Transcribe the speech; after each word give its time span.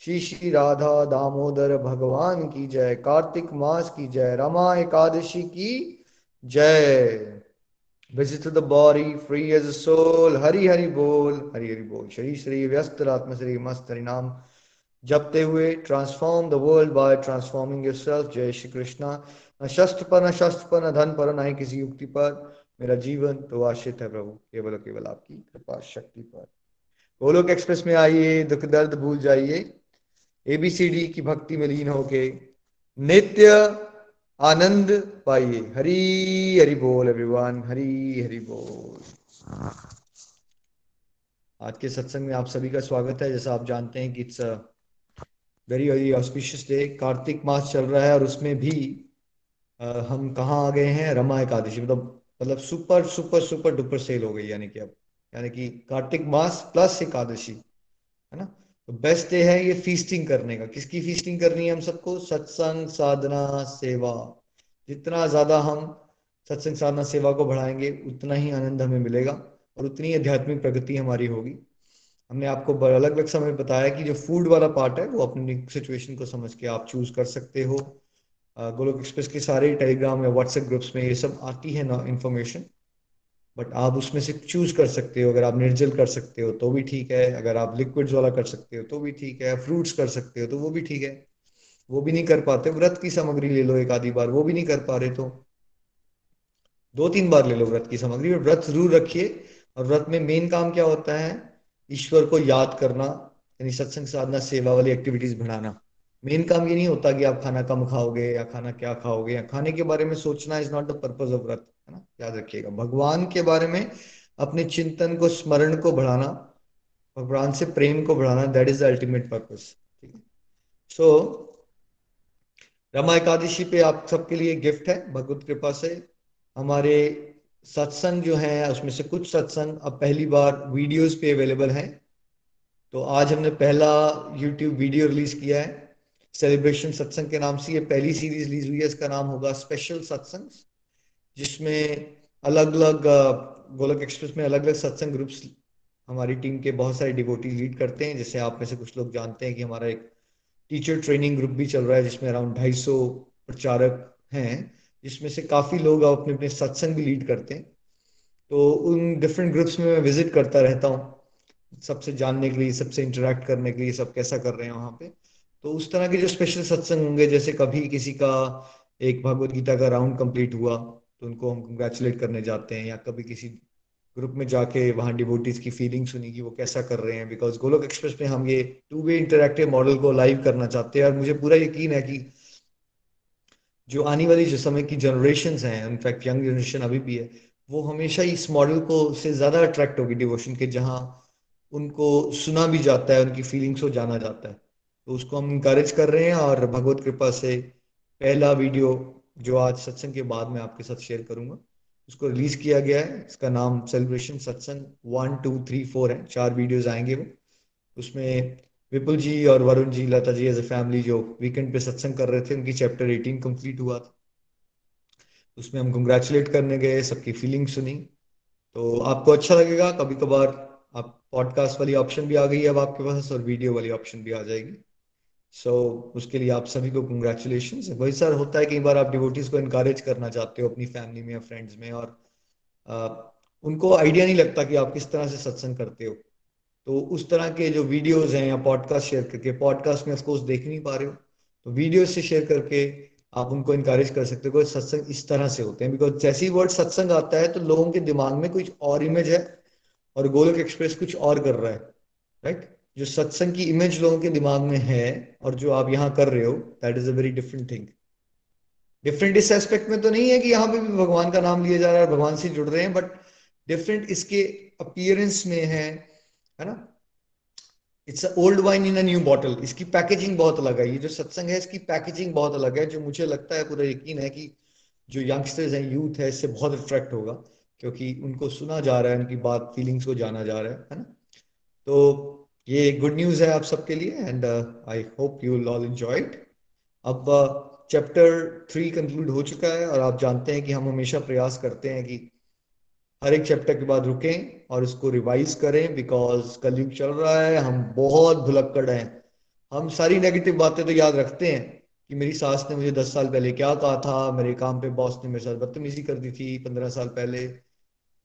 श्री 0.00 0.20
श्री 0.20 0.50
राधा 0.50 1.04
दामोदर 1.04 1.76
भगवान 1.76 2.42
की 2.48 2.66
जय, 2.66 2.94
कार्तिक 2.94 3.52
मास 3.52 3.90
की 3.90 4.06
जय, 4.08 4.36
रमा 4.36 4.74
एकादशी 4.76 5.42
की 5.42 6.04
जय। 6.44 7.42
Visit 8.14 8.52
the 8.54 8.58
body 8.58 9.14
free 9.16 9.50
as 9.50 9.66
soul 9.66 10.36
Hari 10.36 10.66
Hari 10.66 10.86
बोल, 10.86 11.50
हरि 11.54 11.72
हरि 11.72 11.82
बोल। 11.82 12.08
श्री 12.08 12.34
श्री 12.36 12.66
व्यस्त, 12.66 13.02
आत्म 13.02 13.36
श्री 13.36 13.58
मस्त, 13.58 13.86
हरि 13.90 14.00
नाम। 14.00 14.32
जपते 15.04 15.42
हुए 15.42 15.74
transform 15.74 16.50
the 16.50 16.54
world 16.54 16.92
by 16.92 17.16
transforming 17.16 17.86
yourself 17.86 18.30
जय 18.34 18.52
श्री 18.52 18.70
कृष्णा। 18.70 19.24
न 19.62 19.66
शस्त्र 19.66 20.04
पर, 20.04 20.26
न 20.26 20.30
शस्त्र 20.30 20.68
पर, 20.70 20.86
न 20.86 20.90
धन 20.90 21.12
पर, 21.12 21.34
न 21.34 21.46
ही 21.46 21.54
किसी 21.54 21.78
युक्ति 21.78 22.06
पर। 22.06 22.54
मेरा 22.80 22.94
जीवन 22.94 23.34
तो 23.34 23.62
आश्रित 23.62 24.02
है 24.02 24.08
प्रभु, 24.08 24.30
केवल 24.30 24.76
केवल 24.76 25.06
आपकी 25.06 25.34
कृपा, 25.34 25.80
शक्ति 25.80 26.20
पर। 26.20 26.46
गोलोक 27.20 27.50
एक्सप्रेस 27.50 27.84
में 27.86 27.94
आइए, 27.94 28.42
दुख 28.44 28.64
दर्द 28.64 28.94
भूल 28.94 29.18
जाइए। 29.18 29.74
एबीसीडी 30.48 31.06
की 31.08 31.22
भक्ति 31.22 31.56
में 31.56 31.66
लीन 31.68 31.88
होके 31.88 32.32
नित्य 32.98 33.48
आनंद 34.40 34.90
पाइए। 35.26 35.60
हरी 35.76 36.58
हरि 36.60 36.74
बोल 36.74 37.08
एवरीवन 37.08 37.62
हरी 37.66 38.22
हरि 38.22 38.38
बोल। 38.40 39.02
आज 41.60 41.78
के 41.78 41.88
सत्संग 41.88 42.26
में 42.26 42.34
आप 42.34 42.46
सभी 42.46 42.70
का 42.70 42.80
स्वागत 42.80 43.22
है। 43.22 43.30
जैसा 43.32 43.54
आप 43.54 43.66
जानते 43.66 44.00
हैं 44.00 44.12
कि 44.12 44.20
it's 44.20 44.40
very 45.68 45.90
very 45.90 46.12
auspicious 46.12 46.68
day 46.68 46.88
Kartik 46.88 47.44
मास 47.44 47.70
चल 47.72 47.84
रहा 47.84 48.04
है 48.04 48.14
और 48.14 48.24
उसमें 48.24 48.56
भी 48.56 49.04
आ, 49.80 50.00
हम 50.00 50.32
कहाँ 50.34 50.66
आ 50.66 50.70
गए 50.70 50.86
हैं? 50.86 51.12
रमा 51.14 51.40
एकादशी। 51.40 51.80
मतलब 51.80 52.22
मतलब 52.42 52.58
super 52.58 53.06
super 53.06 53.40
super 53.40 53.74
duper 53.74 53.98
sale 53.98 54.24
हो 54.24 54.32
गई 54.32 54.46
यानी 54.46 54.68
कि 54.68 54.78
अब। 54.78 54.94
यानी 55.34 55.50
कि 55.50 55.68
कार्तिक 55.68 56.22
मास 56.26 56.70
प्लस 56.72 57.02
एकादशी 57.02 57.52
है 57.52 58.38
ना? 58.38 58.54
तो 58.88 58.92
बेस्ट 58.94 59.30
डे 59.30 59.42
है 59.42 59.64
ये 59.66 59.72
फीस्टिंग 59.80 60.26
करने 60.28 60.56
का। 60.56 60.66
किसकी 60.66 61.00
फीस्टिंग 61.00 61.40
करनी 61.40 61.66
है 61.66 61.72
हम 61.72 61.80
सबको? 61.80 62.18
सत्संग 62.18 62.86
साधना 62.88 63.62
सेवा। 63.64 64.12
जितना 64.88 65.26
ज़्यादा 65.26 65.58
हम 65.60 65.80
सत्संग 66.50 66.76
साधना 66.76 67.02
सेवा 67.02 67.32
को 67.32 67.44
बढ़ाएँगे, 67.44 67.90
उतना 68.06 68.34
ही 68.34 68.50
आनंद 68.50 68.82
हमें 68.82 68.98
मिलेगा 68.98 69.32
और 69.78 69.86
उतनी 69.86 70.14
आध्यात्मिक 70.14 70.62
प्रगति 70.62 70.96
हमारी 70.96 71.26
होगी। 71.26 71.54
हमने 72.30 72.46
आपको 72.46 72.74
अलग 72.86 73.12
अलग 73.12 73.26
समय 73.26 73.52
बताया 73.52 73.88
कि 73.88 74.04
जो 74.04 74.14
फ़ूड 74.14 74.48
वाला 74.48 74.68
पार्ट 74.68 74.98
है, 74.98 75.06
वो 75.08 75.26
अपनी 75.26 75.66
सिचुएशन 75.72 76.16
को 76.16 76.26
समझ 76.26 76.54
के 76.54 76.66
आप 76.66 76.86
चूज़ 76.88 77.12
कर 77.12 77.24
सकते 77.26 77.62
हो। 77.62 77.76
गोलोक 78.56 78.98
एक्सप्रेस 79.00 79.28
के 79.28 79.40
सारे 79.40 79.74
टेलीग्राम 79.74 80.24
या 80.24 80.30
व्हाट्सएप 80.30 80.64
ग्रुप्स 80.64 80.94
में 80.96 81.02
ये 81.02 81.14
सब 81.14 81.38
आती 81.42 81.74
है 81.74 81.82
ना 81.82 82.04
इन्फॉर्मेशन 82.08 82.64
बट 83.58 83.72
आप 83.74 83.96
उसमें 83.96 84.20
से 84.20 84.32
चूज़ 84.32 84.74
कर 84.76 84.86
सकते 84.86 85.22
हो, 85.22 85.30
अगर 85.30 85.44
आप 85.44 85.56
निर्जल 85.58 85.90
कर 85.90 86.06
सकते 86.06 86.42
हो 86.42 86.50
तो 86.52 86.70
भी 86.70 86.82
ठीक 86.82 87.10
है। 87.10 87.32
अगर 87.32 87.56
आप 87.56 87.74
लिक्विड्स 87.78 88.12
वाला 88.12 88.30
कर 88.30 88.44
सकते 88.44 88.76
हो 88.76 88.82
तो 88.82 89.00
भी 89.00 89.12
ठीक 89.12 89.42
है। 89.42 89.56
फ्रूट्स 89.56 89.92
कर 89.92 90.06
सकते 90.08 90.40
हो 90.40 90.46
तो 90.46 90.58
वो 90.58 90.70
भी 90.70 90.80
ठीक 90.80 91.02
है। 91.02 91.26
वो 91.90 92.00
भी 92.02 92.12
नहीं 92.12 92.24
कर 92.24 92.40
पाते। 92.40 92.70
व्रत 92.70 92.98
की 93.02 93.10
सामग्री 93.10 93.48
ले 93.48 93.62
लो 93.62 93.76
एक 93.76 93.90
आधी 93.90 94.10
बार, 94.10 94.30
वो 94.30 94.42
भी 94.42 94.52
नहीं 94.52 94.64
कर 94.64 94.78
पा 94.78 94.96
रहे 94.96 95.10
तो। 95.10 95.44
दो 96.94 97.08
तीन 97.08 97.28
बार 97.30 97.46
ले 97.46 97.54
लो 97.54 97.66
व्रत 97.66 97.86
की 97.86 97.98
सामग्री। 97.98 98.34
व्रत 98.34 98.64
ज़रूर 98.64 98.94
रखिए। 98.94 99.44
और 99.76 99.86
व्रत 99.86 100.06
में 100.08 100.20
मेन 100.20 100.48
काम 100.48 100.70
क्या 100.70 100.84
होता 100.84 101.18
है? 101.18 101.30
ईश्वर 101.90 102.24
को 102.26 102.38
याद 102.38 102.76
करना, 102.80 103.04
यानी 103.60 103.72
सत्संग 103.72 104.06
साधना, 104.06 104.38
सेवा 104.38 104.74
वाली 104.74 104.90
एक्टिविटीज़ 104.90 105.36
बढ़ाना। 105.36 105.78
मेन 106.24 106.42
काम 106.42 106.68
ये 106.68 106.74
नहीं 106.74 106.88
होता 106.88 107.12
कि 107.12 107.24
आप 107.24 107.40
खाना 107.44 107.62
कम 107.62 107.84
खाओगे 107.86 108.30
या 108.32 108.44
खाना 108.44 108.72
क्या 108.72 108.94
खाओगे। 108.94 109.34
या 109.34 109.42
खाने 109.42 109.72
के 109.72 109.82
बारे 109.82 110.04
में 110.04 110.14
सोचना 110.14 110.58
is 110.58 110.72
not 110.72 110.88
the 110.88 110.92
purpose 110.92 111.32
of 111.32 111.42
व्रत। 111.42 111.66
है 111.88 111.94
ना? 111.94 112.04
याद 112.20 112.36
रखिएगा। 112.36 112.70
भगवान 112.76 113.26
के 113.26 113.42
बारे 113.42 113.66
में 113.66 113.90
अपने 114.38 114.64
चिंतन 114.66 115.16
को, 115.16 115.28
स्मरण 115.28 115.76
को 115.76 115.92
बढ़ाना, 115.92 116.26
भगवान 117.16 117.52
से 117.52 117.64
प्रेम 117.66 118.04
को 118.04 118.14
बढ़ाना 118.14 118.44
that 118.46 118.68
is 118.68 118.80
the 118.80 118.86
ultimate 118.86 119.30
purpose 119.30 119.60
ठीक 120.02 120.14
है? 120.14 120.20
सो 120.90 121.44
रमा 122.94 123.14
एकादशी 123.16 123.64
पे 123.64 123.80
आप 123.82 124.06
सबके 124.10 124.36
लिए 124.36 124.54
गिफ्ट 124.56 124.88
है, 124.88 125.12
भगवत 125.12 125.42
कृपा 125.46 125.72
से। 125.72 125.88
हमारे 126.56 126.94
सत्संग 127.66 128.22
जो 128.22 128.36
है, 128.36 128.70
उसमें 128.70 128.90
से 128.90 129.02
कुछ 129.04 129.30
सत्संग 129.32 129.78
अब 129.82 129.98
पहली 130.00 130.26
बार 130.26 130.62
वीडियोस 130.68 131.14
पे 131.14 131.30
अवेलेबल 131.30 131.70
हैं। 131.70 131.88
तो 132.94 133.02
आज 133.02 133.32
हमने 133.32 133.50
पहला 133.56 133.90
यूट्यूब 134.36 134.74
वीडियो 134.74 135.06
रिलीज़ 135.06 135.34
किया 135.40 135.60
है। 135.60 135.96
सेलिब्रेशन 136.34 136.92
सत्संग 136.92 137.30
के 137.30 137.38
नाम 137.38 137.56
से 137.56 137.72
ये 137.72 137.80
पहली 137.82 138.12
सीरीज़ 138.14 138.48
रिलीज़ 138.48 138.68
हुई 138.68 138.78
है, 138.78 138.86
इसका 138.86 139.08
नाम 139.08 139.26
होगा 139.26 139.52
स्पेशल 139.54 140.00
सत्संग 140.02 140.48
जिसमें 141.38 142.14
अलग 142.44 142.74
अलग 142.74 143.02
गोलक 143.76 144.02
एक्सप्रेस 144.02 144.32
में 144.36 144.44
अलग 144.44 144.64
अलग 144.64 144.74
सत्संग 144.74 145.12
ग्रुप्स 145.12 145.42
हमारी 146.08 146.34
टीम 146.34 146.58
के 146.58 146.72
बहुत 146.72 146.98
सारे 146.98 147.12
डिवोटी 147.12 147.50
लीड 147.50 147.78
करते 147.78 148.04
हैं। 148.04 148.16
जैसे 148.16 148.38
आप 148.38 148.58
में 148.60 148.66
से 148.66 148.76
कुछ 148.76 148.96
लोग 148.96 149.12
जानते 149.12 149.46
हैं 149.46 149.54
कि 149.54 149.62
हमारा 149.62 149.86
एक 149.86 150.10
टीचर 150.70 151.00
ट्रेनिंग 151.00 151.36
ग्रुप 151.36 151.50
भी 151.50 151.66
चल 151.66 151.84
रहा 151.84 151.96
है, 151.96 152.02
जिसमें 152.02 152.30
अराउंड 152.30 152.56
ढाई 152.56 152.72
सौ 152.72 153.08
प्रचारक 153.46 154.16
हैं। 154.32 154.74
जिसमें 155.04 155.30
से 155.30 155.42
काफ़ी 155.42 155.78
लोग 155.78 156.02
अपने 156.02 156.34
अपने 156.34 156.48
सत्संग 156.48 156.94
भी 156.94 157.02
लीड 157.02 157.26
करते 157.26 157.54
हैं। 157.54 157.62
तो 158.50 158.70
उन 158.70 159.18
डिफरेंट 159.20 159.52
ग्रुप्स 159.52 159.78
में 159.80 159.86
मैं 159.86 159.98
विज़िट 159.98 160.32
करता 160.32 160.60
रहता 160.60 160.88
हूँ। 160.88 161.80
सबसे 161.82 162.12
जानने 162.12 162.50
के 162.50 162.56
लिए, 162.56 162.72
सबसे 162.72 163.02
इंटरेक्ट 163.02 163.46
करने 163.46 163.72
के 163.72 163.82
लिए, 163.82 163.92
सब 163.92 164.12
कैसा 164.14 164.38
कर 164.38 164.54
रहे 164.54 164.66
हैं 164.66 164.74
वहाँ 164.74 164.90
पे। 164.90 165.08
तो 165.64 165.72
उस 165.72 165.92
तरह 165.92 166.08
के 166.08 166.16
जो 166.16 166.28
स्पेशल 166.28 166.62
सत्संग 166.62 167.06
होंगे, 167.06 167.26
जैसे 167.26 167.52
कभी 167.52 167.88
किसी 167.88 168.12
का 168.12 168.32
एक 169.00 169.22
भगवत 169.22 169.52
गीता 169.52 169.76
का 169.76 169.88
राउंड 169.88 170.18
कंप्लीट 170.18 170.54
हुआ 170.54 170.76
तो 171.20 171.26
उनको 171.26 171.50
हम 171.50 171.62
कंग्रेचुलेट 171.62 172.20
करने 172.20 172.42
जाते 172.42 172.74
हैं 172.74 172.86
या 172.86 172.96
कभी 172.96 173.22
किसी 173.22 173.48
ग्रुप 174.16 174.30
में 174.30 174.46
जाके 174.46 174.90
वहाँ 174.92 175.12
डिवोटीज 175.14 175.58
की 175.58 175.70
फीलिंग 175.70 176.06
सुनी 176.06 176.32
कि 176.32 176.40
वो 176.40 176.50
कैसा 176.50 176.82
कर 176.82 177.00
रहे 177.00 177.16
हैं 177.16 177.28
बिकॉज़ 177.28 177.58
गोलोक 177.58 177.84
एक्सप्रेस 177.84 178.16
में 178.20 178.28
हम 178.28 178.48
ये 178.48 178.62
टू 178.90 179.02
वे 179.02 179.18
इंटरेक्टिव 179.18 179.70
मॉडल 179.70 179.98
को 179.98 180.12
लाइव 180.12 180.42
करना 180.42 180.66
चाहते 180.66 180.98
हैं 180.98 181.06
और 181.06 181.16
मुझे 181.16 181.34
पूरा 181.34 181.56
यकीन 181.56 181.92
है 181.92 182.02
कि 182.02 182.32
जो 183.88 184.02
आने 184.02 184.26
वाली 184.26 184.44
जो 184.44 184.56
समय 184.56 184.82
की 184.82 184.96
जनरेशन 184.96 185.56
हैं 185.58 185.86
इनफैक्ट 185.88 186.26
यंग 186.26 186.44
जनरेशन 186.44 186.80
अभी 186.80 186.98
भी 186.98 187.16
है, 187.16 187.30
वो 187.70 187.82
हमेशा 187.82 188.22
इस 188.22 188.50
मॉडल 188.50 188.80
को 188.80 189.14
से 189.14 189.32
ज़्यादा 189.32 189.60
अट्रैक्ट 189.60 190.00
होगी 190.00 190.14
डिवोशन 190.14 190.56
के, 190.56 190.66
जहाँ 190.66 191.24
उनको 191.72 192.32
सुना 192.32 192.66
भी 192.66 192.78
जाता 192.78 193.14
है, 193.14 193.22
उनकी 193.22 193.42
फीलिंग्स 193.42 193.80
को 193.80 193.88
जाना 193.90 194.18
जाता 194.18 194.48
है। 194.48 194.54
तो 194.54 195.12
उसको 195.12 195.36
हम 195.36 195.50
इंकरेज 195.50 195.92
कर 195.92 196.08
रहे 196.08 196.24
हैं 196.24 196.34
और 196.34 196.66
भगवत 196.66 197.00
कृपा 197.04 197.30
से 197.30 197.56
पहला 198.20 198.52
वीडियो 198.52 199.17
जो 199.38 199.56
आज 199.56 199.76
सत्संग 199.76 200.14
के 200.14 200.22
बाद 200.22 200.48
में 200.48 200.60
आपके 200.60 200.84
साथ 200.84 200.96
शेयर 200.96 201.22
करूँगा, 201.22 201.58
उसको 202.08 202.28
रिलीज़ 202.28 202.58
किया 202.58 202.80
गया 202.80 203.00
है। 203.00 203.26
इसका 203.26 203.48
नाम 203.48 203.86
सेलिब्रेशन 203.86 204.38
सत्संग 204.38 204.84
वन 205.06 205.36
टू 205.36 205.64
थ्री 205.68 205.84
फोर 205.84 206.12
है। 206.12 206.24
चार 206.24 206.54
वीडियोस 206.54 206.86
आएँगे 206.86 207.14
वो। 207.14 207.26
उसमें 207.96 208.56
विपुल 208.92 209.16
जी 209.16 209.46
और 209.46 209.62
Varun 209.62 209.90
ji, 209.90 210.06
Lata 210.06 210.32
ji 210.32 210.46
as 210.46 210.58
a 210.58 210.62
family 210.62 211.02
जो 211.02 211.38
वीकेंड 211.40 211.72
पे 211.72 211.80
सत्संग 211.80 212.14
कर 212.14 212.28
रहे 212.28 212.40
थे, 212.40 212.54
उनकी 212.54 212.72
चैप्टर 212.72 213.10
एटीन 213.10 213.40
कंप्लीट 213.40 213.80
हुआ 213.80 213.98
था। 213.98 214.14
उसमें 215.58 215.80
हम 215.80 215.92
कंग्रेचुलेट 215.92 216.48
करने 216.48 216.78
गए, 216.78 217.02
सबकी 217.02 217.32
फीलिंग 217.32 217.66
सुनी। 217.66 217.94
तो 218.74 219.00
आपको 219.00 219.32
अच्छा 219.32 219.54
लगेगा। 219.54 219.90
कभी 219.90 220.14
कभार 220.14 220.68
आप 220.96 221.24
पॉडकास्ट 221.32 221.80
वाली 221.80 221.94
ऑप्शन 221.94 222.22
भी 222.22 222.34
आ 222.34 222.46
गई 222.46 222.60
है 222.60 222.68
अब 222.68 222.78
आपके 222.78 223.04
पास 223.04 223.32
और 223.32 223.42
वीडियो 223.42 223.74
वाली 223.74 223.90
ऑप्शन 223.90 224.22
भी 224.22 224.32
आ 224.32 224.42
जाएगी। 224.42 224.84
सो 225.52 225.70
so, 225.70 226.16
उसके 226.16 226.38
लिए 226.38 226.50
आप 226.50 226.66
सभी 226.66 226.90
को 226.90 227.02
कंग्रेचुलेशन 227.02 227.92
वही 227.92 228.12
सर 228.12 228.32
होता 228.32 228.58
है 228.58 228.66
कई 228.66 228.80
बार 228.80 228.98
आप 228.98 229.10
डिवोटीज 229.10 229.48
को 229.48 229.58
इनकरेज 229.58 230.00
करना 230.00 230.28
चाहते 230.28 230.62
हो 230.62 230.68
अपनी 230.68 230.86
फैमिली 230.86 231.22
में 231.22 231.32
या 231.32 231.38
फ्रेंड्स 231.38 231.78
में 231.78 231.92
और 231.92 232.20
उनको 233.62 233.96
आइडिया 233.96 234.24
नहीं 234.24 234.34
लगता 234.34 234.64
कि 234.64 234.76
आप 234.76 234.94
किस 234.94 235.10
तरह 235.10 235.26
से 235.26 235.36
सत्संग 235.36 235.76
करते 235.76 236.04
हो। 236.04 236.14
तो 236.86 237.00
उस 237.00 237.30
तरह 237.30 237.50
के 237.50 237.68
जो 237.68 237.84
वीडियोस 237.84 238.30
हैं 238.30 238.48
या 238.48 238.56
पॉडकास्ट 238.56 239.06
शेयर 239.06 239.22
करके 239.22 239.52
पॉडकास्ट 239.52 240.06
में 240.06 240.14
ऑफकोर्स 240.14 240.42
देख 240.42 240.66
नहीं 240.66 240.80
पा 240.80 240.96
रहे 240.96 241.06
हो 241.06 241.12
तो 241.64 241.70
वीडियो 241.70 242.06
से 242.06 242.22
शेयर 242.22 242.44
करके 242.44 243.04
आप 243.34 243.52
उनको 243.52 243.74
इनकरेज 243.74 244.10
कर 244.10 244.24
सकते 244.24 244.48
हो 244.48 244.64
सत्संग 244.64 245.10
इस 245.10 245.28
तरह 245.28 245.48
से 245.48 245.62
होते 245.62 245.84
हैं। 245.84 245.92
बिकॉज़ 245.92 246.16
जैसे 246.16 246.46
ही 246.46 246.52
वर्ड 246.52 246.70
सत्संग 246.70 247.10
आता 247.10 247.36
है 247.36 247.52
तो 247.52 247.60
लोगों 247.60 247.92
के 247.92 248.00
दिमाग 248.00 248.32
में 248.32 248.50
कुछ 248.50 248.72
और 248.80 249.02
इमेज 249.02 249.28
है 249.28 249.62
और 250.16 250.28
गोलक 250.28 250.58
एक्सप्रेस 250.58 250.94
कुछ 250.94 251.16
और 251.16 251.42
कर 251.42 251.54
रहा 251.54 251.72
है 251.72 251.78
राइट 252.44 252.77
जो 252.98 253.04
सत्संग 253.04 253.54
की 253.54 253.64
इमेज 253.64 254.00
लोगों 254.02 254.18
के 254.20 254.28
दिमाग 254.28 254.60
में 254.60 254.78
है 254.78 255.36
और 255.42 255.54
जो 255.54 255.70
आप 255.72 255.92
यहाँ 255.92 256.14
कर 256.14 256.28
रहे 256.28 256.44
हो 256.44 256.52
that 256.52 256.96
is 256.96 257.10
a 257.10 257.12
very 257.12 257.30
different 257.30 257.70
thing 257.70 257.86
different 259.04 259.36
इस 259.36 259.50
एस्पेक्ट 259.52 259.88
में 259.90 260.00
तो 260.00 260.10
नहीं 260.10 260.30
है 260.30 260.38
कि 260.38 260.50
यहाँ 260.50 260.66
पे 260.66 260.78
भी 260.78 260.88
भगवान 260.88 261.30
का 261.30 261.40
नाम 261.40 261.64
लिया 261.64 261.78
जा 261.78 261.92
रहा 261.92 262.00
है, 262.00 262.06
भगवान 262.06 262.36
से 262.36 262.48
जुड़ 262.48 262.68
रहे 262.68 262.82
हैं 262.82 262.92
बट 262.92 263.12
डिफरेंट 263.68 264.10
इसके 264.10 264.42
अपियरेंस 264.80 265.42
में 265.46 265.64
है 265.64 265.84
है 266.58 266.66
ना? 266.66 266.84
It's 268.08 268.24
old 268.38 268.60
wine 268.60 268.86
in 268.86 268.96
a 268.96 269.02
new 269.02 269.20
bottle 269.20 269.56
इसकी 269.62 269.84
पैकेजिंग 269.84 270.36
बहुत 270.38 270.58
अलग 270.58 270.80
है। 270.80 270.88
ये 270.90 270.98
जो 270.98 271.08
सत्संग 271.08 271.48
है, 271.48 271.58
इसकी 271.58 271.78
पैकेजिंग 271.78 272.32
बहुत 272.34 272.54
अलग 272.54 272.78
है, 272.78 272.86
जो 272.86 273.00
मुझे 273.00 273.26
लगता 273.26 273.54
है, 273.54 273.64
पूरा 273.64 273.84
यकीन 273.84 274.18
है 274.18 274.30
कि 274.30 274.50
जो 275.08 275.20
यंगस्टर्स 275.20 275.72
हैं 275.72 275.92
यूथ 275.92 276.18
है, 276.18 276.28
इससे 276.28 276.46
बहुत 276.46 276.72
अट्रैक्ट 276.72 277.12
होगा, 277.12 277.32
क्योंकि 277.80 278.20
उनको 278.24 278.48
सुना 278.48 278.80
जा 278.80 279.00
रहा 279.00 279.12
है, 279.12 279.18
उनकी 279.18 279.36
बात 279.36 279.72
फीलिंग्स 279.76 280.04
को 280.04 280.14
जाना 280.14 280.44
जा 280.44 280.60
रहा 280.60 280.72
है 280.72 280.78
है 280.92 280.98
ना? 280.98 281.02
तो 281.86 282.37
ये 282.68 282.90
गुड 282.92 283.14
न्यूज़ 283.14 283.42
है 283.44 283.50
आप 283.50 283.62
सबके 283.62 283.94
लिए 283.94 284.26
and 284.28 284.44
I 284.44 285.04
hope 285.18 285.44
you 285.44 285.52
will 285.52 285.68
all 285.68 285.84
enjoy 285.84 286.18
it 286.18 286.32
अब 287.04 287.24
चैप्टर 287.90 288.66
थ्री 288.70 288.90
कंक्लूड 288.90 289.30
हो 289.30 289.42
चुका 289.42 289.68
है, 289.68 289.86
और 289.86 290.00
आप 290.00 290.18
जानते 290.20 290.52
हैं 290.52 290.62
कि 290.62 290.72
हम 290.72 290.88
हमेशा 290.88 291.18
प्रयास 291.20 291.56
करते 291.58 291.88
हैं 291.88 292.04
कि 292.04 292.16
हर 293.22 293.34
एक 293.34 293.46
चैप्टर 293.46 293.78
के 293.78 293.84
बाद 293.84 294.06
रुकें 294.06 294.66
और 294.70 294.84
इसको 294.84 295.10
रिवाइज 295.10 295.54
करें 295.54 295.94
बिकॉज़ 295.94 296.58
कलयुग 296.58 296.92
चल 296.92 297.12
रहा 297.12 297.40
है, 297.40 297.56
हम 297.56 297.82
बहुत 297.96 298.44
भुलक्कड़ 298.46 298.88
हैं। 298.90 299.24
हम 299.72 299.88
सारी 299.90 300.18
नेगेटिव 300.20 300.56
बातें 300.56 300.84
तो 300.84 300.92
याद 300.92 301.16
रखते 301.16 301.52
हैं 301.52 301.62
कि 302.10 302.14
मेरी 302.14 302.32
सास 302.32 302.66
ने 302.70 302.76
मुझे 302.76 302.90
दस 302.90 303.12
साल 303.14 303.28
पहले 303.28 303.52
क्या 303.52 303.74
कहा 303.76 303.96
था, 304.00 304.30
मेरे 304.32 304.54
काम 304.54 304.80
पे 304.80 304.90
बॉस 304.90 305.18
ने 305.24 305.30
मेरे 305.30 305.44
साथ 305.44 305.56
बदतमीजी 305.56 306.02
कर 306.02 306.18
दी 306.18 306.32
थी 306.32 306.58
पंद्रह 306.58 306.88
साल 306.90 307.08
पहले। 307.16 307.46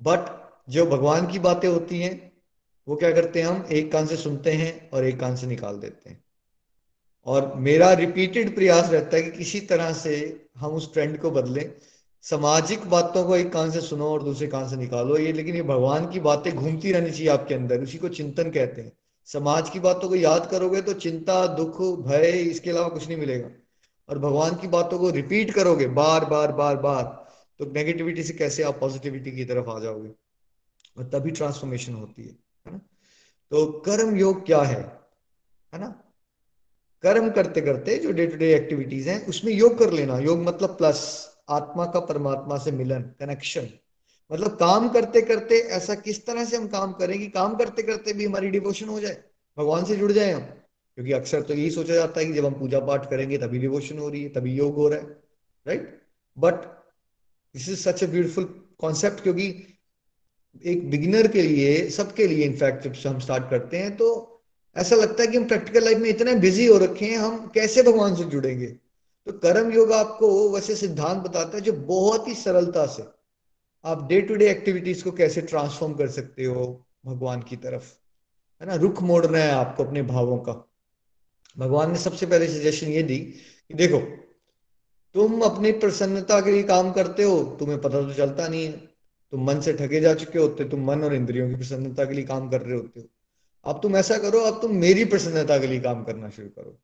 बट 0.01 0.29
जो 0.69 0.85
भगवान 0.87 1.27
की 1.27 1.39
बातें 1.39 1.67
होती 1.69 2.01
हैं 2.01 2.32
वो 2.87 2.95
क्या 2.95 3.11
करते 3.11 3.41
हैं 3.41 3.47
हम? 3.47 3.67
एक 3.71 3.91
कान 3.91 4.05
से 4.05 4.17
सुनते 4.17 4.51
हैं 4.51 4.89
और 4.89 5.05
एक 5.05 5.19
कान 5.19 5.35
से 5.35 5.47
निकाल 5.47 5.75
देते 5.75 6.09
हैं। 6.09 6.23
और 7.25 7.55
मेरा 7.55 7.93
रिपीटेड 7.93 8.55
प्रयास 8.55 8.89
रहता 8.89 9.17
है 9.17 9.23
कि 9.23 9.37
किसी 9.37 9.59
तरह 9.59 9.93
से 9.93 10.45
हम 10.57 10.71
उस 10.71 10.93
ट्रेंड 10.93 11.19
को 11.19 11.31
बदलें। 11.31 11.73
सामाजिक 12.21 12.85
बातों 12.85 13.25
को 13.25 13.35
एक 13.35 13.53
कान 13.53 13.71
से 13.71 13.81
सुनो 13.81 14.09
और 14.09 14.23
दूसरे 14.23 14.47
कान 14.47 14.69
से 14.69 14.75
निकालो। 14.75 15.17
ये 15.17 15.33
लेकिन 15.33 15.55
ये 15.55 15.63
भगवान 15.63 16.09
की 16.09 16.19
बातें 16.19 16.55
घूमती 16.55 16.91
रहनी 16.91 17.11
चाहिए 17.11 17.27
आपके 17.27 17.55
अंदर। 17.55 17.81
उसी 17.81 17.97
को 17.97 18.09
चिंतन 18.09 18.51
कहते 18.51 18.81
हैं। 18.81 18.91
समाज 19.25 19.69
की 19.69 19.79
बातों 19.79 20.09
को 20.09 20.15
याद 20.15 20.47
करोगे 20.51 20.81
तो 20.81 20.93
चिंता, 20.93 21.47
दुख, 21.47 21.81
भय, 21.81 22.29
इसके 22.29 22.69
अलावा 22.69 22.87
कुछ 22.87 23.07
नहीं 23.07 23.17
मिलेगा। 23.17 23.49
और 24.09 24.19
भगवान 24.19 24.55
की 24.55 24.67
बातों 24.67 24.99
को 24.99 25.09
रिपीट 25.09 25.51
करोगे 25.51 25.87
बार 25.87 26.25
बार 26.25 26.51
बार 26.51 26.77
बार 26.77 27.03
तो 27.59 27.65
नेगेटिविटी 27.65 28.23
से 28.23 28.33
कैसे 28.33 28.63
आप 28.63 28.79
पॉजिटिविटी 28.79 29.31
की 29.31 29.45
तरफ़ 29.45 29.69
आ 29.69 29.79
जाओगे? 29.79 30.09
और 30.97 31.03
तभी 31.03 31.31
ट्रांसफॉर्मेशन 31.31 31.93
होती 31.93 32.23
है। 32.23 32.42
ना? 32.71 32.79
तो 33.51 33.65
कर्म 33.65 34.15
योग 34.15 34.45
क्या 34.45 34.61
है? 34.61 34.81
है 35.73 35.79
ना? 35.79 35.99
कर्म 37.01 37.31
करते 37.31 37.61
करते 37.61 37.97
जो 37.97 38.11
डे 38.11 38.27
टू 38.27 38.37
डे 38.37 38.55
एक्टिविटीज़ 38.55 39.09
हैं, 39.09 39.25
उसमें 39.27 39.53
योग 39.53 39.77
कर 39.77 39.91
लेना। 39.91 40.19
योग 40.19 40.39
मतलब 40.39 40.69
प्लस 40.69 41.29
आत्मा 41.49 41.85
का 41.85 41.99
परमात्मा 41.99 42.57
से 42.57 42.71
मिलन 42.71 43.01
कनेक्शन 43.01 43.69
मतलब 44.31 44.55
काम 44.55 44.89
करते 44.89 45.21
करते 45.21 45.59
ऐसा 45.59 45.95
किस 45.95 46.25
तरह 46.25 46.45
से 46.45 46.57
हम 46.57 46.67
काम 46.67 46.93
करें 46.93 47.19
कि 47.19 47.27
काम 47.27 47.55
करते 47.55 47.83
करते 47.83 48.13
भी 48.13 48.25
हमारी 48.25 48.49
डिवोशन 48.49 48.87
हो 48.89 48.99
जाए? 48.99 49.23
भगवान 49.57 49.85
से 49.85 49.95
जुड़ 49.95 50.11
जाए 50.11 50.31
हम। 50.31 50.41
क्योंकि 50.95 51.11
अक्सर 51.11 51.41
तो 51.41 51.53
यही 51.53 51.71
सोचा 51.71 51.93
जाता 51.93 52.19
है 52.19 52.25
कि 52.25 52.33
जब 52.33 52.45
हम 52.45 52.53
पूजा 52.53 52.79
पाठ 52.79 53.09
करेंगे 53.09 53.37
तभी 53.37 53.59
डिवोशन 53.59 53.97
हो 53.99 54.09
रही 54.09 54.23
है, 54.23 54.29
तभी 54.29 54.53
योग 54.53 54.75
हो 54.75 54.87
रहा 54.89 54.99
है 54.99 55.05
right 55.67 56.01
but 56.37 56.53
this 57.55 57.69
is 57.69 57.79
such 57.79 58.03
a 58.03 58.07
beautiful 58.07 58.43
concept 58.79 59.23
क्योंकि 59.23 59.72
एक 60.61 60.89
बिगिनर 60.89 61.27
के 61.27 61.41
लिए, 61.41 61.89
सबके 61.89 62.27
लिए 62.27 62.45
इनफैक्ट 62.45 62.87
जब 62.87 63.09
हम 63.09 63.19
स्टार्ट 63.19 63.49
करते 63.49 63.77
हैं 63.77 63.95
तो 63.97 64.41
ऐसा 64.77 64.95
लगता 64.95 65.23
है 65.23 65.27
कि 65.27 65.37
हम 65.37 65.47
प्रैक्टिकल 65.47 65.83
लाइफ 65.83 65.97
में 65.97 66.09
इतने 66.09 66.35
बिज़ी 66.35 66.65
हो 66.65 66.77
रखे 66.77 67.05
हैं, 67.05 67.17
हम 67.17 67.47
कैसे 67.47 67.83
भगवान 67.83 68.15
से 68.15 68.23
जुड़ेंगे? 68.23 68.67
तो 68.67 69.31
कर्म 69.31 69.71
योग 69.71 69.91
आपको 69.91 70.49
वैसे 70.49 70.75
सिद्धांत 70.75 71.23
बताता 71.23 71.57
है 71.57 71.63
जो 71.63 71.73
बहुत 71.73 72.27
ही 72.27 72.33
सरलता 72.33 72.85
से 72.85 73.03
आप 73.85 74.07
डे 74.07 74.21
टू 74.21 74.35
डे 74.35 74.49
एक्टिविटीज़ 74.51 75.03
को 75.03 75.11
कैसे 75.11 75.41
ट्रांसफॉर्म 75.41 75.93
कर 75.93 76.09
सकते 76.09 76.45
हो 76.45 76.85
भगवान 77.05 77.41
की 77.41 77.55
तरफ़। 77.55 77.83
है 78.61 78.67
ना? 78.67 78.75
रुख 78.75 79.01
मोड़ना 79.01 79.37
है 79.37 79.51
आपको 79.51 79.83
अपने 79.83 80.01
भावों 80.01 80.37
का। 80.37 80.69
भगवान 81.57 81.91
ने 81.91 81.97
सबसे 81.97 82.25
पहले 82.25 82.47
सजेशन 82.47 82.87
ये 82.87 83.03
दी 83.03 83.17
कि 83.17 83.73
देखो, 83.73 83.99
तुम 85.15 85.41
अपनी 85.41 85.71
प्रसन्नता 85.71 86.41
के 86.41 86.51
लिए 86.51 86.63
काम 86.63 86.91
करते 86.91 87.23
हो, 87.23 87.43
तुम्हें 87.59 87.81
पता 87.81 88.01
तो 88.01 88.13
चलता 88.13 88.47
नहीं 88.47 88.65
है। 88.65 88.92
तुम 89.33 89.45
मन 89.47 89.59
से 89.61 89.73
ठगे 89.73 89.99
जा 89.99 90.13
चुके 90.13 90.39
होते, 90.39 90.65
तुम 90.65 90.83
मन 90.85 91.03
और 91.03 91.13
इंद्रियों 91.15 91.49
की 91.49 91.55
प्रसन्नता 91.55 92.05
के 92.05 92.13
लिए 92.13 92.23
काम 92.23 92.49
कर 92.49 92.61
रहे 92.61 92.75
होते 92.75 92.99
हो। 92.99 93.05
अब 93.65 93.79
तुम 93.83 93.95
ऐसा 93.97 94.17
करो, 94.17 94.39
अब 94.39 94.61
तुम 94.61 94.75
मेरी 94.75 95.05
प्रसन्नता 95.05 95.57
के 95.59 95.67
लिए 95.67 95.79
काम 95.79 96.03
करना 96.03 96.29
शुरू 96.29 96.47
करो। 96.47 96.77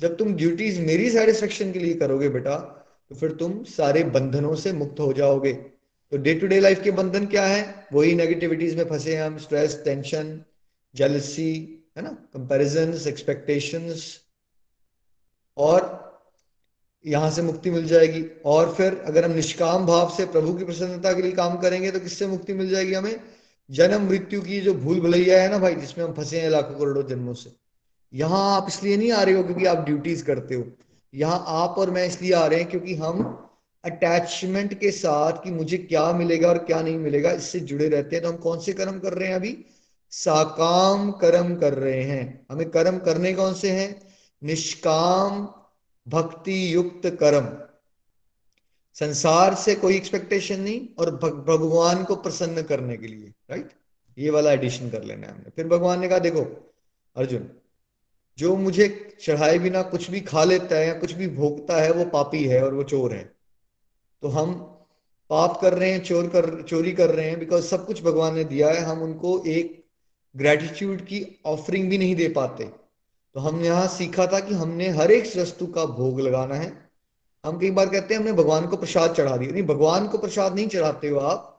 जब 0.00 0.16
तुम 0.16 0.34
ड्यूटीज़ 0.34 0.80
मेरी 0.80 1.10
सेटिस्फेक्शन 1.10 1.72
के 1.72 1.78
लिए 1.78 1.94
करोगे 1.94 2.28
बेटा 2.28 2.56
तो 3.10 3.14
फिर 3.14 3.32
तुम 3.32 3.62
सारे 3.64 4.04
बंधनों 4.04 4.54
से 4.54 4.72
मुक्त 4.72 5.00
हो 5.00 5.12
जाओगे। 5.12 5.52
तो 5.52 6.16
डे 6.16 6.34
टू 6.34 6.46
डे 6.46 6.60
लाइफ 6.60 6.82
के 6.82 6.90
बंधन 6.90 7.26
क्या 7.26 7.46
है? 7.46 7.86
वही 7.92 8.14
नेगेटिविटीज 8.14 8.76
में 8.76 8.84
फंसे 8.84 9.16
हम 9.16 9.38
स्ट्रेस 9.38 9.80
टेंशन 9.84 10.40
जेलसी 10.94 11.52
है 11.96 12.02
ना? 12.02 12.10
कंपेरिजन 12.34 12.94
एक्सपेक्टेशंस 13.08 14.20
और 15.56 16.03
यहाँ 17.04 17.30
से 17.30 17.42
मुक्ति 17.42 17.70
मिल 17.70 17.86
जाएगी। 17.86 18.24
और 18.44 18.72
फिर 18.74 19.02
अगर 19.06 19.24
हम 19.24 19.30
निष्काम 19.30 19.86
भाव 19.86 20.14
से 20.16 20.24
प्रभु 20.26 20.54
की 20.54 20.64
प्रसन्नता 20.64 21.12
के 21.12 21.22
लिए 21.22 21.32
काम 21.32 21.56
करेंगे 21.56 21.90
तो 21.90 22.00
किससे 22.00 22.26
मुक्ति 22.26 22.54
मिल 22.54 22.70
जाएगी 22.70 22.94
हमें? 22.94 23.20
जन्म 23.70 24.06
मृत्यु 24.08 24.40
की 24.42 24.60
जो 24.60 24.74
भूल 24.74 25.00
भलैया 25.00 25.42
है 25.42 25.50
ना 25.50 25.58
भाई, 25.58 25.74
जिसमें 25.74 26.04
हम 26.04 26.12
फंसे 26.12 26.40
हैं 26.40 26.50
लाखों 26.50 26.78
करोड़ों 26.78 27.06
जन्मों 27.06 27.34
से। 27.34 27.50
यहाँ 28.12 28.56
आप 28.56 28.66
इसलिए 28.68 28.96
नहीं 28.96 29.12
आ 29.12 29.22
रहे 29.22 29.34
हो 29.34 29.42
क्योंकि 29.42 29.66
आप 29.66 29.78
ड्यूटीज़ 29.78 30.24
करते 30.24 30.54
हो। 30.54 30.64
यहाँ 31.14 31.44
आप 31.46 31.74
और 31.78 31.90
मैं 31.90 32.06
इसलिए 32.06 32.32
आ 32.32 32.46
रहे 32.46 32.60
हैं 32.60 32.68
क्योंकि 32.70 32.94
हम 32.94 33.22
अटैचमेंट 33.84 34.78
के 34.80 34.90
साथ 34.90 35.42
कि 35.44 35.50
मुझे 35.50 35.78
क्या 35.78 36.12
मिलेगा 36.12 36.48
और 36.48 36.58
क्या 36.58 36.80
नहीं 36.82 36.98
मिलेगा, 36.98 37.30
इससे 37.30 37.60
जुड़े 37.60 37.88
रहते 37.88 38.16
हैं। 38.16 38.22
तो 38.24 38.30
हम 38.30 38.36
कौन 38.36 38.60
से 38.60 38.72
कर्म 38.72 38.98
कर 38.98 39.12
रहे 39.12 39.28
हैं 39.28 39.34
अभी? 39.34 39.56
साकाम 40.12 41.10
कर्म 41.10 41.54
कर 41.56 41.74
रहे 41.74 42.02
हैं। 42.02 42.46
हमें 42.50 42.68
कर्म 42.70 42.98
करने 42.98 43.32
कौन 43.32 43.54
से 43.54 43.70
हैं? 43.70 44.02
निष्काम 44.42 45.46
भक्ति 46.08 46.74
युक्त 46.74 47.06
कर्म। 47.20 47.46
संसार 48.96 49.54
से 49.54 49.74
कोई 49.74 49.96
एक्सपेक्टेशन 49.96 50.60
नहीं 50.60 50.80
और 50.98 51.10
भगवान 51.48 52.04
को 52.04 52.16
प्रसन्न 52.16 52.62
करने 52.62 52.96
के 52.96 53.06
लिए 53.06 53.32
राइट 53.50 53.70
ये 54.18 54.30
वाला 54.30 54.52
एडिशन 54.52 54.90
कर 54.90 55.02
लेना 55.02 55.26
है 55.26 55.32
हमने। 55.32 55.50
फिर 55.50 55.66
भगवान 55.68 56.00
ने 56.00 56.08
कहा, 56.08 56.18
देखो, 56.18 56.40
अर्जुन, 57.16 57.50
जो 58.38 58.56
मुझे 58.56 59.16
चढ़ाए 59.22 59.58
बिना 59.58 59.82
कुछ 59.82 60.10
भी 60.10 60.20
खा 60.20 60.44
लेता 60.44 60.76
है 60.76 60.86
या 60.86 60.94
कुछ 60.94 61.12
भी 61.12 61.28
भोगता 61.28 61.80
है, 61.82 61.92
वो 61.92 62.04
पापी 62.04 62.44
है 62.44 62.64
और 62.64 62.74
वो 62.74 62.82
चोर 62.82 63.14
है। 63.14 63.24
तो 64.22 64.28
हम 64.28 64.54
पाप 65.30 65.58
कर 65.60 65.74
रहे 65.74 65.90
हैं, 65.90 66.02
चोर 66.04 66.28
कर, 66.28 66.62
चोरी 66.62 66.92
कर 66.92 67.10
रहे 67.10 67.28
हैं 67.28 67.38
बिकॉज़ 67.38 67.64
सब 67.64 67.86
कुछ 67.86 68.02
भगवान 68.02 68.34
ने 68.34 68.44
दिया 68.44 68.68
है, 68.68 68.80
हम 68.80 69.02
उनको 69.02 69.44
एक 69.46 69.84
ग्रेटिट्यूड 70.36 71.00
की 71.00 71.40
ऑफरिंग 71.46 71.90
भी 71.90 71.98
नहीं 71.98 72.16
दे 72.16 72.28
पाते। 72.28 72.83
तो 73.34 73.40
हमने 73.40 73.66
यहाँ 73.66 73.86
सीखा 73.88 74.26
था 74.26 74.40
कि 74.40 74.54
हमने 74.54 74.88
हर 74.88 75.10
एक 75.10 75.36
वस्तु 75.36 75.66
का 75.66 75.84
भोग 75.86 76.20
लगाना 76.20 76.54
है। 76.54 76.72
हम 77.44 77.58
कई 77.58 77.70
बार 77.70 77.86
कहते 77.86 78.14
हैं, 78.14 78.20
हमने 78.20 78.32
भगवान 78.32 78.66
को 78.66 78.76
प्रसाद 78.76 79.14
चढ़ा 79.14 79.36
दिया। 79.36 79.52
नहीं, 79.52 79.62
भगवान 79.62 80.08
को 80.08 80.18
प्रसाद 80.18 80.54
नहीं 80.54 80.68
चढ़ाते 80.68 81.08
हो 81.08 81.18
आप। 81.18 81.50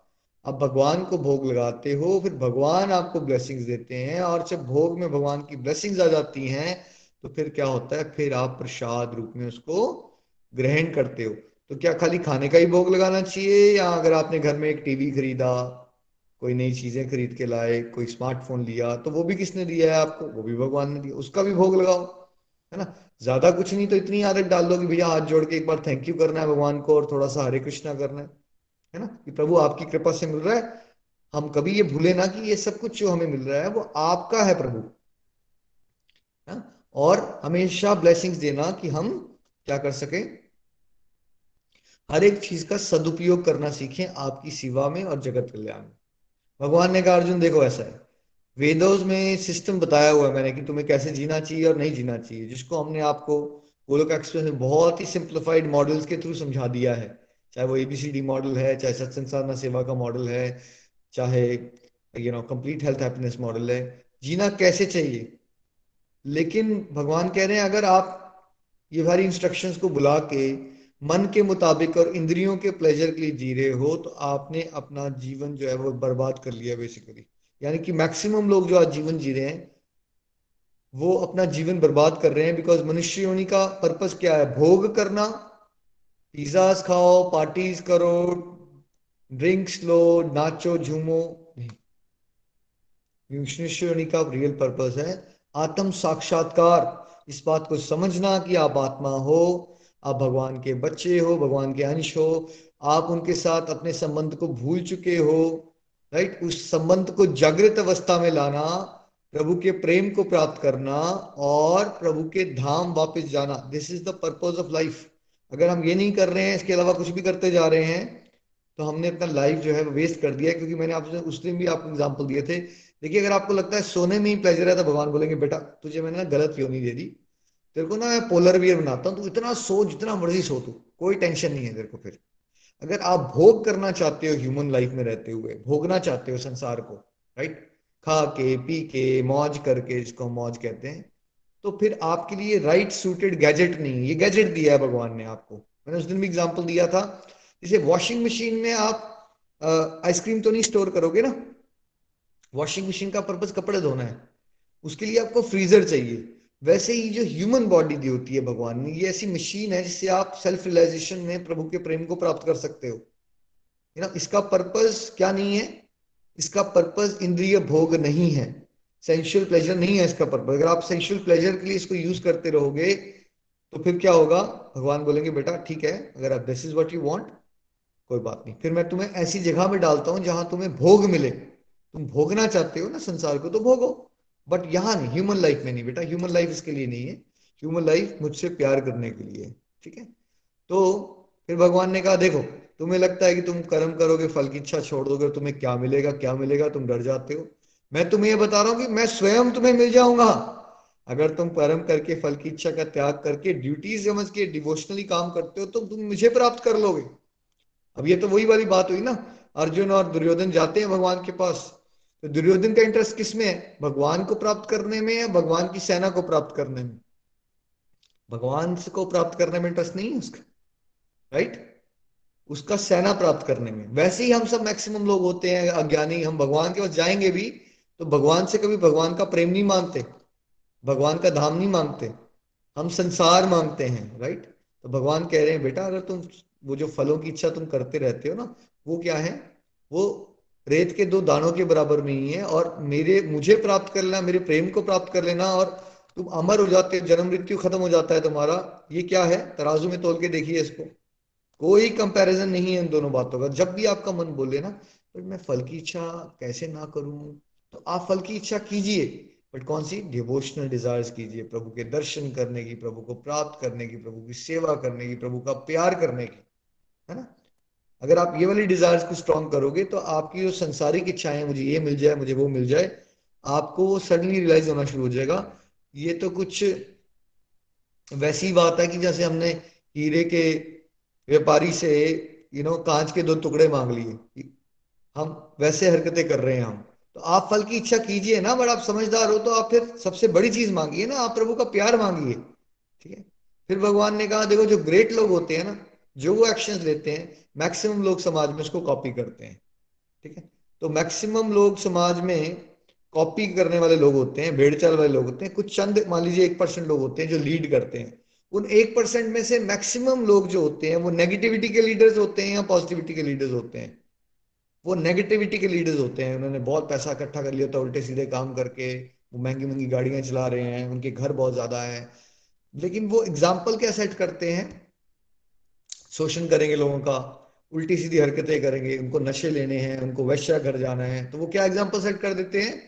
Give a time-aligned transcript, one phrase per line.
[0.45, 4.99] आप भगवान को भोग लगाते हो, फिर भगवान आपको ब्लेसिंग्स देते हैं और जब भोग
[4.99, 6.77] में भगवान की ब्लेसिंग्स आ जाती हैं
[7.23, 8.03] तो फिर क्या होता है?
[8.11, 9.77] फिर आप प्रसाद रूप में उसको
[10.53, 14.39] ग्रहण करते हो। तो क्या खाली खाने का ही भोग लगाना चाहिए या अगर आपने
[14.39, 15.81] घर में एक टीवी खरीदा?
[16.45, 20.01] कोई नई चीज़ें खरीद के लाए, कोई स्मार्टफ़ोन लिया तो वो भी किसने दिया है
[20.01, 20.25] आपको?
[20.27, 22.03] वो भी भगवान ने दिया। उसका भी भोग लगाओ,
[22.73, 22.93] है ना?
[23.21, 25.83] ज़्यादा कुछ नहीं तो इतनी आदत डाल दो कि भैया हाथ जोड़ के एक बार
[25.87, 28.29] थैंक यू करना है भगवान को और थोड़ा सा हरे कृष्णा करना है
[28.93, 29.05] है ना?
[29.25, 30.81] कि प्रभु, आपकी कृपा से मिल रहा है।
[31.33, 33.81] हम कभी ये भूले ना कि ये सब कुछ जो हमें मिल रहा है, वो
[33.81, 34.83] आपका है प्रभु।
[36.47, 36.61] है?
[36.95, 39.37] और हमेशा ब्लेसिंग्स देना कि हम
[39.67, 40.17] क्या कर सके?
[42.09, 45.91] हर एक चीज़ का सदुपयोग करना सीखें आपकी सेवा में और जगत कल्याण में।
[46.61, 48.01] भगवान ने कहा, अर्जुन, देखो ऐसा है।
[48.57, 52.17] वेदों में सिस्टम बताया हुआ है मैंने कि तुम्हें कैसे जीना चाहिए और नहीं जीना
[52.17, 53.41] चाहिए। जिसको हमने आपको
[53.89, 57.19] गोलोक एक्सप्रेस में बहुत ही सिंप्लीफाइड मॉडल्स के थ्रू समझा दिया है।
[57.53, 60.61] चाहे वो एबीसीडी मॉडल है, चाहे सत्संग साधना सेवा का मॉडल है,
[61.13, 61.53] चाहे
[62.19, 65.37] you know complete health happiness model है। जीना कैसे चाहिए?
[66.25, 68.21] लेकिन भगवान कह रहे हैं, अगर आप
[68.93, 73.31] ये सारी इंस्ट्रक्शंस को बुला के मन के मुताबिक और इंद्रियों के प्लेजर के लिए
[73.31, 77.27] जी रहे हो तो आपने अपना जीवन जो है वो बर्बाद कर लिया बेसिकली
[77.63, 79.71] यानी कि मैक्सिमम लोग जो आज जीवन जी रहे हैं,
[80.95, 84.55] वो अपना जीवन बर्बाद कर रहे हैं बिकॉज़ मनुष्य योनि का पर्पस क्या है?
[84.55, 85.27] भोग करना।
[86.33, 88.51] पिज्जाज खाओ पार्टीज़ करो
[89.33, 91.69] ड्रिंक्स लो, नाचो, झूमो। नहीं।
[93.31, 99.09] मनुष्य योनि का रियल पर्पस है आत्म साक्षात्कार। इस बात को समझना कि आप आत्मा
[99.09, 99.74] हो
[100.05, 102.49] आप भगवान के बच्चे हो, भगवान के अंश हो,
[102.83, 105.71] आप उनके साथ अपने संबंध को भूल चुके हो
[106.13, 108.65] राइट उस संबंध को जागृत अवस्था में लाना,
[109.33, 110.99] प्रभु के प्रेम को प्राप्त करना
[111.45, 115.05] और प्रभु के धाम वापस जाना। This is the purpose of life
[115.51, 118.23] अगर हम ये नहीं कर रहे हैं, इसके अलावा कुछ भी करते जा रहे हैं
[118.79, 121.57] तो हमने अपना लाइफ जो है वो वेस्ट कर दिया क्योंकि मैंने आपसे, उस दिन
[121.57, 122.57] भी आपको एग्ज़ाम्पल दिए थे।
[123.03, 126.01] देखिए, अगर आपको लगता है सोने में ही प्लेजर है तो भगवान बोलेंगे, बेटा, तुझे
[126.01, 127.05] मैंने ना गलत नहीं दे दी?
[127.75, 130.71] तेरे को ना मैं पोलर वियर बनाता हूँ, तू इतना सो जितना मर्ज़ी सो तू,
[130.99, 132.17] कोई टेंशन नहीं है तेरे को फिर।
[132.81, 136.81] अगर आप भोग करना चाहते हो ह्यूमन लाइफ में रहते हुए, भोगना चाहते हो संसार
[136.81, 136.93] को
[137.37, 137.59] राइट
[138.05, 141.03] खा के, पी के, मौज करके, जिसको मौज कहते हैं
[141.63, 145.55] तो फिर आपके लिए राइट सूटेड गैजेट नहीं, ये गैजेट दिया है भगवान ने आपको।
[145.55, 147.01] मैंने उस दिन भी एग्ज़ाम्पल दिया था,
[147.63, 149.11] जैसे वॉशिंग मशीन में आप
[150.05, 151.33] आइसक्रीम तो नहीं स्टोर करोगे ना?
[152.53, 154.17] वॉशिंग मशीन का पर्पज कपड़े धोना है।
[154.85, 156.17] उसके लिए आपको फ्रीजर चाहिए।
[156.61, 160.07] वैसे ही जो ह्यूमन बॉडी दी होती है भगवान ने ये ऐसी मशीन है जिससे
[160.07, 162.99] आप सेल्फ रियलाइजेशन में प्रभु के प्रेम को प्राप्त कर सकते हो।
[163.97, 165.83] ना इसका पर्पज क्या नहीं है?
[166.39, 168.47] इसका पर्पज इंद्रिय भोग नहीं है।
[169.03, 172.49] सेंशुअल प्लेजर नहीं है इसका पर्पज अगर आप सेंशुअल प्लेजर के लिए इसको यूज़ करते
[172.49, 174.41] रहोगे तो फिर क्या होगा?
[174.75, 177.27] भगवान बोलेंगे, बेटा, ठीक है, अगर आप this is what you want
[178.09, 181.29] कोई बात नहीं। फिर मैं तुम्हें ऐसी जगह में डालता हूँ जहाँ तुम्हें भोग मिले।
[181.29, 184.11] तुम भोगना चाहते हो ना संसार को तो भोगो।
[184.47, 187.13] बट यहाँ नहीं ह्यूमन लाइफ में नहीं, बेटा। ह्यूमन लाइफ इसके लिए नहीं है।
[187.63, 190.03] ह्यूमन लाइफ मुझसे प्यार करने के लिए ठीक है?
[190.69, 191.11] तो
[191.49, 192.39] फिर भगवान ने कहा, देखो,
[192.79, 196.11] तुम्हें लगता है कि तुम कर्म करोगे, फल की इच्छा छोड़ दोगे तुम्हें क्या मिलेगा
[196.11, 196.69] क्या मिलेगा?
[196.69, 197.47] तुम डर जाते हो।
[197.91, 200.31] मैं तुम्हें ये बता रहा हूँ कि मैं स्वयं तुम्हें मिल जाऊँगा।
[201.07, 205.29] अगर तुम कर्म करके, फल की इच्छा का त्याग करके ड्यूटी समझ के डिवोशनली काम
[205.31, 207.03] करते हो तो तुम मुझे प्राप्त कर लोगे।
[207.97, 209.11] अब ये तो वही वाली बात हुई ना।
[209.55, 211.71] अर्जुन और दुर्योधन जाते हैं भगवान के पास।
[212.25, 213.77] तो दुर्योधन का इंटरेस्ट किसमें है?
[213.81, 216.99] भगवान को प्राप्त करने में या भगवान की सेना को प्राप्त करने में?
[218.29, 220.39] भगवान को प्राप्त करने में इंटरेस्ट नहीं है उसका
[221.33, 221.83] राइट
[222.49, 226.37] उसका सेना प्राप्त करने में। वैसे ही हम सब मैक्सिमम लोग होते हैं, अज्ञानी, हम
[226.37, 227.49] भगवान के पास जाएँगे भी
[227.99, 230.05] तो भगवान से कभी भगवान का प्रेम नहीं मांगते,
[230.85, 232.11] भगवान का धाम नहीं मांगते,
[232.77, 234.53] हम संसार मांगते हैं राइट
[234.83, 236.21] तो भगवान कह रहे हैं, बेटा, अगर तुम,
[236.65, 238.55] वो जो फलों की इच्छा तुम करते रहते हो ना,
[238.87, 239.57] वो क्या है?
[239.91, 240.34] वो
[240.67, 244.21] रेत के दो दानों के बराबर में ही है और मेरे, मुझे प्राप्त कर लेना,
[244.21, 245.65] मेरे प्रेम को प्राप्त कर लेना और
[246.17, 249.55] तुम अमर हो जाते, जन्म मृत्यु खत्म हो जाता है तुम्हारा। ये क्या है?
[249.55, 250.83] तराजू में तोल के देखिए इसको।
[251.59, 254.69] कोई कंपैरिजन नहीं है इन दोनों बातों का। जब भी आपका मन बोले ना
[255.15, 257.41] बट मैं फल की इच्छा कैसे ना करूँ?
[257.73, 259.05] तो आप फल की इच्छा कीजिए
[259.55, 260.01] बट कौन सी?
[260.01, 264.33] डिवोशनल डिजायर्स कीजिए, प्रभु के दर्शन करने की, प्रभु को प्राप्त करने की, प्रभु की
[264.33, 266.43] सेवा करने की, प्रभु का प्यार करने की,
[267.09, 267.34] है ना?
[268.01, 271.79] अगर आप ये वाली डिजायर्स को स्ट्रॉन्ग करोगे तो आपकी जो संसारिक इच्छाएँ मुझे ये
[271.79, 272.91] मिल जाए, मुझे वो मिल जाए,
[273.45, 275.37] आपको वो सडनली रियलाइज़ होना शुरू हो जाएगा।
[275.95, 276.63] ये तो कुछ
[278.11, 279.49] वैसी बात है कि जैसे हमने
[279.95, 280.43] हीरे के
[281.27, 281.91] व्यापारी से
[282.53, 284.49] यू नो कांच के दो टुकड़े मांग लिए।
[285.15, 286.83] हम वैसे हरकतें कर रहे हैं हम।
[287.15, 290.27] तो आप फल की इच्छा कीजिए ना, बट आप समझदार हो तो आप फिर सबसे
[290.27, 292.33] बड़ी चीज़ मांगिए ना, आप प्रभु का प्यार मांगिए।
[293.01, 293.25] ठीक है?
[293.69, 295.77] फिर भगवान ने कहा, देखो जो ग्रेट लोग होते हैं ना
[296.17, 299.61] जो वो एक्शंस लेते हैं मैक्सिमम लोग समाज में उसको कॉपी करते हैं।
[300.25, 300.43] ठीक है?
[300.81, 302.57] तो मैक्सिमम लोग समाज में
[303.11, 306.23] कॉपी करने वाले लोग होते हैं भेड़ चाल वाले लोग होते हैं। कुछ चंद, मान
[306.23, 308.21] लीजिए एक परसेंट लोग होते हैं जो लीड करते हैं।
[308.53, 312.41] उन एक परसेंट में से मैक्सिमम लोग जो होते हैं, वो नेगेटिविटी के लीडर्स होते
[312.41, 313.97] हैं या पॉजिटिविटी के लीडर्स होते हैं?
[314.85, 318.25] वो नेगेटिविटी के लीडर्स होते हैं। उन्होंने बहुत पैसा इकट्ठा कर लिया था, उल्टे सीधे
[318.25, 322.09] काम करके। वो महँगी महँगी गाड़ियाँ चला रहे हैं, उनके घर बहुत ज़्यादा है।
[322.75, 324.84] लेकिन वो एग्ज़ाम्पल क्या सेट करते हैं?
[326.17, 327.17] शोषण करेंगे लोगों का,
[327.73, 331.47] उल्टी सीधी हरकतें करेंगे, उनको नशे लेने हैं, उनको वैश्या घर जाना है। तो वो
[331.47, 332.81] क्या एग्ज़ाम्पल सेट कर देते हैं?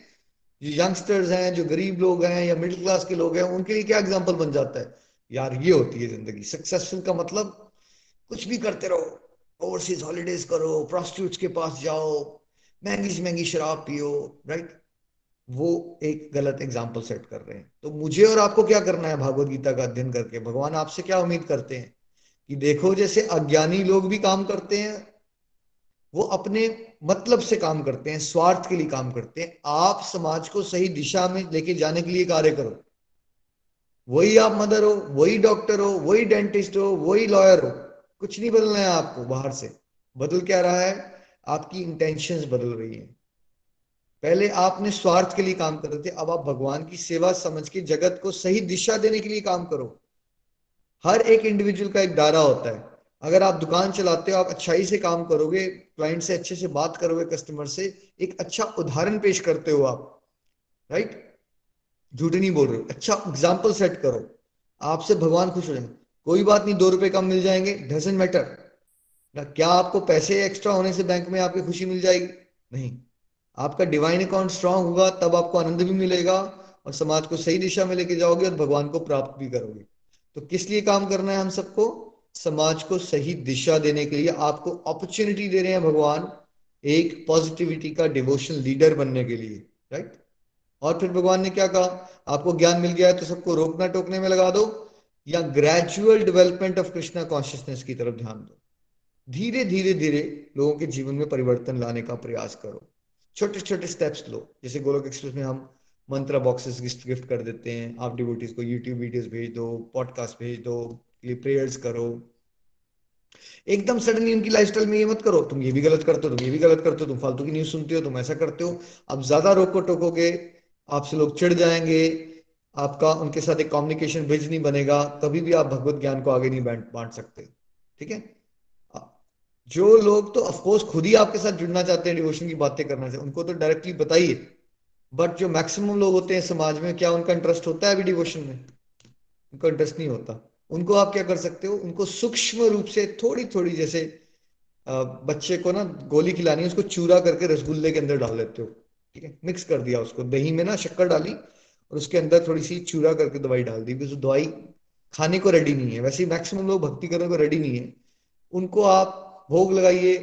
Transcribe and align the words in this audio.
जो 0.61 0.69
यंगस्टर्स 0.83 1.29
हैं, 1.29 1.53
जो 1.53 1.63
गरीब 1.65 1.99
लोग 1.99 2.23
हैं 2.25 2.45
या 2.45 2.55
मिडिल 2.55 2.81
क्लास 2.81 3.05
के 3.05 3.15
लोग 3.15 3.37
हैं, 3.37 3.43
उनके 3.43 3.73
लिए 3.73 3.83
क्या 3.83 3.97
एग्ज़ाम्पल 3.99 4.35
बन 4.35 4.51
जाता 4.51 4.79
है? 4.79 4.95
यार 5.31 5.55
ये 5.63 5.71
होती 5.71 5.99
है 5.99 6.07
ज़िंदगी। 6.07 6.43
सक्सेसफुल 6.43 7.01
का 7.01 7.13
मतलब 7.13 7.71
कुछ 8.31 8.47
भी 8.47 8.57
करते 8.57 8.87
रहो। 8.87 9.19
ओवरसीज 9.61 10.03
हॉलीडेज 10.03 10.43
करो 10.43 10.83
प्रोस्टिट्यूट्स 10.83 11.37
के 11.37 11.47
पास 11.47 11.79
जाओ, 11.83 12.41
महँगी 12.85 13.09
से 13.09 13.23
महँगी 13.23 13.45
शराब 13.45 13.77
पियो 13.77 14.41
राइट 14.49 14.69
वो 15.49 15.99
एक 16.03 16.29
गलत 16.33 16.61
एग्ज़ाम्पल 16.61 17.01
सेट 17.01 17.25
कर 17.25 17.41
रहे 17.41 17.57
हैं। 17.57 17.71
तो 17.83 17.91
मुझे 17.91 18.25
और 18.25 18.39
आपको 18.39 18.63
क्या 18.63 18.79
करना 18.79 19.07
है? 19.07 19.17
भागवत 19.17 19.47
गीता 19.47 19.71
का 19.71 19.83
अध्ययन 19.83 20.11
करके। 20.11 20.39
भगवान 20.39 20.73
आपसे 20.75 21.01
क्या 21.01 21.19
उम्मीद 21.19 21.43
करते 21.43 21.77
हैं? 21.77 21.93
कि 22.49 22.55
देखो 22.55 22.95
जैसे 22.95 23.21
अज्ञानी 23.21 23.83
लोग 23.83 24.09
भी 24.09 24.17
काम 24.17 24.43
करते 24.43 24.77
हैं, 24.77 25.13
वो 26.15 26.23
अपने 26.23 26.87
मतलब 27.03 27.39
से 27.39 27.55
काम 27.55 27.83
करते 27.83 28.09
हैं, 28.09 28.19
स्वार्थ 28.19 28.69
के 28.69 28.75
लिए 28.75 28.87
काम 28.87 29.11
करते 29.11 29.41
हैं। 29.41 29.57
आप 29.65 30.01
समाज 30.13 30.49
को 30.49 30.63
सही 30.63 30.87
दिशा 30.87 31.27
में 31.27 31.51
लेके 31.51 31.73
जाने 31.73 32.01
के 32.01 32.11
लिए 32.11 32.25
कार्य 32.25 32.51
करो। 32.51 32.83
वही 34.09 34.37
आप 34.37 34.51
मदर 34.51 34.83
हो, 34.83 34.93
वही 34.93 35.37
डॉक्टर 35.37 35.79
हो, 35.79 35.89
वही 35.89 36.25
डेंटिस्ट 36.25 36.77
हो, 36.77 36.83
वही 36.83 37.27
लॉयर 37.27 37.63
हो, 37.63 37.69
कुछ 38.19 38.39
नहीं 38.39 38.51
बदलना 38.51 38.79
है 38.79 38.87
आपको 38.87 39.23
बाहर 39.23 39.51
से। 39.51 39.79
बदल 40.17 40.41
क्या 40.41 40.61
रहा 40.61 40.81
है? 40.81 41.13
आपकी 41.47 41.81
इंटेंशंस 41.81 42.45
बदल 42.45 42.73
रही 42.73 42.95
हैं। 42.95 43.17
पहले 44.23 44.49
आपने 44.49 44.91
स्वार्थ 44.91 45.35
के 45.35 45.41
लिए 45.41 45.53
काम 45.53 45.77
कर 45.77 45.89
रहे 45.89 45.99
थे, 45.99 46.09
अब 46.09 46.29
आप 46.31 46.39
भगवान 46.39 46.85
की 46.85 46.97
सेवा 46.97 47.31
समझ 47.33 47.69
के 47.69 47.81
जगत 47.81 48.19
को 48.23 48.31
सही 48.31 48.61
दिशा 48.61 48.97
देने 48.97 49.19
के 49.19 49.29
लिए 49.29 49.41
काम 49.41 49.65
करो। 49.65 49.99
हर 51.03 51.21
एक 51.23 51.45
इंडिविजुअल 51.45 51.91
का 51.91 52.01
एक 52.01 52.15
दायरा 52.15 52.39
होता 52.39 52.69
है। 52.69 52.83
अगर 53.23 53.43
आप 53.43 53.53
दुकान 53.55 53.91
चलाते 53.91 54.31
हो, 54.31 54.37
आप 54.37 54.47
अच्छाई 54.47 54.85
से 54.85 54.97
काम 54.97 55.23
करोगे 55.25 55.65
क्लाइंट 55.67 56.21
से 56.21 56.33
अच्छे 56.33 56.55
से 56.55 56.67
बात 56.69 56.97
करोगे 56.97 57.25
कस्टमर 57.27 57.67
से, 57.67 57.93
एक 58.19 58.37
अच्छा 58.39 58.63
उदाहरण 58.79 59.19
पेश 59.19 59.39
करते 59.39 59.71
हो 59.71 59.83
आप 59.83 60.13
राइट 60.89 61.23
झूठ 62.13 62.35
नहीं 62.35 62.51
बोल 62.51 62.67
रहे 62.67 62.77
हो 62.77 62.85
अच्छा 62.89 63.13
एग्ज़ाम्पल 63.27 63.73
सेट 63.73 64.01
करो। 64.01 64.21
आपसे 64.81 65.15
भगवान 65.15 65.49
खुश 65.51 65.67
हो 65.69 65.73
जाएँगे 65.73 65.93
कोई 66.27 66.43
बात 66.43 66.65
नहीं, 66.65 66.75
दो 66.75 66.89
रुपए 66.89 67.09
कम 67.09 67.25
मिल 67.25 67.41
जाएँगे 67.43 67.73
डजेंट 67.89 68.17
मैटर 68.19 68.55
क्या 69.35 69.67
आपको 69.69 69.99
पैसे 70.01 70.43
एक्स्ट्रा 70.45 70.71
होने 70.73 70.93
से 70.93 71.03
बैंक 71.03 71.27
में 71.29 71.39
आपकी 71.39 71.61
खुशी 71.61 71.85
मिल 71.85 71.99
जाएगी? 72.01 72.27
नहीं। 72.73 72.97
आपका 73.57 73.85
डिवाइन 73.85 74.25
अकाउंट 74.25 74.51
स्ट्रांग 74.51 74.85
होगा, 74.85 75.09
तब 75.09 75.35
आपको 75.35 75.57
आनंद 75.57 75.81
भी 75.81 75.91
मिलेगा 75.91 76.39
और 76.85 76.93
समाज 76.93 77.27
को 77.27 77.37
सही 77.37 77.57
दिशा 77.57 77.85
में 77.85 77.95
लेके 77.95 78.15
जाओगे 78.15 78.45
और 78.45 78.55
भगवान 78.55 78.89
को 78.89 78.99
प्राप्त 78.99 79.39
भी 79.39 79.49
करोगे। 79.49 79.85
तो 80.37 80.41
किस 80.41 80.69
लिए 80.69 80.81
काम 80.81 81.05
करना 81.09 81.31
है 81.31 81.37
हम 81.37 81.49
सबको? 81.49 81.85
समाज 82.35 82.83
को 82.83 82.97
सही 82.97 83.33
दिशा 83.33 83.77
देने 83.77 84.05
के 84.05 84.15
लिए 84.15 84.27
आपको 84.27 84.71
अपॉर्चुनिटी 84.71 85.47
दे 85.47 85.61
रहे 85.61 85.71
हैं 85.71 85.83
भगवान 85.83 86.27
एक 86.83 87.25
पॉजिटिविटी 87.27 87.89
का 87.89 88.07
डिवोशन 88.07 88.53
लीडर 88.53 88.95
बनने 88.95 89.23
के 89.25 89.35
लिए 89.35 89.67
राइट 89.93 90.11
और 90.81 90.99
फिर 90.99 91.09
भगवान 91.09 91.41
ने 91.41 91.49
क्या 91.49 91.67
कहा? 91.67 92.09
आपको 92.27 92.53
ज्ञान 92.53 92.81
मिल 92.81 92.91
गया 92.91 93.07
है 93.07 93.17
तो 93.17 93.25
सबको 93.25 93.55
रोकना 93.55 93.87
टोकने 93.87 94.19
में 94.19 94.29
लगा 94.29 94.49
दो 94.51 94.91
या 95.27 95.41
gradual 95.41 96.23
development 96.23 96.79
of 96.79 96.91
Krishna 96.91 97.23
consciousness 97.23 97.83
की 97.83 97.95
तरफ़ 97.95 98.15
ध्यान 98.15 98.37
दो। 98.37 98.57
धीरे 99.29 99.65
धीरे 99.65 99.93
धीरे 99.93 100.51
लोगों 100.57 100.75
के 100.75 100.87
जीवन 100.87 101.15
में 101.15 101.29
परिवर्तन 101.29 101.79
लाने 101.79 102.01
का 102.01 102.15
प्रयास 102.15 102.55
करो। 102.55 102.81
छोटे 103.35 103.59
छोटे 103.59 103.87
स्टेप्स 103.87 104.23
लो। 104.29 104.55
जैसे 104.63 104.79
गोलोक 104.79 105.07
एक्सप्रेस 105.07 105.33
में 105.33 105.43
हम 105.43 105.76
मंत्रा 106.09 106.39
बॉक्सेस 106.39 106.79
गिफ्ट 106.81 107.05
गिफ्ट 107.07 107.27
कर 107.29 107.41
देते 107.41 107.71
हैं। 107.71 107.95
आप 107.99 108.15
डिवोटीज 108.15 108.51
को 108.53 108.61
यूट्यूब 108.63 108.97
वीडियोस 108.99 109.27
भेज 109.27 109.53
दो 109.55 109.67
पॉडकास्ट 109.93 110.39
भेज 110.39 110.59
दो 110.59 110.77
प्रेयर्स 111.25 111.77
करो। 111.77 112.07
एकदम 113.67 113.99
सडनली 113.99 114.33
उनकी 114.33 114.49
लाइफस्टाइल 114.49 114.87
में 114.87 114.97
ये 114.97 115.05
मत 115.05 115.21
करो, 115.21 115.41
तुम 115.41 115.61
ये 115.61 115.71
भी 115.71 115.81
गलत 115.81 116.03
करते 116.03 116.27
हो, 116.27 116.35
तुम 116.35 116.45
ये 116.45 116.51
भी 116.51 116.57
गलत 116.57 116.81
करते 116.81 117.03
हो, 117.03 117.05
तुम 117.05 117.17
फालतू 117.19 117.45
की 117.45 117.51
न्यूज़ 117.51 117.67
सुनते 117.67 117.95
हो, 117.95 118.01
तुम 118.01 118.17
ऐसा 118.17 118.33
करते 118.35 118.63
हो। 118.63 118.79
अब 119.09 119.21
ज़्यादा 119.23 119.51
रोको 119.53 119.81
टोकोगे, 119.81 120.29
आपसे 120.89 121.17
लोग 121.17 121.37
चिढ़ 121.39 121.53
जाएँगे, 121.53 122.01
आपका 122.75 123.11
उनके 123.13 123.41
साथ 123.41 123.59
एक 123.59 123.71
कम्युनिकेशन 123.71 124.25
ब्रिज 124.27 124.47
नहीं 124.49 124.61
बनेगा 124.61 125.03
कभी 125.23 125.41
भी 125.41 125.53
आप 125.53 125.65
भगवत 125.65 125.99
ज्ञान 126.01 126.21
को 126.21 126.31
आगे 126.31 126.49
नहीं 126.49 126.61
बांट 126.61 127.11
सकते। 127.13 127.47
ठीक 127.99 128.11
है? 128.11 128.23
जो 129.71 129.95
लोग 129.97 130.33
तो 130.35 130.41
ऑफकोर्स 130.41 130.83
खुद 130.83 131.05
ही 131.05 131.13
आपके 131.15 131.37
साथ 131.37 131.57
जुड़ना 131.57 131.81
चाहते 131.83 132.09
हैं 132.09 132.15
डिवोशन 132.17 132.47
की 132.47 132.55
बातें 132.55 132.87
करना 132.87 133.09
चाहते 133.09 133.23
उनको 133.23 133.43
तो 133.43 133.53
डायरेक्टली 133.53 133.93
बताइए। 133.93 134.33
बट 135.13 135.35
जो 135.37 135.49
मैक्सिमम 135.49 135.99
लोग 135.99 136.13
होते 136.13 136.33
हैं 136.33 136.41
समाज 136.41 136.79
में, 136.79 136.95
क्या 136.97 137.11
उनका 137.11 137.33
इंटरेस्ट 137.33 137.67
होता 137.67 137.87
है 137.87 137.93
अभी 137.95 138.03
डिवोशन 138.03 138.39
में? 138.39 138.65
उनका 139.53 139.67
इंटरेस्ट 139.67 139.99
नहीं 139.99 140.07
होता। 140.07 140.39
उनको 140.69 140.93
आप 140.93 141.13
क्या 141.13 141.23
कर 141.23 141.37
सकते 141.37 141.67
हो? 141.67 141.75
उनको 141.75 142.05
सूक्ष्म 142.05 142.65
रूप 142.65 142.85
से 142.85 143.17
थोड़ी 143.23 143.45
थोड़ी 143.45 143.71
जैसे 143.71 144.01
बच्चे 144.87 145.57
को 145.57 145.71
ना 145.71 145.83
गोली 145.83 146.31
खिलानी 146.33 146.61
है, 146.61 146.67
उसको 146.67 146.81
चूरा 146.81 147.19
करके 147.19 147.47
रसगुल्ले 147.47 147.91
के 147.91 147.99
अंदर 147.99 148.17
डाल 148.17 148.37
देते 148.37 148.61
हो। 148.61 148.67
ठीक 149.15 149.23
है? 149.23 149.37
मिक्स 149.45 149.63
कर 149.63 149.81
दिया 149.81 149.99
उसको। 149.99 150.23
दही 150.23 150.51
में 150.51 150.63
ना 150.63 150.75
शक्कर 150.75 151.07
डाली 151.07 151.33
और 151.33 151.97
उसके 151.97 152.17
अंदर 152.17 152.45
थोड़ी 152.47 152.61
सी 152.63 152.79
चूरा 152.79 153.13
करके 153.13 153.39
दवाई 153.39 153.63
डाल 153.63 153.81
दी। 153.81 153.93
बिकॉज़ 153.93 154.19
दवाई 154.19 154.45
खाने 155.13 155.39
को 155.39 155.49
रेडी 155.49 155.73
नहीं 155.73 155.91
है। 155.91 155.99
वैसे 155.99 156.25
मैक्सिमम 156.25 156.67
लोग 156.67 156.81
भक्ति 156.81 157.07
करने 157.07 157.27
को 157.27 157.35
रेडी 157.35 157.59
नहीं 157.59 157.77
है। 157.77 157.93
उनको 158.53 158.83
आप 158.83 159.47
भोग 159.51 159.73
लगाइए, 159.73 160.15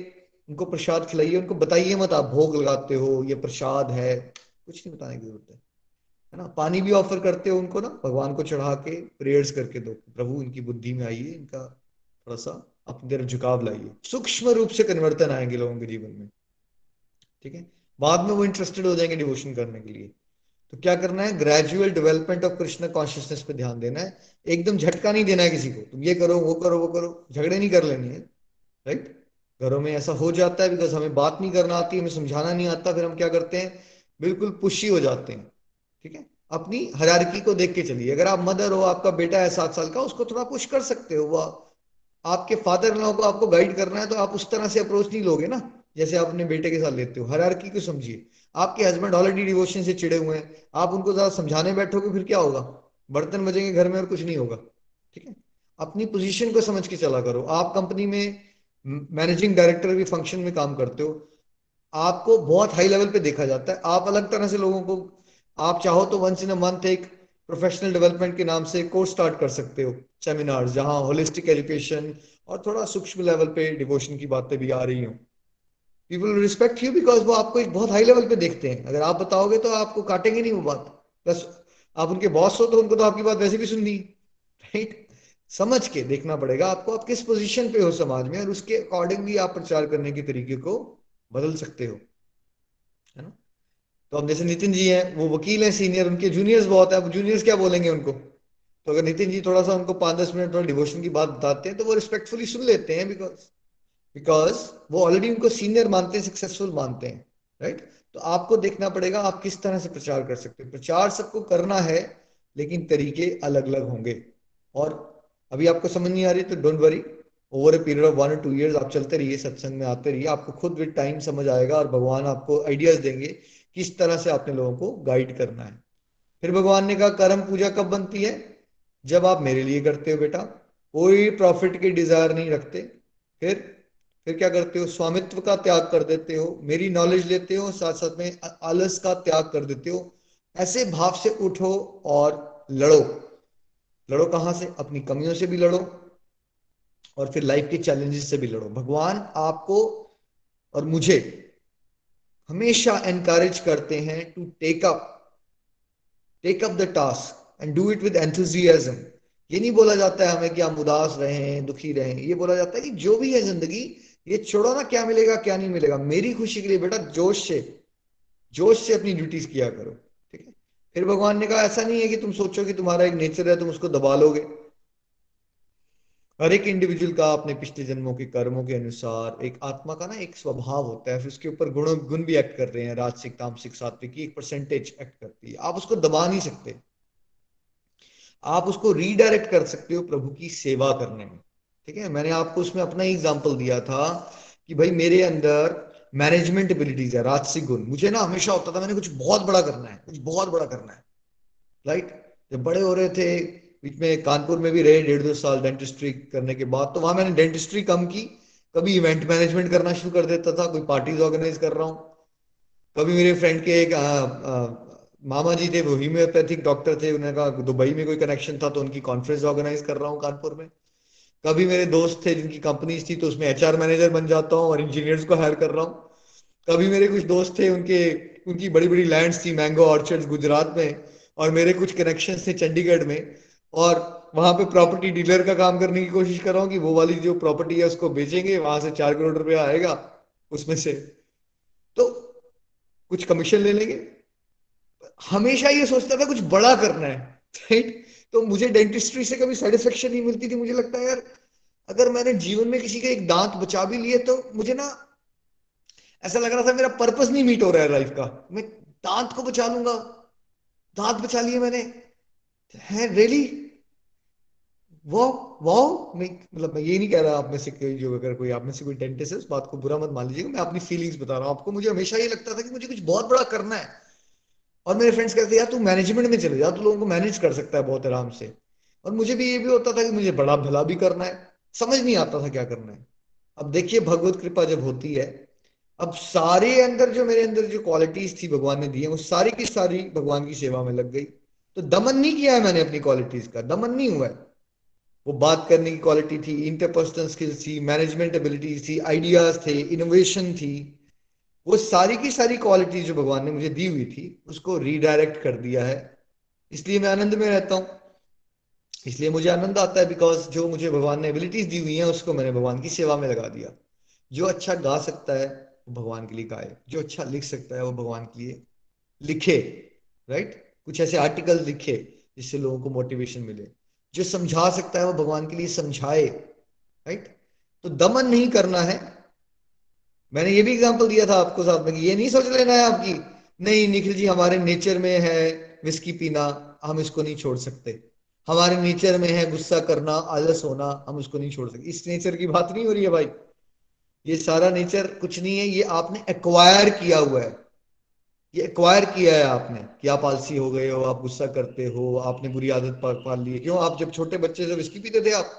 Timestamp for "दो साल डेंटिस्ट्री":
205.23-206.13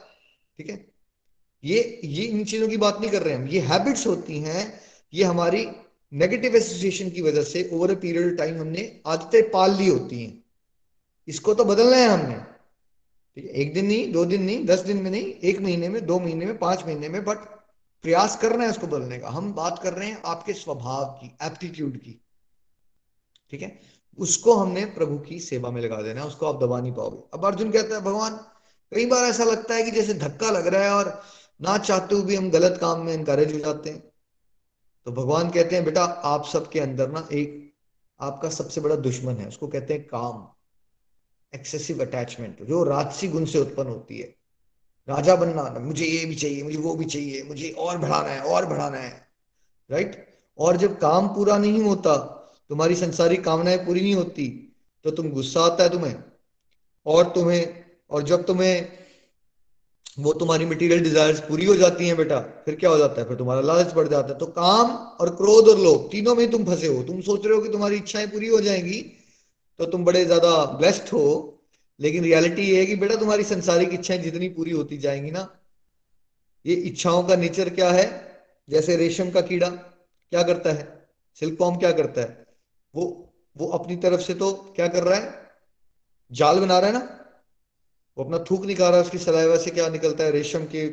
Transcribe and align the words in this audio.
ठीक 0.57 0.69
है? 0.69 0.87
ये 1.63 2.01
ये 2.03 2.23
इन 2.23 2.45
चीज़ों 2.45 2.67
की 2.67 2.77
बात 2.77 3.01
नहीं 3.01 3.11
कर 3.11 3.21
रहे 3.21 3.33
हैं 3.33 3.41
हम। 3.41 3.47
ये 3.47 3.59
हैबिट्स 3.59 4.07
होती 4.07 4.39
हैं, 4.39 4.79
ये 5.13 5.23
हमारी 5.23 5.67
नेगेटिव 6.13 6.55
एसोसिएशन 6.55 7.09
की 7.09 7.21
वजह 7.21 7.43
से 7.43 7.69
ओवर 7.73 7.91
ए 7.91 7.95
पीरियड 7.95 8.37
टाइम 8.37 8.61
हमने 8.61 9.01
आदतें 9.07 9.51
पाल 9.51 9.75
ली 9.75 9.87
होती 9.87 10.23
हैं। 10.23 10.43
इसको 11.27 11.53
तो 11.53 11.65
बदलना 11.65 11.97
है 11.97 12.07
हमने। 12.07 12.35
ठीक 13.37 13.45
है, 13.45 13.51
एक 13.51 13.73
दिन 13.73 13.85
नहीं, 13.85 14.11
दो 14.11 14.25
दिन 14.25 14.43
नहीं, 14.43 14.65
दस 14.65 14.79
दिन 14.79 14.97
में 14.97 15.11
नहीं, 15.11 15.25
एक 15.25 15.59
महीने 15.59 15.89
में, 15.89 16.05
दो 16.05 16.19
महीने 16.19 16.45
में, 16.45 16.57
पाँच 16.57 16.85
महीने 16.85 17.09
में 17.09 17.23
बट 17.25 17.37
प्रयास 18.03 18.37
कर 18.37 18.51
रहे 18.51 18.63
हैं 18.63 18.69
उसको 18.69 18.87
बदलने 18.87 19.19
का। 19.19 19.29
हम 19.29 19.53
बात 19.53 19.79
कर 19.83 19.93
रहे 19.93 20.09
हैं 20.09 20.21
आपके 20.25 20.53
स्वभाव 20.53 21.05
की 21.05 21.37
एप्टीट्यूड 21.43 21.97
की। 21.97 22.21
ठीक 23.51 23.61
है? 23.61 23.79
उसको 24.17 24.53
हमने 24.53 24.85
प्रभु 24.85 25.17
की 25.17 25.39
सेवा 25.39 25.71
में 25.71 25.81
लगा 25.81 26.01
देना 26.01 26.21
है, 26.21 26.27
उसको 26.27 26.45
आप 26.45 26.63
दबा 26.63 26.81
नहीं 26.81 26.93
पाओगे। 26.93 27.23
अब 27.33 27.45
अर्जुन 27.45 27.71
कहता 27.71 27.95
है, 27.95 28.01
भगवान, 28.01 28.31
कई 28.93 29.05
बार 29.05 29.23
ऐसा 29.23 29.43
लगता 29.43 29.75
है 29.75 29.83
कि 29.83 29.91
जैसे 29.91 30.13
धक्का 30.13 30.51
लग 30.51 30.67
रहा 30.67 30.83
है 30.83 30.91
और 30.91 31.21
ना 31.61 31.77
चाहते 31.77 32.15
हुए 32.15 32.23
भी 32.23 32.35
हम 32.35 32.49
गलत 32.49 32.77
काम 32.81 32.99
में 32.99 33.13
इनकरेज 33.13 33.53
हो 33.53 33.59
जाते 33.59 33.89
हैं। 33.89 34.03
तो 35.05 35.11
भगवान 35.11 35.49
कहते 35.49 35.75
हैं, 35.75 35.85
बेटा, 35.85 36.03
आप 36.03 36.45
सबके 36.45 36.79
अंदर 36.79 37.09
ना 37.09 37.27
एक 37.31 37.73
आपका 38.19 38.49
सबसे 38.49 38.81
बड़ा 38.81 38.95
दुश्मन 38.95 39.33
है। 39.33 39.47
उसको 39.47 39.67
कहते 39.67 39.93
हैं 39.93 40.07
काम 40.07 40.47
एक्सेसिव 41.55 42.01
अटैचमेंट 42.01 42.63
जो 42.63 42.83
राजसी 42.83 43.27
गुण 43.27 43.45
से 43.45 43.59
उत्पन्न 43.59 43.87
होती 43.87 44.17
है। 44.17 44.35
राजा 45.09 45.35
बनना, 45.35 45.79
मुझे 45.79 46.05
ये 46.05 46.25
भी 46.25 46.35
चाहिए, 46.35 46.63
मुझे 46.63 46.77
वो 46.77 46.95
भी 46.95 47.05
चाहिए, 47.05 47.43
मुझे 47.43 47.69
और 47.69 47.97
बढ़ाना 47.97 48.29
है, 48.29 48.41
और 48.41 48.65
बढ़ाना 48.65 48.97
है। 48.97 49.27
राइट 49.91 50.27
और 50.57 50.77
जब 50.77 50.99
काम 50.99 51.27
पूरा 51.27 51.57
नहीं 51.57 51.81
होता 51.83 52.41
तुम्हारी 52.69 52.95
संसारिक 52.95 53.43
कामनाएँ 53.43 53.77
पूरी 53.77 54.01
नहीं 54.01 54.15
होती 54.15 54.47
तो 55.05 55.11
तुम 55.11 55.29
गुस्सा 55.31 55.61
आता 55.61 55.83
है 55.83 55.89
तुम्हें। 55.89 56.15
और 57.05 57.31
तुम्हें, 57.31 57.85
और 58.11 58.23
जब 58.23 58.45
तुम्हें 58.45 59.05
वो 60.17 60.33
तुम्हारी 60.33 60.65
मटेरियल 60.65 61.03
डिजायर्स 61.03 61.39
पूरी 61.39 61.65
हो 61.65 61.75
जाती 61.75 62.07
हैं 62.07 62.15
बेटा, 62.17 62.39
फिर 62.65 62.75
क्या 62.75 62.89
हो 62.89 62.97
जाता 62.97 63.21
है? 63.21 63.27
फिर 63.27 63.37
तुम्हारा 63.37 63.61
लालच 63.61 63.93
बढ़ 63.93 64.07
जाता 64.07 64.33
है। 64.33 64.37
तो 64.39 64.45
काम 64.47 64.91
और 65.21 65.29
क्रोध 65.35 65.67
और 65.69 65.79
लोभ, 65.79 66.07
तीनों 66.11 66.35
में 66.35 66.49
तुम 66.51 66.65
फंसे 66.65 66.87
हो। 66.87 67.01
तुम 67.03 67.19
सोच 67.21 67.45
रहे 67.45 67.55
हो 67.55 67.61
कि 67.61 67.69
तुम्हारी 67.69 67.95
इच्छाएँ 67.95 68.27
पूरी 68.27 68.47
हो 68.47 68.59
जाएँगी 68.61 69.01
तो 69.79 69.85
तुम 69.85 70.05
बड़े 70.05 70.23
ज़्यादा 70.25 70.53
ब्लेस्ड 70.79 71.09
हो। 71.09 71.51
लेकिन 71.99 72.23
रियलिटी 72.23 72.61
ये 72.61 72.79
है 72.79 72.85
कि 72.85 72.95
बेटा 72.95 73.15
तुम्हारी 73.15 73.43
संसारिक 73.43 73.93
इच्छाएँ 73.93 74.19
जितनी 74.19 74.49
पूरी 74.49 74.71
होती 74.71 74.97
जाएँगी 74.97 75.31
ना, 75.31 75.47
ये 76.65 76.75
इच्छाओं 76.75 77.23
का 77.23 77.35
नेचर 77.35 77.69
क्या 77.69 77.89
है? 77.91 78.07
जैसे 78.69 78.95
रेशम 78.97 79.29
का 79.29 79.41
कीड़ा, 79.41 79.69
क्या 79.69 80.43
करता 80.43 80.73
है? 80.73 80.87
सिल्क 81.41 81.57
फॉर्म 81.59 81.75
क्या 81.75 81.91
करता 81.91 82.21
है? 82.21 82.44
वो 82.95 83.33
वो 83.55 83.67
अपनी 83.67 83.95
तरफ़ 83.95 84.21
से 84.21 84.33
तो 84.33 84.53
क्या 84.75 84.87
कर 84.87 85.03
रहा 85.03 85.19
है? 85.19 85.33
जाल 86.31 86.59
बना 86.59 86.79
रहा 86.79 86.89
है 86.89 86.93
ना? 86.93 87.19
वो 88.17 88.23
अपना 88.23 88.37
थूक 88.39 88.65
निकाल 88.65 88.87
रहा 88.87 88.97
है, 88.97 89.03
उसकी 89.03 89.17
सलाइवा 89.17 89.57
से 89.57 89.71
क्या 89.71 89.89
निकलता 89.89 90.23
है? 90.23 90.31
रेशम 90.31 90.65
के, 90.65 90.85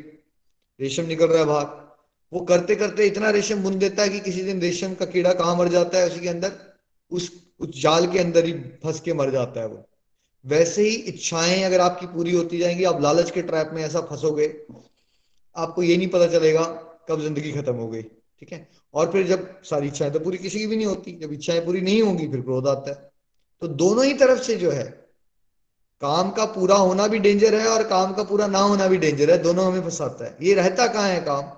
रेशम 0.79 1.05
निकल 1.05 1.27
रहा 1.27 1.39
है 1.39 1.45
बाहर। 1.45 1.97
वो 2.33 2.39
करते 2.39 2.75
करते 2.75 3.05
इतना 3.05 3.29
रेशम 3.29 3.63
बुन 3.63 3.79
देता 3.79 4.03
है 4.03 4.09
कि 4.09 4.19
किसी 4.19 4.43
दिन 4.43 4.61
रेशम 4.61 4.93
का 4.93 5.05
कीड़ा 5.05 5.33
कहाँ 5.33 5.55
मर 5.55 5.67
जाता 5.67 5.97
है, 5.97 6.07
उसी 6.07 6.19
के 6.19 6.29
अंदर, 6.29 6.51
उस 7.11 7.31
उस 7.59 7.81
जाल 7.81 8.07
के 8.07 8.19
अंदर 8.19 8.45
ही 8.45 8.53
फंस 8.53 8.99
के 8.99 9.13
मर 9.13 9.31
जाता 9.31 9.59
है 9.59 9.67
वो। 9.67 9.83
वैसे 10.45 10.81
ही 10.81 10.95
इच्छाएँ 10.95 11.63
अगर 11.63 11.81
आपकी 11.81 12.05
पूरी 12.05 12.31
होती 12.31 12.57
जाएँगी, 12.57 12.83
आप 12.83 13.01
लालच 13.01 13.31
के 13.31 13.41
ट्रैप 13.41 13.71
में 13.73 13.83
ऐसा 13.83 14.01
फंसोगे, 14.01 14.47
आपको 15.55 15.83
ये 15.83 15.97
नहीं 15.97 16.07
पता 16.07 16.27
चलेगा 16.27 16.63
कब 17.09 17.21
ज़िंदगी 17.21 17.51
खत्म 17.51 17.75
हो 17.75 17.87
गई। 17.87 18.01
ठीक 18.43 18.53
है? 18.53 18.69
और 18.93 19.11
फिर 19.11 19.27
जब 19.27 19.63
सारी 19.63 19.87
इच्छाएँ 19.87 20.11
तो 20.11 20.19
पूरी 20.19 20.37
किसी 20.37 20.59
की 20.59 20.67
भी 20.67 20.75
नहीं 20.75 20.85
होती। 20.85 21.19
जब 21.19 21.33
इच्छाएँ 21.33 21.65
पूरी 21.65 21.81
नहीं 21.81 22.01
होंगी, 22.01 22.27
फिर 22.27 22.41
क्रोध 22.41 22.67
आता 22.67 22.91
है। 22.91 23.11
तो 23.61 23.67
दोनों 23.67 24.05
ही 24.05 24.13
तरफ़ 24.13 24.41
से 24.41 24.55
जो 24.55 24.71
है, 24.71 24.83
काम 26.01 26.31
का 26.31 26.45
पूरा 26.45 26.75
होना 26.75 27.07
भी 27.07 27.19
डेंजर 27.19 27.55
है 27.55 27.67
और 27.67 27.83
काम 27.83 28.13
का 28.13 28.23
पूरा 28.23 28.47
ना 28.47 28.59
होना 28.59 28.87
भी 28.87 28.97
डेंजर 28.97 29.31
है। 29.31 29.37
दोनों 29.37 29.65
हमें 29.65 29.81
फंसाता 29.81 30.25
है। 30.25 30.37
ये 30.41 30.53
रहता 30.53 30.87
कहाँ 30.87 31.09
है 31.09 31.21
काम? 31.21 31.51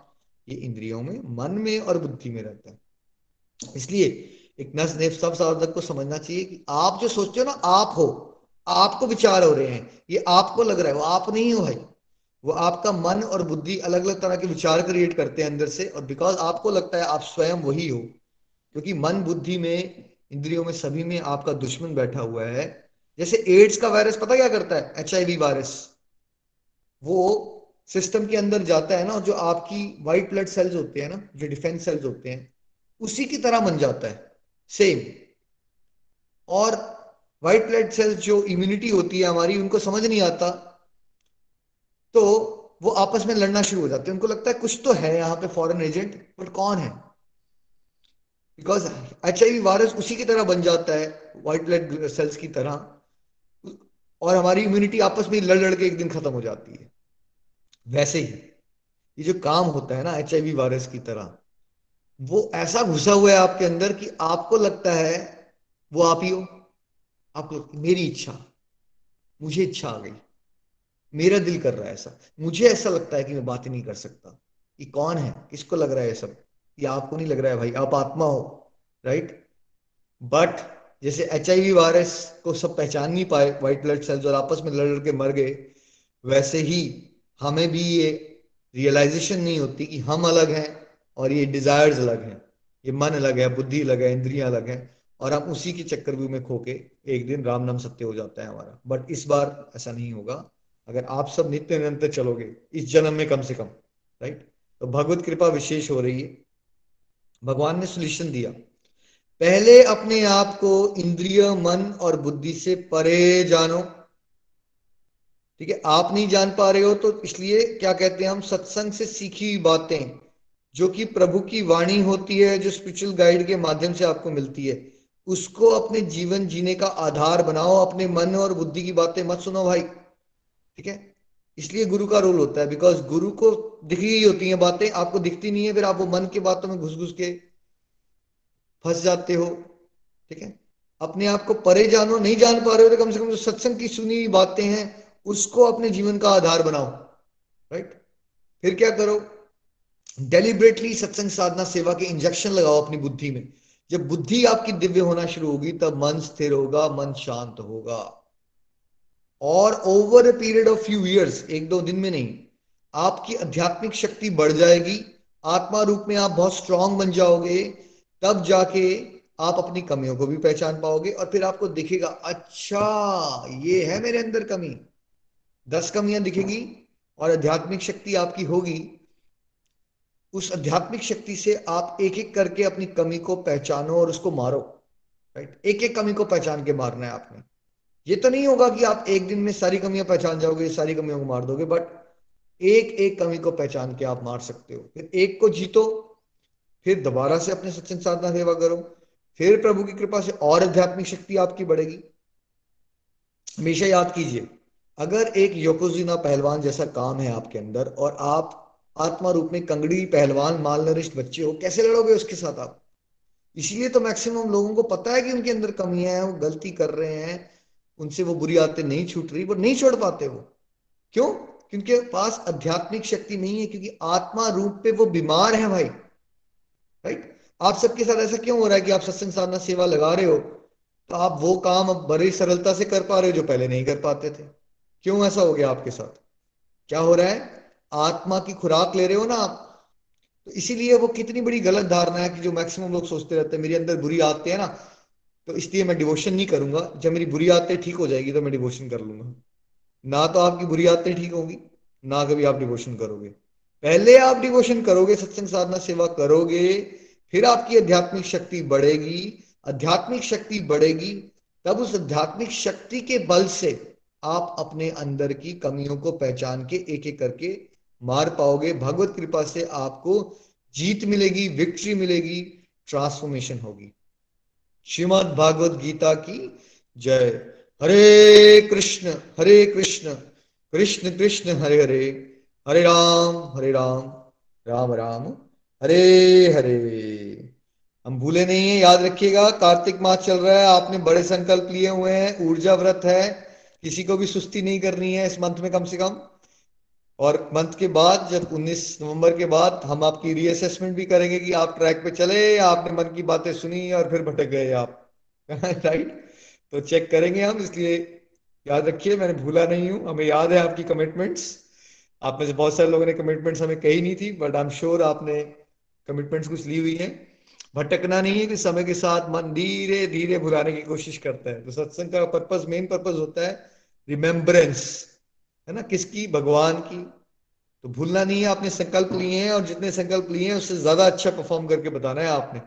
ये 0.49 0.55
इंद्रियों 0.55 1.01
में, 1.01 1.19
मन 1.25 1.51
में 1.51 1.79
और 1.79 1.97
बुद्धि 1.97 2.29
में 2.29 2.43
रहता 2.43 2.69
है। 2.69 2.79
इसलिए 3.75 4.29
एक 4.59 4.71
नस, 4.75 4.95
नेप, 4.95 5.11
सब 5.11 5.33
साधक 5.33 5.73
को 5.73 5.81
समझना 5.81 6.17
चाहिए 6.17 6.43
कि 6.43 6.65
आप 6.69 6.99
जो 7.01 7.07
सोचते 7.07 7.39
हो 7.39 7.45
ना, 7.45 7.51
आप 7.51 7.93
हो। 7.97 8.37
आपको 8.67 9.07
विचार 9.07 9.43
हो 9.43 9.53
रहे 9.53 9.67
हैं। 9.67 10.03
ये 10.09 10.23
आपको 10.27 10.63
लग 10.63 10.79
रहा 10.79 10.87
है, 10.87 10.93
वो 10.93 11.03
आप 11.03 11.33
नहीं 11.33 11.53
हो 11.53 11.61
भाई। 11.61 11.77
वो 12.45 12.51
आपका 12.51 12.91
मन 12.91 13.21
और 13.23 13.43
बुद्धि 13.43 13.77
अलग 13.79 14.05
अलग 14.05 14.21
तरह 14.21 14.35
के 14.35 14.47
विचार 14.47 14.81
क्रिएट 14.81 15.13
करते 15.13 15.43
हैं 15.43 15.49
अंदर 15.49 15.67
से 15.67 15.85
और 15.85 16.05
बिकॉज़ 16.05 16.37
आपको 16.37 16.71
लगता 16.71 16.97
है 16.97 17.03
आप 17.03 17.21
स्वयं 17.21 17.61
वही 17.61 17.87
हो, 17.87 17.99
क्योंकि 17.99 18.93
मन 18.93 19.21
बुद्धि 19.23 19.57
में, 19.57 20.09
इंद्रियों 20.31 20.63
में, 20.65 20.73
सभी 20.73 21.03
में 21.03 21.19
आपका 21.19 21.53
दुश्मन 21.53 21.95
बैठा 21.95 22.19
हुआ 22.19 22.45
है। 22.45 22.89
जैसे 23.19 23.43
एड्स 23.47 23.77
का 23.77 23.87
वायरस 23.87 24.17
पता 24.17 24.35
क्या 24.35 24.49
करता 24.49 24.75
है? 24.75 24.93
एचआईवी 24.97 25.37
वायरस 25.37 25.89
वो 27.03 27.51
सिस्टम 27.87 28.25
के 28.25 28.37
अंदर 28.37 28.63
जाता 28.63 28.97
है 28.97 29.07
ना, 29.07 29.19
जो 29.19 29.33
आपकी 29.33 29.97
व्हाइट 30.01 30.29
ब्लड 30.29 30.47
सेल्स 30.47 30.75
होते 30.75 31.01
हैं 31.01 31.09
ना, 31.09 31.21
जो 31.35 31.47
डिफेंस 31.47 31.85
सेल्स 31.85 32.05
होते 32.05 32.29
हैं, 32.29 32.53
उसी 33.01 33.25
की 33.25 33.37
तरह 33.37 33.59
बन 33.59 33.77
जाता 33.77 34.07
है। 34.07 34.31
सेम 34.69 35.01
और 36.49 36.75
व्हाइट 37.43 37.67
ब्लड 37.67 37.91
सेल्स 37.91 38.17
जो 38.17 38.43
इम्यूनिटी 38.43 38.89
होती 38.89 39.19
है 39.19 39.27
हमारी, 39.27 39.57
उनको 39.57 39.79
समझ 39.79 40.05
नहीं 40.05 40.21
आता 40.21 40.64
तो 42.15 42.21
वो 42.83 42.91
आपस 42.93 43.25
में 43.25 43.33
लड़ना 43.35 43.61
शुरू 43.61 43.81
हो 43.81 43.87
जाते 43.87 44.03
हैं। 44.03 44.11
उनको 44.11 44.27
लगता 44.27 44.49
है 44.49 44.59
कुछ 44.59 44.79
तो 44.83 44.93
है 44.93 45.15
यहाँ 45.17 45.35
पे 45.35 45.47
फॉरेन 45.49 45.81
एजेंट 45.81 46.15
बट 46.39 46.49
कौन 46.53 46.77
है? 46.77 46.89
बिकॉज़ 48.59 48.87
एच 49.25 49.43
आई 49.43 49.59
वायरस 49.59 49.93
उसी 49.95 50.15
की 50.15 50.25
तरह 50.25 50.43
बन 50.43 50.61
जाता 50.61 50.93
है 50.93 51.07
व्हाइट 51.37 51.63
ब्लड 51.63 52.07
सेल्स 52.09 52.37
की 52.37 52.47
तरह, 52.49 52.85
और 54.21 54.35
हमारी 54.35 54.61
इम्यूनिटी 54.63 54.99
आपस 55.01 55.27
में 55.29 55.39
लड़ 55.41 55.57
लड़ 55.57 55.73
के 55.75 55.85
एक 55.85 55.97
दिन 55.97 56.09
खत्म 56.09 56.31
हो 56.31 56.41
जाती 56.41 56.71
है। 56.71 56.91
वैसे 57.87 58.19
ही, 58.19 58.33
ये 59.17 59.23
जो 59.23 59.39
काम 59.39 59.65
होता 59.67 59.97
है 59.97 60.03
ना 60.03 60.15
एच 60.17 60.33
आई 60.33 60.41
वी 60.41 60.53
वायरस 60.53 60.87
की 60.87 60.99
तरह, 61.01 61.37
वो 62.19 62.49
ऐसा 62.55 62.83
घुसा 62.83 63.13
हुआ 63.13 63.31
है 63.31 63.37
आपके 63.37 63.65
अंदर 63.65 63.93
कि 63.93 64.09
आपको 64.21 64.57
लगता 64.57 64.91
है 64.93 65.15
वो 65.91 66.03
आप 66.03 66.23
ही 66.23 66.29
हो। 66.29 66.41
आपको 67.35 67.69
मेरी 67.77 68.05
इच्छा, 68.07 68.37
मुझे 69.41 69.63
इच्छा 69.63 69.89
आ 69.89 69.97
गई। 69.97 70.13
मेरा 71.15 71.39
दिल 71.39 71.59
कर 71.61 71.73
रहा 71.73 71.87
है 71.87 71.93
ऐसा। 71.93 72.19
मुझे 72.39 72.67
ऐसा 72.69 72.89
लगता 72.89 73.17
है 73.17 73.23
कि 73.23 73.33
मैं 73.33 73.45
बात 73.45 73.65
ही 73.65 73.71
नहीं 73.71 73.83
कर 73.83 73.93
सकता। 73.93 74.39
ये 74.79 74.85
कौन 74.85 75.17
है? 75.17 75.33
किसको 75.51 75.75
लग 75.75 75.91
रहा 75.91 76.03
है 76.03 76.13
सब? 76.13 76.35
ये 76.79 76.85
आपको 76.85 77.17
नहीं 77.17 77.27
लग 77.27 77.39
रहा 77.39 77.51
है 77.51 77.57
भाई? 77.57 77.71
आप 77.71 77.93
आत्मा 77.95 78.25
हो 78.25 78.71
राइट 79.05 79.43
बट 80.21 80.55
जैसे 81.03 81.23
एच 81.31 81.49
वायरस 81.49 82.41
को 82.43 82.53
सब 82.53 82.75
पहचान 82.77 83.11
नहीं 83.11 83.25
पाए 83.25 83.49
व्हाइट 83.51 83.81
ब्लड 83.81 84.01
सेल्स 84.01 84.25
और 84.25 84.33
आपस 84.33 84.61
में 84.65 84.71
लड़ 84.71 84.87
लड़ 84.87 85.03
के 85.03 85.11
मर 85.11 85.31
गए, 85.31 85.65
वैसे 86.25 86.57
ही 86.57 86.79
हमें 87.41 87.71
भी 87.71 87.81
ये 87.81 88.11
रियलाइजेशन 88.75 89.41
नहीं 89.41 89.59
होती 89.59 89.85
कि 89.85 89.99
हम 89.99 90.23
अलग 90.23 90.49
हैं 90.49 90.87
और 91.17 91.31
ये 91.31 91.45
डिजायर्स 91.45 91.97
अलग 91.97 92.23
हैं। 92.23 92.41
ये 92.85 92.91
मन 92.91 93.09
अलग 93.09 93.39
है, 93.39 93.55
बुद्धि 93.55 93.81
अलग 93.81 94.01
है, 94.01 94.11
इंद्रियाँ 94.11 94.49
अलग 94.49 94.69
हैं, 94.69 94.97
और 95.19 95.33
हम 95.33 95.43
उसी 95.43 95.73
के 95.73 95.83
चक्कर 95.83 96.15
में 96.15 96.43
खोके 96.43 96.71
एक 97.07 97.27
दिन 97.27 97.43
राम 97.43 97.63
नाम 97.63 97.77
सत्य 97.77 98.05
हो 98.05 98.13
जाता 98.13 98.41
है 98.41 98.47
हमारा। 98.47 98.79
बट 98.87 99.11
इस 99.11 99.25
बार 99.27 99.71
ऐसा 99.75 99.91
नहीं 99.91 100.13
होगा। 100.13 100.49
अगर 100.87 101.05
आप 101.09 101.29
सब 101.29 101.49
नित्य 101.51 101.77
निरंतर 101.77 102.11
चलोगे, 102.11 102.51
इस 102.73 102.85
जन्म 102.85 103.13
में 103.13 103.27
कम 103.29 103.41
से 103.41 103.53
कम 103.53 103.65
राइट 104.21 104.45
तो 104.81 104.87
भगवत 104.87 105.21
कृपा 105.25 105.47
विशेष 105.47 105.89
हो 105.91 105.99
रही 106.01 106.21
है। 106.21 106.37
भगवान 107.43 107.79
ने 107.79 107.85
सोल्यूशन 107.85 108.31
दिया। 108.31 108.49
पहले 109.41 109.81
अपने 109.83 110.23
आप 110.23 110.57
को 110.59 110.95
इंद्रिय, 110.97 111.49
मन 111.51 111.83
और 112.01 112.19
बुद्धि 112.21 112.53
से 112.53 112.75
परे 112.91 113.43
जानो। 113.43 113.81
ठीक 115.61 115.69
है, 115.69 115.81
आप 115.85 116.13
नहीं 116.13 116.27
जान 116.29 116.49
पा 116.49 116.69
रहे 116.71 116.81
हो 116.81 116.93
तो 116.93 117.21
इसलिए 117.21 117.65
क्या 117.73 117.93
कहते 117.93 118.23
हैं 118.23 118.31
हम, 118.31 118.41
सत्संग 118.41 118.91
से 118.91 119.05
सीखी 119.05 119.45
हुई 119.45 119.61
बातें, 119.63 120.19
जो 120.75 120.87
कि 120.87 121.05
प्रभु 121.05 121.39
की 121.39 121.61
वाणी 121.61 122.01
होती 122.01 122.37
है, 122.37 122.57
जो 122.59 122.71
स्पिरिचुअल 122.71 123.13
गाइड 123.13 123.45
के 123.47 123.55
माध्यम 123.55 123.93
से 123.93 124.05
आपको 124.05 124.31
मिलती 124.31 124.67
है, 124.67 124.81
उसको 125.27 125.69
अपने 125.69 126.01
जीवन 126.01 126.47
जीने 126.47 126.75
का 126.75 126.87
आधार 126.87 127.43
बनाओ, 127.43 127.75
अपने 127.85 128.07
मन 128.07 128.35
और 128.35 128.53
बुद्धि 128.53 128.83
की 128.83 128.91
बातें 128.93 129.23
मत 129.23 129.39
सुनो 129.39 129.63
भाई। 129.63 129.83
ठीक 130.77 130.87
है? 130.87 131.15
इसलिए 131.57 131.85
गुरु 131.85 132.07
का 132.07 132.19
रोल 132.19 132.37
होता 132.39 132.61
है 132.61 132.67
बिकॉज़ 132.67 133.01
गुरु 133.01 133.29
को 133.31 133.79
दिख 133.83 133.99
रही 133.99 134.23
होती 134.23 134.49
हैं 134.49 134.59
बातें, 134.59 134.89
आपको 134.91 135.19
दिखती 135.19 135.51
नहीं 135.51 135.65
है, 135.65 135.73
फिर 135.73 135.83
आप 135.83 135.97
वो 135.97 136.05
मन 136.05 136.25
की 136.25 136.39
बातों 136.39 136.69
में 136.69 136.77
घुस 136.79 136.93
घुस 136.93 137.13
के 137.13 137.31
फंस 138.85 139.01
जाते 139.01 139.33
हो, 139.33 139.45
ठीक 140.31 140.41
है? 140.41 140.59
अपने 141.01 141.25
आप 141.25 141.45
को 141.45 141.53
परे 141.53 141.87
जानो, 141.87 142.17
नहीं 142.17 142.35
जान 142.35 142.59
पा 142.65 142.75
रहे 142.75 142.83
हो 142.83 142.95
तो 142.95 143.03
कम 143.03 143.11
से 143.11 143.19
कम 143.19 143.29
जो 143.29 143.35
सत्संग 143.35 143.79
की 143.79 143.87
सुनी 143.87 144.15
हुई 144.15 144.27
बातें 144.27 144.63
हैं, 144.63 145.03
उसको 145.25 145.63
अपने 145.63 145.89
जीवन 145.89 146.17
का 146.17 146.29
आधार 146.29 146.63
बनाओ 146.63 146.85
राइट 146.85 148.01
फिर 148.63 148.75
क्या 148.75 148.89
करो? 148.89 149.21
डेलिबरेटली 150.19 150.93
सत्संग 150.93 151.29
साधना, 151.29 151.63
सेवा 151.63 151.93
के 151.93 152.05
इंजेक्शन 152.05 152.49
लगाओ 152.49 152.81
अपनी 152.81 152.97
बुद्धि 152.97 153.31
में। 153.31 153.47
जब 153.91 154.07
बुद्धि 154.07 154.43
आपकी 154.45 154.71
दिव्य 154.71 154.99
होना 154.99 155.25
शुरू 155.25 155.51
होगी, 155.51 155.71
तब 155.71 155.97
मन 156.03 156.19
स्थिर 156.19 156.51
होगा, 156.51 156.87
मन 156.89 157.13
शांत 157.13 157.59
होगा। 157.59 158.24
और 159.41 159.73
over 159.85 160.27
a 160.27 160.31
period 160.31 160.67
of 160.67 160.79
few 160.79 161.05
years 161.05 161.43
एक 161.49 161.67
दो 161.69 161.81
दिन 161.81 161.95
में 161.95 162.09
नहीं, 162.11 162.37
आपकी 162.93 163.35
आध्यात्मिक 163.35 163.93
शक्ति 163.93 164.29
बढ़ 164.31 164.51
जाएगी, 164.51 164.99
आत्मा 165.43 165.81
रूप 165.81 166.05
में 166.07 166.15
आप 166.15 166.31
बहुत 166.31 166.55
स्ट्रांग 166.55 166.97
बन 166.97 167.11
जाओगे, 167.11 167.63
तब 168.21 168.43
जाके 168.43 168.85
आप 169.39 169.55
अपनी 169.57 169.81
कमियों 169.81 170.15
को 170.15 170.27
भी 170.27 170.37
पहचान 170.37 170.79
पाओगे 170.81 171.11
और 171.11 171.29
फिर 171.31 171.43
आपको 171.43 171.67
दिखेगा 171.67 172.07
अच्छा 172.07 173.47
ये 173.63 173.83
है 173.85 173.99
मेरे 174.03 174.17
अंदर 174.17 174.43
कमी। 174.43 174.69
दस 175.67 175.89
कमियाँ 175.91 176.21
दिखेगी 176.23 176.61
और 177.19 177.31
आध्यात्मिक 177.31 177.81
शक्ति 177.81 178.15
आपकी 178.15 178.43
होगी। 178.43 178.79
उस 180.33 180.51
आध्यात्मिक 180.53 181.01
शक्ति 181.03 181.35
से 181.35 181.55
आप 181.69 181.97
एक 182.01 182.17
एक 182.17 182.33
करके 182.35 182.63
अपनी 182.63 182.85
कमी 182.85 183.17
को 183.17 183.35
पहचानो 183.35 183.97
और 183.97 184.09
उसको 184.09 184.31
मारो। 184.31 184.59
राइट 185.35 185.59
एक 185.65 185.83
एक 185.83 185.95
कमी 185.95 186.13
को 186.13 186.25
पहचान 186.25 186.63
के 186.65 186.73
मारना 186.73 187.05
है 187.05 187.11
आपने। 187.11 187.43
ये 188.07 188.15
तो 188.15 188.29
नहीं 188.29 188.47
होगा 188.47 188.67
कि 188.69 188.83
आप 188.83 189.05
एक 189.09 189.27
दिन 189.27 189.39
में 189.39 189.51
सारी 189.51 189.77
कमियाँ 189.77 190.05
पहचान 190.05 190.39
जाओगे, 190.39 190.69
सारी 190.69 190.95
कमियों 190.95 191.19
को 191.19 191.25
मार 191.25 191.45
दोगे 191.45 191.65
बट 191.65 191.87
एक 192.61 192.91
एक 192.99 193.19
कमी 193.19 193.37
को 193.37 193.51
पहचान 193.51 193.95
के 193.95 194.05
आप 194.05 194.23
मार 194.23 194.39
सकते 194.39 194.73
हो। 194.73 194.89
फिर 194.93 195.09
एक 195.13 195.39
को 195.41 195.49
जीतो, 195.49 195.83
फिर 196.85 197.01
दोबारा 197.01 197.37
से 197.37 197.51
अपने 197.51 197.71
सत्संग 197.71 197.99
साधना 197.99 198.31
सेवा 198.31 198.53
करो, 198.53 198.77
फिर 199.39 199.61
प्रभु 199.61 199.83
की 199.83 199.93
कृपा 199.93 200.19
से 200.21 200.31
और 200.31 200.63
आध्यात्मिक 200.63 201.07
शक्ति 201.07 201.37
आपकी 201.37 201.65
बढ़ेगी। 201.65 201.99
हमेशा 203.59 203.85
याद 203.85 204.13
कीजिए, 204.15 204.47
अगर 204.97 205.27
एक 205.27 205.55
योकोजिना 205.55 206.15
पहलवान 206.15 206.61
जैसा 206.61 206.85
काम 206.85 207.19
है 207.19 207.31
आपके 207.33 207.59
अंदर 207.59 207.87
और 207.87 208.15
आप 208.19 208.61
आत्मा 208.97 209.31
रूप 209.31 209.49
में 209.53 209.65
कंगड़ी 209.65 210.05
पहलवान 210.05 210.61
माल 210.61 210.89
नरिष्ट 210.89 211.15
बच्चे 211.17 211.43
हो, 211.43 211.51
कैसे 211.53 211.81
लड़ोगे 211.81 212.13
उसके 212.13 212.35
साथ 212.35 212.59
आप? 212.59 212.81
इसीलिए 213.57 213.89
तो 213.89 213.99
मैक्सिमम 213.99 214.51
लोगों 214.51 214.75
को 214.75 214.83
पता 214.83 215.13
है 215.13 215.21
कि 215.21 215.31
उनके 215.31 215.51
अंदर 215.51 215.71
कमियाँ 215.71 216.13
हैं, 216.13 216.21
वो 216.21 216.33
गलती 216.33 216.71
कर 216.71 216.89
रहे 216.89 217.15
हैं 217.15 217.54
उनसे 217.99 218.23
वो 218.23 218.35
बुरी 218.35 218.57
आदतें 218.57 218.83
नहीं 218.83 219.05
छूट 219.07 219.31
रही, 219.33 219.43
वो 219.43 219.55
नहीं 219.55 219.75
छोड़ 219.75 219.95
पाते 219.95 220.27
वो। 220.27 220.43
क्यों? 221.13 221.31
क्योंकि 221.69 221.99
पास 222.09 222.43
आध्यात्मिक 222.47 223.05
शक्ति 223.05 223.37
नहीं 223.37 223.59
है, 223.59 223.65
क्योंकि 223.65 223.97
आत्मा 224.01 224.47
रूप 224.47 224.79
पे 224.83 224.91
वो 224.91 225.05
बीमार 225.05 225.55
है 225.55 225.69
भाई। 225.69 225.83
राइट 225.83 227.31
आप 227.61 227.77
सबके 227.77 228.03
साथ 228.03 228.15
ऐसा 228.15 228.37
क्यों 228.37 228.59
हो 228.59 228.67
रहा 228.67 228.75
है 228.75 228.81
कि 228.81 228.91
आप 228.91 229.01
सत्संग 229.01 229.31
साधना 229.31 229.57
सेवा 229.57 229.85
लगा 229.85 230.13
रहे 230.13 230.25
हो 230.25 230.37
तो 231.09 231.15
आप 231.15 231.37
वो 231.41 231.55
काम 231.57 231.89
अब 231.89 232.05
बड़ी 232.07 232.29
सरलता 232.31 232.73
से 232.73 232.85
कर 232.85 233.03
पा 233.03 233.19
रहे 233.19 233.31
हो 233.31 233.35
जो 233.35 233.43
पहले 233.43 233.67
नहीं 233.67 233.85
कर 233.85 233.95
पाते 233.95 234.29
थे? 234.29 234.43
क्यों 235.03 235.25
ऐसा 235.25 235.41
हो 235.41 235.53
गया 235.53 235.69
आपके 235.69 235.91
साथ? 235.91 236.19
क्या 236.89 236.99
हो 236.99 237.13
रहा 237.15 237.27
है? 237.27 237.49
आत्मा 237.93 238.39
की 238.39 238.53
खुराक 238.53 238.95
ले 238.95 239.07
रहे 239.07 239.17
हो 239.17 239.25
ना 239.25 239.35
आप। 239.35 239.61
तो 240.45 240.51
इसीलिए 240.51 240.97
वो 240.97 241.07
कितनी 241.07 241.41
बड़ी 241.41 241.59
गलत 241.59 241.85
धारणा 241.85 242.17
है 242.17 242.29
कि 242.29 242.41
जो 242.41 242.51
मैक्सिमम 242.51 242.93
लोग 242.93 243.07
सोचते 243.07 243.35
रहते 243.35 243.55
हैं, 243.55 243.63
मेरे 243.63 243.75
अंदर 243.75 243.97
बुरी 243.97 244.19
आते 244.19 244.51
हैं 244.51 244.57
ना 244.57 244.67
तो 245.47 245.55
इसलिए 245.57 245.83
मैं 245.83 245.97
डिवोशन 245.97 246.33
नहीं 246.33 246.45
करूँगा। 246.47 246.91
जब 246.97 247.11
मेरी 247.11 247.25
बुरी 247.25 247.49
आदतें 247.49 247.81
ठीक 247.81 247.95
हो 247.95 248.07
जाएगी 248.07 248.31
तो 248.31 248.41
मैं 248.41 248.51
डिवोशन 248.51 248.89
कर 248.89 249.01
लूँगा। 249.01 249.33
ना 250.05 250.25
तो 250.27 250.39
आपकी 250.39 250.65
बुरी 250.65 250.85
आदतें 250.87 251.15
ठीक 251.15 251.33
होंगी, 251.33 251.57
ना 252.03 252.23
कभी 252.25 252.43
आप 252.43 252.59
डिवोशन 252.59 252.95
करोगे। 252.95 253.29
पहले 253.83 254.17
आप 254.17 254.37
डिवोशन 254.37 254.81
करोगे, 254.81 255.15
सत्संग 255.15 255.47
साधना 255.47 255.77
सेवा 255.77 256.07
करोगे, 256.13 256.81
फिर 257.33 257.45
आपकी 257.45 257.77
आध्यात्मिक 257.77 258.25
शक्ति 258.25 258.61
बढ़ेगी। 258.63 259.43
आध्यात्मिक 259.65 260.23
शक्ति 260.23 260.59
बढ़ेगी, 260.61 261.13
तब 261.65 261.79
उस 261.79 261.95
आध्यात्मिक 261.95 262.51
शक्ति 262.51 262.99
के 263.01 263.17
बल 263.25 263.47
से 263.47 263.71
आप 264.23 264.55
अपने 264.59 264.89
अंदर 264.89 265.33
की 265.33 265.53
कमियों 265.59 265.97
को 265.97 266.11
पहचान 266.13 266.65
के 266.65 266.75
एक 266.87 267.05
एक 267.07 267.19
करके 267.19 267.49
मार 268.01 268.29
पाओगे। 268.29 268.73
भगवत 268.75 269.13
कृपा 269.15 269.43
से 269.43 269.63
आपको 269.73 270.15
जीत 270.75 271.05
मिलेगी 271.05 271.47
विक्ट्री 271.47 271.93
मिलेगी 271.95 272.41
ट्रांसफॉर्मेशन 272.87 273.59
होगी। 273.59 273.91
श्रीमद 274.87 275.33
भागवत 275.37 275.71
गीता 275.81 276.13
की 276.13 276.59
जय। 276.97 277.27
हरे 277.81 278.61
कृष्ण 278.61 279.13
हरे 279.39 279.65
कृष्ण 279.65 280.13
कृष्ण 280.73 281.09
कृष्ण, 281.09 281.51
हरे 281.51 281.81
हरे 281.83 282.05
हरे 282.67 282.81
राम 282.81 283.37
हरे 283.57 283.71
राम 283.71 284.01
राम 284.65 284.93
राम, 284.93 285.23
हरे 285.83 286.53
हरे। 286.53 287.49
हम 288.05 288.19
भूले 288.19 288.45
नहीं 288.45 288.69
है, 288.69 288.77
याद 288.77 289.03
रखिएगा, 289.03 289.49
कार्तिक 289.49 290.01
मास 290.01 290.17
चल 290.17 290.37
रहा 290.37 290.59
है, 290.59 290.65
आपने 290.65 290.97
बड़े 290.97 291.23
संकल्प 291.23 291.67
लिए 291.71 291.89
हुए 291.89 292.11
हैं, 292.11 292.47
ऊर्जा 292.47 292.75
व्रत 292.75 293.01
है, 293.05 293.23
किसी 293.83 294.03
को 294.03 294.17
भी 294.17 294.27
सुस्ती 294.27 294.61
नहीं 294.61 294.79
करनी 294.79 295.13
है 295.13 295.27
इस 295.27 295.39
मंथ 295.39 295.59
में 295.59 295.71
कम 295.71 295.83
से 295.83 295.97
कम। 295.97 296.21
और 297.19 297.49
मंथ 297.53 297.73
के 297.79 297.87
बाद, 297.87 298.27
जब 298.31 298.49
19 298.53 298.97
नवंबर 299.01 299.37
के 299.37 299.45
बाद 299.45 299.81
हम 299.85 300.03
आपकी 300.03 300.33
रीअसेसमेंट 300.33 300.95
भी 300.95 301.05
करेंगे 301.05 301.39
कि 301.39 301.51
आप 301.51 301.77
ट्रैक 301.77 302.03
पे 302.03 302.11
चले 302.11 302.57
आपने 302.57 302.91
मन 302.91 303.03
की 303.03 303.23
बातें 303.23 303.53
सुनी 303.53 303.91
और 303.91 304.09
फिर 304.09 304.21
भटक 304.21 304.45
गए 304.45 304.71
आप। 304.71 305.13
राइट 305.51 306.25
तो 306.71 306.79
चेक 306.79 307.11
करेंगे 307.11 307.41
हम, 307.41 307.57
इसलिए 307.57 308.21
याद 308.67 308.87
रखिए, 308.87 309.15
मैंने 309.17 309.33
भूला 309.33 309.65
नहीं 309.65 309.89
हूँ। 309.89 310.09
हमें 310.09 310.25
याद 310.25 310.51
है 310.51 310.59
आपकी 310.59 310.83
कमिटमेंट्स 310.83 311.65
आप 312.23 312.37
में 312.39 312.47
से 312.47 312.53
बहुत 312.53 312.77
सारे 312.77 312.89
लोगों 312.89 313.05
ने 313.05 313.13
कमिटमेंट्स 313.13 313.61
हमें 313.61 313.79
कही 313.79 314.01
नहीं 314.01 314.15
थी 314.15 314.31
बट 314.31 314.55
आई 314.55 314.61
एम 314.61 314.69
श्योर 314.69 315.01
आपने 315.01 315.43
कमिटमेंट्स 316.07 316.47
कुछ 316.47 316.65
ली 316.65 316.77
हुई 316.77 316.95
है। 316.95 317.27
भटकना 317.75 318.21
नहीं 318.21 318.39
है 318.39 318.45
कि 318.45 318.57
समय 318.57 318.83
के 318.83 318.93
साथ 318.93 319.29
मन 319.29 319.53
धीरे 319.53 320.07
धीरे 320.07 320.37
भुलाने 320.37 320.71
की 320.71 320.81
कोशिश 320.81 321.17
करता 321.17 321.49
है। 321.49 321.65
तो 321.65 321.71
सत्संग 321.71 322.09
का 322.09 322.25
पर्पज 322.25 322.65
मेन 322.65 322.87
पर्पज 322.87 323.19
होता 323.19 323.47
है 323.47 323.69
रिमेम्बरेंस 324.09 325.14
है 325.67 325.75
ना, 325.75 325.81
किसकी? 325.81 326.27
भगवान 326.27 326.79
की। 326.79 326.97
तो 327.83 327.89
भूलना 327.89 328.23
नहीं 328.23 328.41
है, 328.41 328.47
आपने 328.47 328.69
संकल्प 328.69 329.11
लिए 329.11 329.43
हैं 329.43 329.51
और 329.51 329.61
जितने 329.61 329.91
संकल्प 329.91 330.27
लिए 330.31 330.49
हैं, 330.49 330.55
उससे 330.55 330.75
ज़्यादा 330.75 331.05
अच्छा 331.05 331.31
परफॉर्म 331.31 331.67
करके 331.67 331.89
बताना 331.89 332.21
है 332.21 332.27
आपने। 332.27 332.61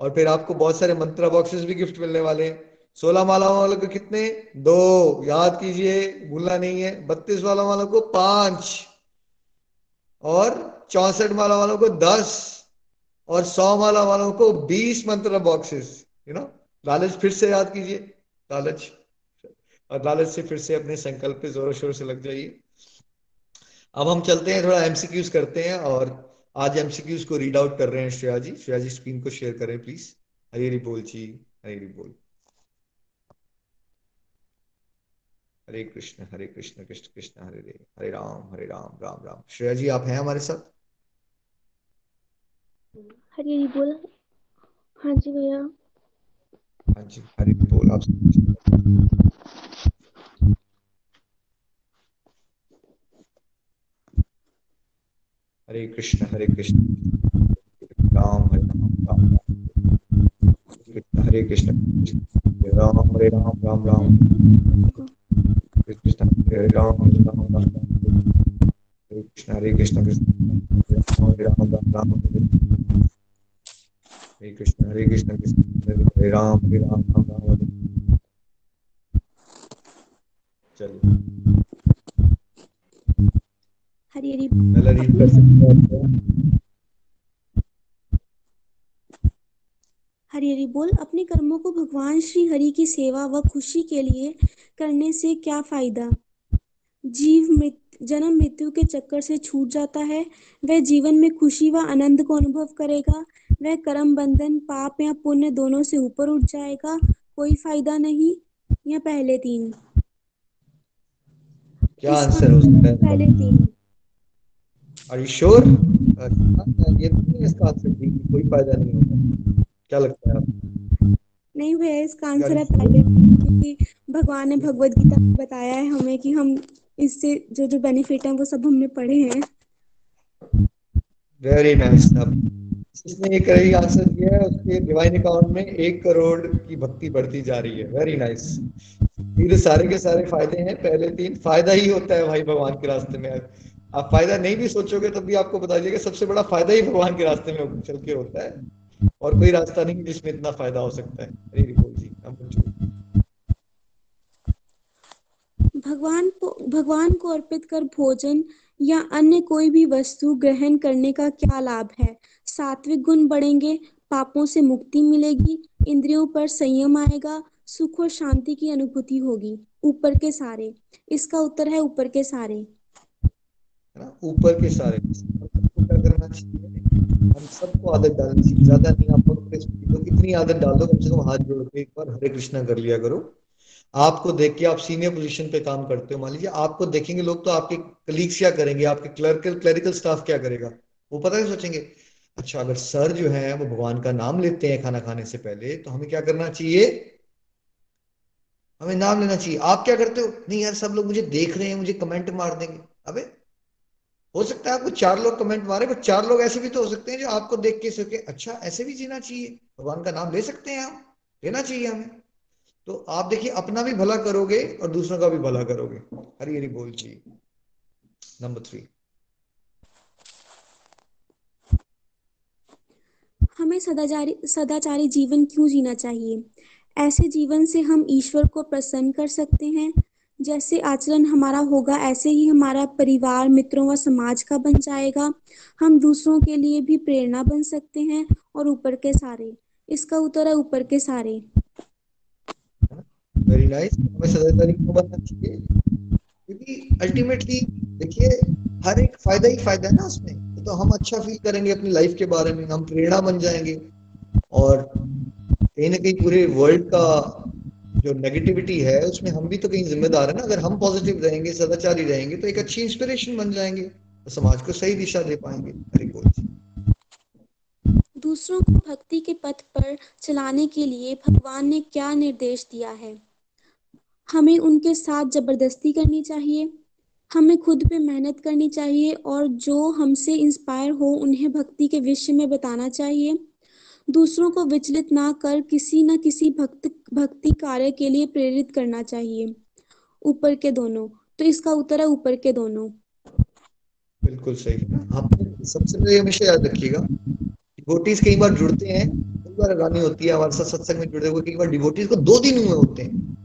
और 0.00 0.10
फिर 0.10 0.28
आपको 0.28 0.54
बहुत 0.54 0.78
सारे 0.78 0.94
मंत्रा 0.94 1.28
बॉक्सेस 1.28 1.64
भी 1.64 1.74
गिफ्ट 1.74 1.98
मिलने 1.98 2.20
वाले 2.20 2.44
हैं। 2.44 2.70
सोलह 2.94 3.24
माला 3.24 3.48
वालों 3.48 3.76
को 3.76 3.86
कितने? 3.86 4.28
दो। 4.56 5.24
याद 5.24 5.60
कीजिए, 5.60 6.28
भूलना 6.30 6.58
नहीं 6.58 6.82
है। 6.82 7.06
बत्तीस 7.06 7.42
वाला 7.42 7.62
वालों 7.62 7.86
को 7.86 8.00
पाँच। 8.00 8.86
और 10.22 10.86
चौसठ 10.90 11.32
माला 11.32 11.56
वालों 11.56 11.78
को 11.78 11.88
दस। 11.88 12.64
और 13.28 13.44
सौ 13.44 13.76
माला 13.76 14.02
वालों 14.02 14.32
को 14.32 14.52
बीस 14.52 15.08
मंत्र 15.08 15.38
बॉक्सेस 15.38 16.06
यू 16.28 16.34
नो 16.34 16.50
लालच 16.86 17.10
फिर 17.10 17.32
से 17.32 17.50
याद 17.50 17.72
कीजिए। 17.72 17.98
लालच। 18.50 18.90
लालच 19.92 20.28
से 20.28 20.42
फिर 20.42 20.58
से 20.58 20.74
अपने 20.74 20.96
संकल्प 20.96 21.38
पे 21.42 21.50
जोरों 21.50 21.72
शोर 21.72 21.92
से 21.92 22.04
लग 22.04 22.22
जाइए। 22.22 22.60
अब 23.94 24.08
हम 24.08 24.20
चलते 24.20 24.54
हैं 24.54 24.64
थोड़ा 24.64 24.84
एमसीक्यूज 24.84 25.28
करते 25.28 25.62
हैं 25.62 25.78
और 25.78 26.30
आज 26.56 26.78
एमसीक्यूज 26.78 27.24
को 27.24 27.36
रीड 27.36 27.56
आउट 27.56 27.78
कर 27.78 27.88
रहे 27.88 28.02
हैं 28.02 28.10
श्रेया 28.10 28.38
जी 28.38 28.56
श्रेया 28.56 28.78
जी 28.80 28.90
स्क्रीन 28.90 29.20
को 29.22 29.30
शेयर 29.30 29.58
करें 29.58 29.78
प्लीज़ 29.82 30.14
हरी 30.54 30.78
बोल 30.78 31.02
जी 31.02 31.40
हरी 31.66 31.86
बोल। 31.86 32.14
हरे 35.68 35.84
कृष्ण 35.84 36.26
हरे 36.32 36.46
कृष्ण 36.46 36.84
कृष्ण 36.84 37.08
कृष्ण 37.14 37.44
हरे 37.44 37.58
हरे 37.58 37.78
हरे 37.98 38.10
राम 38.10 38.54
हरे 38.54 38.66
राम 38.66 38.98
राम 39.02 39.26
राम। 39.26 39.42
श्रेया 39.48 39.74
जी 39.74 39.88
आप 39.88 40.04
हैं 40.06 40.18
हमारे 40.18 40.40
साथ? 40.40 40.56
हरे 42.96 43.56
हरी 43.56 43.66
बोल। 43.66 44.08
हाँ 45.04 45.14
जी 45.14 45.32
भैया। 45.32 45.58
हाँ 46.88 47.04
जी 47.04 47.20
हरे 47.40 47.52
बोल। 47.52 47.90
आप 47.90 48.00
हरे 55.70 55.86
कृष्ण 55.86 56.26
हरे 56.26 56.46
कृष्ण। 56.46 56.78
हरे 61.20 61.42
कृष्ण 61.42 61.70
राम, 62.78 63.00
हरे 63.00 63.28
राम 63.28 63.60
राम 63.64 63.86
राम। 63.86 64.16
कृष्ण, 65.92 66.28
हरे 66.28 66.68
कृष्ण 66.68 67.20
हरे 69.54 69.72
कृष्ण 69.72 70.04
कृष्ण। 70.04 70.24
हरे 74.42 74.50
कृष्ण 74.50 74.90
हरे 74.90 75.04
कृष्ण 75.04 75.36
कृष्ण। 75.36 75.62
राम, 76.18 76.58
हरे 76.58 76.78
राम 76.78 77.00
राम 77.00 77.24
राम। 77.30 77.56
चलिए। 80.78 81.69
हरी 84.20 84.32
हरी 84.32 84.48
पहला 84.48 84.90
रीड 84.90 85.18
कर 85.18 85.28
सकते 85.28 85.96
हैं? 85.96 86.60
हरी 90.32 90.52
हरी 90.52 90.66
बोल 90.66 90.90
अपने 91.00 91.24
कर्मों 91.24 91.58
को 91.58 91.72
भगवान 91.72 92.20
श्री 92.20 92.46
हरि 92.46 92.70
की 92.70 92.86
सेवा 92.86 93.26
व 93.26 93.40
खुशी 93.40 93.82
के 93.82 94.02
लिए 94.02 94.34
करने 94.78 95.12
से 95.12 95.34
क्या 95.34 95.62
फ़ायदा? 95.62 96.10
जीव 97.06 97.50
मृत 97.50 97.78
जन्म 98.02 98.36
मृत्यु 98.36 98.70
के 98.70 98.82
चक्कर 98.82 99.20
से 99.20 99.38
छूट 99.38 99.68
जाता 99.68 100.00
है। 100.00 100.26
वह 100.64 100.80
जीवन 100.80 101.14
में 101.14 101.34
खुशी 101.34 101.70
व 101.70 101.76
आनंद 101.76 102.24
को 102.24 102.34
अनुभव 102.34 102.66
करेगा। 102.66 103.24
वह 103.62 103.76
कर्म 103.76 104.14
बंधन 104.14 104.58
पाप 104.58 105.00
या 105.00 105.12
पुण्य 105.12 105.50
दोनों 105.50 105.82
से 105.82 105.96
ऊपर 105.96 106.28
उठ 106.28 106.42
जाएगा। 106.42 106.98
कोई 107.36 107.54
फ़ायदा 107.54 107.98
नहीं। 107.98 108.36
या 108.86 108.98
पहले 108.98 109.38
तीन। 109.38 109.74
क्या 111.84 112.14
आंसर 112.14 112.50
हो 112.52 112.60
सकता 112.60 112.88
है? 112.88 112.96
पहले 112.96 113.26
तीन। 113.26 113.66
आर 115.12 115.18
यू 115.18 115.26
श्योर 115.26 115.64
ये 117.00 117.08
तो 117.08 117.16
नहीं 117.16 117.44
इसका 117.44 117.66
आंसर 117.66 117.88
है, 117.88 118.10
कोई 118.32 118.42
फ़ायदा 118.42 118.72
नहीं 118.72 118.92
होगा। 118.92 119.62
क्या 119.88 119.98
लगता 119.98 120.30
है 120.30 120.36
आपको? 120.36 121.14
नहीं 121.54 121.74
भैया 121.76 122.02
इसका 122.02 122.28
आंसर 122.28 122.56
है 122.56 122.64
पहले 122.64 123.00
क्योंकि 123.00 123.76
भगवान 124.10 124.48
ने 124.48 124.56
भगवत 124.56 124.98
गीता 124.98 125.20
में 125.20 125.32
बताया 125.34 125.72
है 125.74 125.86
हमें 125.88 126.18
कि 126.18 126.32
हम 126.32 126.56
इससे 126.98 127.34
जो 127.52 127.66
जो 127.66 127.78
बेनिफिट 127.80 128.26
है 128.26 128.32
वो 128.32 128.44
सब 128.44 128.66
हमने 128.66 128.86
पढ़े 128.98 129.16
हैं। 129.20 129.40
वेरी 131.42 131.74
नाइस 131.74 132.04
अब 132.16 132.34
जिसने 132.96 133.34
ये 133.34 133.40
करेक्ट 133.40 133.74
आंसर 133.76 134.04
दिया 134.06 134.34
है 134.34 134.40
उसके 134.40 134.78
डिवाइन 134.80 135.18
अकाउंट 135.20 135.48
में 135.48 135.64
एक 135.64 136.02
करोड़ 136.04 136.40
की 136.46 136.76
भक्ति 136.76 137.10
बढ़ती 137.10 137.42
जा 137.42 137.58
रही 137.58 137.78
है। 137.78 137.86
वेरी 137.88 138.16
नाइस 138.16 138.44
फिर 139.36 139.56
सारे 139.58 139.88
के 139.88 139.98
सारे 139.98 140.24
फ़ायदे 140.26 140.58
हैं 140.60 140.74
पहले 140.82 141.10
तीन। 141.12 141.34
फ़ायदा 141.44 141.72
ही 141.72 141.88
होता 141.88 142.14
है 142.14 142.26
भाई 142.26 142.42
भगवान 142.44 142.74
के 142.74 142.86
रास्ते 142.86 143.18
में। 143.18 143.30
आप 143.94 144.08
फ़ायदा 144.12 144.36
नहीं 144.38 144.56
भी 144.56 144.68
सोचोगे 144.68 145.08
तब 145.08 145.20
भी 145.20 145.34
आपको 145.34 145.60
बता 145.60 145.78
दीजिएगा 145.78 145.98
सबसे 145.98 146.26
बड़ा 146.26 146.42
फ़ायदा 146.42 146.72
ही 146.72 146.82
भगवान 146.82 147.16
के 147.16 147.24
रास्ते 147.24 147.52
में 147.52 147.80
चल 147.80 147.96
के 147.96 148.12
होता 148.12 148.44
है। 148.44 148.80
और 149.22 149.38
कोई 149.38 149.50
रास्ता 149.50 149.84
नहीं 149.84 150.04
जिसमें 150.04 150.34
इतना 150.34 150.50
फ़ायदा 150.50 150.80
हो 150.80 150.90
सकता 150.90 151.22
है। 151.22 151.30
हरी 151.30 151.62
हरी 151.62 151.94
जी 151.94 152.10
पूछो। 152.26 152.62
भगवान 155.90 156.30
को 156.30 156.66
भगवान 156.68 157.12
को 157.12 157.28
अर्पित 157.28 157.64
कर 157.64 157.84
भोजन 157.84 158.44
या 158.80 159.08
अन्य 159.12 159.40
कोई 159.40 159.70
भी 159.70 159.84
वस्तु 159.84 160.34
ग्रहण 160.34 160.76
करने 160.76 161.12
का 161.12 161.28
क्या 161.30 161.60
लाभ 161.60 161.88
है? 162.00 162.18
सात्विक 162.46 163.02
गुण 163.02 163.26
बढ़ेंगे, 163.26 163.80
पापों 164.10 164.46
से 164.46 164.60
मुक्ति 164.60 165.02
मिलेगी, 165.02 165.68
इंद्रियों 165.88 166.26
पर 166.26 166.46
संयम 166.48 166.96
आएगा, 166.96 167.42
सुख 167.66 168.00
और 168.00 168.08
शांति 168.08 168.54
की 168.54 168.70
अनुभूति 168.70 169.18
होगी। 169.18 169.60
ऊपर 169.84 170.14
के 170.14 170.32
सारे। 170.32 170.74
इसका 171.08 171.40
उत्तर 171.40 171.68
है 171.68 171.78
ऊपर 171.78 172.08
के 172.08 172.24
सारे। 172.24 172.66
ना 174.00 174.12
ऊपर 174.24 174.60
के 174.60 174.70
सारे 174.70 174.98
करना 174.98 176.28
चाहिए? 176.28 176.80
हम 177.30 177.46
सबको 177.52 177.90
आदत 177.90 178.16
डालनी 178.18 178.42
चाहिए। 178.42 178.64
ज़्यादा 178.64 178.90
नहीं, 178.90 179.08
आप 179.08 179.28
तो 179.92 180.02
कितनी 180.04 180.32
आदत 180.34 180.56
डाल 180.56 180.74
दो, 180.74 180.86
कम 180.86 180.98
से 180.98 181.10
कम 181.10 181.20
हाथ 181.28 181.38
जोड़ 181.38 181.62
के 181.64 181.80
एक 181.80 181.88
बार 181.96 182.10
हरे 182.10 182.28
कृष्णा 182.28 182.62
कर 182.64 182.78
लिया 182.78 182.98
करो। 182.98 183.18
आपको 183.94 184.32
देख 184.32 184.56
के 184.56 184.64
आप 184.66 184.78
सीनियर 184.78 185.14
पोजीशन 185.14 185.48
पे 185.50 185.60
काम 185.60 185.84
करते 185.86 186.14
हो। 186.14 186.20
मान 186.20 186.32
लीजिए 186.32 186.50
आपको 186.56 186.86
देखेंगे 186.88 187.22
लोग 187.22 187.44
तो 187.44 187.50
आपके 187.50 187.76
कलीग्स 187.76 188.38
क्या 188.38 188.50
करेंगे? 188.50 188.84
आपके 188.84 189.08
क्लर्कल 189.10 189.58
क्लरिकल 189.60 189.92
स्टाफ 189.92 190.24
क्या 190.26 190.38
करेगा? 190.38 190.70
वो 191.12 191.18
पता 191.18 191.36
है 191.36 191.46
सोचेंगे। 191.46 191.78
अच्छा 192.38 192.60
अगर 192.60 192.74
सर 192.76 193.12
जो 193.12 193.28
है, 193.28 193.52
वो 193.54 193.66
भगवान 193.66 194.00
का 194.02 194.12
नाम 194.12 194.40
लेते 194.40 194.68
हैं 194.68 194.82
खाना 194.82 195.00
खाने 195.00 195.24
से 195.24 195.38
पहले 195.38 195.76
तो 195.76 195.90
हमें 195.90 196.08
क्या 196.08 196.20
करना 196.20 196.48
चाहिए? 196.50 196.86
हमें 198.80 198.94
नाम 198.96 199.20
लेना 199.20 199.36
चाहिए। 199.36 199.58
आप 199.58 199.84
क्या 199.84 199.96
करते 199.96 200.20
हो? 200.20 200.28
नहीं 200.48 200.60
यार, 200.62 200.74
सब 200.74 200.92
लोग 200.94 201.06
मुझे 201.06 201.22
देख 201.30 201.56
रहे 201.58 201.68
हैं, 201.68 201.76
मुझे 201.76 201.92
कमेंट 201.94 202.30
मार 202.32 202.58
देंगे। 202.58 202.78
अबे 203.06 203.20
हो 204.34 204.44
सकता 204.44 204.70
है 204.70 204.76
आपको 204.76 204.90
चार 204.90 205.22
लोग 205.22 205.38
कमेंट 205.38 205.64
मारे 205.64 205.86
पर 205.86 205.94
चार 205.94 206.26
लोग 206.26 206.40
ऐसे 206.40 206.60
भी 206.60 206.68
तो 206.68 206.84
हो 206.84 206.90
सकते 206.90 207.12
हैं 207.12 207.18
जो 207.18 207.28
आपको 207.28 207.56
देख 207.56 207.80
के 207.82 207.90
सके 207.90 208.16
अच्छा 208.16 208.52
ऐसे 208.52 208.84
भी 208.84 208.92
जीना 208.92 209.18
चाहिए। 209.18 209.58
भगवान 209.80 210.02
का 210.02 210.10
नाम 210.10 210.32
ले 210.32 210.42
सकते 210.42 210.70
हैं 210.70 210.84
आप, 210.84 211.16
लेना 211.44 211.62
चाहिए 211.62 211.86
हमें। 211.86 212.10
तो 212.86 213.04
आप 213.08 213.24
देखिए, 213.24 213.50
अपना 213.50 213.82
भी 213.82 213.92
भला 213.94 214.16
करोगे 214.16 214.78
और 214.82 214.90
दूसरों 214.90 215.18
का 215.18 215.28
भी 215.28 215.38
भला 215.38 215.62
करोगे। 215.62 215.96
हरी 216.16 216.56
हरी 216.56 216.68
बोल 216.68 216.90
जी। 216.90 217.22
नंबर 218.42 218.60
थ्री 218.60 218.88
हमें 223.58 223.78
सदाचारी 223.78 224.36
सदाचारी 224.44 225.08
जीवन 225.08 225.44
क्यों 225.44 225.68
जीना 225.68 225.94
चाहिए? 225.94 226.44
ऐसे 226.98 227.28
जीवन 227.28 227.66
से 227.66 227.80
हम 227.80 228.06
ईश्वर 228.10 228.48
को 228.48 228.62
प्रसन्न 228.62 229.12
कर 229.12 229.26
सकते 229.26 229.66
हैं 229.66 229.92
जैसे 230.42 230.80
आचरण 230.80 231.24
हमारा 231.24 231.58
होगा, 231.58 231.96
ऐसे 231.96 232.30
ही 232.30 232.46
हमारा 232.46 232.84
परिवार 232.84 233.48
मित्रों 233.48 233.88
व 233.88 233.96
समाज 233.96 234.42
का 234.42 234.58
बन 234.58 234.72
जाएगा। 234.72 235.34
हम 235.80 236.00
दूसरों 236.00 236.40
के 236.40 236.56
लिए 236.56 236.80
भी 236.80 236.96
प्रेरणा 236.96 237.42
बन 237.42 237.62
सकते 237.62 238.00
हैं 238.00 238.26
और 238.54 238.68
ऊपर 238.68 238.94
के 238.94 239.12
सारे। 239.12 239.56
इसका 239.88 240.18
उत्तर 240.18 240.46
है 240.46 240.54
ऊपर 240.54 240.82
के 240.82 241.00
सारे। 241.00 241.44
वेरी 243.38 243.66
नाइस 243.66 243.90
हमें 243.98 244.28
सदाचारी 244.28 244.72
क्यों 244.72 244.94
बनना 244.94 245.16
चाहिए। 245.16 245.66
क्योंकि 246.46 246.98
अल्टीमेटली 247.02 247.60
देखिए, 247.70 248.40
हर 248.84 249.00
एक 249.00 249.16
फ़ायदा 249.18 249.48
ही 249.48 249.56
फ़ायदा 249.56 249.88
है 249.88 249.94
ना 249.94 250.06
उसमें। 250.06 250.64
तो 250.64 250.72
हम 250.72 250.90
अच्छा 250.90 251.18
फील 251.18 251.36
करेंगे 251.36 251.70
अपनी 251.70 251.90
लाइफ 251.90 252.14
के 252.14 252.26
बारे 252.26 252.52
में, 252.52 252.64
हम 252.64 252.84
प्रेरणा 252.84 253.20
बन 253.20 253.38
जाएँगे। 253.38 253.80
और 254.52 254.92
कहीं 255.62 255.90
ना 255.90 255.96
कहीं 255.96 256.14
पूरे 256.14 256.46
वर्ल्ड 256.46 256.82
का 256.84 257.44
जो 258.04 258.12
नेगेटिविटी 258.12 258.78
है, 258.80 259.00
उसमें 259.06 259.30
हम 259.30 259.48
भी 259.48 259.56
तो 259.56 259.68
कहीं 259.68 259.84
जिम्मेदार 259.84 260.30
है 260.30 260.36
ना। 260.36 260.42
अगर 260.42 260.58
हम 260.58 260.78
पॉजिटिव 260.78 261.24
रहेंगे, 261.24 261.52
सदाचारी 261.52 262.04
रहेंगे 262.04 262.36
तो 262.36 262.48
एक 262.48 262.58
अच्छी 262.58 262.82
इंस्पिरेशन 262.82 263.36
बन 263.36 263.52
जाएँगे 263.52 263.82
तो 263.82 264.30
समाज 264.30 264.62
को 264.62 264.72
सही 264.72 264.94
दिशा 264.94 265.22
दे 265.22 265.36
पाएँगे। 265.36 265.72
दूसरों 268.18 268.60
को 268.60 268.72
भक्ति 268.72 269.20
के 269.20 269.34
पथ 269.34 269.60
पर 269.74 269.96
चलाने 270.22 270.66
के 270.66 270.86
लिए 270.86 271.14
भगवान 271.28 271.66
ने 271.66 271.80
क्या 271.80 272.14
निर्देश 272.14 272.66
दिया 272.72 272.90
है? 272.90 273.22
हमें 274.32 274.58
उनके 274.58 274.94
साथ 274.94 275.30
ज़बरदस्ती 275.30 275.92
करनी 275.92 276.22
चाहिए, 276.22 276.72
हमें 277.32 277.58
खुद 277.58 277.88
पे 277.88 277.98
मेहनत 277.98 278.40
करनी 278.40 278.68
चाहिए, 278.68 279.12
और 279.12 279.46
जो 279.46 279.90
हमसे 279.90 280.34
इंस्पायर 280.34 280.90
हो, 280.90 281.12
उन्हें 281.14 281.52
भक्ति 281.52 281.88
के 281.88 282.00
विषय 282.00 282.32
में 282.32 282.48
बताना 282.50 282.88
चाहिए। 282.88 283.38
दूसरों 284.10 284.50
को 284.50 284.64
विचलित 284.64 285.12
ना 285.12 285.32
कर, 285.32 285.60
किसी 285.60 286.02
न 286.02 286.16
किसी 286.16 286.50
भक्त 286.50 286.86
भक्ति 287.14 287.50
कार्य 287.50 287.90
के 287.90 288.08
लिए 288.08 288.26
प्रेरित 288.26 288.70
करना 288.74 289.02
चाहिए। 289.02 289.54
ऊपर 290.22 290.54
के 290.54 290.72
दोनों। 290.72 291.08
तो 291.38 291.44
इसका 291.44 291.72
उत्तर 291.72 292.00
है 292.00 292.06
ऊपर 292.06 292.36
के 292.36 292.52
दोनों। 292.52 292.90
बिल्कुल 294.24 294.54
सही 294.54 294.74
आप। 295.14 295.30
सबसे 295.62 295.98
पहले 295.98 296.18
हमेशा 296.18 296.44
याद 296.44 296.66
रखिएगा 296.66 297.06
डिवोटीज 297.80 298.20
कई 298.20 298.36
बार 298.36 298.54
जुड़ते 298.54 298.86
हैं, 298.86 299.08
कई 299.44 299.54
बार 299.54 299.76
रानी 299.76 300.00
होती 300.00 300.26
है, 300.26 300.32
हमारे 300.32 300.52
साथ 300.52 300.64
सत्संग 300.64 300.98
में 300.98 301.10
जुड़े 301.10 301.28
हुए, 301.28 301.40
कई 301.40 301.56
बार 301.56 301.68
डिवोटीज 301.68 302.06
को 302.06 302.16
दो 302.16 302.40
दिन 302.40 302.58
हुए 302.58 302.76
होते 302.76 303.02
हैं। 303.02 303.36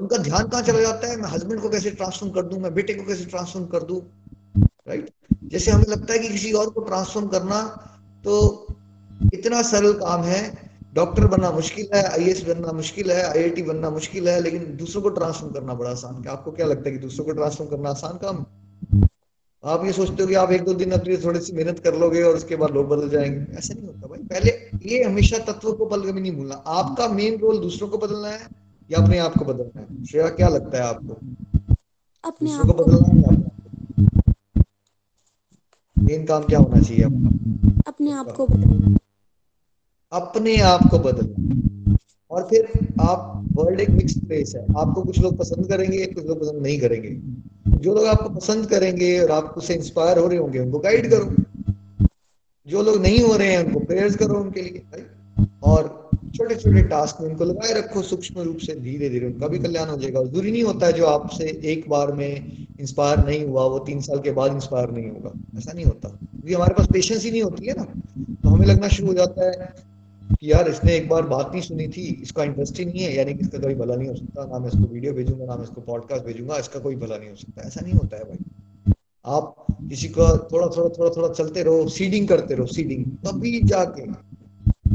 उनका 0.00 0.16
ध्यान 0.16 0.48
कहाँ 0.48 0.62
चला 0.62 0.80
जाता 0.80 1.10
है? 1.10 1.16
मैं 1.16 1.28
हस्बैंड 1.28 1.60
को 1.60 1.68
कैसे 1.68 1.90
ट्रांसफॉर्म 1.90 2.32
कर 2.32 2.42
दूँ? 2.42 2.60
मैं 2.60 2.74
बेटे 2.74 2.94
को 2.94 3.02
कैसे 3.02 3.24
ट्रांसफॉर्म 3.24 3.66
कर 3.66 3.82
दूँ? 3.82 4.00
राइट 4.88 5.10
जैसे 5.44 5.70
हमें 5.70 5.84
लगता 5.88 6.12
है 6.12 6.18
कि 6.18 6.28
किसी 6.28 6.52
और 6.52 6.70
को 6.70 6.80
ट्रांसफॉर्म 6.80 7.26
करना 7.28 7.62
तो 8.24 8.66
इतना 9.34 9.62
सरल 9.62 9.92
काम 9.92 10.22
है 10.22 10.65
डॉक्टर 10.96 11.26
बनना 11.26 11.50
मुश्किल 11.50 11.88
है 11.94 12.02
आईएएस 12.04 12.44
बनना 12.44 12.72
मुश्किल 12.72 13.10
है 13.10 13.22
आईआईटी 13.22 13.62
बनना 13.62 13.90
मुश्किल 13.90 14.28
है 14.28 14.40
लेकिन 14.40 14.76
दूसरों 14.76 15.02
को 15.02 15.08
ट्रांसफॉर्म 15.08 15.52
करना 15.52 15.74
बड़ा 15.74 15.90
आसान 15.90 16.14
है। 16.14 16.30
आपको 16.30 16.52
क्या 16.52 16.66
लगता 16.66 16.88
है 16.88 16.92
कि 16.92 16.98
दूसरों 16.98 17.24
को 17.24 17.32
ट्रांसफॉर्म 17.32 17.70
करना 17.70 17.90
आसान 17.90 18.18
काम? 18.24 18.46
आप 19.64 19.84
ये 19.84 19.92
सोचते 19.92 20.22
हो 20.22 20.28
कि 20.28 20.34
आप 20.34 20.52
एक 20.52 20.64
दो 20.64 20.74
दिन 20.74 20.90
अपनी 20.90 21.16
थोड़ी 21.16 21.40
सी 21.40 21.52
मेहनत 21.52 21.78
कर 21.78 21.96
लोगे 21.96 22.22
और 22.22 22.34
उसके 22.34 22.56
बाद 22.56 22.70
लोग 22.70 22.88
बदल 22.88 23.08
जाएँगे। 23.08 23.56
ऐसा 23.58 23.74
नहीं 23.74 23.86
होता 23.86 24.06
भाई। 24.06 24.18
पहले 24.18 24.70
ये 24.94 25.02
हमेशा 25.02 25.38
तत्व 25.38 25.72
को 25.72 25.86
पल 25.86 26.00
कभी 26.00 26.20
नहीं 26.20 26.32
भूलना। 26.32 26.54
आपका 26.54 27.08
मेन 27.08 27.38
रोल 27.38 27.58
दूसरों 27.58 27.88
को 27.88 27.98
बदलना 27.98 28.28
है 28.28 28.46
या 28.90 29.02
अपने 29.02 29.18
आप 29.18 29.38
को 29.38 29.44
बदलना 29.44 29.80
है? 29.80 30.04
श्रेया 30.04 30.28
क्या 30.28 30.48
लगता 30.48 30.78
है 30.78 30.84
आपको? 30.84 31.14
अपने 32.24 32.52
आप 32.52 32.66
को। 32.66 32.84
बदलना 32.84 33.32
है 33.32 33.36
मेन 35.98 36.26
काम 36.26 36.42
क्या 36.42 36.58
होना 36.58 36.80
चाहिए? 36.80 37.04
अपना 37.04 37.82
अपने 37.86 38.12
आप 38.12 38.32
को 38.32 38.46
बदलना। 38.46 38.98
अपने 40.16 40.56
आप 40.56 40.80
को 40.90 40.98
बदलना। 40.98 41.96
और 42.30 42.42
फिर 42.42 42.68
आप 43.00 43.48
वर्ल्ड 43.52 43.80
एक 43.80 43.90
मिक्स 43.90 44.14
प्लेस 44.18 44.54
है। 44.54 44.62
आपको 44.62 45.02
कुछ 45.02 45.18
लोग 45.18 45.36
पसंद 45.36 45.68
करेंगे, 45.68 46.06
कुछ 46.06 46.26
लोग 46.26 46.40
पसंद 46.40 46.62
नहीं 46.62 46.80
करेंगे। 46.80 47.36
जो 47.76 47.94
लोग 47.94 48.04
आपको 48.04 48.28
पसंद 48.28 48.66
करेंगे 48.66 49.20
और 49.20 49.30
आप 49.30 49.54
उससे 49.58 49.74
इंस्पायर 49.74 50.18
हो 50.18 50.28
रहे 50.28 50.38
होंगे, 50.38 50.58
उनको 50.58 50.78
गाइड 50.78 51.10
करो। 51.10 51.34
जो 52.68 52.82
लोग 52.82 53.02
नहीं 53.02 53.20
हो 53.20 53.36
रहे 53.36 53.48
हैं, 53.48 53.64
उनको 53.64 53.80
प्रेयर्स 53.80 54.16
करो 54.16 54.34
उनके 54.34 54.62
लिए 54.62 54.72
भाई 54.72 55.46
और 55.62 56.10
छोटे 56.36 56.54
छोटे 56.54 56.82
टास्क 56.82 57.16
में 57.20 57.28
उनको 57.28 57.44
लगाए 57.44 57.72
रखो 57.72 58.02
सूक्ष्म 58.02 58.40
रूप 58.40 58.56
से 58.56 58.74
धीरे 58.74 59.08
धीरे 59.08 59.26
उनका 59.26 59.48
भी 59.48 59.58
कल्याण 59.58 59.88
हो 59.88 59.96
जाएगा। 59.96 60.24
ज़रूरी 60.24 60.52
नहीं 60.52 60.62
होता 60.62 60.86
है 60.86 60.92
जो 60.92 61.06
आपसे 61.06 61.60
एक 61.64 61.88
बार 61.88 62.12
में 62.12 62.52
इंस्पायर 62.80 63.26
नहीं 63.26 63.44
हुआ, 63.44 63.64
वो 63.64 63.78
तीन 63.78 64.00
साल 64.00 64.18
के 64.18 64.30
बाद 64.30 64.52
इंस्पायर 64.52 64.90
नहीं 64.90 65.10
होगा। 65.10 65.58
ऐसा 65.58 65.72
नहीं 65.72 65.84
होता। 65.84 66.08
क्योंकि 66.08 66.54
हमारे 66.54 66.74
पास 66.74 66.86
पेशेंस 66.92 67.24
ही 67.24 67.30
नहीं 67.30 67.42
होती 67.42 67.66
है 67.66 67.74
ना। 67.76 67.84
तो 68.42 68.48
हमें 68.48 68.66
लगना 68.66 68.88
शुरू 68.88 69.08
हो 69.08 69.14
जाता 69.14 69.46
है 69.46 69.85
कि 70.30 70.50
यार 70.52 70.68
इसने 70.68 70.94
एक 70.96 71.08
बार 71.08 71.26
बात 71.26 71.50
नहीं 71.52 71.62
सुनी 71.62 71.86
थी, 71.88 72.02
इसका 72.22 72.44
इंटरेस्ट 72.44 72.78
ही 72.78 72.84
नहीं 72.84 73.02
है, 73.02 73.14
यानी 73.14 73.34
कि 73.34 73.40
इसका 73.40 73.58
कोई 73.58 73.74
भला 73.74 73.96
नहीं 73.96 74.08
हो 74.08 74.14
सकता, 74.14 74.44
ना 74.44 74.58
मैं 74.58 74.68
इसको 74.68 74.92
वीडियो 74.92 75.12
भेजूँगा, 75.14 75.44
ना 75.44 75.56
मैं 75.56 75.64
इसको 75.64 75.80
पॉडकास्ट 75.82 76.24
भेजूँगा, 76.24 76.58
इसका 76.58 76.80
कोई 76.80 76.96
भला 76.96 77.16
नहीं 77.16 77.30
हो 77.30 77.36
सकता। 77.36 77.62
ऐसा 77.62 77.80
नहीं 77.80 77.94
होता 77.94 78.16
है 78.16 78.24
भाई। 78.24 78.94
आप 79.24 79.54
किसी 79.88 80.08
को 80.08 80.26
थोड़ा 80.48 80.66
थोड़ा 80.76 80.88
थोड़ा 80.88 81.10
थोड़ा 81.10 81.28
चलते 81.28 81.62
रहो 81.62 81.86
सीडिंग 81.90 82.28
करते 82.28 82.54
रहो 82.54 82.66
सीडिंग 82.66 83.04
तभी 83.26 83.60
जाके 83.64 84.02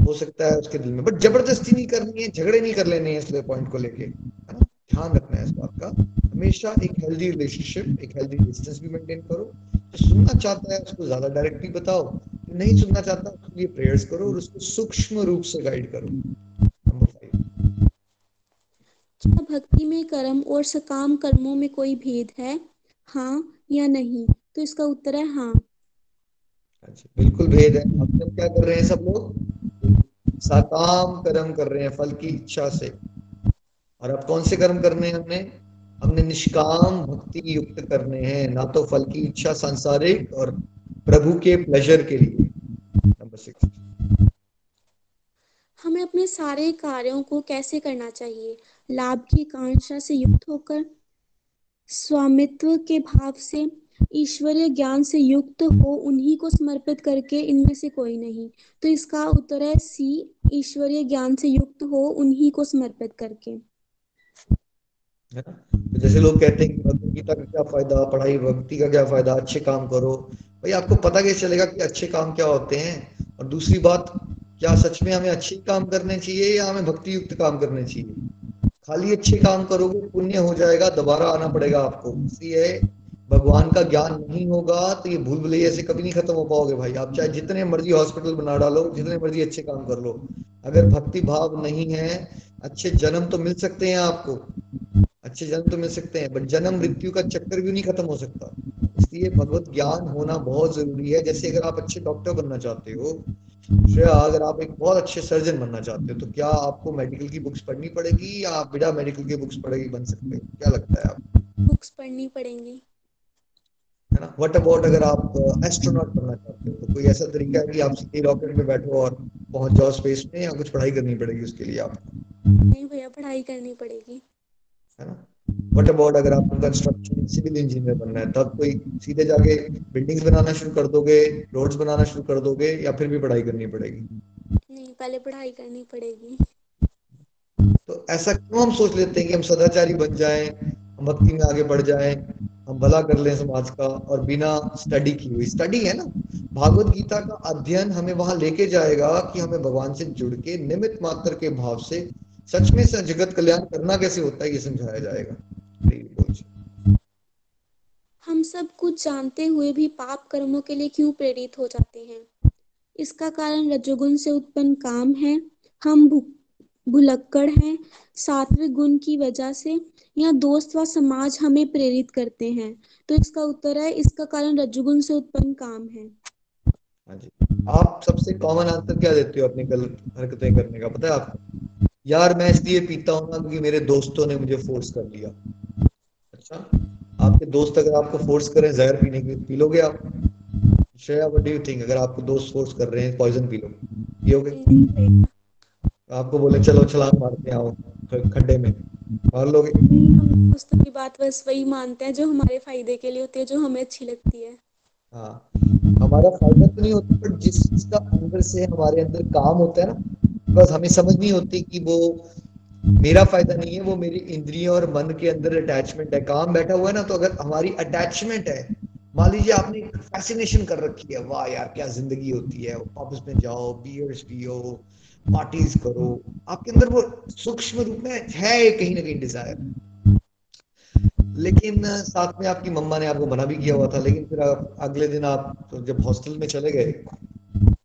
हो 0.05 0.13
सकता 0.13 0.45
है 0.45 0.57
उसके 0.57 0.77
दिल 0.77 0.91
में। 0.93 1.03
बट 1.05 1.17
ज़बरदस्ती 1.19 1.75
नहीं 1.75 1.88
करनी 1.88 2.21
है, 2.23 2.29
झगड़े 2.29 2.59
नहीं 2.59 2.73
कर 2.73 2.88
लेने 2.88 3.11
हैं 3.11 3.19
इस 3.19 3.32
पॉइंट 3.47 3.71
को 3.71 3.77
लेके, 3.77 4.03
है 4.03 4.53
ना? 4.53 4.65
ध्यान 4.93 5.15
रखना 5.15 5.38
है 5.38 5.43
इस 5.45 5.51
बात 5.51 5.79
का। 5.82 5.88
हमेशा 6.32 6.73
एक 6.84 6.99
हेल्दी 6.99 7.29
रिलेशनशिप 7.29 8.03
एक 8.03 8.15
हेल्दी 8.17 8.38
डिस्टेंस 8.38 8.79
भी 8.82 8.89
मेंटेन 8.89 9.21
करो। 9.21 9.51
जो 9.73 10.07
सुनना 10.07 10.34
चाहता 10.34 10.73
है 10.73 10.79
उसको 10.79 11.05
ज़्यादा 11.05 11.27
डायरेक्टली 11.29 11.69
बताओ। 11.69 12.03
नहीं 12.54 12.76
सुनना 12.78 13.02
चाहता 13.02 13.30
उसके 13.30 13.58
लिए 13.58 13.68
प्रेयर्स 13.68 14.06
करो 14.06 14.30
और 14.30 14.38
उसको 14.38 14.60
सूक्ष्म 14.60 15.22
रूप 15.22 15.41
से 15.41 15.62
गाइड 15.62 15.91
करो। 15.91 16.08
नंबर 16.08 17.06
फाइव 17.06 17.32
क्या 19.24 19.45
भक्ति 19.52 19.86
में 19.86 20.06
कर्म 20.06 20.41
और 20.41 20.64
सकाम 20.64 21.16
कर्मों 21.16 21.56
में 21.56 21.70
कोई 21.70 21.95
भेद 21.95 22.32
है 22.39 22.60
हाँ 23.10 23.54
या 23.72 23.88
नहीं? 23.88 24.26
तो 24.56 24.62
इसका 24.62 24.84
उत्तर 24.84 25.16
है 25.16 25.28
हाँ। 25.28 25.54
अच्छा 26.84 27.10
बिल्कुल 27.18 27.47
भेद 27.47 27.76
है। 27.76 27.82
अब 27.82 28.22
हम 28.24 28.36
क्या 28.36 28.47
कर 28.47 28.64
रहे 28.64 28.76
हैं 28.76 28.86
सब 28.86 29.02
लोग? 29.02 29.34
सकाम 30.39 31.22
कर्म 31.22 31.54
कर 31.54 31.68
रहे 31.68 31.84
हैं 31.84 31.89
फल 31.89 32.12
की 32.12 32.28
इच्छा 32.28 32.70
से। 32.70 32.93
और 34.02 34.10
अब 34.10 34.24
कौन 34.28 34.43
से 34.43 34.58
कर्म 34.58 34.82
करने 34.82 35.08
हैं 35.08 35.14
हमने? 35.14 35.52
हमने 36.04 36.22
निष्काम 36.22 37.06
भक्ति 37.06 37.41
युक्त 37.45 37.82
करने 37.89 38.22
हैं। 38.22 38.47
ना 38.49 38.64
तो 38.66 38.84
फल 38.86 39.04
की 39.04 39.20
इच्छा 39.20 39.54
सांसारिक 39.54 40.34
और 40.34 40.52
प्रभु 41.08 41.34
के 41.39 41.56
प्लेजर 41.56 42.04
के 42.04 42.18
लिए। 42.18 42.49
नंबर 43.08 43.38
सिक्स 43.38 43.70
हमें 45.80 46.02
अपने 46.02 46.26
सारे 46.28 46.72
कार्यों 46.72 47.22
को 47.24 47.39
कैसे 47.41 47.80
करना 47.80 48.10
चाहिए? 48.10 48.58
लाभ 48.89 49.20
की 49.20 49.43
कांक्षा 49.43 49.99
से 49.99 50.14
युक्त 50.14 50.49
होकर 50.49 50.86
स्वामित्व 51.89 52.76
के 52.78 52.99
भाव 52.99 53.34
से 53.38 53.70
ईश्वरीय 54.16 54.70
ज्ञान 54.70 55.04
से 55.04 55.20
युक्त 55.20 55.64
हो 55.64 55.93
उन्हीं 55.93 56.38
को 56.38 56.49
समर्पित 56.49 57.02
करके 57.02 57.39
इनमें 57.39 57.74
से 57.74 57.89
कोई 57.89 58.18
नहीं। 58.18 58.49
तो 58.84 58.88
इसका 58.88 59.26
उत्तर 59.26 59.64
है 59.64 59.74
सी 59.80 60.36
ईश्वरीय 60.54 61.04
ज्ञान 61.04 61.36
से 61.36 61.47
युक्त 61.47 61.84
हो 61.84 62.08
उन्हीं 62.22 62.52
को 62.52 62.64
समर्पित 62.64 63.14
करके। 63.14 63.58
तो 65.34 65.99
जैसे 65.99 66.20
लोग 66.20 66.39
कहते 66.41 66.64
हैं 66.64 66.76
कि 66.76 66.82
भगवत 66.82 67.14
गीता 67.14 67.34
का 67.34 67.43
क्या 67.43 67.64
फ़ायदा 67.64 68.04
पढ़ाई 68.10 68.38
भक्ति 68.38 68.78
का 68.78 68.89
क्या 68.89 69.06
फ़ायदा 69.06 69.34
अच्छे 69.34 69.60
काम 69.60 69.88
करो 69.88 70.14
भाई, 70.64 70.72
आपको 70.72 70.95
पता 70.95 71.22
कैसे 71.22 71.39
चलेगा 71.39 71.66
कि 71.66 71.80
अच्छे 71.80 72.07
काम 72.07 72.32
क्या 72.32 72.45
होते 72.45 72.76
हैं? 72.76 72.95
और 73.39 73.47
दूसरी 73.47 73.80
बात, 73.80 74.12
क्या 74.59 74.76
सच 74.76 75.03
में 75.03 75.12
हमें 75.14 75.30
अच्छे 75.30 75.55
काम 75.55 75.86
करने 75.86 76.18
चाहिए 76.18 76.57
या 76.57 76.66
हमें 76.66 76.86
भक्ति 76.86 77.16
युक्त 77.16 77.34
काम 77.34 77.57
करने 77.59 77.84
चाहिए? 77.84 78.14
खाली 78.88 79.12
अच्छे 79.12 79.38
काम 79.38 79.64
करोगे, 79.64 79.99
पुण्य 79.99 80.38
हो 80.38 80.53
जाएगा, 80.53 80.89
दोबारा 80.89 81.26
आना 81.26 81.47
पड़ेगा 81.47 81.80
आपको। 81.80 82.14
इसलिए 82.26 82.82
भगवान 83.30 83.70
का 83.72 83.82
ज्ञान 83.82 84.26
नहीं 84.30 84.45
होगा 84.47 84.93
तो 84.93 85.09
ये 85.09 85.18
भूल 85.18 85.38
भुलैया 85.38 85.72
से 85.72 85.84
कभी 85.84 86.03
नहीं 86.03 86.14
खत्म 86.14 86.34
हो 86.34 86.43
पाओगे 86.43 86.76
भाई। 86.76 86.93
आप 86.93 87.16
चाहे 87.16 87.30
जितने 87.30 87.64
मर्ज़ी 87.64 87.91
हॉस्पिटल 87.91 88.36
बना 88.36 88.57
डालो, 88.57 88.93
जितने 88.95 89.18
मर्ज़ी 89.18 89.41
अच्छे 89.41 89.62
काम 89.62 89.86
कर 89.86 89.99
लो। 89.99 90.28
अगर 90.66 90.86
भक्ति 90.86 91.22
भाव 91.22 91.64
नहीं 91.64 91.89
है, 91.93 92.30
अच्छे 92.64 92.89
जन्म 92.89 93.26
तो 93.26 93.38
मिल 93.38 93.53
सकते 93.53 93.89
हैं 93.89 93.97
आपको। 93.97 94.34
अच्छे 95.24 95.45
जन्म 95.47 95.69
तो 95.72 95.78
मिल 95.78 95.89
सकते 95.89 96.19
हैं 96.19 96.32
बट 96.34 96.45
जन्म 96.51 96.78
मृत्यु 96.80 97.11
का 97.11 97.22
चक्कर 97.24 97.61
भी 97.61 97.72
नहीं 97.72 97.84
खत्म 97.84 98.05
हो 98.05 98.17
सकता। 98.17 98.49
इसलिए 98.99 99.30
भगवत 99.32 99.69
ज्ञान 99.74 100.07
होना 100.09 100.38
बहुत 100.45 100.76
ज़रूरी 100.76 101.11
है। 101.11 101.22
जैसे 101.24 101.49
अगर 101.49 101.67
आप 101.67 101.80
अच्छे 101.80 101.99
डॉक्टर 101.99 102.34
बनना 102.34 102.57
चाहते 102.57 102.91
हो 102.93 103.24
श्रेया 103.69 104.09
अगर 104.11 104.41
आप 104.43 104.59
एक 104.61 104.72
बहुत 104.80 104.97
अच्छे 104.97 105.22
सर्जन 105.22 105.59
बनना 105.59 105.80
चाहते 105.82 106.13
हो 106.13 106.19
तो 106.19 106.32
क्या 106.32 106.47
आपको 106.47 106.91
मेडिकल 106.91 107.28
की 107.28 107.39
बुक्स 107.39 107.61
पढ़नी 107.61 107.88
पड़ेगी 107.89 108.43
या 108.43 108.49
आप 108.51 108.72
बिना 108.74 108.91
मेडिकल 108.91 109.24
की 109.26 109.36
बुक्स 109.36 109.57
पढ़ेगी 109.57 109.89
बन 109.89 110.03
सकते 110.05 110.36
हो? 110.36 110.39
क्या 110.57 110.72
लगता 110.72 111.01
है 111.01 111.09
आप 111.09 111.41
बुक्स 111.59 111.89
पढ़नी 111.89 112.28
पड़ेंगी। 112.28 112.82
है 114.11 114.19
ना? 114.22 114.34
व्हाट 114.39 114.55
अबाउट 114.55 114.86
अगर 114.86 115.03
आप 115.03 115.61
एस्ट्रोनॉट 115.65 116.15
बनना 116.15 116.36
चाहते 116.36 116.69
हो? 116.69 116.76
तो 116.78 116.93
कोई 116.93 117.03
ऐसा 117.05 117.26
तरीका 117.34 117.59
है 117.59 117.67
कि 117.67 117.80
आप 117.80 117.93
सीधे 117.95 118.22
रॉकेट 118.22 118.55
में 118.57 118.65
बैठो 118.67 118.91
और 119.01 119.15
पहुँच 119.53 119.74
जाओ 119.74 119.91
स्पेस 119.91 120.26
में 120.34 120.41
या 120.41 120.51
कुछ 120.51 120.69
पढ़ाई 120.69 120.91
करनी 120.91 121.15
पड़ेगी 121.15 121.43
उसके 121.43 121.63
लिए 121.63 121.80
आपको? 121.80 122.17
नहीं 122.49 122.86
भैया 122.86 123.09
पढ़ाई 123.09 123.41
करनी 123.43 123.74
पड़ेगी। 123.76 124.22
है 125.00 125.06
ना? 125.06 125.14
व्हाट 125.74 125.89
अबाउट 125.89 126.16
अगर 126.16 126.34
आपको 126.34 126.60
कंस्ट्रक्शन 126.62 127.26
सिविल 127.28 127.58
इंजीनियर 127.58 127.96
बनना 127.96 128.20
है 128.20 128.32
तब 128.32 128.54
कोई 128.58 128.72
सीधे 129.06 129.26
जाके 129.26 129.56
बिल्डिंग्स 129.94 130.24
बनाना 130.24 130.54
शुरू 130.54 130.72
कर 130.72 130.88
दोगे 130.89 131.20
रोड्स 131.54 131.76
बनाना 131.76 132.04
शुरू 132.06 132.24
कर 132.24 132.39
दोगे 132.42 132.72
या 132.84 132.92
फिर 132.94 133.08
भी 133.08 133.20
पढ़ाई 133.20 133.42
करनी 133.42 133.68
पड़ेगी? 133.68 134.08
नहीं 134.72 134.94
पहले 134.96 135.20
पढ़ाई 135.20 135.52
करनी 135.52 135.84
पड़ेगी। 135.92 136.38
तो 137.88 138.06
ऐसा 138.10 138.34
क्यों 138.34 138.62
हम 138.62 138.72
सोच 138.76 138.96
लेते 138.96 139.20
हैं 139.20 139.28
कि 139.30 139.34
हम 139.36 139.42
सदाचारी 139.44 139.94
बन 139.94 140.16
जाएँ 140.16 140.48
हम 140.48 141.06
भक्ति 141.06 141.34
में 141.34 141.42
आगे 141.42 141.64
बढ़ 141.64 141.82
जाएँ 141.82 142.16
हम 142.68 142.80
भला 142.80 143.02
कर 143.02 143.18
लें 143.18 143.36
समाज 143.38 143.70
का 143.70 143.88
और 143.88 144.22
बिना 144.26 144.52
स्टडी 144.78 145.12
की 145.14 145.30
हुई 145.30 145.46
स्टडी 145.46 145.80
है 145.80 145.94
ना? 145.94 146.04
भागवत 146.54 146.94
गीता 146.94 147.20
का 147.20 147.36
अध्ययन 147.50 147.92
हमें 147.92 148.14
वहाँ 148.14 148.36
लेके 148.36 148.66
जाएगा 148.68 149.10
कि 149.34 149.39
हमें 149.39 149.62
भगवान 149.62 149.94
से 149.94 150.06
जुड़ 150.14 150.34
के 150.38 150.58
निमित 150.68 151.00
मात्र 151.02 151.36
के 151.36 151.50
भाव 151.56 151.78
से 151.82 152.00
सच 152.50 152.72
में 152.72 152.84
जगत 152.86 153.34
कल्याण 153.34 153.60
करना 153.60 153.98
कैसे 153.98 154.22
होता 154.22 154.44
है 154.44 154.52
ये 154.52 154.60
समझाया 154.60 155.00
जाएगा। 155.00 155.36
हम 158.26 158.44
सब 158.44 158.68
कुछ 158.78 159.04
जानते 159.04 159.46
हुए 159.46 159.74
भी 159.74 159.88
पाप 159.88 160.28
कर्मों 160.32 160.62
के 160.62 160.76
लिए 160.76 160.89
क्यों 160.89 161.12
प्रेरित 161.12 161.58
हो 161.58 161.68
जाते 161.68 162.00
हैं? 162.00 162.52
इसका 163.00 163.30
कारण 163.30 163.72
रजोगुण 163.74 164.16
से 164.16 164.32
उत्पन्न 164.32 164.74
काम 164.74 165.14
है। 165.14 165.42
हम 165.84 166.10
भुलक्कड़ 166.89 167.50
हैं। 167.50 167.78
सात्विक 168.16 168.74
गुण 168.74 168.98
की 168.98 169.18
वजह 169.18 169.54
से 169.54 169.80
या 170.18 170.32
दोस्त 170.32 170.76
व 170.76 170.86
समाज 170.86 171.38
हमें 171.42 171.72
प्रेरित 171.72 172.12
करते 172.12 172.52
हैं। 172.52 172.82
तो 173.10 173.16
इसका 173.16 173.44
उत्तर 173.44 173.78
है 173.78 173.92
इसका 173.92 174.26
कारण 174.26 174.60
रजोगुण 174.60 175.00
से 175.00 175.14
उत्पन्न 175.14 175.54
काम 175.54 175.88
है। 175.88 176.08
हाँ 177.10 177.20
आप 177.70 178.02
सबसे 178.04 178.34
कॉमन 178.34 178.66
आंसर 178.66 179.00
क्या 179.00 179.14
देते 179.14 179.39
हो 179.39 179.48
अपनी 179.48 179.64
गलत 179.64 179.98
हरकतें 180.18 180.56
करने 180.56 180.80
का 180.80 180.88
पता 180.88 181.08
है 181.08 181.14
आपको? 181.14 181.39
यार 182.06 182.38
मैं 182.38 182.49
इसलिए 182.49 182.80
पीता 182.82 183.12
हूँ 183.12 183.30
ना 183.32 183.38
क्योंकि 183.38 183.60
मेरे 183.60 183.80
दोस्तों 183.80 184.26
ने 184.28 184.36
मुझे 184.36 184.56
फोर्स 184.58 184.91
कर 184.91 185.04
लिया। 185.06 185.30
अच्छा? 186.34 186.56
आपके 187.22 187.45
दोस्त 187.45 187.78
अगर 187.78 187.93
आपको 187.95 188.18
फोर्स 188.18 188.47
करें 188.49 188.72
जहर 188.72 188.95
पीने 188.95 189.22
के 189.22 189.36
पी 189.45 189.56
लोगे 189.56 189.80
आप? 189.80 189.97
Shreya 190.99 191.28
what 191.28 191.43
do 191.45 191.52
you 191.52 191.60
think 191.60 191.84
अगर 191.84 191.97
आपको 191.97 192.22
दोस्त 192.22 192.54
फोर्स 192.54 192.74
कर 192.74 192.88
रहे 192.88 193.04
हैं 193.06 193.18
पॉइजन 193.18 193.47
पी 193.47 193.58
लो 193.58 193.68
पियोगे 194.26 194.52
आपको 196.12 196.39
बोले 196.39 196.60
चलो 196.64 196.84
छलांग 196.86 197.20
मारते 197.20 197.52
आओ 197.52 197.72
खड्डे 198.14 198.58
में 198.58 198.74
मार 199.34 199.47
लोगे? 199.47 199.72
दोस्तों 199.76 200.84
की 200.84 200.89
बात 200.89 201.22
बस 201.22 201.43
वही 201.47 201.64
मानते 201.66 202.06
हैं 202.06 202.14
जो 202.14 202.28
हमारे 202.30 202.58
फ़ायदे 202.60 202.95
के 202.97 203.12
लिए 203.12 203.22
होती 203.22 203.39
है 203.39 203.45
जो 203.45 203.60
हमें 203.60 203.82
अच्छी 203.82 204.06
लगती 204.06 204.41
है। 204.43 204.54
हाँ। 205.16 205.49
हमारा 206.02 206.30
फ़ायदा 206.30 206.68
तो 206.68 206.82
नहीं 206.82 206.93
होता 206.93 207.16
बट 207.18 207.39
जिस 207.39 207.62
चीज़ 207.62 207.89
का 207.91 207.97
अंदर 207.97 208.41
से 208.41 208.66
हमारे 208.66 209.02
अंदर 209.02 209.24
काम 209.34 209.58
होता 209.58 209.82
है 209.82 209.88
ना 209.88 210.04
बस 210.54 210.72
हमें 210.72 210.88
समझ 210.89 211.16
नहीं 211.18 211.32
होती 211.32 211.62
कि 211.64 211.80
वो 211.80 211.97
मेरा 212.84 213.24
फ़ायदा 213.26 213.56
नहीं 213.56 213.76
है, 213.76 213.82
वो 213.82 213.95
मेरी 213.95 214.18
इंद्रियों 214.36 214.76
और 214.76 214.89
मन 214.93 215.16
के 215.20 215.30
अंदर 215.30 215.58
अटैचमेंट 215.58 216.14
है। 216.14 216.22
काम 216.24 216.54
बैठा 216.54 216.74
हुआ 216.74 216.88
है 216.89 216.93
ना 216.95 217.04
तो 217.04 217.14
अगर 217.14 217.32
हमारी 217.41 217.70
अटैचमेंट 217.80 218.47
है, 218.49 218.68
मान 219.16 219.32
लीजिए 219.32 219.54
आपने 219.54 219.82
फैसिनेशन 219.97 220.64
कर 220.66 220.80
रखी 220.80 221.14
है, 221.14 221.24
वाह 221.26 221.45
यार, 221.47 221.72
क्या 221.76 221.88
ज़िंदगी 221.89 222.30
होती 222.30 222.64
है 222.64 222.76
ऑफ़िस 222.76 223.20
में 223.28 223.39
जाओ 223.39 223.74
बियर्स 223.84 224.22
पियो 224.24 224.60
पार्टीज़ 225.26 225.78
करो। 225.80 226.10
आपके 226.49 226.72
अंदर 226.72 226.89
वो 226.89 227.02
सूक्ष्म 227.38 227.82
रूप 227.82 228.04
में 228.04 228.28
है 228.36 228.72
कहीं 228.72 228.95
ना 228.95 229.02
कहीं 229.02 229.20
डिज़ायर 229.20 229.58
लेकिन 231.38 231.82
साथ 232.06 232.39
में 232.39 232.47
आपकी 232.47 232.70
मम्मा 232.72 232.97
ने 232.99 233.06
आपको 233.08 233.26
मना 233.28 233.45
भी 233.45 233.56
किया 233.56 233.76
हुआ 233.76 233.88
था, 233.88 233.99
लेकिन 233.99 234.26
फिर 234.26 234.39
अगले 234.39 235.08
दिन 235.08 235.26
आप 235.26 235.68
तो 235.72 235.82
जब 235.86 236.02
हॉस्टल 236.06 236.38
में 236.38 236.47
चले 236.47 236.72
गए 236.72 236.91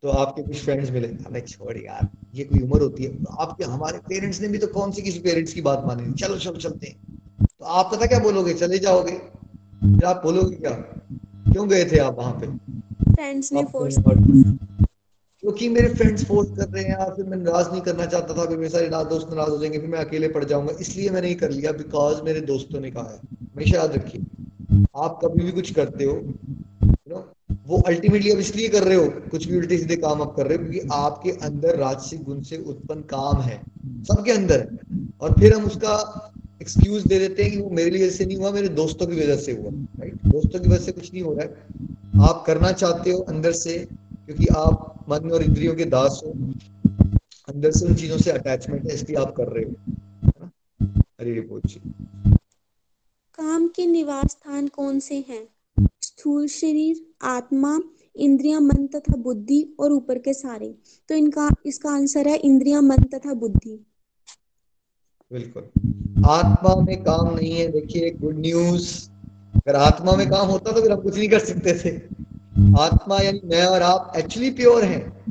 तो 0.03 0.09
आपके 0.09 0.43
कुछ 0.43 0.65
फ्रेंड्स 0.65 0.91
मिले। 0.91 1.09
हमें 1.09 1.41
छोड़ 1.41 1.77
यार 1.77 2.09
ये 2.35 2.45
कोई 2.45 2.59
उम्र 2.59 2.83
होती 2.83 3.05
है। 3.05 3.11
तो 3.11 3.35
आपके 3.37 3.65
हमारे 3.65 3.99
पेरेंट्स 3.99 4.41
ने 4.41 4.49
भी 4.49 4.59
तो 4.59 4.67
कौन 4.67 4.93
सी 4.93 5.03
किसी 5.03 5.19
पेरेंट्स 5.19 5.53
की 5.53 5.61
बात 5.61 5.85
मानी? 5.87 6.13
चलो 6.13 6.39
चलो 6.39 6.57
चलते 6.57 6.87
हैं। 6.87 7.19
तो 7.43 7.65
आप 7.65 7.91
पता 7.95 8.07
क्या 8.07 8.19
बोलोगे? 8.19 8.55
चले 8.55 8.79
जाओगे। 8.79 9.13
फिर 9.13 10.05
आप 10.05 10.21
बोलोगे 10.25 10.57
क्या? 10.57 10.71
क्यों 11.53 11.69
गए 11.69 11.85
थे 11.85 11.99
आप 11.99 12.19
वहाँ 12.19 12.33
पे? 12.33 12.47
फ्रेंड्स 13.13 13.53
ने 13.53 13.65
फोर्स 13.65 13.99
क्योंकि 15.43 15.69
मेरे 15.69 15.89
फ्रेंड्स 15.89 16.25
फोर्स 16.25 16.51
कर 16.51 16.69
रहे 16.69 16.85
हैं 16.85 16.91
यार 16.91 17.13
फिर 17.17 17.25
मैं 17.25 17.37
नाराज़ 17.37 17.71
नहीं 17.71 17.81
करना 17.81 18.07
चाहता 18.07 18.35
था 18.35 18.47
फिर 18.47 18.57
मेरे 18.57 18.69
सारे 18.69 18.89
दोस्त 18.89 19.27
नाराज़ 19.31 19.51
हो 19.51 19.59
जाएँगे 19.59 19.79
फिर 19.79 19.89
मैं 19.89 19.99
अकेले 19.99 20.29
पड़ 20.29 20.45
जाऊँगा। 20.45 20.73
इसलिए 20.81 21.11
मैंने 21.11 21.29
ये 21.29 21.35
कर 21.35 21.51
लिया 21.51 21.73
बिकॉज़ 21.73 22.23
मेरे 22.23 22.41
दोस्तों 22.41 22.81
ने 22.81 22.91
कहा 22.91 23.11
है। 23.11 23.19
हमेशा 23.43 23.79
याद 23.79 23.93
रखिए। 23.93 24.23
आप 24.97 25.19
कभी 25.25 25.45
भी 25.45 25.53
कुछ 25.53 25.73
करते 25.73 26.05
हो 26.05 26.13
वो 27.67 27.81
अल्टीमेटली 27.83 28.31
अब 28.31 28.39
इसलिए 28.39 28.69
कर 28.69 28.85
रहे 28.85 28.97
हो, 28.97 29.07
कुछ 29.31 29.47
भी 29.47 29.57
उल्टे 29.57 29.79
सीधे 29.79 29.97
काम 29.97 30.23
आप 30.23 30.35
कर 30.37 30.47
रहे 30.47 30.59
हो, 30.59 30.65
क्योंकि 30.65 30.89
आपके 30.93 31.31
अंदर 31.47 31.77
राजसिक 31.77 32.23
गुण 32.25 32.43
से 32.43 32.57
उत्पन्न 32.57 33.01
काम 33.03 33.41
है, 33.43 33.63
सबके 34.09 34.33
अंदर। 34.33 34.69
और 35.21 35.33
फिर 35.41 35.55
हम 35.55 35.65
उसका 35.65 35.95
एक्सक्यूज 36.63 37.07
दे 37.07 37.19
देते 37.19 37.43
हैं 37.43 37.53
कि 37.53 37.59
वो 37.59 37.71
मेरे 37.71 37.91
लिए 37.91 38.11
से 38.11 38.27
नहीं 38.27 38.37
हुआ, 38.37 38.51
मेरे 38.51 38.69
दोस्तों 38.69 39.07
की 39.07 39.17
वजह 39.17 39.37
से 39.37 39.53
हुआ 39.53 39.71
राइट 39.71 40.15
दोस्तों 40.27 40.61
की 40.61 40.69
वजह 40.69 40.85
से 40.85 40.93
कुछ 40.93 41.13
नहीं 41.13 41.23
हो 41.23 41.35
रहा 41.35 41.45
है। 41.45 42.29
आप 42.29 42.45
करना 42.47 42.73
चाहते 42.73 43.11
हो 43.11 43.19
अंदर 43.19 43.53
से, 43.53 43.77
क्योंकि 44.27 44.47
आप 44.57 45.05
मन 45.09 45.31
और 45.31 45.43
इंद्रियों 45.43 45.75
के 45.75 45.85
दास 45.85 46.21
हो, 46.27 46.31
अंदर 47.49 47.71
से 47.71 47.87
उन 47.87 47.95
चीज़ों 47.95 48.19
से 48.19 48.31
अटैचमेंट 48.31 48.87
है, 48.87 48.95
इसलिए 48.95 49.19
आप 49.19 49.35
कर 49.37 49.49
रहे 49.49 49.65
हो 49.65 50.49
हरी 51.21 51.41
बोल 51.41 51.61
काम 53.39 53.69
के 53.69 53.87
निवास 53.87 54.31
स्थान 54.31 54.69
कौन 54.69 54.99
से 55.01 55.15
हैं? 55.29 55.56
स्थूल 56.01 56.47
शरीर, 56.47 57.07
आत्मा, 57.23 57.81
इंद्रिया, 58.17 58.61
मन 58.61 58.87
तथा 58.87 59.17
बुद्धि 59.17 59.77
और 59.81 59.93
ऊपर 59.93 60.19
के 60.19 60.35
सारे। 60.35 60.75
तो 61.09 61.15
इनका, 61.15 61.51
इसका 61.67 61.91
आंसर 61.91 62.29
है 62.29 62.37
इंद्रिया, 62.37 62.81
मन 62.81 62.97
तथा 62.97 63.35
बुद्धि। 63.35 63.87
बिल्कुल। 65.33 65.63
आत्मा 66.27 66.83
में 66.83 67.03
काम 67.03 67.35
नहीं 67.35 67.53
है। 67.53 67.73
देखिए 67.73 68.11
गुड 68.11 68.39
न्यूज़ 68.39 69.11
अगर 69.57 69.75
आत्मा 69.75 70.17
में 70.17 70.31
काम 70.31 70.49
होता 70.49 70.73
तो 70.73 70.83
फिर 70.83 70.93
हम 70.93 71.01
कुछ 71.01 71.19
नहीं 71.19 71.29
कर 71.29 71.39
सकते 71.39 71.75
थे। 71.75 71.97
आत्मा 72.81 73.21
यानी 73.21 73.41
मैं 73.45 73.65
और 73.65 73.83
आप 73.83 74.13
एक्चुअली 74.17 74.51
प्योर 74.51 74.85
हैं। 74.85 75.25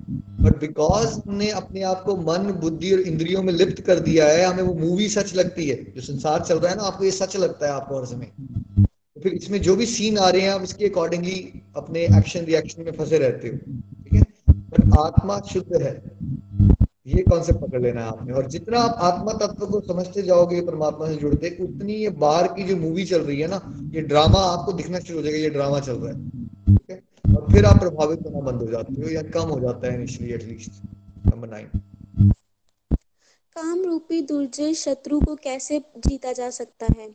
बट 0.44 0.60
बिकॉज़ 0.60 1.20
हमने 1.20 1.50
अपने 1.50 1.82
आप 1.82 2.04
को 2.04 2.18
मन, 2.18 2.52
बुद्धि 2.52 2.94
और 2.94 3.00
इंद्रियों 3.00 3.44
में 3.44 3.54
लिप्त 3.54 3.82
कर 3.82 4.00
दिया 4.00 4.28
है, 4.28 4.46
हमें 4.46 4.64
वो 4.64 4.74
मूवी 4.74 5.10
सच 5.10 5.36
लगती 5.36 5.70
है। 5.70 5.92
जो 5.92 6.02
संसार 6.02 6.42
चल 6.42 6.60
रहा 6.60 6.72
है 6.72 6.78
ना, 6.78 6.84
आपको 6.84 7.06
ये 7.06 7.12
सच 7.12 7.38
लगता 7.38 7.66
है 7.66 7.72
आपको 7.72 8.00
हर 8.00 8.06
समय 8.06 8.32
फिर 9.24 9.34
इसमें 9.34 9.62
जो 9.62 9.76
भी 9.76 9.86
सीन 9.86 10.18
आ 10.18 10.30
रहे 10.30 10.42
हैं, 10.42 10.50
आप 10.50 10.64
इसके 10.64 10.88
अकॉर्डिंगली 10.88 11.64
अपने 11.76 12.00
एक्शन 12.00 12.40
रिएक्शन 12.40 12.84
में 12.84 12.92
फंसे 12.92 13.18
रहते 13.18 13.48
हो, 13.48 13.58
ठीक 13.58 14.14
है? 14.14 14.24
बट 14.50 14.98
आत्मा 15.00 15.40
शुद्ध 15.42 15.82
है। 15.82 15.94
ये 17.08 17.24
कॉन्सेप्ट 17.24 17.60
पकड़ 17.60 17.82
लेना 17.82 18.02
है 18.02 18.08
आपने। 18.08 18.34
और 18.34 18.48
जितना 18.48 18.80
आप 18.80 18.98
आत्मा 19.02 19.34
तत्व 19.34 19.66
को 19.66 19.80
समझते 19.82 20.22
जाओगे, 20.22 20.62
परमात्मा 20.62 21.08
से 21.08 21.16
जुड़ते, 21.16 21.58
उतनी 21.62 21.94
ये 21.94 22.10
बाहर 22.10 22.48
की 22.48 22.64
जो 22.64 22.78
मूवी 22.78 23.06
चल 23.06 23.22
रही 23.22 23.40
है 23.40 23.48
ना, 23.48 23.62
ये 23.94 24.02
ड्रामा 24.02 24.40
आपको 24.40 24.74
दिखना 24.74 25.00
शुरू 25.00 25.20
हो 25.20 25.24
जाएगा, 25.24 25.38
ये 25.38 25.50
ड्रामा 25.50 25.80
चल 25.80 25.94
रहा 25.94 26.14
है, 26.14 26.30
ठीक 26.68 26.92
है? 26.92 27.02
और 27.38 27.52
फिर 27.52 27.66
आप 27.66 27.80
प्रभावित 27.80 28.20
होना 28.26 28.40
बंद 28.40 28.62
हो 28.62 28.68
जाते 28.68 29.02
हो 29.02 29.10
या 29.10 29.22
कम 29.22 29.50
हो 29.50 29.60
जाता 29.60 29.88
है 29.88 29.96
इनिशियली 29.96 30.34
एटलीस्ट 30.34 30.72
नंबर 31.26 31.50
नाइन 31.50 31.68
काम 33.56 33.84
रूपी 33.84 34.22
दुर्जय 34.22 34.74
शत्रु 34.74 35.20
को 35.20 35.36
कैसे 35.36 35.80
जीता 35.98 36.32
जा 36.34 36.50
सकता 36.50 36.88
है? 36.98 37.08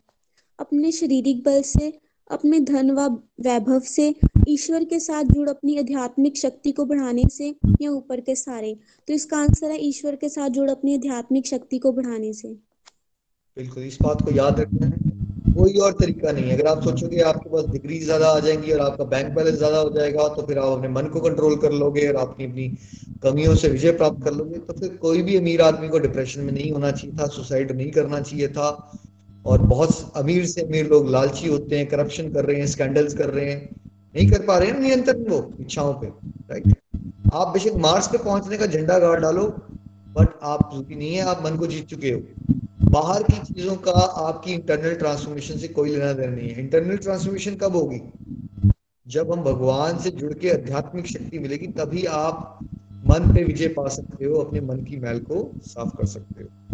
अपने 0.61 0.91
शारीरिक 0.91 1.43
बल 1.43 1.61
से, 1.63 1.91
अपने 2.29 2.59
धन 2.61 2.91
व 2.91 3.07
वैभव 3.41 3.79
से, 3.85 4.13
ईश्वर 4.49 4.83
के 4.83 4.99
साथ 4.99 5.23
जुड़ 5.25 5.47
अपनी 5.49 5.77
आध्यात्मिक 5.79 6.37
शक्ति 6.37 6.71
को 6.71 6.85
बढ़ाने 6.85 7.23
से 7.29 7.53
या 7.81 7.91
ऊपर 7.91 8.19
के 8.21 8.35
सारे। 8.35 8.75
तो 9.07 9.13
इसका 9.13 9.37
आंसर 9.37 9.71
है 9.71 9.79
ईश्वर 9.85 10.15
के 10.15 10.29
साथ 10.29 10.49
जुड़ 10.49 10.69
अपनी 10.69 10.95
आध्यात्मिक 10.95 11.47
शक्ति 11.47 11.79
को 11.79 11.91
बढ़ाने 11.91 12.33
से। 12.33 12.53
बिल्कुल, 13.57 13.83
इस 13.83 13.97
बात 14.01 14.21
को 14.21 14.31
याद 14.31 14.59
रखना 14.59 14.87
है। 14.87 15.09
कोई 15.53 15.73
और 15.77 15.91
तरीका 15.93 16.31
नहीं 16.31 16.43
है। 16.45 16.57
अगर 16.57 16.67
आप 16.67 16.83
सोचोगे 16.83 17.21
आपके 17.23 17.49
पास 17.49 17.65
डिग्री 17.71 17.99
ज़्यादा 17.99 18.27
आ 18.27 18.39
जाएँगी 18.39 18.71
और 18.71 18.79
आपका 18.79 19.03
बैंक 19.05 19.33
बैलेंस 19.35 19.55
ज़्यादा 19.55 19.77
हो 19.79 19.89
जाएगा 19.89 20.27
तो 20.35 20.45
फिर 20.47 20.57
आप 20.59 20.77
अपने 20.77 20.87
मन 20.89 21.07
को 21.07 21.19
कंट्रोल 21.19 21.55
कर 21.57 21.71
लोगे 21.73 22.07
और 22.07 22.15
अपनी 22.21 22.45
अपनी 22.45 22.67
कमियों 23.23 23.55
से 23.55 23.69
विजय 23.69 23.91
प्राप्त 23.91 24.23
कर 24.23 24.33
लोगे। 24.33 24.59
तो 24.59 24.73
फिर 24.73 24.95
कोई 24.97 25.21
भी 25.21 25.35
अमीर 25.37 25.61
आदमी 25.61 25.89
को 25.89 25.99
डिप्रेशन 25.99 26.41
में 26.41 26.51
नहीं 26.53 26.71
होना 26.71 26.91
चाहिए 26.91 27.17
था 27.17 27.27
सुसाइड 27.29 27.71
नहीं 27.71 27.91
करना 27.91 28.19
चाहिए 28.21 28.47
था। 28.47 28.69
और 29.45 29.61
बहुत 29.61 30.13
अमीर 30.15 30.45
से 30.45 30.61
अमीर 30.61 30.87
लोग 30.87 31.09
लालची 31.09 31.47
होते 31.47 31.77
हैं 31.77 31.87
करप्शन 31.87 32.31
कर 32.33 32.45
रहे 32.45 32.59
हैं 32.59 32.67
स्कैंडल्स 32.67 33.13
कर 33.13 33.29
रहे 33.29 33.51
हैं। 33.51 33.75
नहीं 34.15 34.31
कर 34.31 34.45
पा 34.45 34.57
रहे 34.57 34.69
हैं 34.69 34.79
नियंत्रण 34.79 35.23
वो 35.23 35.53
इच्छाओं 35.59 35.93
पे 35.93 36.07
राइट 36.51 36.75
आप 37.33 37.47
बेशक 37.47 37.75
मार्स 37.75 38.07
पे 38.07 38.17
पहुँचने 38.17 38.57
का 38.57 38.65
झंडा 38.65 38.99
गाड़ 38.99 39.19
डालो 39.19 39.47
बट 40.17 40.39
आप 40.43 40.69
नहीं 40.91 41.15
है, 41.15 41.21
आप 41.21 41.41
मन 41.45 41.57
को 41.57 41.67
जीत 41.67 41.87
चुके 41.87 42.11
हो। 42.11 42.21
बाहर 42.91 43.23
की 43.23 43.53
चीज़ों 43.53 43.75
का 43.75 43.91
आपकी 43.91 44.53
इंटरनल 44.53 44.93
ट्रांसफॉर्मेशन 44.93 45.57
से 45.57 45.67
कोई 45.67 45.89
लेना 45.89 46.13
देना 46.13 46.35
नहीं 46.35 46.49
है। 46.49 46.59
इंटरनल 46.59 46.97
ट्रांसफॉर्मेशन 46.97 47.55
कब 47.55 47.75
होगी? 47.75 48.01
जब 49.07 49.31
हम 49.31 49.43
भगवान 49.43 49.97
से 49.97 50.09
जुड़ 50.09 50.33
के 50.33 50.49
आध्यात्मिक 50.49 51.07
शक्ति 51.07 51.39
मिलेगी, 51.39 51.67
तभी 51.67 52.05
आप 52.05 52.59
मन 53.07 53.33
पे 53.35 53.43
विजय 53.43 53.67
पा 53.67 53.87
सकते 53.87 54.25
हो, 54.25 54.35
अपने 54.35 54.61
मन 54.61 54.77
की 54.77 54.97
मैल 54.97 55.19
को 55.19 55.51
साफ़ 55.61 55.97
कर 55.97 56.05
सकते 56.05 56.43
हो। 56.43 56.70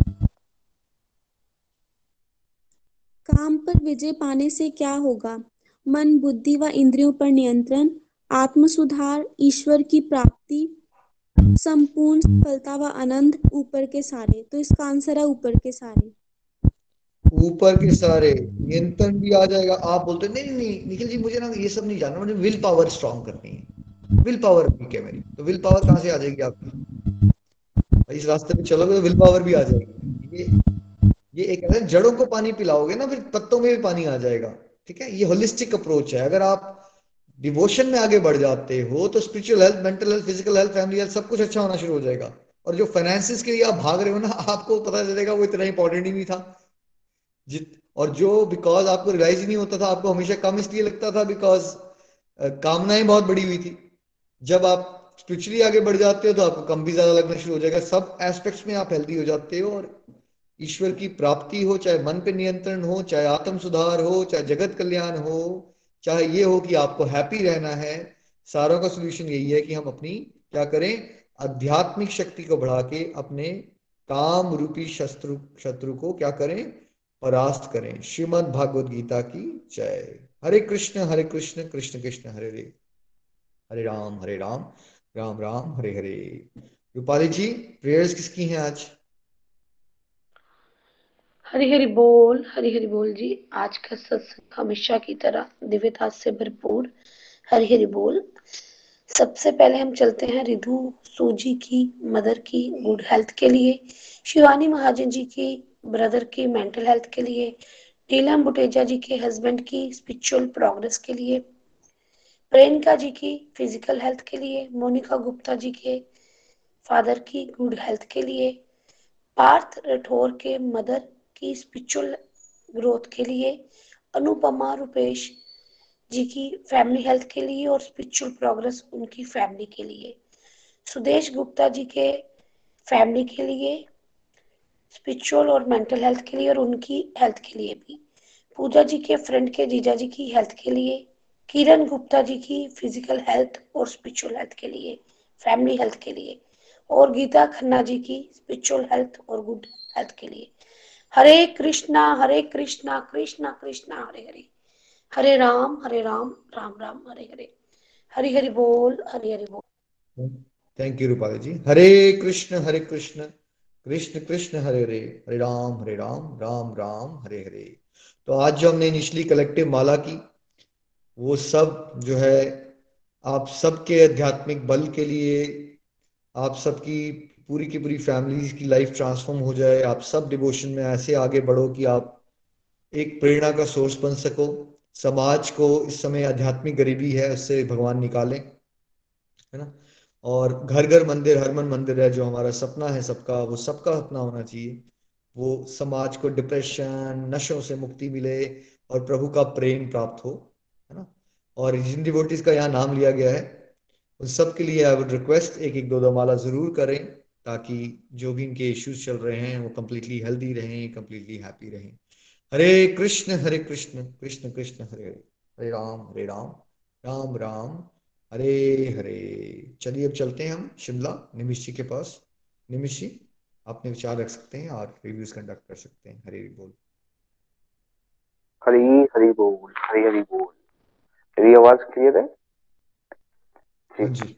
काम 3.32 3.58
पर 3.58 3.84
विजय 3.84 4.12
पाने 4.12 4.50
से 4.50 4.70
क्या 4.70 4.94
होगा? 4.94 5.44
मन, 5.88 6.20
बुद्धि 6.20 6.56
व 6.56 6.66
इंद्रियों 6.66 7.12
पर 7.12 7.26
नियंत्रण 7.26 7.90
आत्म 8.32 8.68
सुधार 8.68 9.30
ईश्वर 9.40 9.82
की 9.82 10.00
प्राप्ति, 10.00 10.82
संपूर्ण 11.40 12.20
सफलता 12.20 12.76
व 12.76 12.84
आनंद 12.84 13.38
ऊपर 13.54 13.86
के 13.86 14.02
सारे। 14.02 14.46
तो 14.52 14.58
इसका 14.58 14.86
आंसर 14.86 15.18
है 15.18 15.26
ऊपर 15.26 15.56
के 15.56 15.72
सारे। 15.72 16.12
ऊपर 17.34 17.76
के 17.76 17.96
सारे। 17.96 18.50
नियंत्रण 18.62 19.20
भी 19.20 19.32
आ 19.32 19.46
जाएगा। 19.46 19.74
आप 19.74 20.06
बोलते 20.06 20.28
नहीं 20.28 20.58
नहीं 20.58 20.90
निखिल 20.90 21.08
जी, 21.08 21.18
मुझे 21.18 21.40
ना 21.40 21.48
ये 21.48 21.70
सब 21.70 21.86
नहीं 21.86 22.00
जानना। 22.00 22.20
मुझे 22.20 22.34
विल 22.34 22.62
पावर 22.62 22.90
स्ट्रॉन्ग 22.90 23.26
करनी 23.26 23.50
है। 23.50 23.68
विल 24.24 24.38
पावर 24.38 24.68
वीक 24.68 24.94
है 24.94 25.06
मेरी। 25.06 25.20
तो 25.20 25.44
विल 25.44 25.58
पावर 25.58 25.88
कहाँ 25.88 26.00
से 26.00 26.10
आ 26.10 26.18
जाएगी 26.18 26.42
आपकी? 26.42 26.88
इस 28.16 28.26
रास्ते 28.26 28.54
पे 28.54 28.64
चलोगे 28.64 28.94
तो 28.94 29.02
विल 29.02 29.20
पावर 29.20 29.44
भी 29.44 29.54
आ 29.54 29.64
जाएगी। 29.64 30.38
ये 30.38 30.77
ये 31.38 31.44
एक 31.46 31.64
ऐसा 31.64 31.80
जड़ों 31.88 32.12
को 32.12 32.26
पानी 32.28 32.52
पिलाओगे 32.54 32.96
ना, 32.96 33.08
फिर 33.08 33.20
पत्तों 33.34 33.60
में 33.60 33.76
भी 33.76 33.82
पानी 33.84 34.06
आ 34.06 34.18
जाएगा। 34.18 34.54
ठीक 34.88 35.02
है? 35.02 35.12
ये 35.16 35.26
होलिस्टिक 35.26 35.74
अप्रोच 35.76 36.14
है। 36.14 36.22
अगर 36.22 36.42
आप 36.42 36.74
डिवोशन 37.40 37.88
में 37.88 37.98
आगे 38.00 38.20
बढ़ 38.20 38.38
जाते 38.38 38.80
हो 38.82 39.08
तो 39.08 39.20
spiritual 39.20 39.62
health 39.62 39.84
mental 39.84 40.12
health 40.12 40.26
physical 40.26 40.58
health 40.58 40.72
family 40.74 41.00
health 41.00 41.12
सब 41.12 41.28
कुछ 41.28 41.42
अच्छा 41.42 41.62
होना 41.62 41.76
शुरू 41.78 41.94
हो 41.94 42.00
जाएगा। 42.02 42.32
और 42.68 42.76
जो 42.76 42.86
फाइनेंसिस 42.86 43.44
के 43.44 43.52
लिए 43.52 43.64
आप 43.64 43.74
भाग 43.76 44.02
रहे 44.02 44.14
हो 44.14 44.20
ना, 44.20 44.28
आपको 44.50 44.80
पता 44.82 45.04
चलेगा 45.04 45.34
वो 45.34 45.44
इतना 45.44 45.64
इंपॉर्टेंट 45.64 46.06
ही 46.06 46.12
नहीं 46.12 46.26
था। 46.26 46.40
जित, 47.48 47.80
और 47.98 48.10
जो 48.12 48.46
बिकॉज़ 48.46 48.88
आपको 48.88 49.12
रियलाइज़ 49.12 49.40
ही 49.40 49.48
नहीं 49.48 49.58
होता 49.58 49.78
था, 49.78 49.88
आपको 49.88 50.14
हमेशा 50.14 50.36
कम 50.36 50.60
इसलिए 50.60 50.82
लगता 50.84 51.12
था 51.12 51.24
बिकॉज़ 51.24 51.76
कामनाएँ 52.64 53.04
बहुत 53.04 53.24
बड़ी 53.24 53.44
हुई 53.44 53.58
थी। 53.58 53.78
जब 54.42 54.66
आप 54.66 55.16
स्पिरिचुअली 55.20 55.62
आगे 55.62 55.80
बढ़ 55.82 55.98
जाते 55.98 56.28
हो 56.28 56.34
तो 56.34 56.44
आपको 56.44 56.62
कम 56.66 56.84
भी 56.84 56.92
ज़्यादा 56.92 57.14
लगना 57.14 57.38
शुरू 57.38 57.54
हो 57.54 57.60
जाएगा। 57.60 57.80
सब 57.86 58.18
एस्पेक्ट्स 58.22 58.68
में 58.68 58.74
आप 58.76 58.94
हेल्दी 58.94 59.18
हो 59.18 59.24
जाते 59.24 59.60
हो 59.60 59.72
और 59.72 59.86
ईश्वर 60.62 60.92
की 60.92 61.08
प्राप्ति 61.08 61.64
हो, 61.64 61.78
चाहे 61.78 62.04
मन 62.04 62.14
पे 62.14 62.32
नियंत्रण 62.32 62.84
हो, 62.84 63.04
चाहे 63.04 63.26
आत्म 63.26 63.58
सुधार 63.58 64.02
हो, 64.02 64.24
चाहे 64.24 64.44
जगत 64.44 64.76
कल्याण 64.78 65.18
हो, 65.18 65.74
चाहे 66.04 66.28
ये 66.28 66.44
हो 66.44 66.60
कि 66.60 66.76
आपको 66.76 67.04
हैप्पी 67.04 67.44
रहना 67.44 67.70
है, 67.70 68.16
सारों 68.46 68.80
का 68.80 68.88
सोल्यूशन 68.88 69.26
यही 69.26 69.52
है 69.52 69.62
कि 69.62 69.74
हम 69.74 69.84
अपनी, 69.84 70.16
क्या 70.52 70.66
करें, 70.66 71.10
आध्यात्मिक 71.40 72.10
शक्ति 72.10 72.44
को 72.44 72.58
बढ़ा 72.58 72.82
के 72.82 73.14
अपने 73.16 73.50
काम 74.10 74.56
रूपी 74.56 74.86
शत्रु 74.86 75.38
शत्रु 75.60 75.94
को 75.94 76.14
क्या 76.14 76.32
करें, 76.32 76.72
परास्त 77.22 77.72
करें। 77.74 78.02
श्रीमद 78.02 78.46
भागवत 78.46 78.86
गीता 78.86 79.22
की 79.22 79.68
जय। 79.76 80.20
हरे 80.46 80.60
कृष्ण 80.60 81.00
हरे 81.00 81.24
कृष्ण 81.24 81.68
कृष्ण 81.68 82.02
कृष्ण, 82.02 82.30
हरे 82.30 82.48
हरे। 82.48 82.74
हरे 83.72 83.84
राम 83.84 84.22
हरे 84.22 84.38
राम 84.38 84.72
राम 85.18 85.42
राम, 85.42 85.74
हरे 85.74 85.98
हरे। 85.98 86.48
रूपाली 86.96 87.28
जी 87.28 87.54
प्रेयर्स 87.54 88.14
किसकी 88.14 88.46
हैं 88.46 88.58
आज? 88.58 88.97
हरी 91.54 91.72
हरी 91.72 91.86
बोल 91.86 92.46
हरी 92.52 92.76
हरी 92.76 92.88
बोल 92.88 93.14
जी, 93.14 93.48
आज 93.54 93.78
का 93.78 93.96
सत्संग 93.96 94.54
हमेशा 94.56 94.98
की 94.98 95.16
तरह 95.16 95.46
दिव्यता 95.64 96.10
से 96.10 96.32
भरपूर 96.32 96.92
हरी 97.52 97.66
हरी 97.66 97.86
बोल। 97.86 98.22
सबसे 99.18 99.52
पहले 99.52 99.78
हम 99.78 99.94
चलते 99.94 100.26
हैं 100.26 100.44
रिधु 100.44 100.94
सूजी 101.06 101.54
की, 101.54 101.94
मदर 102.04 102.40
की 102.40 102.70
गुड 102.70 103.02
हेल्थ 103.12 103.32
के 103.32 103.50
लिए, 103.50 103.80
शिवानी 104.26 104.68
महाजन 104.68 105.10
जी 105.10 105.24
की 105.24 105.64
ब्रदर 105.86 106.24
की 106.24 106.48
मेंटल 106.48 106.88
हेल्थ 106.88 107.10
के 107.14 107.22
लिए, 107.22 107.58
नीलम 108.12 108.44
बुटेजा 108.44 108.84
जी 108.84 108.98
के 108.98 109.16
हस्बैंड 109.16 109.62
की 109.62 109.94
स्पिरिचुअल 109.94 110.48
प्रोग्रेस 110.48 110.98
के 110.98 111.14
लिए, 111.14 111.40
प्रियंका 112.52 112.96
जी 112.96 113.12
की 113.12 113.54
फ़िज़िकल 113.58 114.02
हेल्थ 114.02 114.22
के 114.22 114.38
लिए, 114.38 114.70
मोनिका 114.72 115.18
गुप्ता 115.18 115.56
जी 115.56 115.72
के 115.72 116.00
फादर 116.90 117.20
की 117.20 117.46
गुड 117.46 117.76
हेल्थ 117.80 118.08
के 118.12 118.22
लिए, 118.22 118.52
पार्थ 119.38 119.82
राठौर 119.88 120.32
के 120.32 120.58
मदर 120.58 121.08
की 121.40 121.54
स्पिरिचुअल 121.56 122.16
ग्रोथ 122.70 123.10
के 123.16 123.24
लिए 123.24 123.52
अनुपमा 124.14 124.74
रुपेश 124.74 125.32
जी 126.12 126.24
की 126.26 126.50
फैमिली 126.70 127.04
हेल्थ 127.04 127.28
के 127.32 127.42
लिए 127.42 127.66
और 127.68 127.82
स्पिरिचुअल 127.82 128.32
प्रोग्रेस 128.32 128.84
उनकी 128.94 129.24
फैमिली 129.24 129.66
के 129.66 129.84
लिए। 129.84 130.16
सुदेश 130.88 131.34
गुप्ता 131.34 131.68
जी 131.70 131.84
के 131.86 132.12
फैमिली 132.88 133.24
के 133.26 133.44
लिए 133.44 133.86
स्पिरिचुअल 134.96 135.50
और 135.50 135.68
मेंटल 135.70 136.04
हेल्थ 136.04 136.22
के 136.22 136.38
लिए 136.38 136.50
और 136.50 136.58
उनकी 136.58 137.00
हेल्थ 137.20 137.40
के 137.40 137.60
लिए 137.60 137.74
भी। 137.74 138.00
पूजा 138.60 138.84
जी 138.84 138.98
के 138.98 139.16
फ्रेंड 139.16 139.50
के 139.56 139.66
जीजा 139.66 139.96
जी 139.96 140.08
की 140.08 140.30
हेल्थ 140.30 140.54
के 140.54 140.72
लिए 140.72 140.98
किरण 141.50 141.86
गुप्ता 141.88 142.22
जी 142.22 142.38
की 142.38 142.68
फ़िज़िकल 142.70 143.20
हेल्थ 143.30 143.62
और 143.76 143.88
स्पिरिचुअल 143.88 144.36
हेल्थ 144.36 144.54
के 144.54 144.68
लिए 144.68 144.96
फैमिली 145.42 145.76
हेल्थ 145.78 146.00
के 146.04 146.12
लिए 146.12 146.40
और 146.90 147.12
गीता 147.12 147.46
खन्ना 147.46 147.82
जी 147.82 147.98
की 148.00 148.30
स्पिरिचुअल 148.36 148.88
हेल्थ 148.92 149.20
और 149.30 149.44
गुड 149.46 149.66
हेल्थ 149.98 150.16
के 150.20 150.28
लिए। 150.28 150.52
हरे 151.16 151.46
कृष्णा 151.48 152.14
हरे 152.14 152.42
कृष्णा 152.42 153.00
कृष्णा 153.00 153.52
कृष्णा, 153.62 154.06
हरे 154.10 154.22
हरे। 154.22 154.50
हरे 155.16 155.38
राम 155.38 155.82
हरे 155.86 156.02
राम 156.02 156.36
राम 156.58 156.74
राम, 156.82 157.04
हरे 157.10 157.24
हरे। 157.24 157.54
हरि 158.16 158.36
हरि 158.36 158.50
बोल, 158.50 159.04
हरि 159.08 159.32
हरि 159.32 159.46
बोल। 159.52 160.30
थैंक 160.80 161.02
यू 161.02 161.08
रूपाली 161.08 161.40
जी 161.40 161.52
हरे 161.68 162.12
कृष्ण 162.12 162.56
हरे 162.56 162.80
कृष्ण 162.80 163.24
कृष्ण 163.86 164.20
कृष्ण 164.20 164.58
हरे 164.58 164.82
हरे 164.84 165.00
हरे 165.28 165.38
राम 165.38 165.82
हरे 165.82 165.96
राम 165.96 166.40
राम 166.40 166.74
राम 166.74 167.18
हरे 167.24 167.40
हरे 167.40 167.80
तो 168.28 168.34
आज 168.34 168.56
जो 168.56 168.72
हमने 168.72 168.92
निचली 168.92 169.24
कलेक्टिव 169.24 169.70
माला 169.70 169.96
की, 169.96 170.20
वो 171.18 171.36
सब 171.36 172.00
जो 172.04 172.16
है, 172.16 172.40
आप 173.26 173.48
सबके 173.48 174.04
आध्यात्मिक 174.04 174.68
बल 174.68 174.88
के 174.88 175.06
लिए, 175.06 175.38
आप 176.36 176.56
सबकी 176.56 177.00
पूरी 177.50 177.66
की 177.66 177.78
पूरी 177.78 177.98
फैमिली 177.98 178.50
की 178.50 178.66
लाइफ 178.66 178.96
ट्रांसफॉर्म 178.98 179.40
हो 179.40 179.54
जाए, 179.54 179.82
आप 179.82 180.02
सब 180.02 180.30
डिवोशन 180.30 180.70
में 180.70 180.84
ऐसे 180.84 181.14
आगे 181.16 181.42
बढ़ो 181.42 181.68
कि 181.70 181.86
आप 181.86 182.14
एक 182.94 183.20
प्रेरणा 183.20 183.52
का 183.52 183.66
सोर्स 183.66 183.98
बन 184.02 184.16
सको। 184.16 184.48
समाज 184.96 185.50
को 185.52 185.68
इस 185.86 186.02
समय 186.02 186.24
आध्यात्मिक 186.24 186.76
गरीबी 186.76 187.12
है, 187.12 187.34
उससे 187.34 187.64
भगवान 187.64 188.00
निकालें, 188.00 188.38
है 188.38 189.60
ना? 189.60 189.74
और 190.26 190.54
घर 190.66 190.88
घर 190.88 191.06
मंदिर 191.08 191.38
हर 191.38 191.52
मन 191.54 191.66
मंदिर 191.66 192.02
है, 192.02 192.10
जो 192.12 192.26
हमारा 192.26 192.52
सपना 192.52 192.88
है 192.88 193.02
सबका, 193.02 193.42
वो 193.44 193.56
सबका 193.56 193.96
सपना 194.00 194.20
होना 194.20 194.42
चाहिए। 194.42 194.84
वो 195.36 195.66
समाज 195.70 196.18
को 196.18 196.30
डिप्रेशन 196.30 197.30
नशों 197.34 197.60
से 197.62 197.76
मुक्ति 197.76 198.10
मिले 198.10 198.46
और 198.90 199.06
प्रभु 199.06 199.28
का 199.30 199.44
प्रेम 199.54 199.90
प्राप्त 199.90 200.24
हो, 200.26 200.32
है 200.90 200.98
ना? 200.98 201.06
और 201.58 201.78
जिन 201.78 202.04
डिवोटीज 202.04 202.42
का 202.42 202.54
यहाँ 202.54 202.70
नाम 202.70 202.98
लिया 202.98 203.12
गया 203.12 203.32
है, 203.32 203.42
उन 204.20 204.28
सब 204.28 204.56
के 204.56 204.64
लिए 204.64 204.84
आई 204.84 204.96
वुड 204.96 205.12
रिक्वेस्ट 205.12 205.58
एक 205.60 205.76
एक 205.76 205.90
दो 205.90 206.00
दो 206.00 206.12
माला 206.12 206.36
ज़रूर 206.36 206.74
करें। 206.76 207.00
ताकि 207.48 208.08
जो 208.14 208.34
भी 208.34 208.44
इनके 208.44 208.70
इश्यूज़ 208.70 209.06
चल 209.06 209.18
रहे 209.18 209.40
हैं 209.40 209.60
वो 209.60 209.70
कम्प्लीटली 209.70 210.20
हेल्दी 210.20 210.54
रहें 210.54 210.94
कम्प्लीटली 210.94 211.38
हैप्पी 211.38 211.70
रहें। 211.70 211.98
हरे 212.54 212.88
कृष्ण 212.88 213.34
हरे 213.34 213.58
कृष्ण 213.58 214.06
कृष्ण 214.06 214.52
कृष्ण 214.52 214.84
हरे 214.84 215.04
हरे। 215.04 215.24
हरे 215.60 215.70
राम 215.70 216.02
हरे 216.02 216.26
राम 216.26 216.48
राम 217.06 217.38
राम 217.38 217.90
हरे 218.34 218.86
हरे। 218.98 219.78
चलिए 219.82 220.06
अब 220.06 220.12
चलते 220.12 220.44
हैं 220.44 220.54
हम 220.54 220.72
शिमला 220.80 221.32
निमिश 221.36 221.66
जी 221.66 221.74
के 221.74 221.84
पास। 221.84 222.22
निमिश 222.72 223.00
जी 223.00 223.22
अपने 223.68 223.92
विचार 223.92 224.18
रख 224.18 224.30
सकते 224.30 224.58
हैं 224.58 224.70
और 224.70 224.96
रिव्यूज़ 225.06 225.34
कंडक्ट 225.34 225.68
कर 225.68 225.76
सकते 225.76 226.10
हैं। 226.10 226.24
हरे 226.28 226.50
बोल। 226.50 226.74
हरी 228.68 229.08
हरी 229.16 229.32
बोल 229.32 229.74
हरी 229.78 230.04
हरी 230.04 230.22
बोल। 230.22 230.54
मेरी 231.40 231.56
आवाज़ 231.56 231.80
क्लियर 231.94 232.18
है? 232.18 232.36
हाँ 233.92 234.14
जी। 234.14 234.36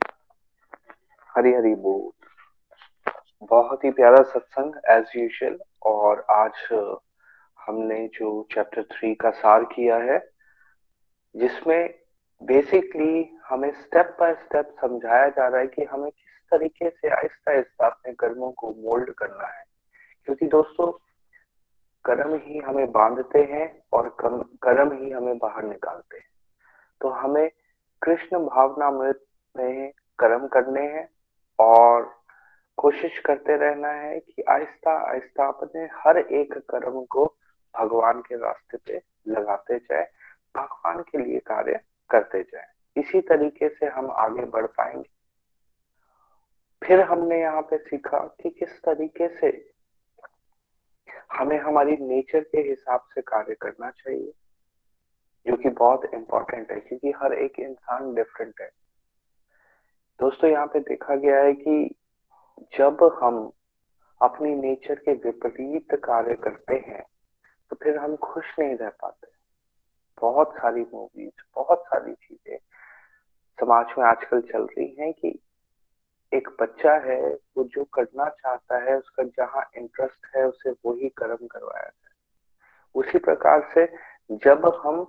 हरी 1.38 1.54
हरी 1.54 1.76
बोल। 1.76 2.19
बहुत 3.44 3.84
ही 3.84 3.92
प्यारा 3.92 4.22
सत्संग 4.22 4.74
एज 4.90 5.06
यूजल 5.16 5.60
और 5.84 6.26
आज 6.30 6.52
हमने 7.68 8.08
जो 8.08 8.48
चैप्टर 8.52 8.84
थ्री 8.84 9.16
का 9.16 9.30
सार 9.30 9.64
किया 9.64 9.98
है, 9.98 10.30
जिसमें 11.36 12.00
बेसिकली 12.44 13.40
हमें 13.46 13.72
स्टेप 13.72 14.18
बाय 14.20 14.34
स्टेप 14.34 14.76
समझाया 14.82 15.30
जा 15.30 15.48
रहा 15.48 15.62
है 15.62 15.68
कि 15.68 15.84
हमें 15.84 16.12
किस 16.12 16.50
तरीके 16.52 16.90
से 16.90 17.10
आहिस्ता 17.10 17.52
आहिस्ता 17.52 17.88
अपने 17.88 18.14
कर्मों 18.14 18.52
को 18.52 18.70
मोल्ड 18.70 19.14
करना 19.14 19.48
है। 19.48 19.64
क्योंकि 20.26 20.48
दोस्तों, 20.48 20.92
कर्म 22.06 22.42
ही 22.44 22.58
हमें 22.58 22.92
बांधते 22.92 23.44
हैं 23.44 23.84
और 23.94 24.18
कर्म 24.64 25.04
ही 25.04 25.12
हमें 25.12 25.38
बाहर 25.38 25.64
निकालते 25.64 26.18
हैं। 26.18 26.26
तो 27.02 27.10
हमें 27.10 27.50
कृष्ण 28.02 28.40
भावना 28.40 28.92
में 28.92 29.92
कर्म 30.20 30.48
करने 30.48 30.82
हैं 30.82 31.10
और 31.60 32.19
कोशिश 32.80 33.20
करते 33.20 33.58
रहना 33.58 33.88
है 33.88 34.20
कि 34.20 34.42
आहिस्ता 34.42 34.92
आहिस्ता 34.92 35.48
अपने 35.48 35.80
हर 35.80 36.18
एक 36.18 36.54
कर्म 36.54 37.06
को 37.06 37.26
भगवान 37.76 38.22
के 38.22 38.36
रास्ते 38.36 38.78
पे 38.78 39.02
लगाते 39.32 39.78
जाए, 39.78 40.08
भगवान 40.58 41.02
के 41.02 41.18
लिए 41.18 41.40
कार्य 41.40 41.80
करते 42.10 42.44
जाए। 42.44 42.66
इसी 42.98 43.22
तरीके 43.22 43.70
से 43.70 43.86
हम 43.86 44.12
आगे 44.12 44.46
बढ़ 44.46 44.66
पाएँगे। 44.66 45.10
फिर 46.86 47.02
हमने 47.02 47.40
यहाँ 47.40 47.62
पे 47.62 47.78
सीखा 47.78 48.20
कि 48.20 48.50
किस 48.50 48.70
तरीके 48.70 49.28
से 49.40 49.72
हमें 51.34 51.60
हमारी 51.60 51.92
नेचर 51.92 52.40
के 52.40 52.62
हिसाब 52.62 53.00
से 53.16 53.22
कार्य 53.22 53.56
करना 53.62 53.90
चाहिए, 53.90 54.34
जो 55.48 55.58
कि 55.58 55.70
बहुत 55.70 56.06
इंपॉर्टेंट 56.14 56.72
है, 56.72 56.80
क्योंकि 56.80 57.12
हर 57.12 57.34
एक 57.34 57.60
इंसान 57.60 58.14
डिफरेंट 58.16 58.54
है। 58.62 58.72
दोस्तों, 60.20 60.50
यहाँ 60.50 60.68
पे 60.68 60.80
देखा 60.80 61.16
गया 61.16 61.40
है 61.40 61.54
कि 61.54 61.96
जब 62.78 63.04
हम 63.24 63.52
अपनी 64.22 64.56
नेचर 64.56 64.96
के 64.96 65.14
विपरीत 65.14 65.96
कार्य 65.96 66.36
करते 66.36 66.76
हैं 66.88 67.04
तो 67.72 67.76
फिर 67.76 67.98
हम 67.98 68.16
खुश 68.16 68.46
नहीं 68.60 68.76
रह 68.76 68.90
पाते। 68.90 69.28
बहुत 70.22 70.54
सारी 70.54 70.82
मूवीज़ 70.94 71.44
बहुत 71.56 71.84
सारी 71.86 72.14
चीज़ें 72.14 72.58
समाज 73.58 73.94
में 73.98 74.06
आजकल 74.06 74.42
चल 74.42 74.64
रही 74.68 74.96
हैं 75.00 75.14
कि 75.14 75.40
एक 76.32 76.48
बच्चा 76.62 76.94
है, 76.96 77.22
वो 77.58 77.64
जो 77.64 77.84
करना 77.84 78.30
चाहता 78.30 78.78
है, 78.84 78.98
उसका 78.98 79.24
जहाँ 79.24 79.64
इंटरेस्ट 79.78 80.36
है, 80.36 80.48
उसे 80.48 80.72
वही 80.86 81.10
कर्म 81.10 81.48
करवाया 81.48 81.84
जाए। 81.84 82.14
उसी 82.96 83.20
प्रकार 83.20 83.72
से 83.74 83.86
जब 84.44 84.66
हम 84.86 85.04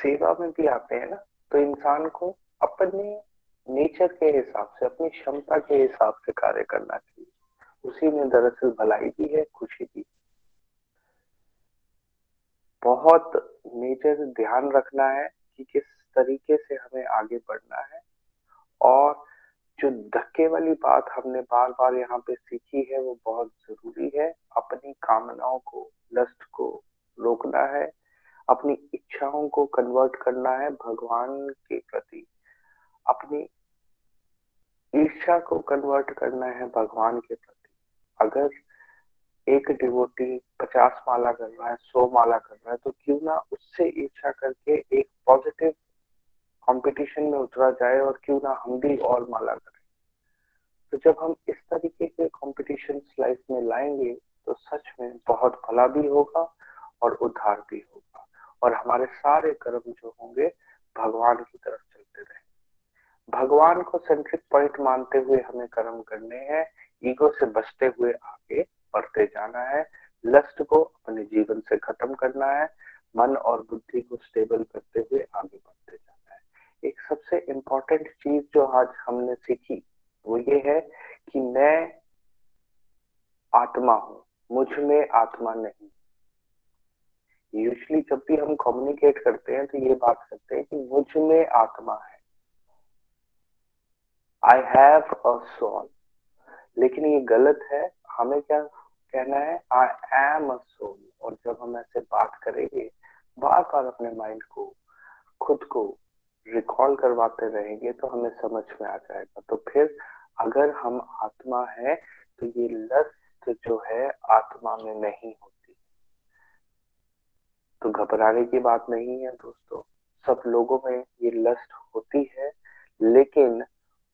सेवा 0.00 0.36
में 0.40 0.50
भी 0.50 0.66
आते 0.66 0.94
हैं 0.94 1.10
ना 1.10 1.16
तो 1.52 1.58
इंसान 1.58 2.08
को 2.08 2.30
अपने 2.62 3.22
नेचर 3.68 4.06
के 4.06 4.26
हिसाब 4.26 4.66
से, 4.78 4.86
अपनी 4.86 5.08
क्षमता 5.08 5.58
के 5.58 5.74
हिसाब 5.74 6.14
से 6.26 6.32
कार्य 6.32 6.62
करना 6.62 6.96
चाहिए। 6.96 7.26
उसी 7.84 8.08
में 8.08 8.28
दरअसल 8.28 8.70
भलाई 8.70 9.08
भी 9.08 9.34
है, 9.34 9.44
खुशी 9.54 9.84
भी 9.84 10.04
बहुत 12.84 13.32
मेजर 13.74 14.24
ध्यान 14.26 14.70
रखना 14.72 15.08
है 15.08 15.28
कि 15.56 15.64
किस 15.64 15.82
तरीके 16.16 16.56
से 16.56 16.74
हमें 16.74 17.04
आगे 17.06 17.38
बढ़ना 17.38 17.80
है 17.94 18.00
और 18.80 19.24
जो 19.78 19.90
धक्के 19.90 20.46
वाली 20.48 20.72
बात 20.72 21.06
हमने 21.16 21.40
बार 21.40 21.70
बार 21.70 21.94
यहाँ 21.94 22.18
पे 22.18 22.34
सीखी 22.34 22.88
है, 22.92 23.00
वो 23.00 23.18
बहुत 23.24 23.48
ज़रूरी 23.48 24.10
है। 24.16 24.34
अपनी 24.56 24.92
कामनाओं 24.92 25.58
को, 25.58 25.90
लस्ट 26.14 26.44
को 26.52 26.84
रोकना 27.18 27.62
है, 27.78 27.92
अपनी 28.48 28.90
इच्छाओं 28.94 29.48
को 29.48 29.66
कन्वर्ट 29.66 30.16
करना 30.16 30.50
है 30.50 30.70
भगवान 30.70 31.48
के 31.48 31.78
प्रति। 31.78 32.26
अपनी 33.06 33.48
ईर्षा 34.96 35.38
को 35.38 35.58
कन्वर्ट 35.58 36.10
करना 36.10 36.46
है 36.46 36.68
भगवान 36.68 37.20
के 37.20 37.34
प्रति। 37.34 37.68
अगर 38.20 38.50
एक 39.52 39.70
डिवोटी 39.70 40.38
पचास 40.38 41.02
माला 41.08 41.32
कर 41.32 41.48
रहा 41.48 41.70
है, 41.70 41.76
सौ 41.80 42.10
माला 42.10 42.38
कर 42.38 42.54
रहा 42.54 42.70
है 42.70 42.76
तो 42.76 42.90
क्यों 42.90 43.20
ना 43.22 43.44
उससे 43.52 43.84
ईर्षा 43.88 44.30
करके 44.30 44.72
एक 44.72 45.08
पॉजिटिव 45.26 45.70
कंपटीशन 46.68 47.22
में 47.22 47.38
उतरा 47.38 47.70
जाए 47.70 47.98
और 48.00 48.20
क्यों 48.24 48.40
ना 48.44 48.62
हम 48.64 48.80
भी 48.80 48.96
और 48.96 49.28
माला 49.28 49.54
करें। 49.54 49.78
तो 50.92 50.98
जब 50.98 51.16
हम 51.20 51.36
इस 51.48 51.56
तरीके 51.56 52.06
के 52.06 52.28
कॉम्पिटिशन 52.28 53.00
लाइफ 53.20 53.42
में 53.50 53.62
लाएँगे 53.62 54.14
तो 54.46 54.54
सच 54.54 54.92
में 55.00 55.20
बहुत 55.28 55.52
भला 55.52 55.86
भी 55.86 56.06
होगा 56.06 56.54
और 57.02 57.14
उद्धार 57.14 57.60
भी 57.70 57.86
होगा। 57.94 58.26
और 58.62 58.74
हमारे 58.74 59.06
सारे 59.06 59.52
कर्म 59.52 59.82
जो 59.86 60.16
होंगे, 60.22 60.54
भगवान 60.98 61.36
की 61.36 61.58
तरफ़ 61.58 61.82
चलते 61.94 62.22
रहे। 62.22 62.47
भगवान 63.28 63.82
को 63.82 63.98
सेंट्रिक 63.98 64.42
पॉइंट 64.50 64.80
मानते 64.80 65.18
हुए 65.18 65.40
हमें 65.40 65.66
कर्म 65.68 66.00
करने 66.02 66.36
हैं, 66.36 66.64
ईगो 67.02 67.30
से 67.32 67.46
बचते 67.46 67.86
हुए 67.86 68.12
आगे 68.12 68.62
बढ़ते 68.94 69.26
जाना 69.26 69.60
है, 69.60 69.86
लस्ट 70.24 70.62
को 70.62 70.82
अपने 70.82 71.24
जीवन 71.24 71.60
से 71.60 71.76
खत्म 71.76 72.14
करना 72.14 72.46
है, 72.46 72.64
मन 73.16 73.36
और 73.36 73.62
बुद्धि 73.70 74.00
को 74.00 74.16
स्टेबल 74.16 74.62
करते 74.62 75.00
हुए 75.00 75.26
आगे 75.34 75.56
बढ़ते 75.56 75.96
जाना 75.96 76.34
है। 76.34 76.40
एक 76.88 77.00
सबसे 77.00 77.38
इम्पोर्टेंट 77.38 78.08
चीज़ 78.08 78.44
जो 78.54 78.64
आज 78.64 78.88
हमने 79.06 79.34
सीखी, 79.34 79.82
वो 80.26 80.38
ये 80.38 80.62
है 80.66 80.80
कि 81.32 81.40
मैं 81.40 82.00
आत्मा 83.52 83.94
हूँ, 83.94 84.24
मुझमें 84.50 85.08
आत्मा 85.08 85.54
नहीं। 85.54 85.88
यूजली 87.54 88.00
जब 88.00 88.24
भी 88.28 88.36
हम 88.36 88.54
कम्युनिकेट 88.54 89.18
करते 89.18 89.52
हैं 89.52 89.66
तो 89.66 89.78
ये 89.78 89.94
बात 89.94 90.26
करते 90.30 90.56
हैं 90.56 90.64
कि 90.64 90.76
मुझमें 90.76 91.46
आत्मा 91.46 91.94
है। 91.94 92.17
आई 94.48 94.60
हैव 94.66 95.14
अ 95.26 95.38
सोल 95.46 95.88
लेकिन 96.78 97.06
ये 97.06 97.20
गलत 97.20 97.60
है, 97.72 97.80
हमें 98.10 98.40
क्या 98.42 98.60
कहना 98.62 99.36
है? 99.36 99.60
आई 99.72 99.86
एम 100.18 100.48
अ 100.50 100.56
सोल 100.56 100.96
और 101.20 101.34
जब 101.44 101.58
हम 101.62 101.76
ऐसे 101.78 102.00
बात 102.12 102.38
करेंगे 102.42 102.90
बार 103.38 103.62
बार 103.72 103.86
अपने 103.86 104.10
माइंड 104.12 104.42
को, 104.44 104.72
खुद 105.40 105.64
को 105.64 105.84
रिकॉल 106.46 106.96
करवाते 106.96 107.48
रहेंगे 107.48 107.92
तो 107.92 108.06
हमें 108.06 108.30
समझ 108.40 108.64
में 108.80 108.88
आ 108.88 108.96
जाएगा। 108.96 109.40
तो 109.48 109.56
फिर 109.68 109.96
अगर 110.40 110.70
हम 110.72 111.00
आत्मा 111.24 111.64
है 111.70 111.94
तो 112.42 112.46
ये 112.46 112.68
लस्ट 112.68 113.50
जो 113.66 113.82
है, 113.86 114.08
आत्मा 114.30 114.76
में 114.76 114.94
नहीं 114.94 115.32
होती। 115.32 115.74
तो 117.82 117.90
घबराने 117.90 118.44
की 118.44 118.58
बात 118.60 118.86
नहीं 118.90 119.20
है, 119.22 119.30
दोस्तों। 119.32 119.82
सब 120.24 120.42
लोगों 120.46 120.78
में 120.86 121.04
ये 121.22 121.30
लस्ट 121.32 121.72
होती 121.94 122.30
है, 122.38 122.50
लेकिन 123.00 123.62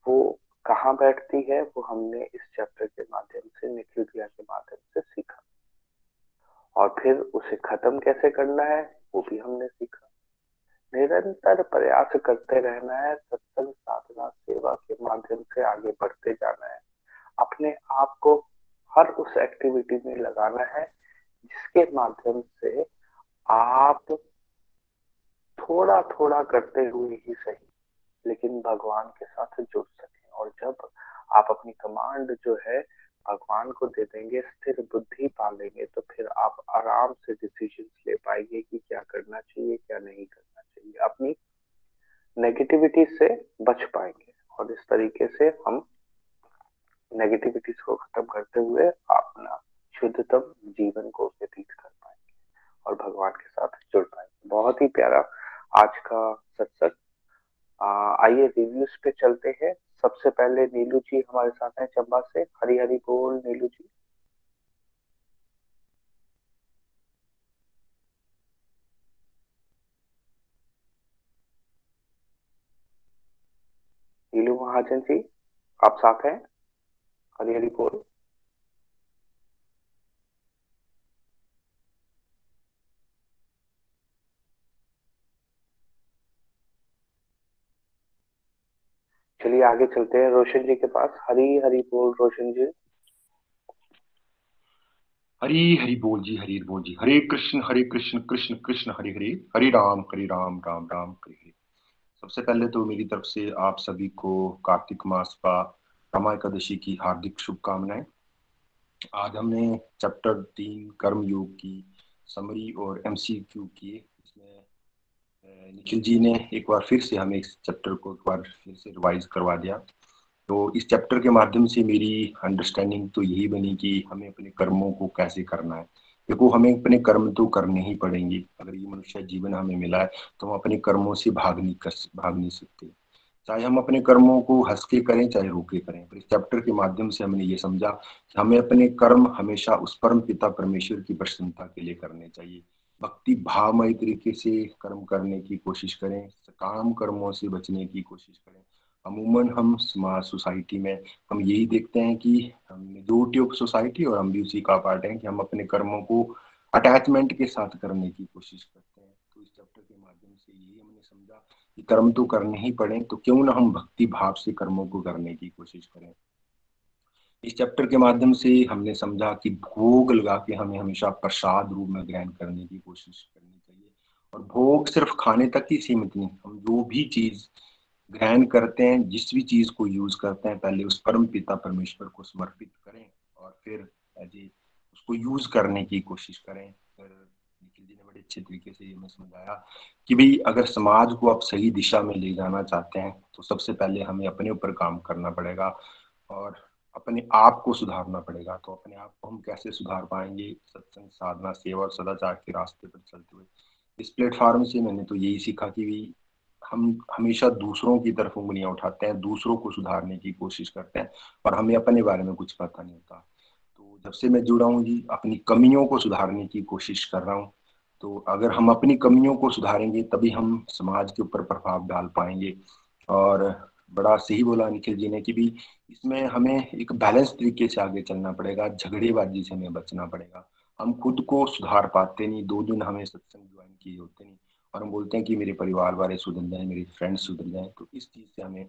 वो 0.09 0.39
कहाँ 0.67 0.97
बैठती 0.97 1.43
है, 1.43 1.63
वो 1.63 1.83
हमने 1.83 2.25
इस 2.35 2.41
चैप्टर 2.57 2.87
के 2.87 3.03
माध्यम 3.03 3.49
से, 3.49 3.69
निखिल 3.69 4.05
क्रिया 4.05 4.27
के 4.27 4.43
माध्यम 4.43 4.79
से 4.95 5.01
सीखा। 5.01 5.43
और 6.77 6.95
फिर 7.03 7.19
उसे 7.19 7.57
खत्म 7.57 7.99
कैसे 7.99 8.31
करना 8.31 8.63
है, 8.63 9.01
वो 9.15 9.23
भी 9.31 9.39
हमने 9.39 9.69
सीखा। 9.69 10.11
निरंतर 10.95 11.63
प्रयास 11.63 12.13
करते 12.25 12.61
रहना 12.61 12.97
है, 12.97 13.17
सत्संग 13.17 13.73
साधना, 13.73 14.29
सेवा 14.29 14.75
के 14.75 14.95
माध्यम 15.03 15.43
से 15.43 15.63
आगे 15.63 15.93
बढ़ते 16.01 16.33
जाना 16.33 16.67
है। 16.67 16.81
अपने 17.39 17.77
आप 17.91 18.17
को 18.21 18.47
हर 18.99 19.09
उस 19.09 19.37
एक्टिविटी 19.37 20.03
में 20.07 20.17
लगाना 20.17 20.65
है, 20.65 20.93
जिसके 21.45 21.93
माध्यम 21.93 22.41
से 22.41 22.87
आप 23.51 24.01
थोड़ा 25.59 26.03
थोड़ा 26.03 26.43
करते 26.43 26.81
हुए 26.81 27.23
ही 27.27 27.35
सही। 27.35 27.74
लेकिन 28.27 28.61
भगवान 28.61 29.09
के 29.19 29.27
साथ 29.27 29.63
जुड़ 29.63 29.85
सके। 29.85 30.29
और 30.31 30.49
जब 30.61 30.89
आप 31.33 31.47
अपनी 31.51 31.73
कमांड 31.73 32.37
जो 32.45 32.59
है, 32.67 32.81
भगवान 33.29 33.71
को 33.73 33.87
दे 33.87 34.05
देंगे, 34.05 34.41
स्थिर 34.41 34.81
बुद्धि 34.93 35.29
पालेंगे 35.29 35.85
तो 35.85 36.01
फिर 36.01 36.27
आप 36.27 36.57
आराम 36.71 37.13
से 37.13 37.33
डिसीज़न 37.33 37.85
ले 38.07 38.15
पाएँगे 38.15 38.61
कि 38.63 38.79
क्या 38.79 39.01
करना 39.01 39.41
चाहिए, 39.41 39.77
क्या 39.77 39.99
नहीं 39.99 40.27
करना 40.27 40.63
चाहिए। 40.63 40.99
अपनी 41.05 41.37
नेगेटिविटी 42.37 43.05
से 43.05 43.29
बच 43.63 43.83
पाएँगे। 43.95 44.33
और 44.59 44.73
इस 44.73 44.79
तरीके 44.91 45.27
से 45.27 45.49
हम 45.67 45.85
नेगेटिविटीज 47.13 47.81
को 47.81 47.95
खत्म 47.97 48.23
करते 48.23 48.61
हुए 48.61 48.89
अपना 49.11 49.63
शुद्धतम 49.95 50.53
जीवन 50.67 51.11
को 51.11 51.27
व्यतीत 51.27 51.71
कर 51.71 51.89
पाएँगे 51.89 52.33
और 52.87 52.95
भगवान 52.95 53.31
के 53.31 53.49
साथ 53.49 53.69
जुड़ 53.93 54.05
पाएँगे। 54.05 54.49
बहुत 54.49 54.83
ही 54.83 54.87
प्यारा 54.89 55.19
आज 55.77 55.99
का 56.07 56.35
सत्संग। 56.35 56.91
आइए 57.83 58.47
रिव्यूज़ 58.47 58.97
पे 59.05 59.11
चलते 59.11 59.49
हैं। 59.63 59.75
सबसे 60.03 60.31
पहले 60.31 60.67
नीलू 60.67 60.99
जी 60.99 61.19
हमारे 61.31 61.51
साथ 61.51 61.71
हैं 61.81 61.87
चंबा 61.87 62.21
से। 62.21 62.41
हरी 62.41 62.79
हरी 62.79 62.97
बोल, 62.97 63.43
नीलू 63.47 63.67
जी। 63.69 63.89
नीलू 74.35 74.55
महाजन 74.67 75.01
जी, 75.01 75.19
आप 75.85 75.97
साथ 75.99 76.27
हैं? 76.27 76.37
हरी 77.41 77.55
हरी 77.55 77.67
बोल। 77.67 78.03
चलिए 89.45 89.63
आगे 89.63 89.87
चलते 89.87 90.19
हैं। 90.19 90.31
रोशन 90.31 90.67
जी 90.67 90.75
के 90.75 90.87
पास। 90.87 91.11
हरी 91.31 91.57
हरी 91.57 91.81
बोल, 91.83 92.15
रोशन 92.21 92.53
जी। 92.53 92.73
हरी 95.43 95.77
हरी 95.77 95.97
बोल 95.97 96.21
जी, 96.21 96.37
हरी 96.37 96.63
बोल 96.63 96.83
जी। 96.83 96.97
हरे 97.01 97.21
कृष्ण 97.21 97.63
हरे 97.65 97.83
कृष्ण 97.83 98.19
कृष्ण 98.19 98.55
कृष्ण, 98.55 98.91
हरे 98.91 99.11
हरे। 99.11 99.47
हरे 99.57 99.71
राम 99.71 100.01
हरे 100.01 100.25
राम 100.25 100.59
राम 100.59 100.87
राम, 100.87 101.11
हरे 101.11 101.33
हरे। 101.33 101.53
सबसे 102.21 102.43
पहले 102.43 102.69
तो 102.69 102.85
मेरी 102.85 103.05
तरफ़ 103.05 103.23
से 103.23 103.51
आप 103.51 103.77
सभी 103.79 104.09
को 104.09 104.49
कार्तिक 104.49 105.07
मास 105.07 105.35
का 105.39 105.79
रमा 106.15 106.33
एकादशी 106.33 106.77
की 106.77 106.99
हार्दिक 107.03 107.41
शुभकामनाएँ। 107.41 108.05
आज 109.15 109.37
हमने 109.37 109.81
चैप्टर 110.01 110.43
तीन 110.43 110.91
कर्म 110.91 111.23
योग 111.23 111.55
की 111.55 111.95
समरी 112.27 112.73
और 112.73 113.03
एमसीक्यू 113.07 113.65
किए। 113.77 114.05
निखिल 115.47 116.01
जी 116.01 116.19
ने 116.19 116.33
एक 116.55 116.71
बार 116.71 116.87
फिर 116.89 117.01
से 117.01 117.17
हमें 117.17 117.39
इस 117.39 117.57
चैप्टर 117.65 117.95
को 117.95 118.13
एक 118.13 118.21
बार 118.27 118.43
फिर 118.65 118.75
से 118.75 118.91
रिवाइज 118.91 119.27
करवा 119.27 119.57
दिया। 119.57 119.77
तो 120.49 120.73
इस 120.77 120.89
चैप्टर 120.89 121.19
के 121.19 121.31
माध्यम 121.31 121.67
से 121.67 121.83
मेरी 121.85 122.33
अंडरस्टैंडिंग 122.45 123.09
तो 123.11 123.23
यही 123.23 123.47
बनी 123.49 123.75
कि 123.77 124.03
हमें 124.11 124.27
अपने 124.29 124.51
कर्मों 124.51 124.91
को 124.93 125.07
कैसे 125.17 125.43
करना 125.43 125.77
है। 125.77 125.87
देखो, 126.29 126.49
हमें 126.49 126.73
अपने 126.73 126.99
कर्म 126.99 127.31
तो 127.33 127.47
करने 127.47 127.83
ही 127.83 127.95
पड़ेंगे। 127.95 128.45
अगर 128.61 128.75
ये 128.75 128.87
मनुष्य 128.87 129.23
जीवन 129.23 129.55
हमें 129.55 129.77
मिला 129.77 129.99
है 129.99 130.11
तो 130.41 130.47
हम 130.47 130.55
अपने 130.55 130.77
कर्मों 130.79 131.15
से 131.15 131.31
भाग 131.31 131.61
नहीं 131.61 131.75
कर 131.75 131.91
भाग 132.17 132.39
नहीं 132.39 132.51
सकते। 132.51 132.87
चाहे 133.49 133.63
हम 133.65 133.79
अपने 133.79 134.01
कर्मों 134.01 134.41
को 134.43 134.61
हंस 134.63 134.85
के 134.85 135.01
करें, 135.01 135.29
चाहे 135.29 135.49
रोके 135.49 135.79
करें, 135.79 136.07
पर 136.09 136.17
इस 136.17 136.25
चैप्टर 136.25 136.61
के 136.61 136.73
माध्यम 136.73 137.09
से 137.11 137.25
हमने 137.25 137.45
ये 137.45 137.57
समझा 137.57 137.91
कि 137.91 138.41
हमें 138.41 138.59
अपने 138.59 138.89
कर्म 139.01 139.27
हमेशा 139.29 139.75
उस 139.75 139.99
परम 140.03 140.21
पिता 140.21 140.49
परमेश्वर 140.51 141.01
की 141.01 141.15
प्रसन्नता 141.15 141.67
के 141.67 141.81
लिए 141.81 141.95
करने 141.95 142.29
चाहिए। 142.29 142.63
भक्ति 143.05 143.35
भावमय 143.45 143.93
तरीके 143.95 144.33
से 144.35 144.51
कर्म 144.81 145.03
करने 145.05 145.41
की 145.41 145.57
कोशिश 145.57 145.95
करें 145.95 146.29
काम 146.51 146.93
कर्मों 146.93 147.33
से 147.33 147.49
बचने 147.49 147.87
की 147.87 148.03
कोशिश 148.03 148.39
करें। 148.39 148.63
अमूमन 149.07 149.49
हम 149.59 149.77
समाज 149.77 150.23
सोसाइटी 150.25 150.79
में, 150.79 151.03
हम 151.31 151.41
यही 151.41 151.67
देखते 151.67 152.01
हैं 152.01 152.17
कि 152.17 152.53
मेजोरिटी 152.73 153.39
ऑफ़ 153.39 153.53
सोसाइटी 153.55 154.05
और 154.05 154.19
हम 154.19 154.31
भी 154.33 154.43
उसी 154.43 154.61
का 154.61 154.77
पार्ट 154.77 155.05
हैं 155.05 155.19
कि 155.19 155.27
हम 155.27 155.39
अपने 155.39 155.65
कर्मों 155.65 156.01
को 156.03 156.23
अटैचमेंट 156.73 157.37
के 157.39 157.47
साथ 157.47 157.77
करने 157.83 158.11
की 158.11 158.25
कोशिश 158.25 158.63
करते 158.65 159.01
हैं। 159.01 159.13
तो 159.35 159.43
इस 159.43 159.49
चैप्टर 159.49 159.83
के 159.83 159.95
माध्यम 159.95 160.35
से 160.37 160.53
यही 160.53 160.81
हमने 160.81 161.01
समझा 161.03 161.45
कि 161.77 161.83
कर्म 161.83 162.13
तो 162.13 162.25
करने 162.25 162.59
ही 162.59 162.71
पड़े 162.73 163.01
तो 163.01 163.17
क्यों 163.17 163.43
ना 163.45 163.53
हम 163.53 163.73
भक्ति 163.73 164.07
भाव 164.07 164.35
से 164.35 164.53
कर्मों 164.53 164.87
को 164.87 165.01
करने 165.03 165.35
की 165.35 165.49
कोशिश 165.49 165.87
करें। 165.87 166.13
इस 167.45 167.57
चैप्टर 167.57 167.87
के 167.87 167.97
माध्यम 167.97 168.33
से 168.33 168.49
हमने 168.65 168.95
समझा 168.95 169.33
कि 169.33 169.51
भोग 169.51 170.13
लगा 170.13 170.37
के 170.47 170.55
हमें 170.55 170.79
हमेशा 170.79 171.09
प्रसाद 171.11 171.73
रूप 171.73 171.89
में 171.89 172.07
ग्रहण 172.09 172.29
करने 172.29 172.67
की 172.67 172.79
कोशिश 172.79 173.23
करनी 173.35 173.59
चाहिए। 173.59 173.91
और 174.33 174.43
भोग 174.43 174.87
सिर्फ़ 174.87 175.13
खाने 175.21 175.47
तक 175.47 175.67
ही 175.71 175.77
सीमित 175.77 176.17
नहीं, 176.17 176.29
हम 176.45 176.59
जो 176.59 176.85
भी 176.85 177.05
चीज़ 177.05 177.45
ग्रहण 178.11 178.45
करते 178.47 178.83
हैं, 178.83 179.09
जिस 179.09 179.35
भी 179.35 179.43
चीज़ 179.43 179.71
को 179.71 179.87
यूज़ 179.87 180.17
करते 180.21 180.49
हैं, 180.49 180.59
पहले 180.59 180.85
उस 180.85 181.01
परम 181.01 181.27
पिता 181.27 181.55
परमेश्वर 181.55 182.09
को 182.09 182.23
समर्पित 182.23 182.71
करें 182.85 183.07
और 183.37 183.57
फिर 183.65 183.89
उसको 184.95 185.15
यूज़ 185.15 185.49
करने 185.49 185.85
की 185.85 186.01
कोशिश 186.01 186.39
करें। 186.39 186.75
निखिल 187.01 187.87
जी 187.87 187.95
ने 187.95 188.05
बड़े 188.05 188.21
अच्छे 188.21 188.41
तरीके 188.41 188.73
से 188.73 188.85
ये 188.85 189.09
समझाया 189.09 189.65
कि 190.09 190.15
भाई, 190.15 190.37
अगर 190.47 190.67
समाज 190.67 191.13
को 191.13 191.29
आप 191.29 191.41
सही 191.43 191.71
दिशा 191.71 192.03
में 192.03 192.15
ले 192.15 192.33
जाना 192.35 192.63
चाहते 192.63 193.01
हैं 193.01 193.25
तो 193.35 193.43
सबसे 193.43 193.73
पहले 193.73 194.03
हमें 194.03 194.27
अपने 194.29 194.51
ऊपर 194.51 194.73
काम 194.73 194.99
करना 194.99 195.31
पड़ेगा 195.31 195.77
और 196.31 196.74
अपने 196.97 197.29
आप 197.33 197.63
को 197.65 197.73
सुधारना 197.73 198.21
पड़ेगा। 198.21 198.57
तो 198.57 198.73
अपने 198.73 198.97
आप 198.97 199.13
को 199.23 199.29
हम 199.29 199.39
कैसे 199.39 199.71
सुधार 199.71 200.05
पाएँगे? 200.05 200.57
सत्संग, 200.67 201.11
साधना, 201.11 201.53
सेवा 201.53 201.83
और 201.83 201.91
सदाचार 201.91 202.35
के 202.35 202.53
रास्ते 202.53 202.87
पर 202.87 202.99
चलते 202.99 203.37
हुए। 203.37 203.45
इस 204.01 204.11
प्लेटफॉर्म 204.11 204.65
से 204.65 204.81
मैंने 204.81 205.05
तो 205.05 205.15
यही 205.15 205.39
सीखा 205.39 205.69
कि 205.69 205.85
भी 205.85 206.15
हम 206.71 206.99
हमेशा 207.17 207.49
दूसरों 207.49 207.99
की 207.99 208.13
तरफ़ 208.13 208.39
उंगलियाँ 208.39 208.71
उठाते 208.71 209.07
हैं, 209.07 209.21
दूसरों 209.21 209.57
को 209.57 209.71
सुधारने 209.71 210.17
की 210.17 210.33
कोशिश 210.33 210.69
करते 210.69 210.99
हैं 210.99 211.11
और 211.45 211.55
हमें 211.55 211.77
अपने 211.77 212.03
बारे 212.03 212.23
में 212.23 212.35
कुछ 212.35 212.53
पता 212.53 212.83
नहीं 212.83 212.95
होता। 212.95 213.29
तो 213.77 213.99
जब 214.05 214.11
से 214.11 214.29
मैं 214.29 214.45
जुड़ा 214.45 214.67
हूँ 214.67 214.85
जी, 214.85 215.07
अपनी 215.11 215.37
कमियों 215.37 215.87
को 215.87 215.99
सुधारने 215.99 216.47
की 216.47 216.63
कोशिश 216.63 217.05
कर 217.05 217.23
रहा 217.23 217.35
हूँ। 217.35 217.53
तो 218.01 218.17
अगर 218.29 218.53
हम 218.53 218.71
अपनी 218.71 218.97
कमियों 218.97 219.37
को 219.37 219.51
सुधारेंगे, 219.51 220.03
तभी 220.03 220.31
हम 220.31 220.65
समाज 220.69 221.13
के 221.13 221.23
ऊपर 221.23 221.43
प्रभाव 221.43 221.87
डाल 221.87 222.07
पाएँगे 222.07 222.57
और 223.09 223.74
बड़ा 223.93 224.17
सही 224.17 224.43
बोला 224.45 224.69
निखिल 224.69 224.97
जी 224.97 225.09
ने 225.09 225.21
कि 225.21 225.33
भी 225.33 225.47
इसमें 225.91 226.23
हमें 226.23 226.67
एक 226.67 226.93
बैलेंस 226.93 227.31
तरीके 227.31 227.69
से 227.69 227.81
आगे 227.81 228.03
चलना 228.03 228.33
पड़ेगा, 228.33 228.69
झगड़ेबाजी 228.69 229.43
से 229.43 229.55
हमें 229.55 229.73
बचना 229.73 230.07
पड़ेगा। 230.07 230.49
हम 230.81 230.93
खुद 230.95 231.25
को 231.29 231.45
सुधार 231.47 231.87
पाते 231.87 232.27
नहीं, 232.27 232.45
दो 232.45 232.63
दिन 232.63 232.83
हमें 232.83 233.05
सत्संग 233.05 233.43
ज्वाइन 233.43 233.71
किए 233.83 233.99
होते 233.99 234.25
नहीं 234.25 234.37
और 234.75 234.83
हम 234.83 234.91
बोलते 234.91 235.17
हैं 235.17 235.27
कि 235.27 235.37
मेरे 235.37 235.53
परिवार 235.53 235.95
वाले 235.95 236.17
सुधर 236.17 236.49
जाए 236.51 236.65
मेरे 236.67 236.85
फ्रेंड्स 236.99 237.27
सुधर 237.27 237.51
जाए 237.51 237.69
तो 237.79 237.89
इस 237.95 238.11
चीज़ 238.13 238.27
से 238.27 238.43
हमें 238.43 238.67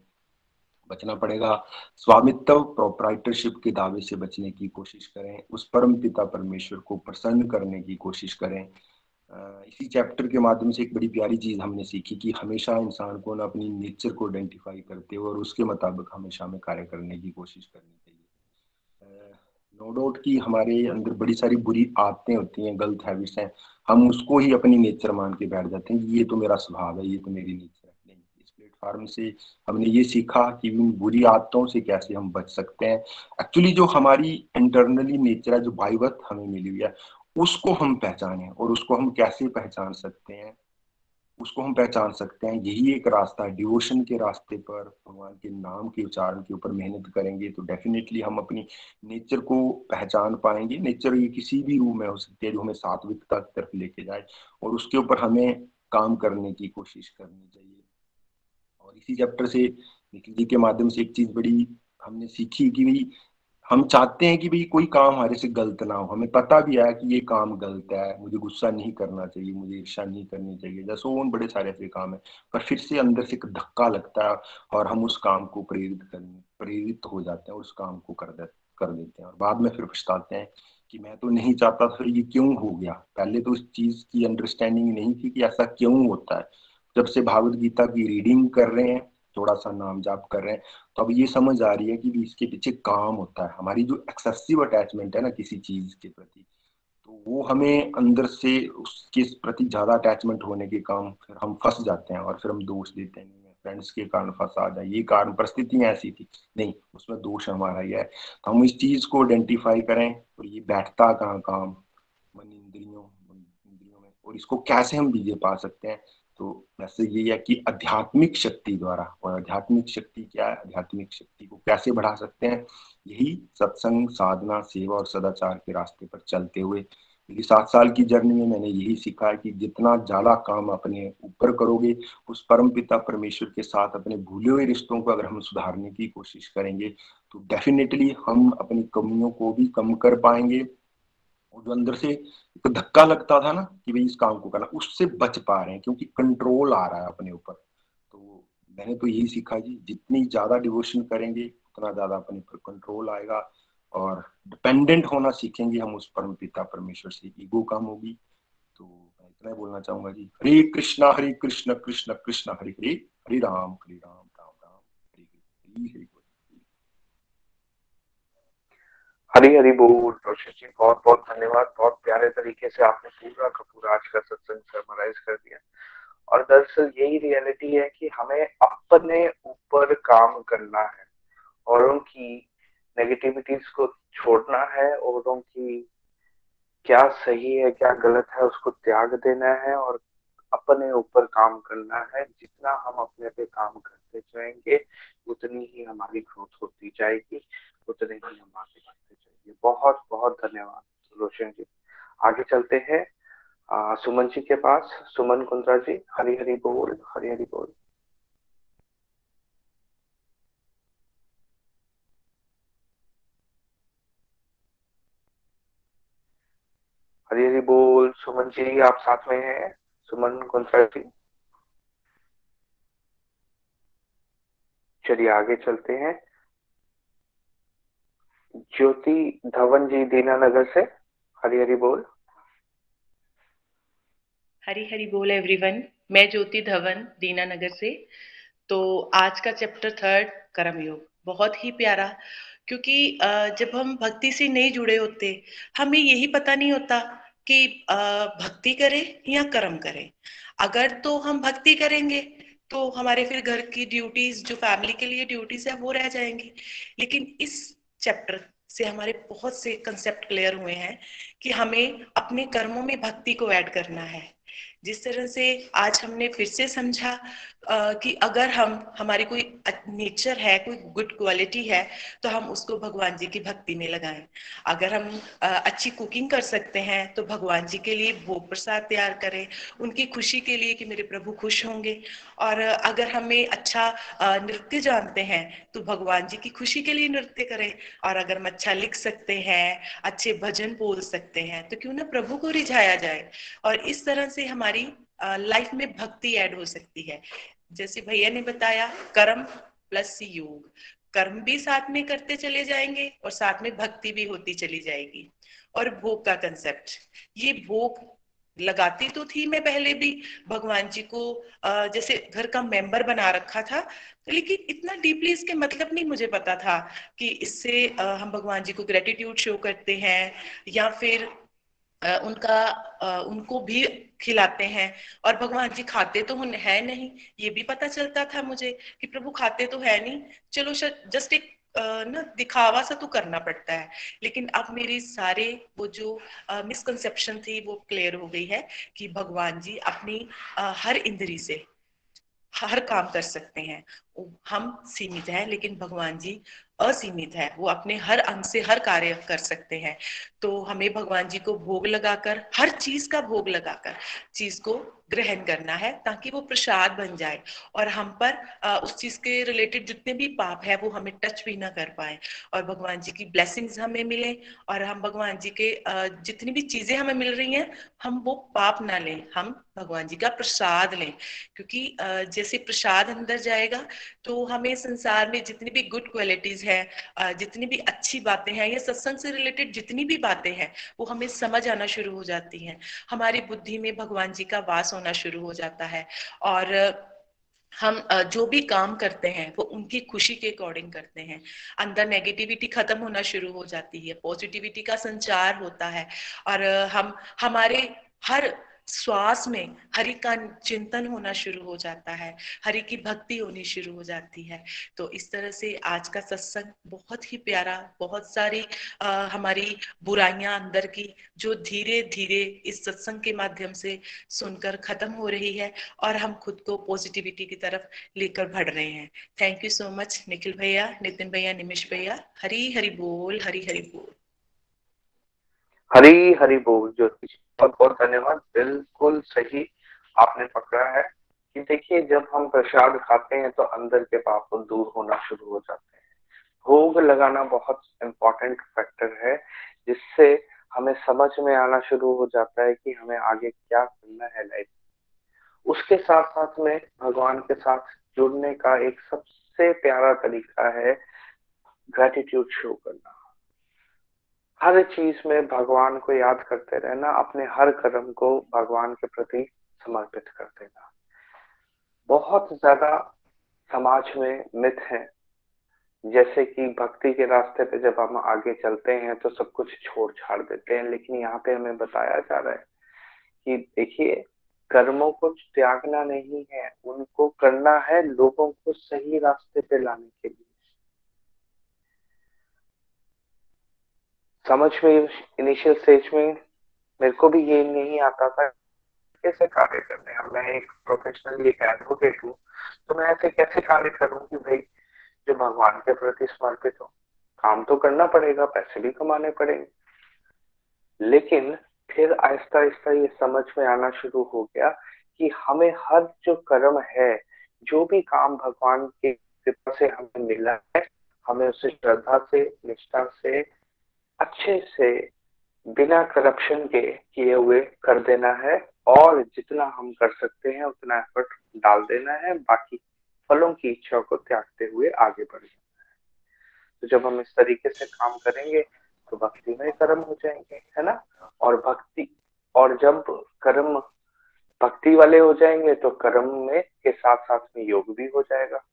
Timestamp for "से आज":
265.28-266.02, 405.52-406.08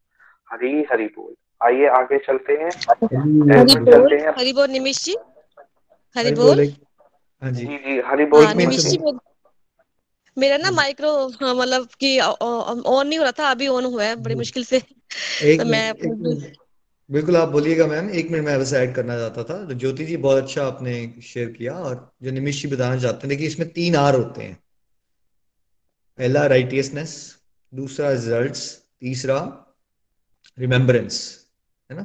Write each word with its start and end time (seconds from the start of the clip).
हरी 0.51 0.83
हरि 0.93 1.07
बोल। 1.07 1.35
आइए 1.63 1.89
आगे 1.89 2.19
चलते 2.19 2.53
हैं। 2.53 2.71
हरी 3.59 3.75
बोल 3.75 4.15
हरी 4.39 4.53
बोल 4.53 4.71
निमिश 4.71 5.05
जी। 5.05 5.17
हरि 6.17 6.33
बोल 6.33 6.61
हाँ 7.43 7.51
जी। 7.53 7.67
जी 7.67 7.77
जी 7.77 8.01
हरी 8.07 8.25
बोल 8.25 8.45
हाँ 8.45 8.55
निमिष 8.55 8.87
जी 8.87 8.99
मेरा 10.37 10.57
ना 10.57 10.71
माइक्रो 10.71 11.29
हाँ, 11.29 11.55
मतलब 11.55 11.89
कि 12.01 12.19
ऑन 12.21 13.07
नहीं 13.09 13.19
हो 13.19 13.25
रहा 13.25 13.33
था 13.33 13.51
अभी 13.51 13.67
ऑन 13.69 13.85
हुआ 13.85 14.05
है 14.05 14.15
बड़ी 14.17 14.35
मुश्किल 14.35 14.65
से। 14.65 14.77
एक 15.43 15.61
तो 15.61 15.67
मैं 15.67 15.91
एक 15.91 16.53
बिल्कुल 17.11 17.37
आप 17.37 17.49
बोलिएगा 17.49 17.87
मैम। 17.87 18.11
एक 18.11 18.31
मिनट 18.31 18.45
मैं 18.45 18.59
बस 18.61 18.73
ऐड 18.73 18.95
करना 18.95 19.19
चाहता 19.19 19.43
था। 19.45 19.67
तो 19.67 19.75
ज्योति 19.75 20.05
जी 20.05 20.17
बहुत 20.17 20.43
अच्छा 20.43 20.67
आपने 20.67 20.93
शेयर 21.23 21.49
किया 21.49 21.75
और 21.75 22.13
जो 22.23 22.31
निमिष 22.31 22.63
जी 22.63 22.69
बताना 22.69 22.97
चाहते 23.01 23.19
हैं 23.19 23.29
देखिए 23.29 23.47
इसमें 23.47 23.69
तीन 23.69 23.97
आर 23.97 24.15
होते 24.15 24.43
हैं। 24.43 24.55
पहला 26.19 26.47
राइटियसनेस 26.47 27.39
दूसरा 27.75 28.11
रिजल्ट्स 28.11 28.65
तीसरा 29.01 29.39
रिमेम्बरेंस 30.59 31.42
है 31.93 31.99
ना? 31.99 32.03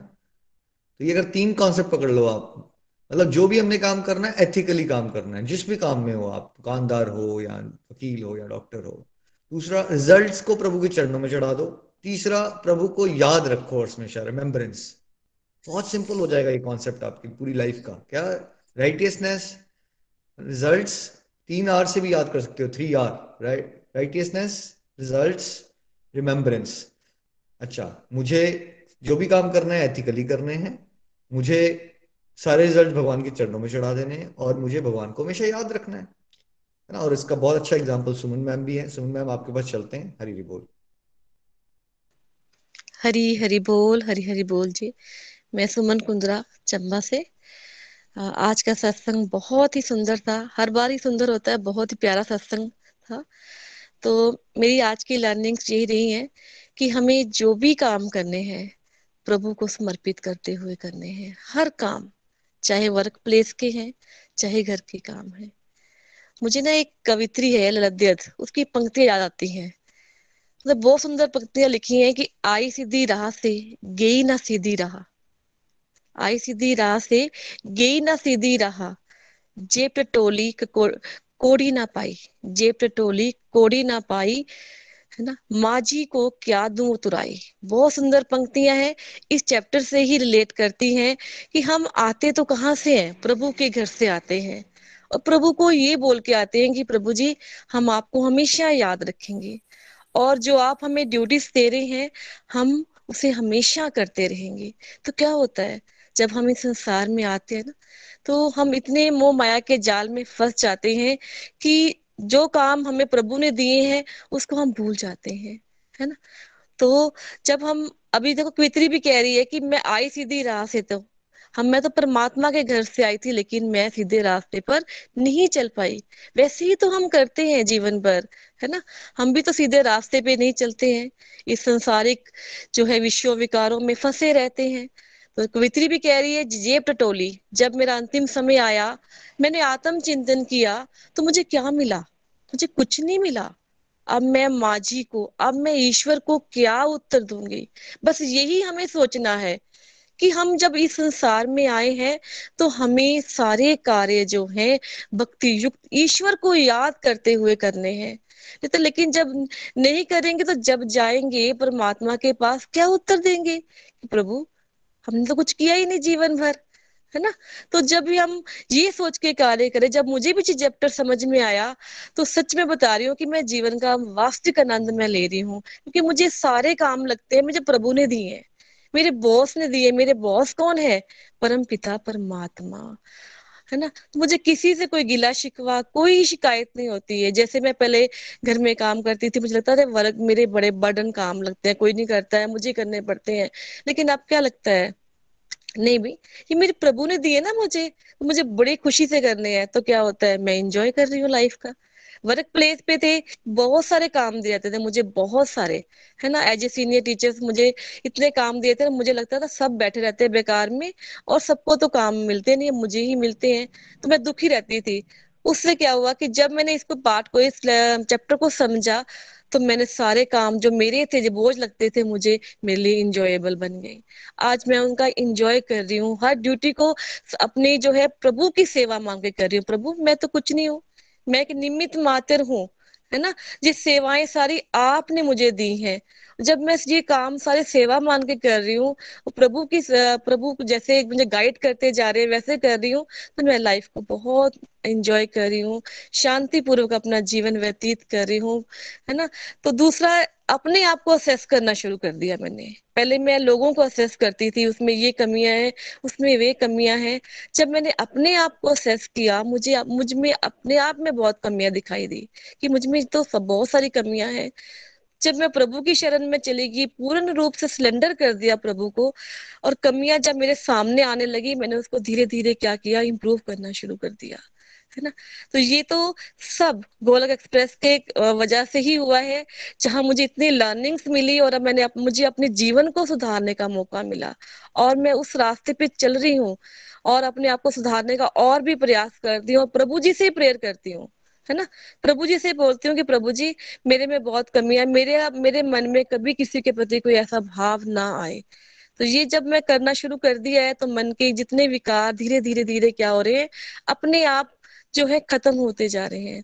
तो 1.00 1.06
ये 1.06 1.18
अगर 1.18 1.30
तीन 1.30 1.54
कॉन्सेप्ट 1.54 1.90
पकड़ 1.90 2.12
लो 2.12 2.26
आप 2.26 2.74
मतलब 3.12 3.32
जो 3.32 3.48
भी 3.48 3.60
हमने 3.60 3.78
काम 3.78 4.02
करना 4.02 4.28
है 4.28 4.34
एथिकली 4.44 4.86
काम 4.86 5.10
करना 5.10 5.38
है। 5.38 5.46
जिस 5.46 5.70
भी 5.70 5.78
काम 5.78 6.00
में 6.00 6.14
हो 6.14 6.28
आप, 6.28 6.54
दुकानदार 6.58 7.10
हो 7.10 7.42
या 7.42 7.58
वकील 7.92 8.24
हो 8.24 8.38
या 8.38 8.48
डॉक्टर 8.48 8.84
हो। 8.84 9.08
दूसरा 9.54 9.88
रिजल्ट्स 9.92 10.42
को 10.42 10.56
प्रभु 10.56 10.82
के 10.82 10.88
चरणों 10.88 11.20
में 11.20 11.30
चढ़ा 11.30 11.54
दो। 11.54 11.66
तीसरा, 12.04 12.50
प्रभु 12.50 12.88
को 12.88 13.08
याद 13.08 13.48
रखो 13.48 13.80
और 13.80 13.88
हमेशा 13.88 14.24
रिमेम्बरेंस 14.24 14.98
बहुत 15.68 15.88
सिंपल 15.88 16.16
हो 16.16 16.28
जाएगा 16.28 16.50
ये 16.50 16.60
कॉन्सेप्ट 16.60 17.04
आपकी, 17.04 17.28
पूरी 17.28 17.54
लाइफ 17.54 17.84
का। 17.86 17.94
क्या? 17.94 18.24
राइटियसनेस 18.78 19.58
रिज़ल्ट 20.40 20.88
तीन 21.48 21.70
आर 21.70 21.86
से 21.86 22.02
भी 22.02 22.14
याद 22.14 22.34
कर 22.34 22.42
सकते 22.42 22.64
हो 22.64 22.70
three 22.70 22.94
R 22.94 23.46
right 23.46 23.88
righteousness 23.96 24.76
results 25.00 25.66
remembrance 26.16 26.92
अच्छा 27.62 28.02
मुझे 28.14 28.74
जो 29.04 29.16
भी 29.16 29.28
काम 29.28 29.52
करना 29.52 29.74
है 29.74 29.86
एथिकली 29.86 30.24
करने 30.24 30.54
हैं। 30.56 30.78
मुझे 31.32 31.60
सारे 32.40 32.66
रिज़ल्ट 32.66 32.96
भगवान 32.96 33.24
के 33.24 33.30
चरणों 33.30 33.60
में 33.60 33.70
चढ़ा 33.70 33.94
देने 33.94 34.16
हैं 34.16 34.34
और 34.36 34.60
मुझे 34.60 34.82
भगवान 34.82 35.12
को 35.12 35.24
हमेशा 35.24 35.46
याद 35.46 35.72
रखना 35.72 35.98
है। 35.98 36.08
ना? 36.90 37.00
और 37.00 37.14
इसका 37.14 37.36
बहुत 37.36 37.62
अच्छा 37.62 37.76
एग्ज़ाम्पल 37.76 38.14
सुमन 38.14 38.40
मैम 38.40 38.66
भी 38.66 38.78
है। 38.78 38.90
सुमन 38.90 39.12
मैम, 39.12 39.30
आपके 39.30 39.54
पास 39.54 39.66
चलते 39.66 39.98
हैं। 39.98 40.16
हरी 40.22 40.32
हरी 40.32 40.44
बोल। 40.44 40.68
हरी 43.04 43.36
हरी 43.36 43.60
बोल, 43.60 44.04
हरी 44.04 44.22
हरी 44.24 44.44
बोल 44.44 44.72
जी। 44.72 44.94
मैं 45.56 45.68
सुमन 45.68 46.00
कुंद्रा, 46.00 46.44
चंबा 46.68 47.00
से। 47.00 47.26
आज 48.16 48.62
का 48.62 48.74
सत्संग 48.74 49.28
बहुत 49.30 49.76
ही 49.76 49.82
सुंदर 49.82 50.20
था। 50.20 50.38
हर 50.54 50.70
बार 50.70 50.92
ही 50.92 50.98
सुंदर 50.98 51.30
होता 51.30 51.52
है, 51.52 51.58
बहुत 51.58 51.92
ही 51.92 51.96
प्यारा 51.96 52.24
सत्संग 52.24 52.70
था। 53.10 53.24
तो 54.04 54.44
मेरी 54.58 54.80
आज 54.80 55.04
की 55.04 55.18
लर्निंग्स 55.18 55.70
यही 55.72 55.86
रही 55.86 56.10
है 56.12 56.30
कि 56.78 56.90
हमें 56.90 57.30
जो 57.32 57.54
भी 57.56 57.74
काम 57.76 58.10
करने 58.10 58.42
हैं 58.42 58.77
प्रभु 59.28 59.54
को 59.54 59.68
समर्पित 59.68 60.20
करते 60.20 60.54
हुए 60.54 60.76
करने 60.76 61.08
हैं। 61.08 61.36
हर 61.48 61.70
काम 61.70 62.12
चाहे 62.64 62.90
वर्क 62.90 63.20
प्लेस 63.26 63.54
के 63.54 63.70
हैं 63.72 63.94
चाहे 64.38 64.64
घर 64.64 64.82
के 64.90 65.00
काम 65.00 65.30
है। 65.30 65.52
मुझे 66.44 66.62
ना 66.62 66.72
एक 66.72 66.94
कवित्री 67.06 67.54
है 67.54 67.72
ललद्यत 67.72 68.18
उसकी 68.40 68.64
पंक्तियाँ 68.64 69.08
याद 69.08 69.22
आती 69.22 69.48
हैं। 69.48 69.74
मतलब 70.66 70.78
बहुत 70.78 71.02
सुंदर 71.02 71.28
पंक्तियाँ 71.28 71.70
लिखी 71.70 72.02
हैं 72.02 72.14
कि 72.14 72.30
आई 72.46 72.72
सीधी 72.72 73.06
राह 73.06 73.30
से 73.30 73.78
गई 73.86 74.24
ना 74.24 74.38
सीधी 74.38 74.76
राह। 74.76 74.98
आई 76.16 76.40
सीधी 76.40 76.74
राह 76.76 77.00
से 77.00 77.30
गई 77.68 78.00
ना 78.02 78.16
सीधी 78.16 78.58
राह। 78.58 78.96
जे 79.58 79.88
टटोली 79.88 80.52
को, 80.52 80.90
कोड़ी 81.40 81.72
ना 81.72 81.86
पाई। 81.86 82.18
जे 82.46 82.72
टटोली 82.72 83.32
कोड़ी 83.52 83.84
ना 83.84 84.00
पाई। 84.00 84.46
है 85.20 85.26
ना? 85.26 85.36
माँ 85.52 85.82
जी 85.82 86.06
को 86.06 86.30
क्या 86.30 86.68
दूँ 86.68 86.98
तुराई 86.98 87.40
बहुत 87.66 87.94
सुंदर 87.94 88.24
पंक्तियाँ 88.24 88.76
हैं। 88.76 88.96
इस 89.32 89.44
चैप्टर 89.44 89.82
से 89.82 90.02
ही 90.02 90.18
रिलेट 90.18 90.52
करती 90.52 90.96
हैं 90.96 91.18
कि 91.54 91.62
हम 91.62 91.88
आते 91.96 92.32
तो 92.32 92.44
कहाँ 92.44 92.76
से 92.76 93.00
हैं? 93.00 93.22
प्रभु 93.22 93.52
के 93.52 93.70
घर 93.70 93.86
से 93.86 94.08
आते 94.08 94.42
हैं। 94.42 94.66
और 95.12 95.20
प्रभु 95.20 95.52
को 95.52 95.72
ये 95.72 95.96
बोल 95.96 96.20
के 96.20 96.34
आते 96.34 96.62
हैं 96.62 96.74
कि 96.74 96.84
प्रभु 96.84 97.14
जी, 97.14 97.38
हम 97.72 97.90
आपको 97.90 98.22
हमेशा 98.22 98.70
याद 98.70 99.04
रखेंगे। 99.04 99.60
और 100.16 100.38
जो 100.38 100.58
आप 100.58 100.78
हमें 100.84 101.10
ड्यूटीज़ 101.10 101.52
दे 101.54 101.70
रहे 101.70 101.86
हैं, 101.86 102.12
हम 102.54 102.86
उसे 103.10 103.30
हमेशा 103.30 103.90
करते 103.90 104.28
रहेंगे। 104.28 104.74
तो 105.06 105.12
क्या 105.12 105.30
होता 105.30 105.64
है? 105.64 105.82
जब 106.16 106.32
हम 106.32 106.50
इस 106.50 106.62
संसार 106.62 107.10
में 107.10 107.24
आते 107.24 107.56
हैं 107.56 107.64
ना 107.68 107.74
तो 108.26 108.50
हम 108.50 108.76
इतने 108.76 109.10
मोह 109.10 109.34
माया 109.38 109.60
के 109.60 109.78
जाल 109.78 110.10
में 110.10 110.24
फंस 110.24 110.54
जाते 110.60 110.96
हैं 110.96 111.18
कि 111.62 111.96
जो 112.20 112.48
काम 112.48 112.88
हमें 112.88 113.08
प्रभु 113.08 113.38
ने 113.38 113.52
दिए 113.52 113.82
हैं, 113.82 114.06
उसको 114.32 114.56
हम 114.56 114.74
भूल 114.74 114.96
जाते 114.96 115.32
हैं, 115.32 115.60
है 116.02 116.08
ना? 116.08 116.16
तो 116.80 117.16
जब 117.46 117.64
हम, 117.64 117.90
अभी 118.14 118.34
देखो 118.34 118.50
कवित्री 118.50 118.88
भी 118.90 119.00
कह 119.00 119.22
रही 119.22 119.36
है 119.36 119.46
कि 119.46 119.60
मैं 119.60 119.82
आई 119.86 120.10
सीधी 120.10 120.44
राह 120.44 120.66
से 120.66 120.82
तो 120.82 121.06
हम, 121.58 121.66
मैं 121.66 121.82
तो 121.82 121.90
परमात्मा 121.90 122.52
के 122.52 122.64
घर 122.64 122.84
से 122.84 123.04
आई 123.04 123.18
थी, 123.18 123.32
लेकिन 123.32 123.66
मैं 123.66 123.90
सीधे 123.90 124.22
रास्ते 124.22 124.60
पर 124.60 124.84
नहीं 125.18 125.48
चल 125.48 125.68
पाई। 125.68 126.04
वैसे 126.38 126.66
ही 126.66 126.76
तो 126.76 126.90
हम 126.90 127.08
करते 127.08 127.50
हैं 127.52 127.66
जीवन 127.66 128.00
भर, 128.00 128.28
है 128.64 128.68
ना? 128.68 128.82
हम 129.18 129.34
भी 129.34 129.42
तो 129.42 129.52
सीधे 129.52 129.82
रास्ते 129.82 130.22
पे 130.22 130.36
नहीं 130.38 130.54
चलते 130.54 130.94
हैं। 130.96 131.12
इस 131.48 131.60
संसारिक 131.62 132.30
जो 132.76 132.86
है 132.86 133.00
विश्व 133.00 133.34
विकारों 133.34 133.80
में 133.80 133.94
फंसे 133.96 134.34
रहते 134.34 134.70
हैं। 134.70 134.90
तो 135.38 135.46
कवित्री 135.48 135.88
भी 135.88 135.98
कह 136.00 136.20
रही 136.20 136.34
है 136.34 136.44
जेब 136.44 136.84
टटोली, 136.88 137.40
जब 137.54 137.76
मेरा 137.76 137.96
अंतिम 137.98 138.26
समय 138.26 138.58
आया, 138.58 138.98
मैंने 139.42 139.60
आत्म 139.62 140.00
चिंतन 140.00 140.44
किया 140.44 140.76
तो 141.16 141.24
मुझे 141.24 141.44
क्या 141.44 141.72
मिला? 141.72 142.00
मुझे 142.00 142.68
कुछ 142.68 143.00
नहीं 143.02 143.20
मिला। 143.20 143.54
अब 144.08 144.22
मैं 144.24 144.48
माझी 144.48 145.04
को, 145.04 145.24
अब 145.40 145.54
मैं 145.56 145.74
ईश्वर 145.76 146.20
को 146.20 146.38
क्या 146.52 146.82
उत्तर 146.86 147.24
दूँगी? 147.24 147.68
बस 148.04 148.22
यही 148.22 148.62
हमें 148.62 148.86
सोचना 148.88 149.36
है 149.38 149.58
कि 150.20 150.30
हम 150.30 150.56
जब 150.58 150.76
इस 150.76 150.96
संसार 150.96 151.48
में 151.48 151.66
आए 151.68 151.92
हैं 151.94 152.20
तो 152.60 152.68
हमें 152.70 153.22
सारे 153.22 153.76
कार्य 153.76 154.26
जो 154.26 154.46
हैं 154.48 154.80
भक्ति 155.14 155.56
युक्त 155.64 155.80
ईश्वर 155.94 156.36
को 156.36 156.54
याद 156.56 156.96
करते 157.04 157.34
हुए 157.34 157.56
करने 157.56 157.94
हैं। 157.94 158.18
तो 158.68 158.78
लेकिन 158.78 159.12
जब 159.12 159.34
नहीं 159.78 160.04
करेंगे 160.06 160.44
तो 160.44 160.54
जब 160.54 160.84
जाएँगे 160.90 161.52
परमात्मा 161.54 162.16
के 162.16 162.34
पास, 162.34 162.68
क्या 162.74 162.86
उत्तर 162.88 163.18
देंगे 163.18 163.62
प्रभु 164.12 164.46
हमने 165.08 165.26
तो 165.26 165.36
कुछ 165.36 165.54
किया 165.54 165.76
ही 165.76 165.86
नहीं 165.86 166.00
जीवन 166.00 166.36
भर, 166.36 166.58
है 167.16 167.22
ना? 167.22 167.32
तो 167.72 167.82
जब 167.82 168.04
भी 168.04 168.18
हम 168.18 168.42
ये 168.72 168.92
सोच 168.92 169.18
के 169.18 169.34
कार्य 169.34 169.70
करें, 169.70 169.90
जब 169.92 170.08
मुझे 170.08 170.34
भी 170.34 170.42
चैप्टर 170.42 170.90
समझ 170.90 171.24
में 171.26 171.40
आया 171.42 171.76
तो 172.16 172.26
सच 172.26 172.56
में 172.56 172.68
बता 172.68 172.96
रही 172.98 173.08
हूँ 173.08 173.16
कि 173.16 173.26
मैं 173.26 173.46
जीवन 173.46 173.80
का 173.80 173.96
वास्तविक 173.96 174.60
आनंद 174.60 174.90
मैं 174.92 175.08
ले 175.08 175.26
रही 175.28 175.40
हूँ। 175.40 175.62
क्योंकि 175.62 176.02
मुझे 176.02 176.30
सारे 176.30 176.74
काम 176.76 177.06
लगते 177.06 177.36
हैं, 177.36 177.44
मुझे 177.44 177.60
प्रभु 177.62 177.94
ने 177.94 178.08
दिए 178.08 178.30
हैं। 178.30 178.44
मेरे 178.94 179.12
बॉस 179.12 179.58
ने 179.58 179.68
दिए 179.68 179.92
मेरे 179.92 180.14
बॉस 180.14 180.54
कौन 180.54 180.78
है? 180.78 181.02
परम 181.42 181.64
पिता, 181.64 181.98
परमात्मा, 181.98 182.98
है 183.72 183.78
ना? 183.80 183.88
तो 184.14 184.20
मुझे 184.20 184.38
किसी 184.38 184.74
से 184.76 184.86
कोई 184.88 185.04
गिला 185.04 185.32
शिकवा, 185.34 185.82
कोई 185.82 186.24
शिकायत 186.26 186.72
नहीं 186.78 186.88
होती 186.90 187.22
है। 187.22 187.32
जैसे 187.32 187.60
मैं 187.60 187.74
पहले 187.74 188.06
घर 188.46 188.58
में 188.58 188.76
काम 188.76 189.02
करती 189.02 189.30
थी, 189.30 189.40
मुझे 189.40 189.56
लगता 189.56 189.76
था 189.76 189.86
वर्क 189.92 190.16
मेरे 190.20 190.46
बड़े 190.48 190.72
बर्डन 190.72 191.12
काम 191.12 191.42
लगते 191.42 191.70
हैं, 191.70 191.76
कोई 191.78 191.94
नहीं 191.94 192.06
करता 192.06 192.38
है, 192.38 192.48
मुझे 192.48 192.74
करने 192.74 193.02
पड़ते 193.02 193.38
हैं। 193.38 193.50
लेकिन 193.88 194.08
अब 194.10 194.24
क्या 194.28 194.40
लगता 194.40 194.72
है? 194.72 194.94
नहीं 195.80 196.00
भी। 196.00 196.12
ये 196.52 196.56
मेरे 196.56 196.74
प्रभु 196.74 197.06
ने 197.06 197.18
दिए 197.18 197.42
ना 197.42 197.54
मुझे 197.54 197.88
तो 197.90 198.26
मुझे 198.26 198.44
बड़ी 198.44 198.76
खुशी 198.78 199.08
से 199.08 199.22
करने 199.22 199.56
हैं। 199.56 199.68
तो 199.68 199.82
क्या 199.82 200.00
होता 200.02 200.28
है, 200.28 200.38
मैं 200.38 200.58
इंजॉय 200.58 200.92
कर 200.92 201.08
रही 201.08 201.20
हूँ 201.22 201.30
लाइफ 201.30 201.56
का। 201.56 201.74
वर्क 202.24 202.46
प्लेस 202.54 202.82
पे 202.88 202.98
थे, 202.98 203.22
बहुत 203.50 203.86
सारे 203.86 204.08
काम 204.08 204.40
दिए 204.42 204.52
जाते 204.52 204.72
थे, 204.72 204.78
मुझे 204.78 205.02
बहुत 205.04 205.50
सारे। 205.50 205.84
है 206.20 206.30
ना 206.30 206.44
एज 206.44 206.64
ए 206.66 206.70
सीनियर 206.70 207.02
टीचर्स 207.02 207.42
मुझे 207.42 207.74
इतने 208.06 208.30
काम 208.32 208.60
दिए 208.62 208.76
थे, 208.76 208.90
मुझे 208.90 209.14
लगता 209.14 209.40
था 209.40 209.48
सब 209.48 209.78
बैठे 209.78 210.02
रहते 210.02 210.24
हैं 210.24 210.32
बेकार 210.32 210.70
में, 210.70 210.92
और 211.28 211.40
सबको 211.40 211.76
तो 211.76 211.88
काम 211.90 212.16
मिलते 212.28 212.56
नहीं 212.56 212.72
मुझे 212.72 213.02
ही 213.02 213.16
मिलते 213.16 213.54
हैं। 213.56 213.68
तो 214.04 214.10
मैं 214.10 214.22
दुखी 214.24 214.48
रहती 214.48 214.82
थी। 214.82 215.04
उससे 215.46 215.74
क्या 215.76 215.92
हुआ 215.92 216.14
कि 216.14 216.28
जब 216.30 216.52
मैंने 216.52 216.74
इसको 216.74 216.96
पार्ट 216.98 217.28
को, 217.28 217.40
इस 217.40 217.60
चैप्टर 217.62 218.36
को 218.36 218.50
समझा 218.50 219.04
तो 219.52 219.60
मैंने 219.60 219.86
सारे 219.86 220.24
काम 220.26 220.58
जो 220.60 220.72
मेरे 220.72 221.06
थे 221.06 221.22
जो 221.22 221.30
बोझ 221.32 221.58
लगते 221.58 221.90
थे, 221.90 222.04
मुझे 222.04 222.40
मेरे 222.66 222.82
लिए 222.82 223.00
इंजॉयबल 223.02 223.56
बन 223.58 223.80
गए। 223.82 224.02
आज 224.42 224.64
मैं 224.68 224.80
उनका 224.80 225.08
इंजॉय 225.18 225.60
कर 225.62 225.84
रही 225.84 225.98
हूँ। 225.98 226.18
हर 226.24 226.36
ड्यूटी 226.38 226.72
को 226.74 226.92
अपनी 227.42 227.78
जो 227.78 227.92
है 227.92 228.08
प्रभु 228.22 228.50
की 228.50 228.66
सेवा 228.66 229.00
मांग 229.00 229.22
के 229.24 229.32
कर 229.32 229.50
रही 229.50 229.58
हूँ। 229.58 229.64
प्रभु, 229.66 229.94
मैं 230.00 230.16
तो 230.16 230.28
कुछ 230.28 230.54
नहीं 230.54 230.70
हूँ। 230.70 230.82
मैं 231.28 231.42
एक 231.42 231.52
निमित 231.54 231.98
मातर 232.00 232.42
हूँ। 232.44 232.68
है 233.12 233.20
ना? 233.20 233.34
ये 233.64 233.74
सेवाएँ 233.74 234.26
सारी 234.28 234.60
आपने 234.76 235.22
मुझे 235.24 235.52
दी 235.54 235.76
हैं। 235.78 236.00
जब 236.40 236.60
मैं 236.62 236.76
ये 236.88 237.02
काम 237.04 237.38
सारे 237.38 237.64
सेवा 237.64 238.00
मान 238.00 238.24
के 238.24 238.36
कर 238.38 238.62
रही 238.62 238.74
हूँ, 238.76 238.96
प्रभु 239.30 239.66
की, 239.66 239.82
प्रभु 239.92 240.56
जैसे 240.64 241.04
मुझे 241.06 241.26
गाइड 241.28 241.58
करते 241.58 241.92
जा 241.92 242.10
रहे 242.10 242.24
हैं, 242.24 242.30
वैसे 242.30 242.58
कर 242.58 242.80
रही 242.80 242.92
हूँ 242.92 243.06
तो 243.38 243.46
मैं 243.46 243.58
लाइफ 243.60 243.88
को 243.88 244.02
बहुत 244.10 244.60
एंजॉय 244.86 245.26
कर 245.28 245.50
रही 245.50 245.60
हूँ 245.60 245.82
शांति 246.14 246.62
पूर्वक 246.62 246.94
अपना 246.94 247.20
जीवन 247.26 247.58
व्यतीत 247.58 248.04
कर 248.06 248.28
रही 248.28 248.38
हूँ, 248.40 248.64
है 249.10 249.16
ना? 249.16 249.28
तो 249.64 249.72
दूसरा 249.74 250.22
अपने 250.50 250.82
आप 250.84 251.02
को 251.04 251.12
असेस 251.12 251.46
करना 251.46 251.74
शुरू 251.74 251.98
कर 251.98 252.12
दिया 252.12 252.38
मैंने। 252.42 252.66
पहले 252.96 253.18
मैं 253.18 253.38
लोगों 253.40 253.74
को 253.74 253.82
असेस 253.82 254.16
करती 254.16 254.50
थी, 254.52 254.66
उसमें 254.66 254.94
ये 254.94 255.12
कमियाँ 255.12 255.54
हैं, 255.56 255.74
उसमें 256.04 256.38
वे 256.38 256.54
कमियाँ 256.54 256.98
हैं। 256.98 257.20
जब 257.56 257.68
मैंने 257.68 257.92
अपने 257.92 258.34
आप 258.36 258.58
को 258.62 258.68
असेस 258.68 259.08
किया, 259.08 259.44
मुझे 259.44 259.84
मुझमें 259.84 260.32
अपने 260.34 260.78
आप 260.78 261.00
में 261.00 261.16
बहुत 261.16 261.40
कमियाँ 261.44 261.72
दिखाई 261.72 262.08
दी 262.08 262.30
कि 262.62 262.68
मुझमें 262.68 263.04
तो 263.06 263.24
सब 263.24 263.42
बहुत 263.42 263.70
सारी 263.70 263.90
कमियाँ 263.90 264.32
हैं। 264.32 264.52
जब 265.22 265.36
मैं 265.36 265.50
प्रभु 265.50 265.82
की 265.82 265.96
शरण 265.96 266.28
में 266.28 266.38
चली 266.38 266.68
गई, 266.70 266.86
पूर्ण 266.86 267.34
रूप 267.34 267.54
से 267.54 267.68
सिलेंडर 267.68 268.14
कर 268.14 268.34
दिया 268.34 268.56
प्रभु 268.56 268.90
को 268.90 269.14
और 269.64 269.74
कमियाँ 269.74 270.18
जब 270.20 270.36
मेरे 270.36 270.56
सामने 270.56 271.02
आने 271.02 271.26
लगी, 271.26 271.56
मैंने 271.56 271.76
उसको 271.76 272.00
धीरे 272.00 272.26
धीरे 272.26 272.54
क्या 272.54 272.76
किया 272.76 273.02
इम्प्रूव 273.02 273.40
करना 273.48 273.72
शुरू 273.72 273.96
कर 273.96 274.10
दिया। 274.10 274.38
है 274.98 275.04
ना? 275.04 275.12
तो 275.54 275.60
ये 275.60 275.82
तो 275.84 276.16
सब 276.50 276.82
गोलक 277.04 277.30
एक्सप्रेस 277.30 277.76
के 277.86 277.96
वजह 278.34 278.66
से 278.66 278.80
ही 278.82 278.96
हुआ 278.96 279.20
है 279.22 279.46
जहाँ 279.82 280.04
मुझे 280.04 280.24
इतनी 280.24 280.50
लर्निंग्स 280.50 281.08
मिली 281.10 281.40
और 281.40 281.54
अब 281.54 281.62
मैंने 281.62 281.82
अप, 281.82 281.94
मुझे 281.98 282.24
अपने 282.26 282.48
जीवन 282.56 282.92
को 282.92 283.06
सुधारने 283.06 283.54
का 283.56 283.68
मौका 283.70 284.04
मिला। 284.04 284.34
और 284.78 284.96
मैं 284.98 285.12
उस 285.14 285.36
रास्ते 285.36 285.74
पे 285.74 285.88
चल 285.90 286.18
रही 286.18 286.36
हूँ 286.36 286.56
और 287.06 287.24
अपने 287.24 287.48
आप 287.48 287.62
को 287.62 287.72
सुधारने 287.72 288.18
का 288.18 288.26
और 288.40 288.62
भी 288.62 288.76
प्रयास 288.78 289.20
करती 289.20 289.54
हूँ 289.54 289.66
प्रभु 289.72 290.00
जी 290.00 290.14
से 290.14 290.30
प्रेयर 290.30 290.58
करती 290.58 290.92
हूँ 290.92 291.08
है 291.50 291.56
ना? 291.56 291.66
प्रभु 292.04 292.26
जी 292.28 292.38
से 292.40 292.54
बोलती 292.54 292.88
हूँ 292.88 292.96
कि 292.98 293.04
प्रभु 293.04 293.32
जी 293.32 293.56
मेरे 293.88 294.08
में 294.08 294.24
बहुत 294.24 294.50
कमी 294.50 294.76
है 294.78 294.86
मेरे 294.88 295.30
मेरे 295.32 295.62
मन 295.64 295.88
में 295.92 296.04
कभी 296.06 296.34
किसी 296.34 296.62
के 296.62 296.72
प्रति 296.72 297.00
कोई 297.00 297.14
ऐसा 297.16 297.40
भाव 297.42 297.84
ना 297.90 298.06
आए। 298.22 298.42
तो 299.00 299.06
ये 299.06 299.26
जब 299.28 299.46
मैं 299.48 299.62
करना 299.64 299.94
शुरू 299.94 300.18
कर 300.18 300.38
दिया 300.40 300.64
है 300.64 300.74
तो 300.76 300.88
मन 300.88 301.12
के 301.14 301.32
जितने 301.34 301.68
विकार 301.68 302.14
धीरे 302.16 302.42
धीरे 302.42 302.64
धीरे 302.66 302.92
क्या 302.92 303.10
हो 303.12 303.22
रहे 303.22 303.42
हैं 303.42 303.50
अपने 303.90 304.24
आप 304.28 304.52
जो 304.94 305.06
है 305.06 305.20
खत्म 305.20 305.56
होते 305.56 305.90
जा 305.90 306.08
रहे 306.08 306.24
हैं। 306.24 306.44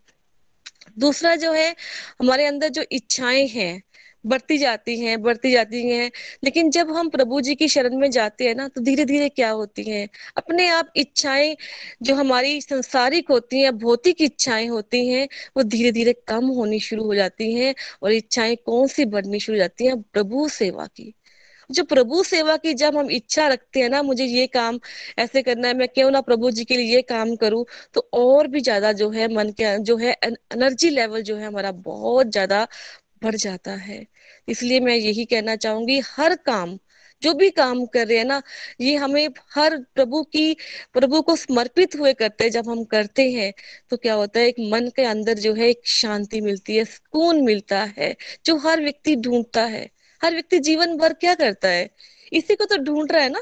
दूसरा 0.99 1.35
जो 1.35 1.51
है, 1.53 1.75
हमारे 2.21 2.45
अंदर 2.45 2.69
जो 2.69 2.83
इच्छाएँ 2.91 3.47
हैं, 3.47 3.81
बढ़ती 4.25 4.57
जाती 4.57 4.99
हैं, 4.99 5.21
बढ़ती 5.21 5.51
जाती 5.51 5.89
हैं। 5.89 6.11
लेकिन 6.43 6.69
जब 6.71 6.91
हम 6.91 7.09
प्रभु 7.09 7.41
जी 7.41 7.55
की 7.55 7.67
शरण 7.67 7.97
में 7.97 8.11
जाते 8.11 8.47
हैं 8.47 8.55
ना 8.55 8.67
तो 8.67 8.81
धीरे 8.81 9.05
धीरे 9.05 9.29
क्या 9.29 9.49
होती 9.49 9.83
हैं? 9.83 10.07
अपने 10.37 10.67
आप 10.69 10.91
इच्छाएँ 10.95 11.55
जो 12.01 12.15
हमारी 12.15 12.61
संसारिक 12.61 13.29
होती 13.29 13.61
हैं 13.61 13.77
भौतिक 13.77 14.21
इच्छाएँ 14.21 14.67
होती 14.67 15.07
हैं, 15.07 15.27
वो 15.57 15.63
धीरे 15.63 15.91
धीरे 15.91 16.13
कम 16.27 16.45
होनी 16.45 16.79
शुरू 16.79 17.03
हो 17.03 17.15
जाती 17.15 17.53
हैं 17.53 17.75
और 18.03 18.11
इच्छाएँ 18.13 18.55
कौन 18.55 18.87
सी 18.87 19.05
बढ़नी 19.05 19.39
शुरू 19.39 19.57
हो 19.57 19.59
जाती 19.59 19.85
हैं? 19.85 20.01
प्रभु 20.01 20.49
सेवा 20.49 20.87
की। 20.87 21.13
जो 21.69 21.83
प्रभु 21.85 22.23
सेवा 22.23 22.55
की 22.57 22.73
जब 22.75 22.97
हम 22.97 23.09
इच्छा 23.11 23.47
रखते 23.47 23.79
हैं 23.79 23.89
ना, 23.89 24.01
मुझे 24.03 24.25
ये 24.25 24.45
काम 24.49 24.79
ऐसे 25.19 25.41
करना 25.43 25.67
है, 25.67 25.73
मैं 25.73 25.87
क्यों 25.89 26.09
ना 26.11 26.21
प्रभु 26.23 26.51
जी 26.51 26.65
के 26.65 26.77
लिए 26.77 26.95
ये 26.95 27.01
काम 27.03 27.35
करूँ 27.37 27.65
तो 27.93 28.09
और 28.15 28.47
भी 28.47 28.61
ज़्यादा 28.61 28.91
जो 28.93 29.09
है 29.11 29.27
मन 29.35 29.49
के, 29.51 29.77
जो 29.79 29.97
है 29.97 30.15
एनर्जी 30.23 30.89
लेवल 30.91 31.21
जो 31.23 31.35
है 31.37 31.45
हमारा 31.47 31.71
बहुत 31.73 32.31
ज़्यादा 32.31 32.67
बढ़ 33.23 33.35
जाता 33.37 33.71
है। 33.73 34.05
इसलिए 34.47 34.79
मैं 34.79 34.95
यही 34.95 35.25
कहना 35.25 35.55
चाहूँगी, 35.57 35.99
हर 36.07 36.35
काम, 36.37 36.77
जो 37.21 37.33
भी 37.33 37.49
काम 37.51 37.85
कर 37.87 38.07
रहे 38.07 38.17
हैं 38.17 38.25
ना, 38.25 38.41
ये 38.81 38.95
हमें 38.95 39.27
हर 39.55 39.77
प्रभु 39.95 40.21
की, 40.25 40.53
प्रभु 40.93 41.21
को 41.21 41.35
समर्पित 41.35 41.95
हुए 41.95 42.13
करते 42.13 42.43
हैं, 42.43 42.51
जब 42.51 42.69
हम 42.69 42.83
करते 42.85 43.29
हैं 43.31 43.51
तो 43.89 43.97
क्या 43.97 44.13
होता 44.15 44.39
है, 44.39 44.47
एक 44.47 44.55
मन 44.71 44.89
के 44.95 45.03
अंदर 45.05 45.39
जो 45.39 45.53
है 45.55 45.69
एक 45.69 45.87
शांति 45.89 46.41
मिलती 46.41 46.75
है, 46.77 46.85
सुकून 46.85 47.41
मिलता 47.43 47.83
है, 47.97 48.15
जो 48.45 48.57
हर 48.59 48.81
व्यक्ति 48.81 49.15
ढूंढता 49.17 49.65
है। 49.67 49.89
हर 50.23 50.33
व्यक्ति 50.33 50.59
जीवन 50.59 50.97
भर 50.97 51.13
क्या 51.13 51.33
करता 51.35 51.67
है? 51.67 51.89
इसी 52.33 52.55
को 52.55 52.65
तो 52.65 52.77
ढूंढ 52.77 53.11
रहा 53.11 53.21
है 53.21 53.29
ना? 53.29 53.41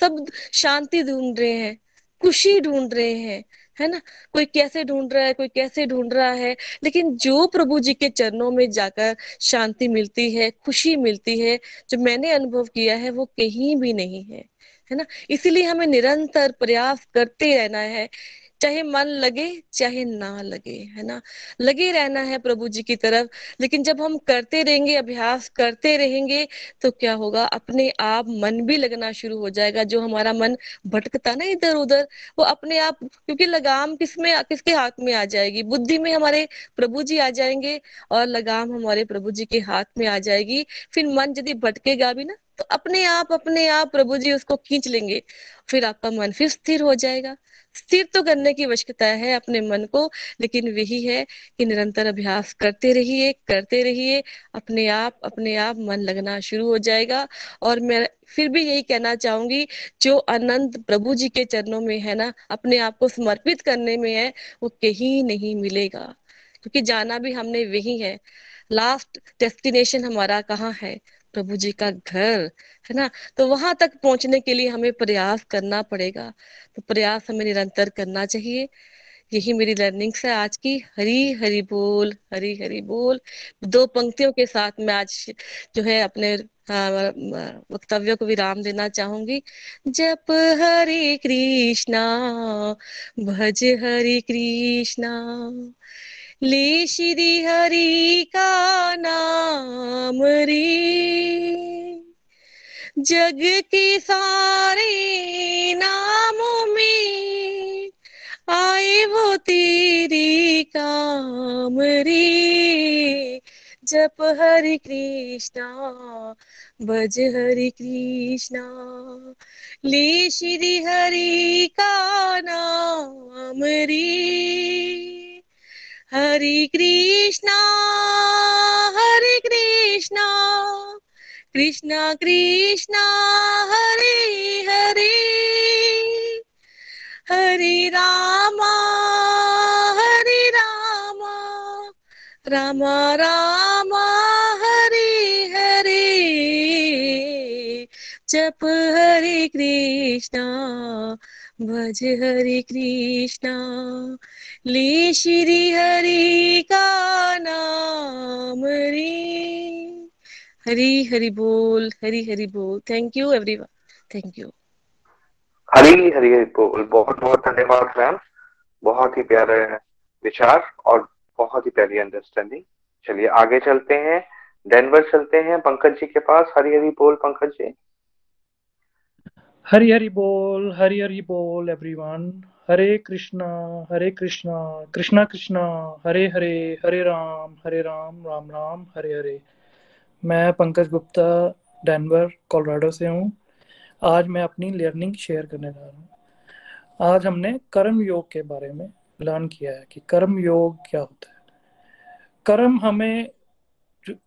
सब 0.00 0.26
शांति 0.52 1.02
ढूंढ 1.02 1.40
रहे 1.40 1.52
हैं, 1.52 1.78
खुशी 2.22 2.60
ढूंढ 2.60 2.94
रहे 2.94 3.14
हैं, 3.14 3.44
है 3.80 3.88
ना? 3.88 4.00
कोई 4.32 4.44
कैसे 4.44 4.84
ढूंढ 4.84 5.12
रहा 5.12 5.24
है, 5.24 5.32
कोई 5.32 5.48
कैसे 5.48 5.86
ढूंढ 5.86 6.12
रहा 6.14 6.32
है? 6.32 6.56
लेकिन 6.84 7.16
जो 7.16 7.46
प्रभु 7.46 7.80
जी 7.80 7.94
के 7.94 8.08
चरणों 8.10 8.50
में 8.50 8.70
जाकर 8.70 9.16
शांति 9.40 9.88
मिलती 9.88 10.30
है, 10.34 10.50
खुशी 10.50 10.96
मिलती 10.96 11.38
है, 11.40 11.60
जो 11.90 11.98
मैंने 11.98 12.32
अनुभव 12.32 12.64
किया 12.64 12.96
है, 12.96 13.10
वो 13.10 13.24
कहीं 13.24 13.76
भी 13.76 13.92
नहीं 13.92 14.24
है 14.24 14.44
है 14.90 14.96
ना? 14.96 15.06
इसीलिए 15.30 15.64
हमें 15.64 15.86
निरंतर 15.86 16.52
प्रयास 16.52 17.08
करते 17.14 17.56
रहना 17.56 17.78
है 17.78 18.08
चाहे 18.60 18.82
मन 18.82 19.08
लगे, 19.20 19.46
चाहे 19.72 20.04
ना 20.04 20.30
लगे, 20.42 20.72
है 20.96 21.02
ना? 21.02 21.20
लगे 21.60 21.90
रहना 21.92 22.20
है 22.20 22.38
प्रभु 22.38 22.68
जी 22.68 22.82
की 22.82 22.96
तरफ़, 22.96 23.28
लेकिन 23.60 23.82
जब 23.82 24.00
हम 24.02 24.16
करते 24.18 24.62
रहेंगे, 24.62 24.96
अभ्यास 24.96 25.48
करते 25.48 25.96
रहेंगे 25.96 26.46
तो 26.82 26.90
क्या 26.90 27.12
होगा? 27.14 27.44
अपने 27.44 27.88
आप 28.00 28.26
मन 28.40 28.60
भी 28.66 28.76
लगना 28.76 29.10
शुरू 29.12 29.38
हो 29.38 29.50
जाएगा। 29.50 29.84
जो 29.84 30.00
हमारा 30.00 30.32
मन 30.32 30.56
भटकता 30.86 31.34
ना 31.34 31.44
इधर 31.44 31.76
उधर, 31.76 32.06
वो 32.38 32.44
अपने 32.44 32.78
आप, 32.78 32.98
क्योंकि 33.04 33.46
लगाम 33.46 33.96
किसमें 33.96 34.32
किसके 34.44 34.72
हाथ 34.72 34.90
में 35.00 35.12
आ 35.14 35.24
जाएगी? 35.26 35.62
बुद्धि 35.64 35.98
में 35.98 36.12
हमारे 36.14 36.46
प्रभु 36.76 37.02
जी 37.02 37.18
आ 37.18 37.30
जाएँगे 37.30 37.80
और 38.10 38.26
लगाम 38.26 38.72
हमारे 38.74 39.04
प्रभु 39.04 39.30
जी 39.30 39.44
के 39.44 39.58
हाथ 39.60 39.84
में 39.98 40.06
आ 40.06 40.18
जाएगी। 40.20 40.64
फिर 40.92 41.06
मन 41.08 41.34
यदि 41.38 41.54
भटकेगा 41.56 42.12
भी 42.12 42.24
ना 42.24 42.36
तो 42.58 42.64
अपने 42.70 43.04
आप 43.04 43.32
अपने 43.32 43.66
आप 43.68 43.90
प्रभु 43.92 44.16
जी 44.18 44.32
उसको 44.32 44.56
खींच 44.56 44.88
लेंगे। 44.88 45.22
फिर 45.68 45.84
आपका 45.84 46.10
मन 46.10 46.32
फिर 46.32 46.48
स्थिर 46.48 46.82
हो 46.82 46.94
जाएगा। 46.94 47.36
स्थिर 47.74 48.08
तो 48.14 48.22
करने 48.22 48.54
की 48.54 48.64
आवश्यकता 48.64 49.06
है 49.06 49.34
अपने 49.34 49.60
मन 49.60 49.84
को, 49.84 50.10
लेकिन 50.40 50.72
वही 50.74 51.02
है 51.04 51.24
कि 51.58 51.64
निरंतर 51.64 52.06
अभ्यास 52.06 52.52
करते 52.52 52.92
रहिए 52.92 53.32
करते 53.32 53.82
रहिए। 53.82 54.22
अपने 54.54 54.86
आप 54.88 55.20
अपने 55.24 55.56
आप 55.56 55.76
मन 55.78 56.00
लगना 56.00 56.40
शुरू 56.40 56.66
हो 56.66 56.78
जाएगा। 56.78 57.28
और 57.62 57.80
मैं 57.80 58.08
फिर 58.28 58.48
भी 58.48 58.62
यही 58.64 58.82
कहना 58.82 59.14
चाहूँगी, 59.14 59.68
जो 60.02 60.18
आनंद 60.18 60.84
प्रभु 60.86 61.14
जी 61.14 61.28
के 61.28 61.44
चरणों 61.44 61.80
में 61.80 61.98
है 62.00 62.14
ना, 62.14 62.32
अपने 62.50 62.78
आप 62.78 62.98
को 62.98 63.08
समर्पित 63.08 63.60
करने 63.60 63.96
में 63.96 64.14
है, 64.14 64.32
वो 64.62 64.68
कहीं 64.68 65.24
नहीं 65.24 65.54
मिलेगा। 65.56 66.14
क्योंकि 66.62 66.82
जाना 66.82 67.18
भी 67.18 67.32
हमने 67.32 67.66
वही 67.66 67.98
है। 67.98 68.18
लास्ट 68.72 69.18
डेस्टिनेशन 69.40 70.04
हमारा 70.04 70.40
कहाँ 70.40 70.72
है? 70.82 71.00
प्रभु 71.34 71.56
जी 71.56 71.72
का 71.72 71.90
घर, 71.90 72.40
है 72.86 72.94
ना? 72.94 73.10
तो 73.36 73.46
वहाँ 73.48 73.74
तक 73.80 73.96
पहुँचने 74.02 74.40
के 74.40 74.54
लिए 74.54 74.68
हमें 74.68 74.92
प्रयास 74.92 75.44
करना 75.50 75.82
पड़ेगा। 75.82 76.32
तो 76.76 76.82
प्रयास 76.82 77.26
हमें 77.30 77.44
निरंतर 77.44 77.88
करना 77.88 78.26
चाहिए। 78.26 78.68
यही 79.32 79.52
मेरी 79.52 79.74
लर्निंग्स 79.74 80.24
है 80.24 80.32
आज 80.34 80.56
की। 80.56 80.76
हरी 80.96 81.32
हरी 81.32 81.60
बोल, 81.62 82.12
हरी 82.34 82.54
हरी 82.56 82.80
बोल। 82.82 83.20
दो 83.64 83.86
पंक्तियों 83.86 84.32
के 84.32 84.46
साथ 84.46 84.72
मैं 84.80 84.94
आज 84.94 85.26
जो 85.76 85.82
है 85.82 86.00
अपने 86.02 86.34
वक्तव्य 87.72 88.14
को 88.14 88.26
विराम 88.26 88.62
देना 88.62 88.88
चाहूँगी। 88.88 89.42
जप 89.88 90.30
हरे 90.60 91.16
कृष्णा, 91.16 92.02
भज 93.20 93.64
हरे 93.82 94.20
कृष्णा। 94.20 95.12
ले 96.42 96.86
श्री 96.86 97.42
हरि 97.42 98.30
का 98.36 98.96
नाम 98.96 100.22
रे। 100.22 100.62
जग 102.98 103.40
के 103.44 104.00
सारे 104.00 104.94
नामों 105.74 106.74
में 106.74 107.90
आए 108.48 109.04
वो 109.04 109.36
तेरे 109.36 110.62
काम 110.62 111.80
रे। 111.80 113.40
जप 113.84 114.36
हरि 114.40 114.76
कृष्णा, 114.76 116.34
भज 116.82 117.20
हरि 117.20 117.70
कृष्णा 117.70 118.66
ले 119.84 120.30
श्री 120.30 120.82
हरि 120.82 121.70
का 121.72 122.40
नाम 122.40 123.64
रे। 123.64 125.19
हरे 126.14 126.66
कृष्णा 126.66 127.56
हरे 128.96 129.38
कृष्णा 129.38 130.24
कृष्णा 131.54 132.14
कृष्णा, 132.14 133.02
हरे 133.70 134.16
हरे 134.68 135.12
हरे 137.30 137.88
रामा 137.88 138.72
हरे 140.00 140.48
रामा 140.50 141.34
रामा 142.48 143.14
रामा, 143.14 144.04
हरे 144.62 145.46
हरे, 145.54 146.02
जप 148.28 148.64
हरे 148.64 149.48
कृष्णा 149.48 150.44
भज 151.62 151.98
हरे 152.22 152.60
कृष्णा, 152.62 153.54
ले 154.66 155.12
श्री 155.12 155.70
हरि 155.70 156.62
का 156.72 157.38
नाम 157.38 158.64
रे। 158.64 159.10
हरी 160.66 161.04
हरि 161.04 161.30
बोल, 161.30 161.90
हरी 162.04 162.22
हरि 162.24 162.46
बोल। 162.46 162.80
Thank 162.90 163.16
you 163.16 163.32
everyone 163.32 163.66
thank 164.14 164.38
you 164.38 164.48
Hari 165.68 166.10
Hari 166.10 166.30
बोल। 166.56 166.84
बहुत 166.84 167.20
बहुत 167.20 167.46
धन्यवाद 167.48 167.92
मैम 167.98 168.18
बहुत 168.82 169.18
ही 169.18 169.22
प्यारे 169.22 169.64
विचार 170.24 170.70
और 170.86 171.08
बहुत 171.38 171.66
ही 171.66 171.70
प्यारी 171.70 171.98
अंडरस्टैंडिंग 171.98 172.62
चलिए, 173.04 173.26
आगे 173.26 173.60
चलते 173.60 173.94
हैं। 173.94 174.24
डेनवर 174.66 175.02
चलते 175.02 175.36
हैं, 175.36 175.58
पंकज 175.60 175.90
जी 175.90 176.06
के 176.06 176.20
पास। 176.20 176.52
हरी 176.58 176.76
हरी 176.76 176.88
बोल, 176.88 177.14
पंकज 177.14 177.48
जी। 177.48 177.74
हरी 179.72 179.90
हरी 179.90 180.08
बोल 180.08 180.72
हरी 180.72 181.00
हरी 181.00 181.20
बोल 181.20 181.68
एवरीवन 181.68 182.44
हरे 182.70 182.98
कृष्णा 182.98 183.46
हरे 183.92 184.10
कृष्णा 184.10 184.84
कृष्णा 184.94 185.24
कृष्णा 185.24 185.60
हरे 186.06 186.26
हरे 186.28 186.78
हरे 186.84 187.02
राम 187.02 187.54
हरे 187.66 187.82
राम 187.82 188.26
राम 188.26 188.50
राम 188.50 188.86
हरे 188.96 189.12
हरे 189.14 189.40
मैं 190.24 190.52
पंकज 190.52 190.88
गुप्ता 190.88 191.26
डेनवर 191.86 192.26
कोलोराडो 192.48 192.90
से 192.90 193.06
हूँ। 193.06 193.32
आज 194.04 194.26
मैं 194.26 194.42
अपनी 194.42 194.70
लर्निंग 194.70 195.14
शेयर 195.14 195.46
करने 195.46 195.72
जा 195.72 195.80
रहा 195.80 195.96
हूँ। 195.96 196.08
आज 197.14 197.26
हमने 197.26 197.60
कर्म 197.72 198.00
योग 198.02 198.30
के 198.32 198.42
बारे 198.42 198.72
में 198.72 198.86
लर्न 199.22 199.48
किया 199.48 199.72
है 199.72 199.86
कि 199.92 200.00
कर्म 200.08 200.38
योग 200.38 200.76
क्या 200.90 201.00
होता 201.00 201.32
है। 201.32 201.38
कर्म 202.46 202.80
हमें 202.80 203.30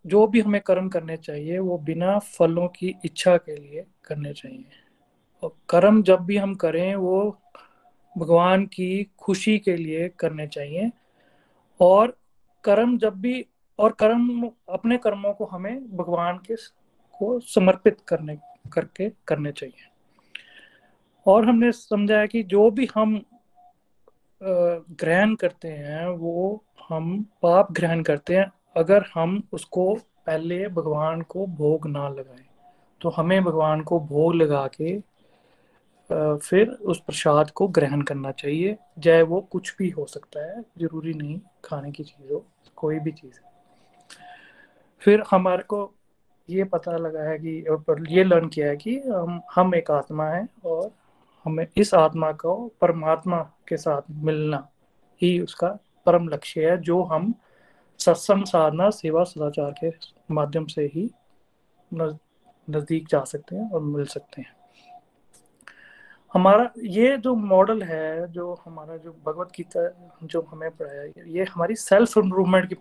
जो 0.05 0.27
भी 0.27 0.41
हमें 0.41 0.61
कर्म 0.61 0.89
करने 0.89 1.17
चाहिए, 1.17 1.59
वो 1.59 1.77
बिना 1.77 2.19
फलों 2.19 2.67
की 2.67 2.95
इच्छा 3.05 3.37
के 3.37 3.55
लिए 3.55 3.85
करने 4.05 4.33
चाहिए। 4.33 4.82
कर्म 5.69 6.03
जब 6.03 6.19
भी 6.19 6.37
हम 6.37 6.55
करें, 6.55 6.95
वो 6.95 7.37
भगवान 8.17 8.65
की 8.65 9.11
खुशी 9.19 9.57
के 9.59 9.75
लिए 9.77 10.09
करने 10.09 10.47
चाहिए। 10.47 10.91
और 11.79 12.17
कर्म 12.63 12.97
जब 12.97 13.13
भी, 13.13 13.45
और 13.79 13.91
कर्म, 13.91 14.49
अपने 14.69 14.97
कर्मों 14.97 15.33
को 15.33 15.45
हमें 15.45 15.97
भगवान 15.97 16.37
के 16.37 16.55
को 17.19 17.39
समर्पित 17.39 17.97
करने, 18.07 18.37
करके 18.73 19.09
करने 19.27 19.51
चाहिए। 19.51 19.89
और 21.27 21.45
हमने 21.45 21.71
समझा 21.71 22.19
है 22.19 22.27
कि 22.27 22.43
जो 22.43 22.71
भी 22.71 22.87
हम 22.95 23.21
ग्रहण 24.43 25.35
करते 25.35 25.67
हैं, 25.67 26.07
वो 26.07 26.63
हम 26.89 27.25
पाप 27.41 27.71
ग्रहण 27.71 28.03
करते 28.03 28.35
हैं। 28.35 28.51
अगर 28.77 29.05
हम 29.13 29.43
उसको 29.51 29.93
पहले 30.25 30.67
भगवान 30.67 31.21
को 31.21 31.45
भोग 31.47 31.87
ना 31.87 32.09
लगाएँ 32.09 32.45
तो 33.01 33.09
हमें 33.09 33.43
भगवान 33.43 33.81
को 33.81 33.99
भोग 33.99 34.35
लगा 34.35 34.67
के 34.67 34.99
फिर 36.43 36.69
उस 36.69 36.99
प्रसाद 36.99 37.51
को 37.51 37.67
ग्रहण 37.67 38.01
करना 38.01 38.31
चाहिए, 38.31 38.77
चाहे 39.03 39.21
वो 39.21 39.41
कुछ 39.41 39.75
भी 39.79 39.89
हो 39.89 40.05
सकता 40.05 40.45
है, 40.45 40.61
ज़रूरी 40.61 41.13
नहीं 41.13 41.39
खाने 41.65 41.91
की 41.91 42.03
चीज़ 42.03 42.33
हो 42.33 42.45
कोई 42.75 42.99
भी 42.99 43.11
चीज़। 43.11 43.39
फिर 45.01 45.23
हमारे 45.31 45.63
को 45.63 45.93
ये 46.49 46.63
पता 46.63 46.97
लगा 46.97 47.23
है 47.23 47.37
कि, 47.39 47.61
और 47.61 48.07
ये 48.09 48.23
लर्न 48.23 48.47
किया 48.47 48.67
है 48.67 48.77
कि 48.77 48.97
हम 48.99 49.41
हम 49.55 49.75
एक 49.75 49.91
आत्मा 49.91 50.29
है 50.29 50.47
और 50.65 50.91
हमें 51.45 51.65
इस 51.77 51.93
आत्मा 51.93 52.31
को 52.31 52.55
परमात्मा 52.81 53.41
के 53.67 53.77
साथ 53.77 54.01
मिलना 54.11 54.67
ही 55.21 55.39
उसका 55.39 55.67
परम 56.05 56.27
लक्ष्य 56.27 56.69
है, 56.69 56.77
जो 56.77 57.01
हम 57.03 57.33
सत्संग 57.99 58.45
साधना, 58.45 58.89
सेवा, 58.89 59.23
सदाचार 59.23 59.71
के 59.83 59.91
माध्यम 60.33 60.65
से 60.65 60.91
ही 60.95 61.09
नज़दीक 61.91 63.07
जा 63.07 63.23
सकते 63.23 63.55
हैं 63.55 63.69
और 63.71 63.81
मिल 63.81 64.05
सकते 64.05 64.41
हैं। 64.41 64.55
हमारा, 66.33 66.69
ये 66.77 67.17
जो 67.17 67.35
मॉडल 67.35 67.81
है, 67.83 68.31
जो 68.31 68.53
हमारा 68.65 68.97
जो 68.97 69.11
भगवत 69.25 69.49
गीता 69.57 70.13
जो 70.23 70.41
हमें 70.41 70.69
पढ़ाया, 70.71 71.23
ये 71.27 71.43
हमारी 71.43 71.75
सेल्फ 71.75 72.17
इम्प्रूवमेंट 72.17 72.73
की 72.73 72.75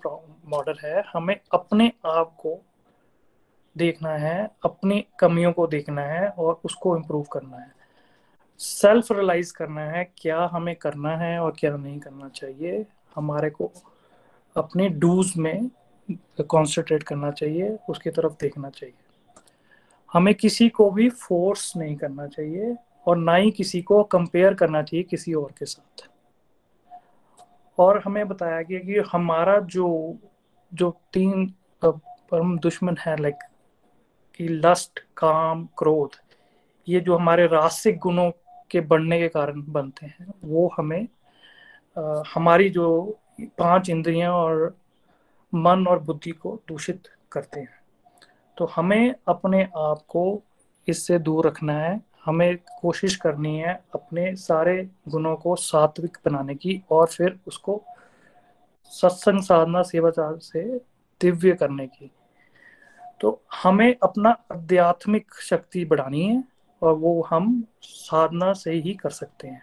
मॉडल 0.48 0.74
है। 0.84 1.02
हमें 1.12 1.40
अपने 1.52 1.92
आप 2.06 2.36
को 2.38 2.58
देखना 3.76 4.10
है, 4.10 4.50
अपनी 4.64 5.06
कमियों 5.18 5.52
को 5.52 5.66
देखना 5.66 6.02
है 6.02 6.28
और 6.28 6.60
उसको 6.64 6.96
इम्प्रूव 6.96 7.22
करना 7.22 7.56
है। 7.56 7.70
सेल्फ 8.58 9.12
रियलाइज़ 9.12 9.52
करना 9.52 9.80
है 9.80 10.12
क्या 10.16 10.50
हमें 10.52 10.76
करना 10.76 11.16
है 11.16 11.38
और 11.38 11.54
क्या 11.58 11.76
नहीं 11.76 11.98
करना 12.00 12.28
चाहिए। 12.28 12.86
हमारे 13.14 13.50
को 13.50 13.70
अपने 14.56 14.88
डूज 14.88 15.32
में 15.36 15.70
कॉन्सेंट्रेट 16.48 17.02
करना 17.02 17.30
चाहिए, 17.30 17.78
उसकी 17.88 18.10
तरफ़ 18.10 18.32
देखना 18.40 18.70
चाहिए। 18.70 18.94
हमें 20.12 20.34
किसी 20.34 20.68
को 20.68 20.90
भी 20.90 21.08
फोर्स 21.08 21.76
नहीं 21.76 21.96
करना 21.96 22.26
चाहिए। 22.26 22.76
और 23.06 23.16
ना 23.16 23.34
ही 23.34 23.50
किसी 23.50 23.82
को 23.82 24.02
कंपेयर 24.04 24.54
करना 24.54 24.82
चाहिए 24.82 25.04
किसी 25.04 25.34
और 25.34 25.52
के 25.58 25.66
साथ। 25.66 26.08
और 27.78 28.02
हमें 28.04 28.28
बताया 28.28 28.62
गया 28.62 28.78
कि 28.78 28.98
हमारा 29.12 29.58
जो 29.58 30.16
जो 30.74 30.90
तीन 31.12 31.54
परम 31.84 32.58
दुश्मन 32.58 32.96
है 33.00 33.16
लाइक 33.16 33.38
कि 34.34 34.48
लस्ट 34.48 35.00
काम 35.16 35.68
क्रोध 35.78 36.10
ये 36.88 37.00
जो 37.00 37.16
हमारे 37.16 37.46
रासिक 37.46 37.98
गुणों 37.98 38.30
के 38.70 38.80
बढ़ने 38.80 39.18
के 39.18 39.28
कारण 39.28 39.62
बनते 39.68 40.06
हैं 40.06 40.34
वो 40.44 40.70
हमें 40.76 41.08
आ, 41.98 42.22
हमारी 42.34 42.68
जो 42.68 43.18
पाँच 43.58 43.90
इंद्रियाँ 43.90 44.32
और 44.32 44.76
मन 45.54 45.86
और 45.86 45.98
बुद्धि 45.98 46.30
को 46.30 46.60
दूषित 46.68 47.02
करते 47.32 47.60
हैं। 47.60 47.82
तो 48.58 48.64
हमें 48.64 49.14
अपने 49.28 49.62
आप 49.64 50.04
को 50.08 50.42
इससे 50.88 51.18
दूर 51.18 51.46
रखना 51.46 51.72
है 51.72 52.00
हमें 52.26 52.56
कोशिश 52.80 53.16
करनी 53.16 53.56
है 53.58 53.72
अपने 53.94 54.34
सारे 54.36 54.82
गुणों 55.08 55.34
को 55.36 55.56
सात्विक 55.56 56.16
बनाने 56.24 56.54
की 56.54 56.82
और 56.90 57.06
फिर 57.06 57.38
उसको 57.46 57.82
सत्संग 58.92 59.42
साधना 59.42 59.82
सेवाचार 59.82 60.38
से 60.38 60.62
दिव्य 61.20 61.52
करने 61.52 61.86
की। 61.86 62.10
तो 63.20 63.42
हमें 63.62 63.94
अपना 64.02 64.30
आध्यात्मिक 64.52 65.34
शक्ति 65.40 65.84
बढ़ानी 65.84 66.26
है 66.26 66.42
और 66.82 66.94
वो 66.94 67.20
हम 67.30 67.64
साधना 67.82 68.52
से 68.52 68.72
ही 68.72 68.94
कर 68.94 69.10
सकते 69.10 69.48
हैं। 69.48 69.62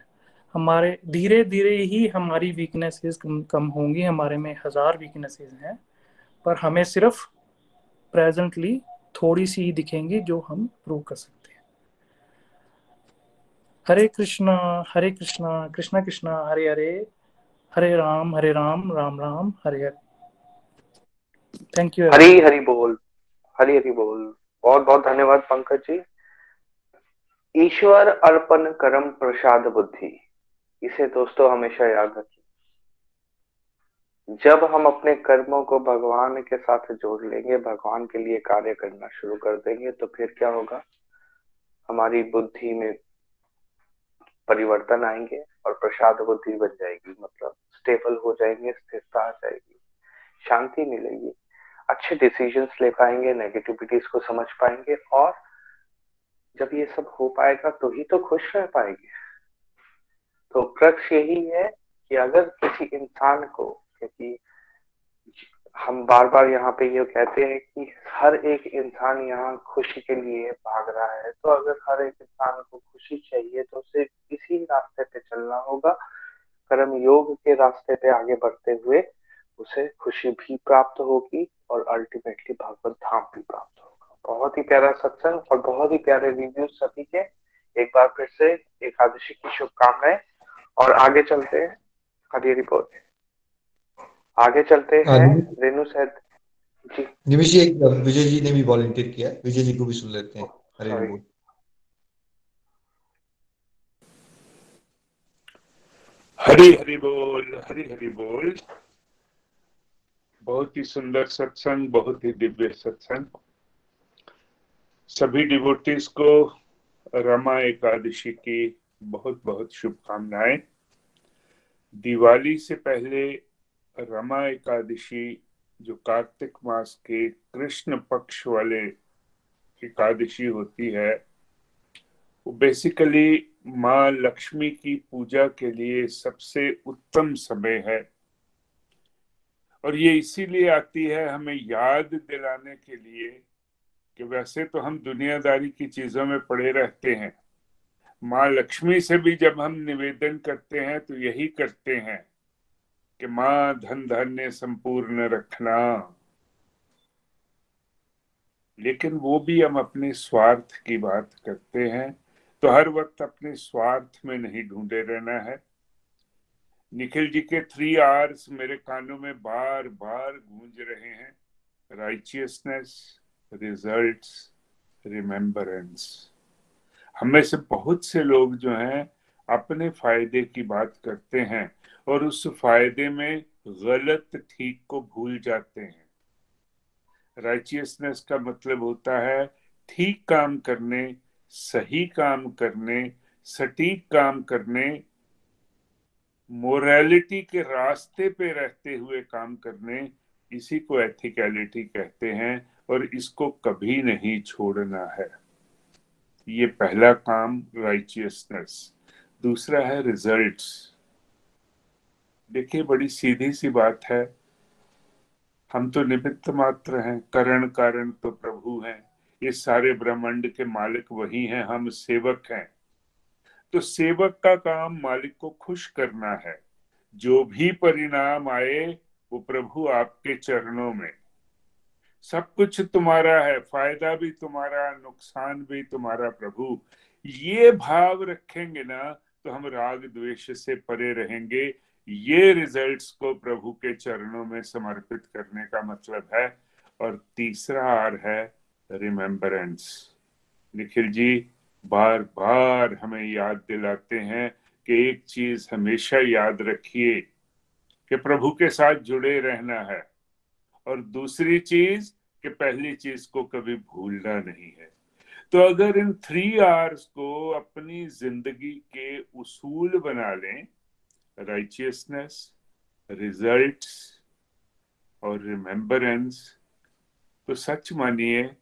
हमारे 0.56 0.98
धीरे 1.08 1.44
धीरे 1.44 1.76
ही 1.78 2.08
हमारी 2.08 2.52
वीकनेसेस 2.52 3.18
कम, 3.18 3.42
कम 3.42 3.68
होंगी 3.68 4.02
हमारे 4.02 4.38
में 4.38 4.56
हज़ार 4.66 4.98
वीकनेसेस 4.98 5.52
हैं 5.64 5.80
पर 6.46 6.58
हमें 6.58 6.84
सिर्फ़ 6.84 7.26
प्रेजेंटली 8.14 8.80
थोड़ी 9.16 9.46
सी 9.48 9.64
ही 9.64 9.72
दिखेंगी 9.74 10.20
जो 10.20 10.40
हम 10.48 10.66
प्रूव 10.86 11.00
कर 11.00 11.16
सकते 11.16 11.39
हरे 13.88 14.08
कृष्णा 14.08 14.54
हरे 14.88 15.10
कृष्णा 15.12 15.68
कृष्णा 15.68 16.02
कृष्णा 16.02 16.34
हरे 16.46 16.68
हरे 16.70 16.90
हरे 17.76 17.96
राम 17.96 18.36
हरे 18.36 18.52
राम 18.52 18.92
राम 18.94 19.20
राम 19.22 19.50
हरे 19.66 19.78
हरे। 19.78 19.90
थैंक 21.78 22.00
यू 22.00 22.10
हरी 22.12 22.40
हरी 22.40 22.60
बोल 22.60 22.98
हरी 23.60 23.78
हरी 23.78 23.92
बोल। 23.92 24.36
बहुत 24.64 24.86
बहुत 24.86 25.06
धन्यवाद 25.06 25.40
पंकज 25.50 25.80
जी। 25.90 26.02
ईश्वर 27.56 28.08
अर्पण 28.08 28.72
कर्म 28.72 29.10
प्रसाद 29.10 29.68
बुद्धि। 29.68 30.12
इसे 30.82 31.08
दोस्तों 31.08 31.52
हमेशा 31.52 31.88
याद 31.88 32.14
रखिए। 32.18 32.44
जब 34.44 34.64
हम 34.64 34.86
अपने 34.86 35.16
कर्मों 35.26 35.64
को 35.64 35.80
भगवान 35.80 36.42
के 36.42 36.58
साथ 36.58 36.94
जोड़ 36.94 37.26
लेंगे 37.26 37.58
भगवान 37.58 38.06
के 38.06 38.18
लिए 38.18 38.38
कार्य 38.46 38.74
करना 38.74 39.08
शुरू 39.08 39.36
कर 39.36 39.56
देंगे 39.58 39.92
तो 39.92 40.06
फिर 40.08 40.36
क्या 40.38 40.50
होगा? 40.50 40.84
हमारी 41.90 42.24
बुद्धि 42.24 42.74
में 42.74 42.94
परिवर्तन 44.50 45.04
आएँगे 45.06 45.44
और 45.66 45.74
प्रसाद 45.74 46.22
बुद्धि 46.22 46.54
बन 46.54 46.68
जाएगी 46.68 47.16
मतलब 47.22 47.54
स्टेबल 47.76 48.16
हो 48.26 48.34
जाएँगे, 48.34 48.72
स्थिरता 48.72 49.22
आ 49.22 49.32
जाएगी, 49.32 49.80
शांति 50.46 50.86
मिलेगी। 50.86 51.34
अच्छे 51.90 52.16
डिसीज़न 52.16 52.68
ले 52.82 52.90
पाएँगे 52.90 53.34
नेगेटिविटीज 53.34 54.08
को 54.08 54.20
समझ 54.20 54.46
पाएँगे 54.62 54.96
और 55.14 55.34
जब 56.58 56.70
ये 56.74 56.86
सब 56.86 57.16
हो 57.20 57.30
पाएगा 57.30 57.70
तो 57.72 57.90
ही 57.92 58.04
तो 58.04 58.18
खुश 58.20 58.56
रह 58.56 58.66
पाएँगे। 58.66 59.08
तो 60.54 60.62
क्रक्ष 60.78 61.12
यही 61.12 61.46
है 61.46 61.64
कि 62.12 62.16
अगर 62.16 62.44
किसी 62.64 62.86
इंसान 62.86 63.46
को, 63.48 63.70
क्योंकि 64.00 64.38
हम 65.76 66.04
बार 66.06 66.28
बार 66.28 66.50
यहाँ 66.50 66.72
पे 66.72 66.86
ये 66.96 67.04
कहते 67.06 67.44
हैं 67.44 67.60
कि 67.60 67.92
हर 68.14 68.36
एक 68.36 68.66
इंसान 68.68 69.22
यहाँ 69.28 69.56
खुशी 69.68 70.02
के 70.02 70.16
लिए 70.16 70.52
भाग 70.52 70.90
रहा 70.90 71.12
है। 71.14 71.32
तो 71.32 71.50
अगर 71.50 71.80
हर 71.90 72.02
एक 72.02 72.14
इंसान 72.22 72.62
को 72.62 72.78
खुशी 72.78 73.18
चाहिए 73.32 73.64
तो 73.64 73.78
उसे 73.78 74.04
इसी 74.32 74.64
रास्ते 74.64 75.04
पे 75.04 75.20
चलना 75.20 75.58
होगा। 75.60 75.92
कर्म 76.72 76.94
योग 76.96 77.34
के 77.36 77.54
रास्ते 77.56 77.96
पे 77.96 78.10
आगे 78.10 78.36
बढ़ते 78.36 78.72
हुए 78.86 79.04
उसे 79.60 79.88
खुशी 80.00 80.32
भी 80.32 80.56
प्राप्त 80.66 81.00
होगी 81.00 81.48
और 81.70 81.86
अल्टीमेटली 81.90 82.56
भगवत 82.62 82.96
धाम 82.96 83.22
भी 83.36 83.42
प्राप्त 83.42 83.82
होगा। 83.82 84.16
बहुत 84.26 84.58
ही 84.58 84.64
प्यारा 84.64 84.92
सत्संग 84.94 85.52
और 85.52 85.62
बहुत 85.62 85.92
ही 85.92 85.98
प्यारे 85.98 86.32
रिव्यू 86.32 86.68
सभी 86.68 87.04
के। 87.06 87.20
एक 87.76 87.92
बार 87.96 88.08
फिर 88.18 88.28
से 88.28 88.52
एकादशी 88.88 89.34
की 89.34 89.58
शुभकामनाएँ 89.58 90.20
और 90.78 90.94
आगे 90.94 91.24
चलते 91.24 91.58
हैं। 91.58 91.76
हरी 92.32 92.54
रिपोर्ट 92.54 92.96
आगे 94.40 94.64
चलते 94.64 94.96
हैं 95.08 95.26
रेणु 95.62 95.84
सैद 95.84 96.12
जी। 96.98 97.04
निमिष 97.28 97.48
जी 97.48 97.60
एक 97.60 97.82
विजय 98.06 98.24
जी 98.24 98.42
ने 98.42 98.52
भी 98.52 98.64
वॉलंटियर 98.64 99.08
किया 99.08 99.30
विजय 99.46 99.64
जी 99.64 99.74
को 99.78 99.86
भी 99.86 99.94
सुन 99.94 100.12
लेते 100.12 100.40
हैं। 100.40 100.48
हरे 100.80 101.08
बोल। 101.08 101.22
हरी 106.40 106.74
हरि 106.74 106.98
बोल 106.98 107.62
हरी 107.70 107.82
हरि 107.82 108.08
बोल। 108.10 108.56
बहुत 110.44 110.78
ही 110.78 110.84
सुंदर 110.84 111.26
सत्संग 111.26 111.90
बहुत 111.90 112.24
ही 112.24 112.32
दिव्य 112.34 112.70
सत्संग। 112.70 113.26
सभी 115.10 115.44
डिवोटीज 115.44 116.08
को 116.08 116.32
रमा 117.16 117.60
एकादशी 117.60 118.32
की 118.32 118.80
बहुत 119.04 119.42
बहुत 119.46 119.74
शुभकामनाएँ। 119.74 120.58
दिवाली 121.96 122.58
से 122.58 122.76
पहले 122.76 123.42
रमा 124.00 124.48
एकादशी 124.48 125.44
जो 125.82 125.96
कार्तिक 125.96 126.58
मास 126.66 127.02
के 127.06 127.30
कृष्ण 127.30 127.98
पक्ष 127.98 128.48
वाले 128.48 128.80
एकादशी 129.84 130.46
होती 130.46 130.90
है, 130.90 131.26
वो 132.48 132.54
बेसिकली 132.54 133.48
माँ 133.68 134.12
लक्ष्मी 134.12 134.70
की 134.70 134.96
पूजा 134.96 135.48
के 135.48 135.72
लिए 135.72 136.08
सबसे 136.08 136.82
उत्तम 136.86 137.34
समय 137.34 137.84
है। 137.88 138.12
और 139.84 139.96
ये 139.96 140.14
इसीलिए 140.14 140.70
आती 140.70 141.06
है 141.06 141.28
हमें 141.30 141.54
याद 141.54 142.10
दिलाने 142.14 142.76
के 142.76 142.96
लिए 142.96 143.30
कि 144.18 144.24
वैसे 144.24 144.64
तो 144.64 144.80
हम 144.80 145.00
दुनियादारी 145.00 145.70
की 145.70 145.88
चीज़ों 145.88 146.26
में 146.26 146.40
पड़े 146.40 146.72
रहते 146.72 147.16
हैं। 147.16 147.34
माँ 148.24 148.50
लक्ष्मी 148.50 149.02
से 149.02 149.18
भी 149.18 149.36
जब 149.36 149.60
हम 149.62 149.76
निवेदन 149.80 150.38
करते 150.38 150.80
हैं 150.80 151.00
तो 151.00 151.18
यही 151.18 151.48
करते 151.48 151.96
हैं। 151.96 152.29
कि 153.22 153.28
माँ 153.28 153.80
धन 153.80 154.06
धान्य 154.08 154.50
संपूर्ण 154.52 155.28
रखना। 155.30 155.78
लेकिन 158.80 159.14
वो 159.14 159.40
भी 159.40 159.62
हम 159.62 159.80
अपने 159.80 160.12
स्वार्थ 160.14 160.76
की 160.86 160.98
बात 160.98 161.34
करते 161.46 161.90
हैं 161.90 162.12
तो 162.64 162.72
हर 162.72 162.90
वक्त 162.90 163.22
अपने 163.22 163.54
स्वार्थ 163.56 164.20
में 164.26 164.38
नहीं 164.38 164.64
ढूंढे 164.68 165.02
रहना 165.02 165.40
है। 165.40 165.64
निखिल 166.94 167.30
जी 167.32 167.42
के 167.42 167.62
थ्री 167.62 167.96
आर्स 167.96 168.46
मेरे 168.50 168.78
कानों 168.78 169.18
में 169.18 169.42
बार 169.42 169.88
बार 169.88 170.32
गूंज 170.32 170.80
रहे 170.80 171.10
हैं। 171.10 171.36
राइचियसनेस 171.92 173.20
रिज़ल्ट 173.52 174.26
रिमेम्बरेंस 175.06 176.32
हमें 177.16 177.42
से 177.42 177.58
बहुत 177.70 178.06
से 178.06 178.24
लोग 178.24 178.56
जो 178.56 178.76
हैं, 178.76 179.10
अपने 179.50 179.90
फ़ायदे 179.90 180.42
की 180.44 180.64
बात 180.64 180.98
करते 181.06 181.40
हैं। 181.42 181.79
और 182.10 182.24
उस 182.26 182.48
फ़ायदे 182.48 183.10
में 183.10 183.44
गलत 183.68 184.36
ठीक 184.52 184.82
को 184.88 185.02
भूल 185.16 185.40
जाते 185.40 185.82
हैं। 185.82 186.06
राइचियसनेस 187.38 188.26
का 188.30 188.38
मतलब 188.38 188.84
होता 188.84 189.20
है 189.20 189.46
ठीक 189.90 190.24
काम 190.28 190.58
करने, 190.58 191.16
सही 191.50 192.06
काम 192.08 192.50
करने, 192.52 193.12
सटीक 193.48 194.08
काम 194.12 194.42
करने 194.44 194.88
मोरालिटी 196.52 197.42
के 197.42 197.62
रास्ते 197.62 198.30
पे 198.30 198.52
रहते 198.54 198.96
हुए 198.96 199.22
काम 199.22 199.56
करने, 199.56 200.10
इसी 200.52 200.80
को 200.80 201.00
एथिकलिटी 201.00 201.84
कहते 201.84 202.32
हैं 202.32 202.72
और 202.90 203.06
इसको 203.06 203.50
कभी 203.66 204.02
नहीं 204.04 204.42
छोड़ना 204.42 205.06
है। 205.20 205.30
ये 206.48 206.66
पहला 206.66 207.14
काम 207.14 207.62
राइचियसनेस 207.76 208.94
दूसरा 209.44 209.86
है 209.88 210.02
रिजल्ट्स 210.02 210.96
देखिए, 212.52 212.84
बड़ी 212.84 213.08
सीधी 213.08 213.52
सी 213.52 213.70
बात 213.70 214.02
है। 214.12 214.36
हम 215.74 215.92
तो 215.92 216.04
निमित्त 216.04 216.50
मात्र 216.50 217.00
हैं, 217.00 217.20
करण 217.20 217.68
कारण 217.68 218.12
तो 218.12 218.32
प्रभु 218.32 218.84
हैं। 218.86 219.04
इस 219.42 219.66
सारे 219.66 219.94
ब्रह्मांड 219.94 220.54
के 220.54 220.66
मालिक 220.66 221.06
वही 221.12 221.46
हैं, 221.46 221.64
हम 221.64 221.90
सेवक 221.90 222.44
हैं। 222.52 222.72
तो 223.74 223.80
सेवक 223.80 224.42
का 224.44 224.56
काम 224.56 225.00
मालिक 225.04 225.36
को 225.40 225.50
खुश 225.50 225.88
करना 225.88 226.32
है। 226.32 226.62
जो 227.16 227.44
भी 227.44 227.72
परिणाम 227.72 228.50
आए, 228.50 228.98
वो 229.32 229.40
प्रभु 229.40 229.88
आपके 229.88 230.36
चरणों 230.36 230.94
में। 230.94 231.14
सब 232.22 232.54
कुछ 232.54 232.82
तुम्हारा 232.82 233.44
है, 233.44 233.60
फ़ायदा 233.60 234.16
भी 234.16 234.32
तुम्हारा, 234.32 234.92
नुकसान 234.92 235.62
भी 235.62 235.84
तुम्हारा 235.84 236.30
प्रभु। 236.30 236.82
ये 237.26 237.72
भाव 237.72 238.24
रखेंगे 238.24 238.84
ना 238.84 239.14
तो 239.14 239.52
हम 239.52 239.68
राग 239.68 240.06
द्वेष 240.06 240.52
से 240.52 240.76
परे 240.76 241.14
रहेंगे। 241.14 241.89
ये 242.10 242.54
रिजल्ट्स 242.54 243.12
को 243.12 243.34
प्रभु 243.34 243.72
के 243.72 243.94
चरणों 243.94 244.46
में 244.46 244.62
समर्पित 244.62 245.26
करने 245.26 245.66
का 245.66 245.82
मतलब 245.82 246.30
है। 246.34 246.58
और 247.00 247.26
तीसरा 247.38 247.84
आर 247.84 248.16
है 248.26 248.56
रिमेम्बरेंस 248.92 250.10
निखिल 250.76 251.12
जी 251.12 251.46
बार 251.86 252.22
बार 252.22 252.94
हमें 252.94 253.34
याद 253.34 253.58
दिलाते 253.58 254.20
हैं 254.20 254.50
कि 254.88 255.10
एक 255.10 255.24
चीज़ 255.24 255.68
हमेशा 255.74 256.18
याद 256.20 256.62
रखिए 256.62 257.22
कि 258.10 258.16
प्रभु 258.16 258.52
के 258.52 258.70
साथ 258.70 258.96
जुड़े 258.96 259.40
रहना 259.40 259.80
है। 259.82 260.10
और 260.88 261.02
दूसरी 261.02 261.60
चीज़ 261.60 262.12
कि 262.44 262.50
पहली 262.50 262.96
चीज़ 262.96 263.28
को 263.32 263.44
कभी 263.44 263.76
भूलना 263.76 264.40
नहीं 264.40 264.72
है। 264.80 264.92
तो 265.52 265.60
अगर 265.60 265.98
इन 265.98 266.14
थ्री 266.14 266.58
आर्स 266.58 267.06
को 267.06 267.50
अपनी 267.50 268.08
ज़िंदगी 268.08 268.72
के 268.72 269.20
उसूल 269.20 270.00
बना 270.00 270.34
लें 270.34 270.68
राइचियसनेस 271.38 272.54
रिजल्ट्स 273.12 274.22
और 275.24 275.42
रिमेम्बरेंस 275.42 276.56
तो 277.48 277.54
सच 277.56 277.94
मानिए, 277.94 278.56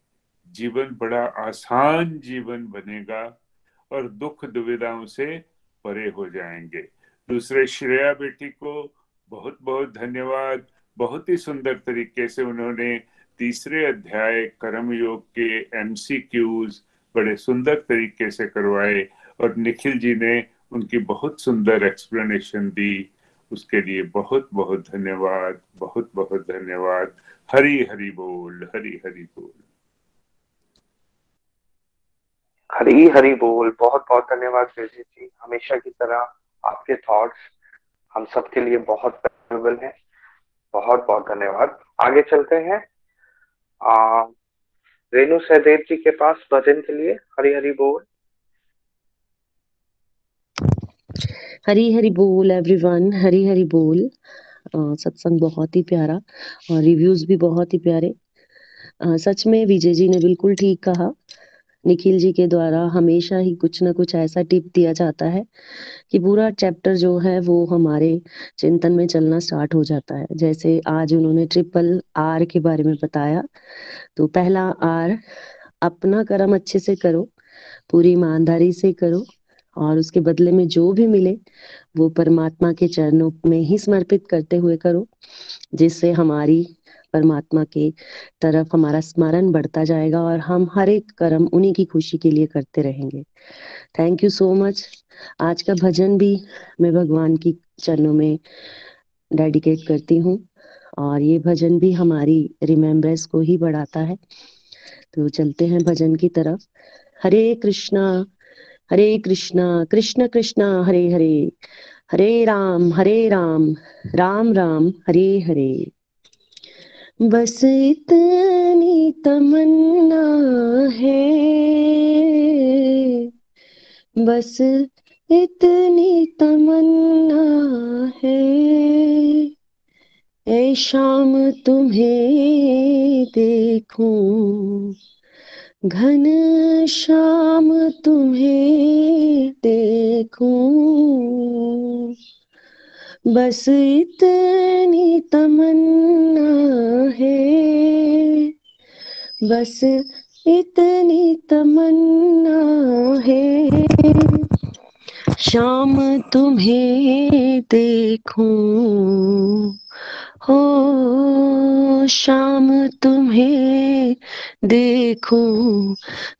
जीवन 0.48 0.88
बड़ा 0.90 1.24
आसान 1.24 2.18
जीवन 2.18 2.66
बनेगा 2.66 3.40
और 3.90 4.08
दुख 4.08 4.44
दुविधाओं 4.44 5.06
से 5.06 5.38
परे 5.84 6.10
हो 6.10 6.28
जाएँगे। 6.30 6.82
दूसरे 7.28 7.66
श्रेया 7.66 8.12
बेटी 8.12 8.48
को 8.48 8.94
बहुत 9.28 9.58
बहुत 9.62 9.94
धन्यवाद। 9.94 10.66
बहुत 10.98 11.28
ही 11.28 11.36
सुंदर 11.36 11.74
तरीके 11.74 12.28
से 12.28 12.42
उन्होंने 12.42 13.02
तीसरे 13.38 13.84
अध्याय 13.86 14.46
कर्म 14.46 14.92
योग 14.92 15.26
के 15.38 15.78
एमसीक्यूज 15.78 16.82
बड़े 17.14 17.36
सुंदर 17.36 17.74
तरीके 17.74 18.30
से 18.30 18.46
करवाए 18.46 19.08
और 19.40 19.56
निखिल 19.56 19.98
जी 19.98 20.14
ने 20.14 20.57
उनकी 20.72 20.98
बहुत 20.98 21.40
सुंदर 21.40 21.86
एक्सप्लेनेशन 21.86 22.68
दी। 22.70 23.10
उसके 23.52 23.80
लिए 23.80 24.02
बहुत 24.02 24.48
बहुत 24.54 24.80
धन्यवाद, 24.88 25.60
बहुत 25.76 26.10
बहुत 26.14 26.40
धन्यवाद। 26.50 27.16
हरी 27.52 27.84
हरी 27.90 28.10
बोल, 28.10 28.64
हरी 28.74 29.00
हरी 29.06 29.22
बोल। 29.24 29.52
हरी 32.72 33.08
हरी 33.08 33.34
बोल। 33.34 33.76
बहुत 33.80 34.04
बहुत 34.08 34.26
धन्यवाद 34.32 34.70
विजय 34.78 35.02
जी। 35.02 35.30
हमेशा 35.42 35.76
की 35.76 35.90
तरह 35.90 36.18
आपके 36.64 36.96
थॉट्स 36.96 37.36
हम 38.14 38.24
सबके 38.24 38.60
लिए 38.60 38.76
बहुत 38.78 39.20
वैल्यूबल 39.24 39.76
हैं। 39.82 39.94
बहुत 40.72 41.06
बहुत 41.06 41.28
धन्यवाद। 41.28 41.78
आगे 42.04 42.22
चलते 42.22 42.56
हैं। 42.56 42.86
रेणु 45.14 45.38
सहदेव 45.38 45.78
जी 45.88 45.96
के 45.96 46.10
पास 46.10 46.36
भजन 46.52 46.80
के 46.80 46.92
लिए 46.92 47.12
हरी 47.12 47.52
हरी 47.54 47.72
बोल। 47.72 48.04
हरी 51.68 51.92
हरी 51.92 52.10
बोल 52.10 52.50
एवरीवन 52.50 53.12
हरी 53.12 53.44
हरी 53.46 53.64
बोल। 53.72 53.98
सत्संग 54.76 55.40
बहुत 55.40 55.76
ही 55.76 55.82
प्यारा 55.82 56.14
और 56.72 56.82
रिव्यूज़ 56.82 57.26
भी 57.26 57.36
बहुत 57.36 57.74
ही 57.74 57.78
प्यारे। 57.78 58.12
आ, 59.04 59.16
सच 59.16 59.46
में 59.46 59.64
विजय 59.66 59.94
जी 59.94 60.08
ने 60.08 60.18
बिल्कुल 60.18 60.54
ठीक 60.54 60.82
कहा। 60.84 61.10
निखिल 61.84 62.18
जी 62.18 62.32
के 62.32 62.46
द्वारा 62.46 62.80
हमेशा 62.94 63.38
ही 63.38 63.54
कुछ 63.56 63.82
ना 63.82 63.92
कुछ 63.92 64.14
ऐसा 64.14 64.42
टिप 64.42 64.70
दिया 64.74 64.92
जाता 64.92 65.26
है 65.26 65.44
कि 66.12 66.18
पूरा 66.18 66.50
चैप्टर 66.52 66.96
जो 66.96 67.16
है 67.18 67.38
वो 67.40 67.64
हमारे 67.66 68.10
चिंतन 68.58 68.92
में 68.92 69.06
चलना 69.06 69.38
स्टार्ट 69.40 69.74
हो 69.74 69.84
जाता 69.84 70.16
है। 70.16 70.26
जैसे 70.34 70.80
आज 70.88 71.14
उन्होंने 71.14 71.46
ट्रिपल 71.46 72.00
आर 72.18 72.44
के 72.44 72.60
बारे 72.60 72.84
में 72.84 72.94
बताया 73.04 73.42
तो 74.16 74.26
पहला 74.28 74.62
आर 74.84 75.18
अपना 75.82 76.24
कर्म 76.24 76.54
अच्छे 76.54 76.78
से 76.78 76.96
करो 76.96 77.28
पूरी 77.90 78.12
ईमानदारी 78.12 78.72
से 78.74 78.92
करो 78.94 79.24
और 79.78 79.98
उसके 79.98 80.20
बदले 80.20 80.52
में 80.52 80.68
जो 80.68 80.92
भी 80.92 81.06
मिले, 81.06 81.38
वो 81.96 82.08
परमात्मा 82.08 82.72
के 82.72 82.88
चरणों 82.88 83.30
में 83.46 83.60
ही 83.60 83.78
समर्पित 83.78 84.26
करते 84.26 84.56
हुए 84.56 84.76
करो, 84.76 85.08
जिससे 85.74 86.12
हमारी 86.12 86.76
परमात्मा 87.12 87.64
के 87.64 87.90
तरफ़ 88.40 88.68
हमारा 88.72 89.00
स्मरण 89.00 89.52
बढ़ता 89.52 89.84
जाएगा 89.84 90.22
और 90.22 90.38
हम 90.38 90.68
हर 90.74 90.88
एक 90.88 91.10
कर्म 91.10 91.46
उन्हीं 91.52 91.72
की 91.72 91.84
खुशी 91.84 92.18
के 92.18 92.30
लिए 92.30 92.46
करते 92.46 92.82
रहेंगे। 92.82 93.22
थैंक 93.98 94.24
यू 94.24 94.30
सो 94.30 94.54
मच 94.54 95.04
आज 95.40 95.62
का 95.62 95.74
भजन 95.74 96.18
भी 96.18 96.40
मैं 96.80 96.92
भगवान 96.92 97.36
की 97.36 97.56
चरणों 97.78 98.12
में 98.12 98.38
डेडिकेट 99.30 99.78
करती 99.88 100.18
हूँ 100.18 100.48
और 100.98 101.20
ये 101.20 101.38
भजन 101.38 101.78
भी 101.78 101.92
हमारी 101.92 102.54
रिमेम्बरेंस 102.62 103.24
को 103.24 103.40
ही 103.40 103.56
बढ़ाता 103.56 104.00
है। 104.00 104.16
तो 105.14 105.28
चलते 105.28 105.66
हैं 105.66 105.84
भजन 105.84 106.14
की 106.14 106.28
तरफ़। 106.28 106.66
हरे 107.22 107.54
कृष्णा। 107.54 108.26
हरे 108.90 109.18
कृष्णा, 109.18 109.84
कृष्ण 109.84 110.26
कृष्ण, 110.26 110.62
हरे 110.62 111.12
हरे। 111.12 111.52
हरे 112.12 112.44
राम 112.44 112.92
हरे 112.92 113.28
राम 113.28 113.74
राम 114.14 114.52
राम, 114.52 114.88
हरे 114.88 115.40
हरे। 115.40 115.90
बस 117.22 117.64
इतनी 117.64 119.12
तमन्ना 119.24 120.24
है। 120.88 121.28
बस 124.18 124.58
इतनी 125.30 126.26
तमन्ना 126.40 127.42
है। 128.24 129.50
ऐ 130.48 130.74
शाम 130.74 131.50
तुम्हें 131.50 133.24
देखूँ। 133.24 134.94
घन 135.86 136.24
श्याम 136.88 137.88
तुम्हें 137.88 139.50
देखूँ। 139.50 140.48
बस 143.28 143.68
इतनी 143.68 145.20
तमन्ना 145.20 146.50
है। 147.10 148.48
बस 149.44 149.80
इतनी 150.46 151.34
तमन्ना 151.50 152.58
है। 153.20 153.70
शाम 155.38 156.18
तुम्हें 156.20 157.60
देखूँ। 157.60 158.48
हो, 160.48 162.06
शाम 162.06 162.88
तुम्हें 162.88 164.16
देखो, 164.64 165.40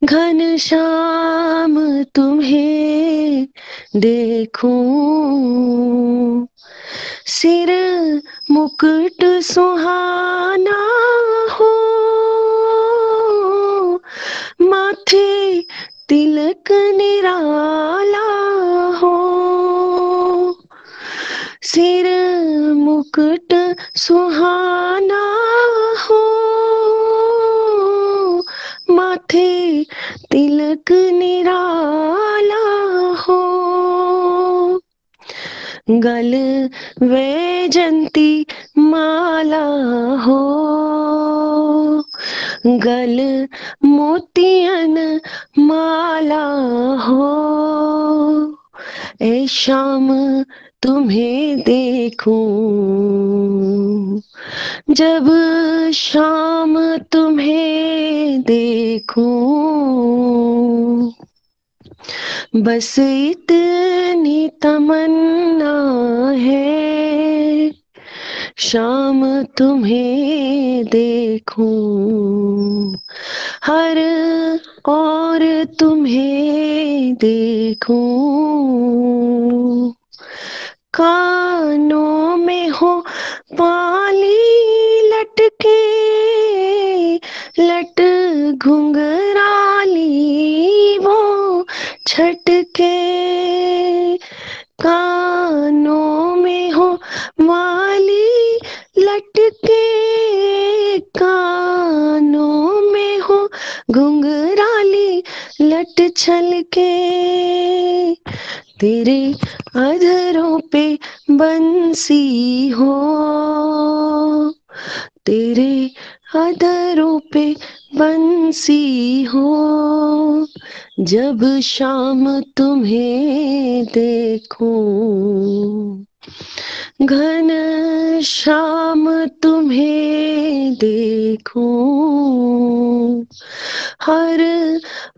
घन 0.04 0.56
शाम 0.56 2.02
तुम्हें 2.02 3.48
देखो। 3.96 4.74
सिर 7.26 7.70
मुकुट 8.50 9.24
सुहाना 9.42 10.80
हो, 11.50 11.72
माथे 14.62 15.60
तिलक 16.08 16.72
निराला 16.72 18.28
हो। 18.98 19.16
सिर 21.62 22.06
मुकुट 22.74 23.67
सुहाना 24.08 25.22
हो। 25.98 26.20
माथे 28.90 29.84
तिलक 30.30 30.92
निराला 30.92 32.64
हो। 33.14 33.38
गल 35.90 36.34
वैजंती 37.02 38.46
माला 38.78 39.64
हो। 40.16 40.38
गल 42.66 43.48
मोतियन 43.84 45.20
माला 45.58 46.44
हो। 46.98 47.28
ए 49.22 49.46
शाम 49.50 50.08
तुम्हें 50.82 51.60
देखूँ। 51.60 52.36
जब 54.90 55.28
शाम 55.94 56.96
तुम्हें 57.12 58.42
देखूँ। 58.42 59.28
बस 62.56 62.98
इतनी 62.98 64.48
तमन्ना 64.48 65.74
है, 66.30 67.70
शाम 68.58 69.42
तुम्हें 69.42 70.84
देखूँ। 70.84 71.68
हर 73.64 73.98
और 74.88 75.64
तुम्हें 75.64 77.14
देखूँ। 77.14 77.98
कानों 81.00 82.36
में 82.36 82.68
हो 82.68 83.00
पाली 83.60 84.36
लटके 85.10 85.78
लट 87.60 88.00
घुंघराली 88.62 89.37
जब 121.08 121.60
शाम 121.60 122.40
तुम्हें 122.40 123.84
देखूँ, 123.84 124.70
घन 127.02 127.48
शाम 128.24 129.26
तुम्हें 129.42 130.74
देखूँ, 130.74 131.66
हर 134.02 134.42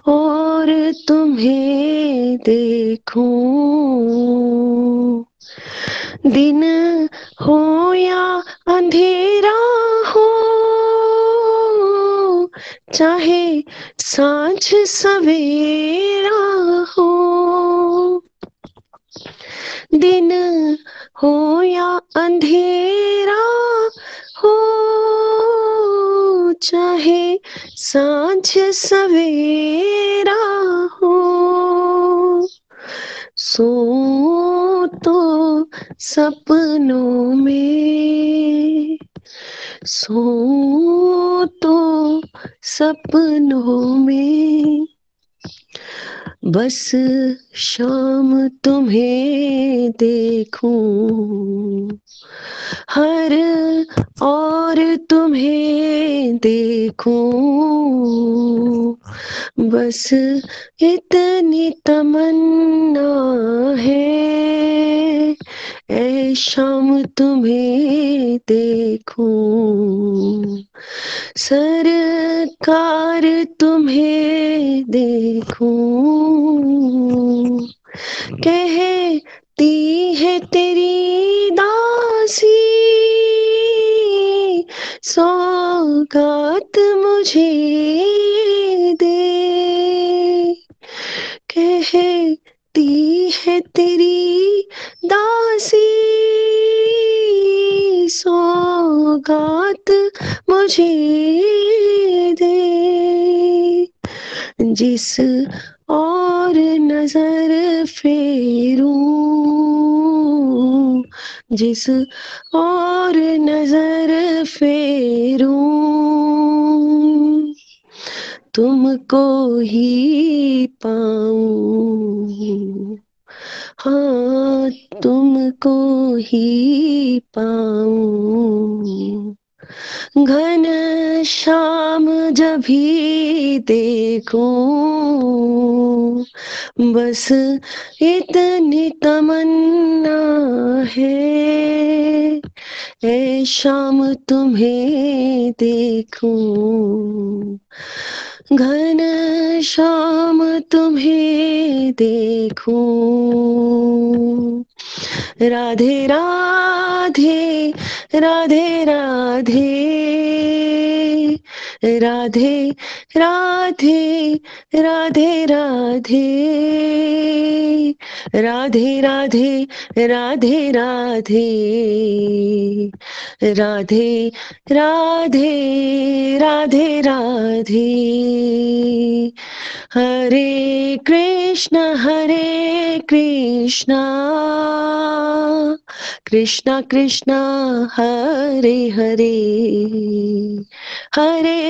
और 0.06 0.92
तुम्हें 1.08 2.36
देखूँ। 2.36 3.30
दिन 6.26 6.62
हो 7.40 7.94
या 7.94 8.42
अंधेरा 8.66 9.58
चाहे 12.94 13.64
साँझ 13.98 14.74
सवेरा 14.74 16.40
हो, 16.88 17.08
दिन 19.94 20.32
हो 21.22 21.62
या 21.62 22.00
अंधेरा 22.16 23.42
हो, 24.42 24.54
चाहे 26.62 27.40
साँझ 27.76 28.58
सवेरा 28.74 30.40
हो। 31.02 31.16
सो 33.36 33.66
तो 35.04 35.18
सपनों 35.98 37.34
में 37.34 38.98
सो 39.86 41.46
तो 41.62 41.74
सपनों 42.62 43.94
में 43.96 44.86
बस 46.44 46.90
शाम 47.54 48.48
तुम्हें 48.48 49.90
देखूँ। 49.90 51.88
हर 52.90 53.34
और 54.22 54.96
तुम्हें 54.96 56.36
देखूँ। 56.36 58.96
बस 59.60 60.08
इतनी 60.82 61.74
तमन्ना 61.86 63.80
है, 63.80 65.36
ऐ 65.90 66.34
शाम 66.34 67.02
तुम्हें 67.02 68.38
देखूँ। 68.48 70.58
सरकार 71.36 73.44
तुम्हें 73.60 74.84
देखूँ। 74.90 75.59
कहती 78.32 80.14
है 80.14 80.38
तेरी 80.38 81.50
दासी 81.50 82.60
सौगात 85.02 86.78
मुझे 86.78 87.50
दे। 88.94 90.54
कहती 91.56 93.30
है 93.34 93.60
तेरी 93.60 94.68
दासी 95.04 95.96
सौगात 98.08 99.90
मुझे 100.50 100.88
दे। 102.32 102.60
जिस 104.62 105.20
और 105.88 106.54
नज़र 106.80 107.86
फेरूं, 107.86 108.88
जिस 111.52 111.90
और 112.54 113.16
नज़र 113.40 114.44
फेरूं, 114.44 115.50
तुमको 118.54 119.58
ही 119.58 120.66
पाऊँ। 120.66 122.98
हाँ 123.78 124.70
तुमको 125.02 126.16
ही 126.16 127.20
पाऊँ। 127.20 129.36
घन 130.18 130.64
श्याम 131.26 132.30
जभी 132.30 133.58
देखो 133.58 134.46
बस 136.80 137.28
इतनी 138.02 138.90
तमन्ना 138.90 140.18
है। 140.96 142.19
ऐ 143.04 143.44
शाम 143.44 144.14
तुम्हें 144.14 145.52
देखूँ। 145.52 147.58
घन 148.52 148.98
शाम 149.64 150.58
तुम्हें 150.58 151.92
देखूँ। 151.92 152.74
राधे 155.42 156.06
राधे 156.06 157.72
राधे 158.14 158.84
राधे। 158.84 160.00
राधे 161.84 162.70
राधे 163.16 164.34
राधे 164.74 165.44
राधे। 165.44 166.40
राधे 168.34 169.00
राधे 169.00 169.66
राधे 169.98 170.70
राधे। 170.70 171.60
राधे 173.44 174.32
राधे 174.72 175.58
राधे 176.38 177.00
राधे। 177.00 177.90
हरे 179.94 180.98
कृष्ण 181.06 181.76
हरे 181.76 182.98
कृष्ण। 183.08 183.92
कृष्ण 186.26 186.82
कृष्ण, 186.82 187.32
हरे 187.92 188.88
हरे। 188.88 189.40
हरे 191.16 191.69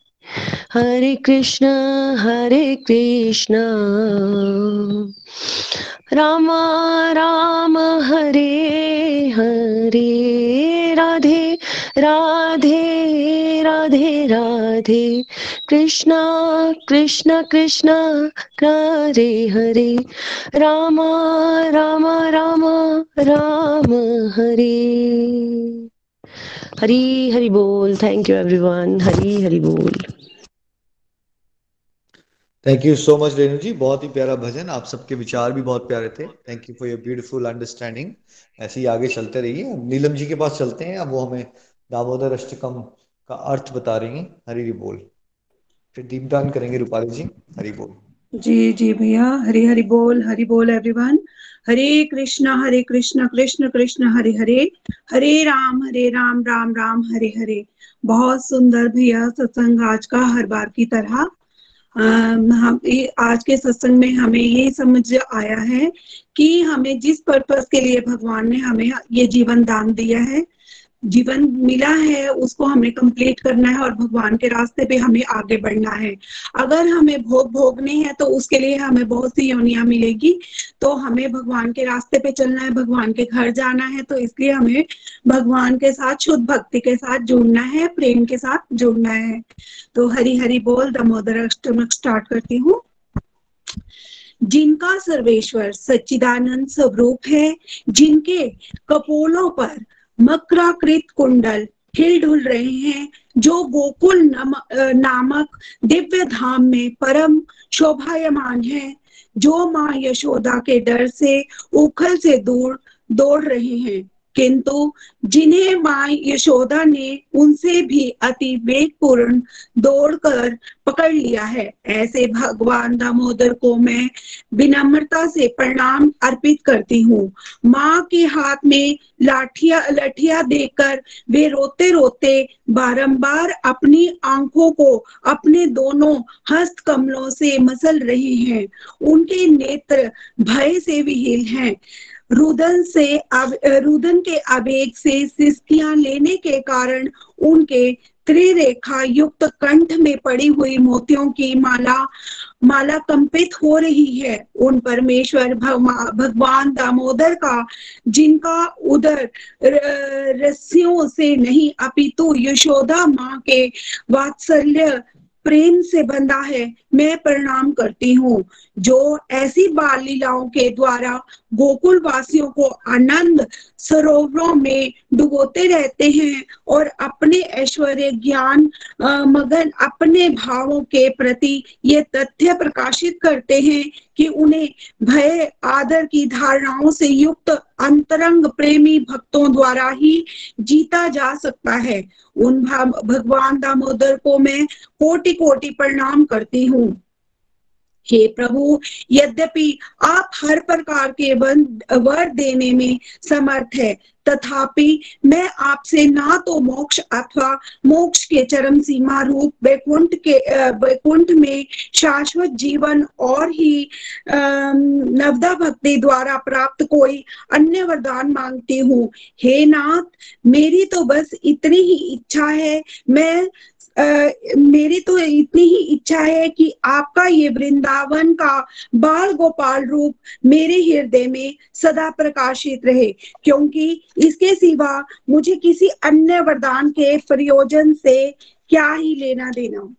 हरे 0.73 1.15
कृष्ण 1.15 1.65
हरे 2.15 2.75
कृष्ण। 2.75 3.55
राम 6.13 6.51
राम, 7.11 7.77
हरे 7.77 9.29
हरे। 9.29 10.37
राधे 10.97 11.57
राधे 11.97 13.63
राधे 13.63 14.27
राधे। 14.27 15.23
कृष्ण 15.67 16.11
कृष्ण 16.73 17.41
कृष्ण 17.41 17.89
हरे 18.63 19.47
हरे। 19.47 19.97
राम 20.55 21.01
राम 21.69 22.07
राम 22.07 22.65
राम, 23.19 23.93
हरे। 24.29 25.01
हरी, 26.81 27.31
हरि 27.31 27.49
बोल। 27.49 27.95
Thank 27.95 28.29
you 28.29 28.35
everyone 28.35 29.01
Hari, 29.01 29.43
Hari 29.43 29.59
बोल। 29.59 30.20
Thank 32.65 32.85
you 32.85 32.95
so 32.95 33.17
much 33.17 33.35
Renu 33.35 33.57
ji 33.57 33.71
बहुत 33.73 34.03
ही 34.03 34.07
प्यारा 34.09 34.35
भजन। 34.35 34.67
आप 34.69 34.85
सबके 34.85 35.15
विचार 35.15 35.51
भी 35.51 35.61
बहुत 35.61 35.87
प्यारे 35.87 36.09
थे। 36.09 36.27
Thank 36.27 36.69
you 36.69 36.75
for 36.79 36.87
your 36.87 36.99
beautiful 36.99 37.45
understanding 37.45 38.11
ऐसे 38.59 38.79
ही 38.79 38.85
आगे 38.85 39.07
चलते 39.07 39.41
रहिए। 39.41 39.73
नीलम 39.77 40.13
जी 40.13 40.25
के 40.25 40.35
पास 40.35 40.57
चलते 40.59 40.85
हैं। 40.85 40.97
अब 40.97 41.09
वो 41.09 41.25
हमें 41.25 41.45
दामोदर 41.91 42.31
अष्टकम 42.31 42.81
का 43.29 43.35
अर्थ 43.35 43.73
बता 43.73 43.97
रही 43.97 44.17
हैं। 44.17 44.35
हरी 44.49 44.71
बोल। 44.71 45.01
फिर 45.95 46.05
दीपदान 46.05 46.49
करेंगे 46.49 46.77
रूपाली 46.77 47.09
जी। 47.09 47.23
हरी 47.57 47.71
बोल। 47.71 48.39
जी 48.39 48.73
जी 48.73 48.93
भैया। 48.93 49.25
हरी 49.47 49.65
हरी 49.65 49.83
बोल। 49.83 50.23
हरी 50.23 50.45
बोल 50.45 50.69
एवरीवन 50.69 51.19
हरे 51.67 52.05
कृष्णा 52.05 52.55
हरे 52.55 52.83
कृष्णा, 52.83 53.27
कृष्ण 53.27 53.69
कृष्ण, 53.69 54.07
हरे 54.07 54.31
हरे। 54.31 54.71
हरे 55.11 55.43
राम 55.43 55.83
हरे 55.83 56.09
राम 56.09 56.41
राम 56.41 56.71
राम, 56.71 57.01
हरे 57.01 57.33
हरे। 57.37 57.65
बहुत 58.05 58.47
सुंदर 58.47 58.87
भैया 58.87 59.29
सत्संग 59.29 59.81
आज 59.81 60.05
का 60.05 60.19
हर 60.19 60.45
बार 60.45 60.71
की 60.75 60.85
तरह। 60.85 61.29
हम 61.95 62.79
आज 63.19 63.43
के 63.43 63.57
सत्संग 63.57 63.97
में 63.97 64.11
हमें 64.13 64.39
ये 64.39 64.71
समझ 64.71 65.13
आया 65.33 65.59
है 65.59 65.91
कि 66.35 66.61
हमें 66.61 66.99
जिस 66.99 67.19
पर्पस 67.21 67.67
के 67.71 67.81
लिए 67.81 67.99
भगवान 67.99 68.49
ने 68.49 68.57
हमें 68.57 68.91
ये 69.11 69.27
जीवन 69.27 69.63
दान 69.63 69.93
दिया 69.93 70.19
है 70.19 70.45
जीवन 71.03 71.43
मिला 71.57 71.89
है, 71.89 72.27
उसको 72.27 72.65
हमें 72.65 72.91
कंप्लीट 72.91 73.39
करना 73.39 73.69
है 73.69 73.77
और 73.77 73.93
भगवान 73.93 74.35
के 74.37 74.47
रास्ते 74.47 74.85
पे 74.85 74.97
हमें 74.97 75.23
आगे 75.25 75.57
बढ़ना 75.57 75.91
है। 75.91 76.15
अगर 76.55 76.87
हमें 76.87 77.21
भोग 77.23 77.51
भोगने 77.51 77.93
हैं 77.93 78.13
तो 78.15 78.25
उसके 78.27 78.59
लिए 78.59 78.75
हमें 78.75 79.07
बहुत 79.07 79.35
सी 79.35 79.49
योनिया 79.49 79.83
मिलेगी। 79.83 80.33
तो 80.81 80.93
हमें 80.95 81.31
भगवान 81.31 81.71
के 81.73 81.85
रास्ते 81.85 82.19
पे 82.19 82.31
चलना 82.31 82.61
है, 82.61 82.69
भगवान 82.71 83.13
के 83.13 83.25
घर 83.25 83.51
जाना 83.51 83.85
है 83.85 84.01
तो 84.01 84.17
इसलिए 84.17 84.51
हमें 84.51 84.85
भगवान 85.27 85.77
के 85.77 85.91
साथ 85.91 86.15
शुद्ध 86.15 86.45
भक्ति 86.45 86.79
के 86.79 86.95
साथ 86.95 87.19
जुड़ना 87.19 87.61
है, 87.61 87.87
प्रेम 87.87 88.25
के 88.25 88.37
साथ 88.37 88.73
जुड़ना 88.73 89.13
है। 89.13 89.41
तो 89.95 90.07
हरी 90.07 90.37
हरी 90.37 90.59
बोल, 90.59 90.91
दमोदर 90.91 91.37
अष्टमक 91.37 91.93
स्टार्ट 91.93 92.27
करती 92.27 92.57
हूँ। 92.57 92.81
जिनका 94.43 94.97
सर्वेश्वर 94.97 95.71
सच्चिदानंद 95.71 96.67
स्वरूप 96.67 97.27
है, 97.27 97.55
जिनके 97.89 98.47
कपोलों 98.89 99.49
पर 99.49 99.79
मकराकृत 100.19 101.11
कुंडल 101.15 101.67
हिल 101.97 102.21
ढुल 102.21 102.39
रहे 102.39 102.63
हैं, 102.63 103.09
जो 103.37 103.63
गोकुल 103.63 104.31
नामक 104.95 105.57
दिव्य 105.85 106.25
धाम 106.25 106.63
में 106.63 106.95
परम 106.95 107.41
शोभायमान 107.71 108.63
है, 108.63 108.95
जो 109.37 109.71
माँ 109.71 109.91
यशोदा 109.95 110.57
के 110.59 110.79
डर 110.79 111.07
से, 111.07 111.45
उखल 111.73 112.17
से 112.17 112.37
दूर, 112.37 112.79
दौड़ 113.11 113.43
रहे 113.43 113.77
हैं। 113.77 114.09
किंतु 114.35 114.91
जिन्हें 115.25 115.75
माँ 115.75 116.07
यशोदा 116.09 116.83
ने 116.83 117.19
उनसे 117.35 117.81
भी 117.81 118.09
अति 118.21 118.55
वेगपूर्ण 118.65 119.41
दौड़कर 119.77 120.57
पकड़ 120.87 121.11
लिया 121.11 121.43
है, 121.43 121.69
ऐसे 121.85 122.25
भगवान 122.27 122.95
दामोदर 122.97 123.53
को 123.53 123.75
मैं 123.75 124.09
विनम्रता 124.53 125.25
से 125.27 125.47
प्रणाम 125.47 126.11
अर्पित 126.23 126.61
करती 126.65 127.01
हूँ। 127.01 127.31
माँ 127.65 128.01
के 128.11 128.23
हाथ 128.25 128.65
में 128.65 128.97
लाठिया, 129.21 129.79
लठिया 129.91 130.41
देकर 130.41 131.01
वे 131.31 131.47
रोते 131.47 131.89
रोते 131.91 132.47
बारंबार 132.69 133.51
अपनी 133.65 134.07
आँखों 134.23 134.71
को 134.71 134.95
अपने 135.25 135.65
दोनों 135.71 136.15
हस्त 136.51 136.79
कमलों 136.79 137.29
से 137.29 137.57
मसल 137.59 137.99
रहे 137.99 138.33
हैं। 138.35 138.65
उनके 139.03 139.45
नेत्र 139.47 140.11
भय 140.41 140.79
से 140.79 141.01
विहील 141.01 141.45
हैं। 141.47 141.75
रुदन 142.31 142.83
से 142.83 143.05
रुदन 143.79 144.19
के 144.21 144.37
आवेग 144.53 144.95
से 144.95 145.25
सिस्कियाँ 145.27 145.95
लेने 145.95 146.35
के 146.37 146.59
कारण 146.61 147.09
उनके 147.39 147.91
त्रिरेखा 148.27 149.01
युक्त 149.03 149.43
कंठ 149.61 149.93
में 149.99 150.17
पड़ी 150.17 150.47
हुई 150.47 150.77
मोतियों 150.77 151.29
की 151.31 151.53
माला 151.59 151.95
माला 152.63 152.97
कंपित 152.97 153.53
हो 153.63 153.77
रही 153.77 154.19
है। 154.19 154.37
उन 154.55 154.79
परमेश्वर 154.79 155.53
भगवान 155.55 156.73
दामोदर 156.73 157.33
का, 157.35 157.65
जिनका 158.07 158.65
उदर 158.65 159.29
रस्सियों 159.63 161.07
से 161.07 161.35
नहीं, 161.35 161.71
अपितु 161.79 162.33
यशोदा 162.37 163.05
माँ 163.05 163.41
के 163.45 163.65
वात्सल्य 164.11 165.01
प्रेम 165.45 165.81
से 165.81 166.03
बंधा 166.03 166.39
है, 166.41 166.65
मैं 166.95 167.17
प्रणाम 167.17 167.71
करती 167.71 168.13
हूँ। 168.13 168.43
जो 168.79 169.17
ऐसी 169.31 169.67
बाल 169.67 170.03
लीलाओं 170.03 170.47
के 170.49 170.69
द्वारा 170.69 171.15
गोकुल 171.53 171.99
वासियों 171.99 172.47
को 172.51 172.67
आनंद 172.87 173.45
सरोवरों 173.77 174.53
में 174.55 174.93
डुबोते 175.13 175.65
रहते 175.67 176.09
हैं 176.09 176.43
और 176.67 176.87
अपने 177.01 177.39
ऐश्वर्य 177.61 178.11
ज्ञान 178.11 178.69
मगन 179.27 179.71
अपने 179.81 180.29
भावों 180.29 180.81
के 180.85 181.07
प्रति 181.09 181.63
ये 181.85 182.01
तथ्य 182.15 182.53
प्रकाशित 182.53 183.19
करते 183.21 183.59
हैं 183.59 183.83
कि 184.17 184.27
उन्हें 184.27 184.69
भय, 185.03 185.51
आदर 185.63 186.05
की 186.05 186.25
धारणाओं 186.25 186.91
से 186.91 187.07
युक्त 187.07 187.49
अंतरंग 187.79 188.45
प्रेमी 188.45 188.97
भक्तों 188.99 189.51
द्वारा 189.53 189.89
ही 189.89 190.25
जीता 190.59 191.07
जा 191.07 191.33
सकता 191.35 191.75
है। 191.75 192.03
उन 192.35 192.63
भगवान 193.05 193.59
दामोदर 193.59 194.17
को 194.17 194.37
मैं 194.39 194.65
कोटि 194.99 195.33
कोटि 195.33 195.69
प्रणाम 195.69 196.25
करती 196.25 196.65
हूँ। 196.65 197.01
हे 198.07 198.27
प्रभु, 198.27 198.79
यद्यपि 199.11 199.79
आप 200.03 200.31
हर 200.35 200.59
प्रकार 200.59 201.11
के 201.11 201.33
वर 201.33 202.29
देने 202.29 202.71
में 202.71 202.99
समर्थ 203.29 203.75
है 203.75 203.97
तथापि 204.29 205.01
मैं 205.25 205.49
आपसे 205.59 206.05
ना 206.07 206.37
तो 206.45 206.59
मोक्ष 206.59 206.99
अथवा 206.99 207.51
मोक्ष 207.85 208.23
के 208.25 208.43
चरम 208.45 208.79
सीमा 208.79 209.21
रूप 209.21 209.53
वैकुंठ 209.63 210.15
के 210.27 210.37
वैकुंठ 210.77 211.31
में 211.31 211.65
शाश्वत 211.93 212.49
जीवन 212.55 213.05
और 213.19 213.51
ही 213.51 213.89
नवदा 214.29 215.53
भक्ति 215.55 215.95
द्वारा 215.97 216.37
प्राप्त 216.37 216.83
कोई 216.83 217.23
अन्य 217.53 217.83
वरदान 217.83 218.31
मांगती 218.31 218.77
हूँ। 218.79 219.09
हे 219.43 219.65
नाथ, 219.65 220.03
मेरी 220.45 220.85
तो 220.85 221.03
बस 221.05 221.29
इतनी 221.43 221.77
ही 221.77 221.95
इच्छा 222.13 222.45
है। 222.45 222.81
मैं 223.09 223.47
मेरी 223.97 224.99
तो 224.99 225.17
इतनी 225.17 225.63
ही 225.63 225.77
इच्छा 225.85 226.19
है 226.19 226.47
कि 226.49 226.71
आपका 226.85 227.25
ये 227.25 227.49
वृंदावन 227.49 228.33
का 228.33 228.59
बाल 228.95 229.33
गोपाल 229.33 229.85
रूप 229.85 230.15
मेरे 230.45 230.75
हृदय 230.81 231.27
में 231.27 231.55
सदा 231.73 232.09
प्रकाशित 232.09 232.85
रहे, 232.85 233.11
क्योंकि 233.43 234.01
इसके 234.17 234.53
सिवा 234.55 235.03
मुझे 235.29 235.55
किसी 235.55 235.87
अन्य 236.03 236.39
वरदान 236.41 236.89
के 236.89 237.17
प्रयोजन 237.17 237.93
से 237.93 238.31
क्या 238.69 238.91
ही 238.93 239.15
लेना 239.15 239.49
देना। 239.49 239.93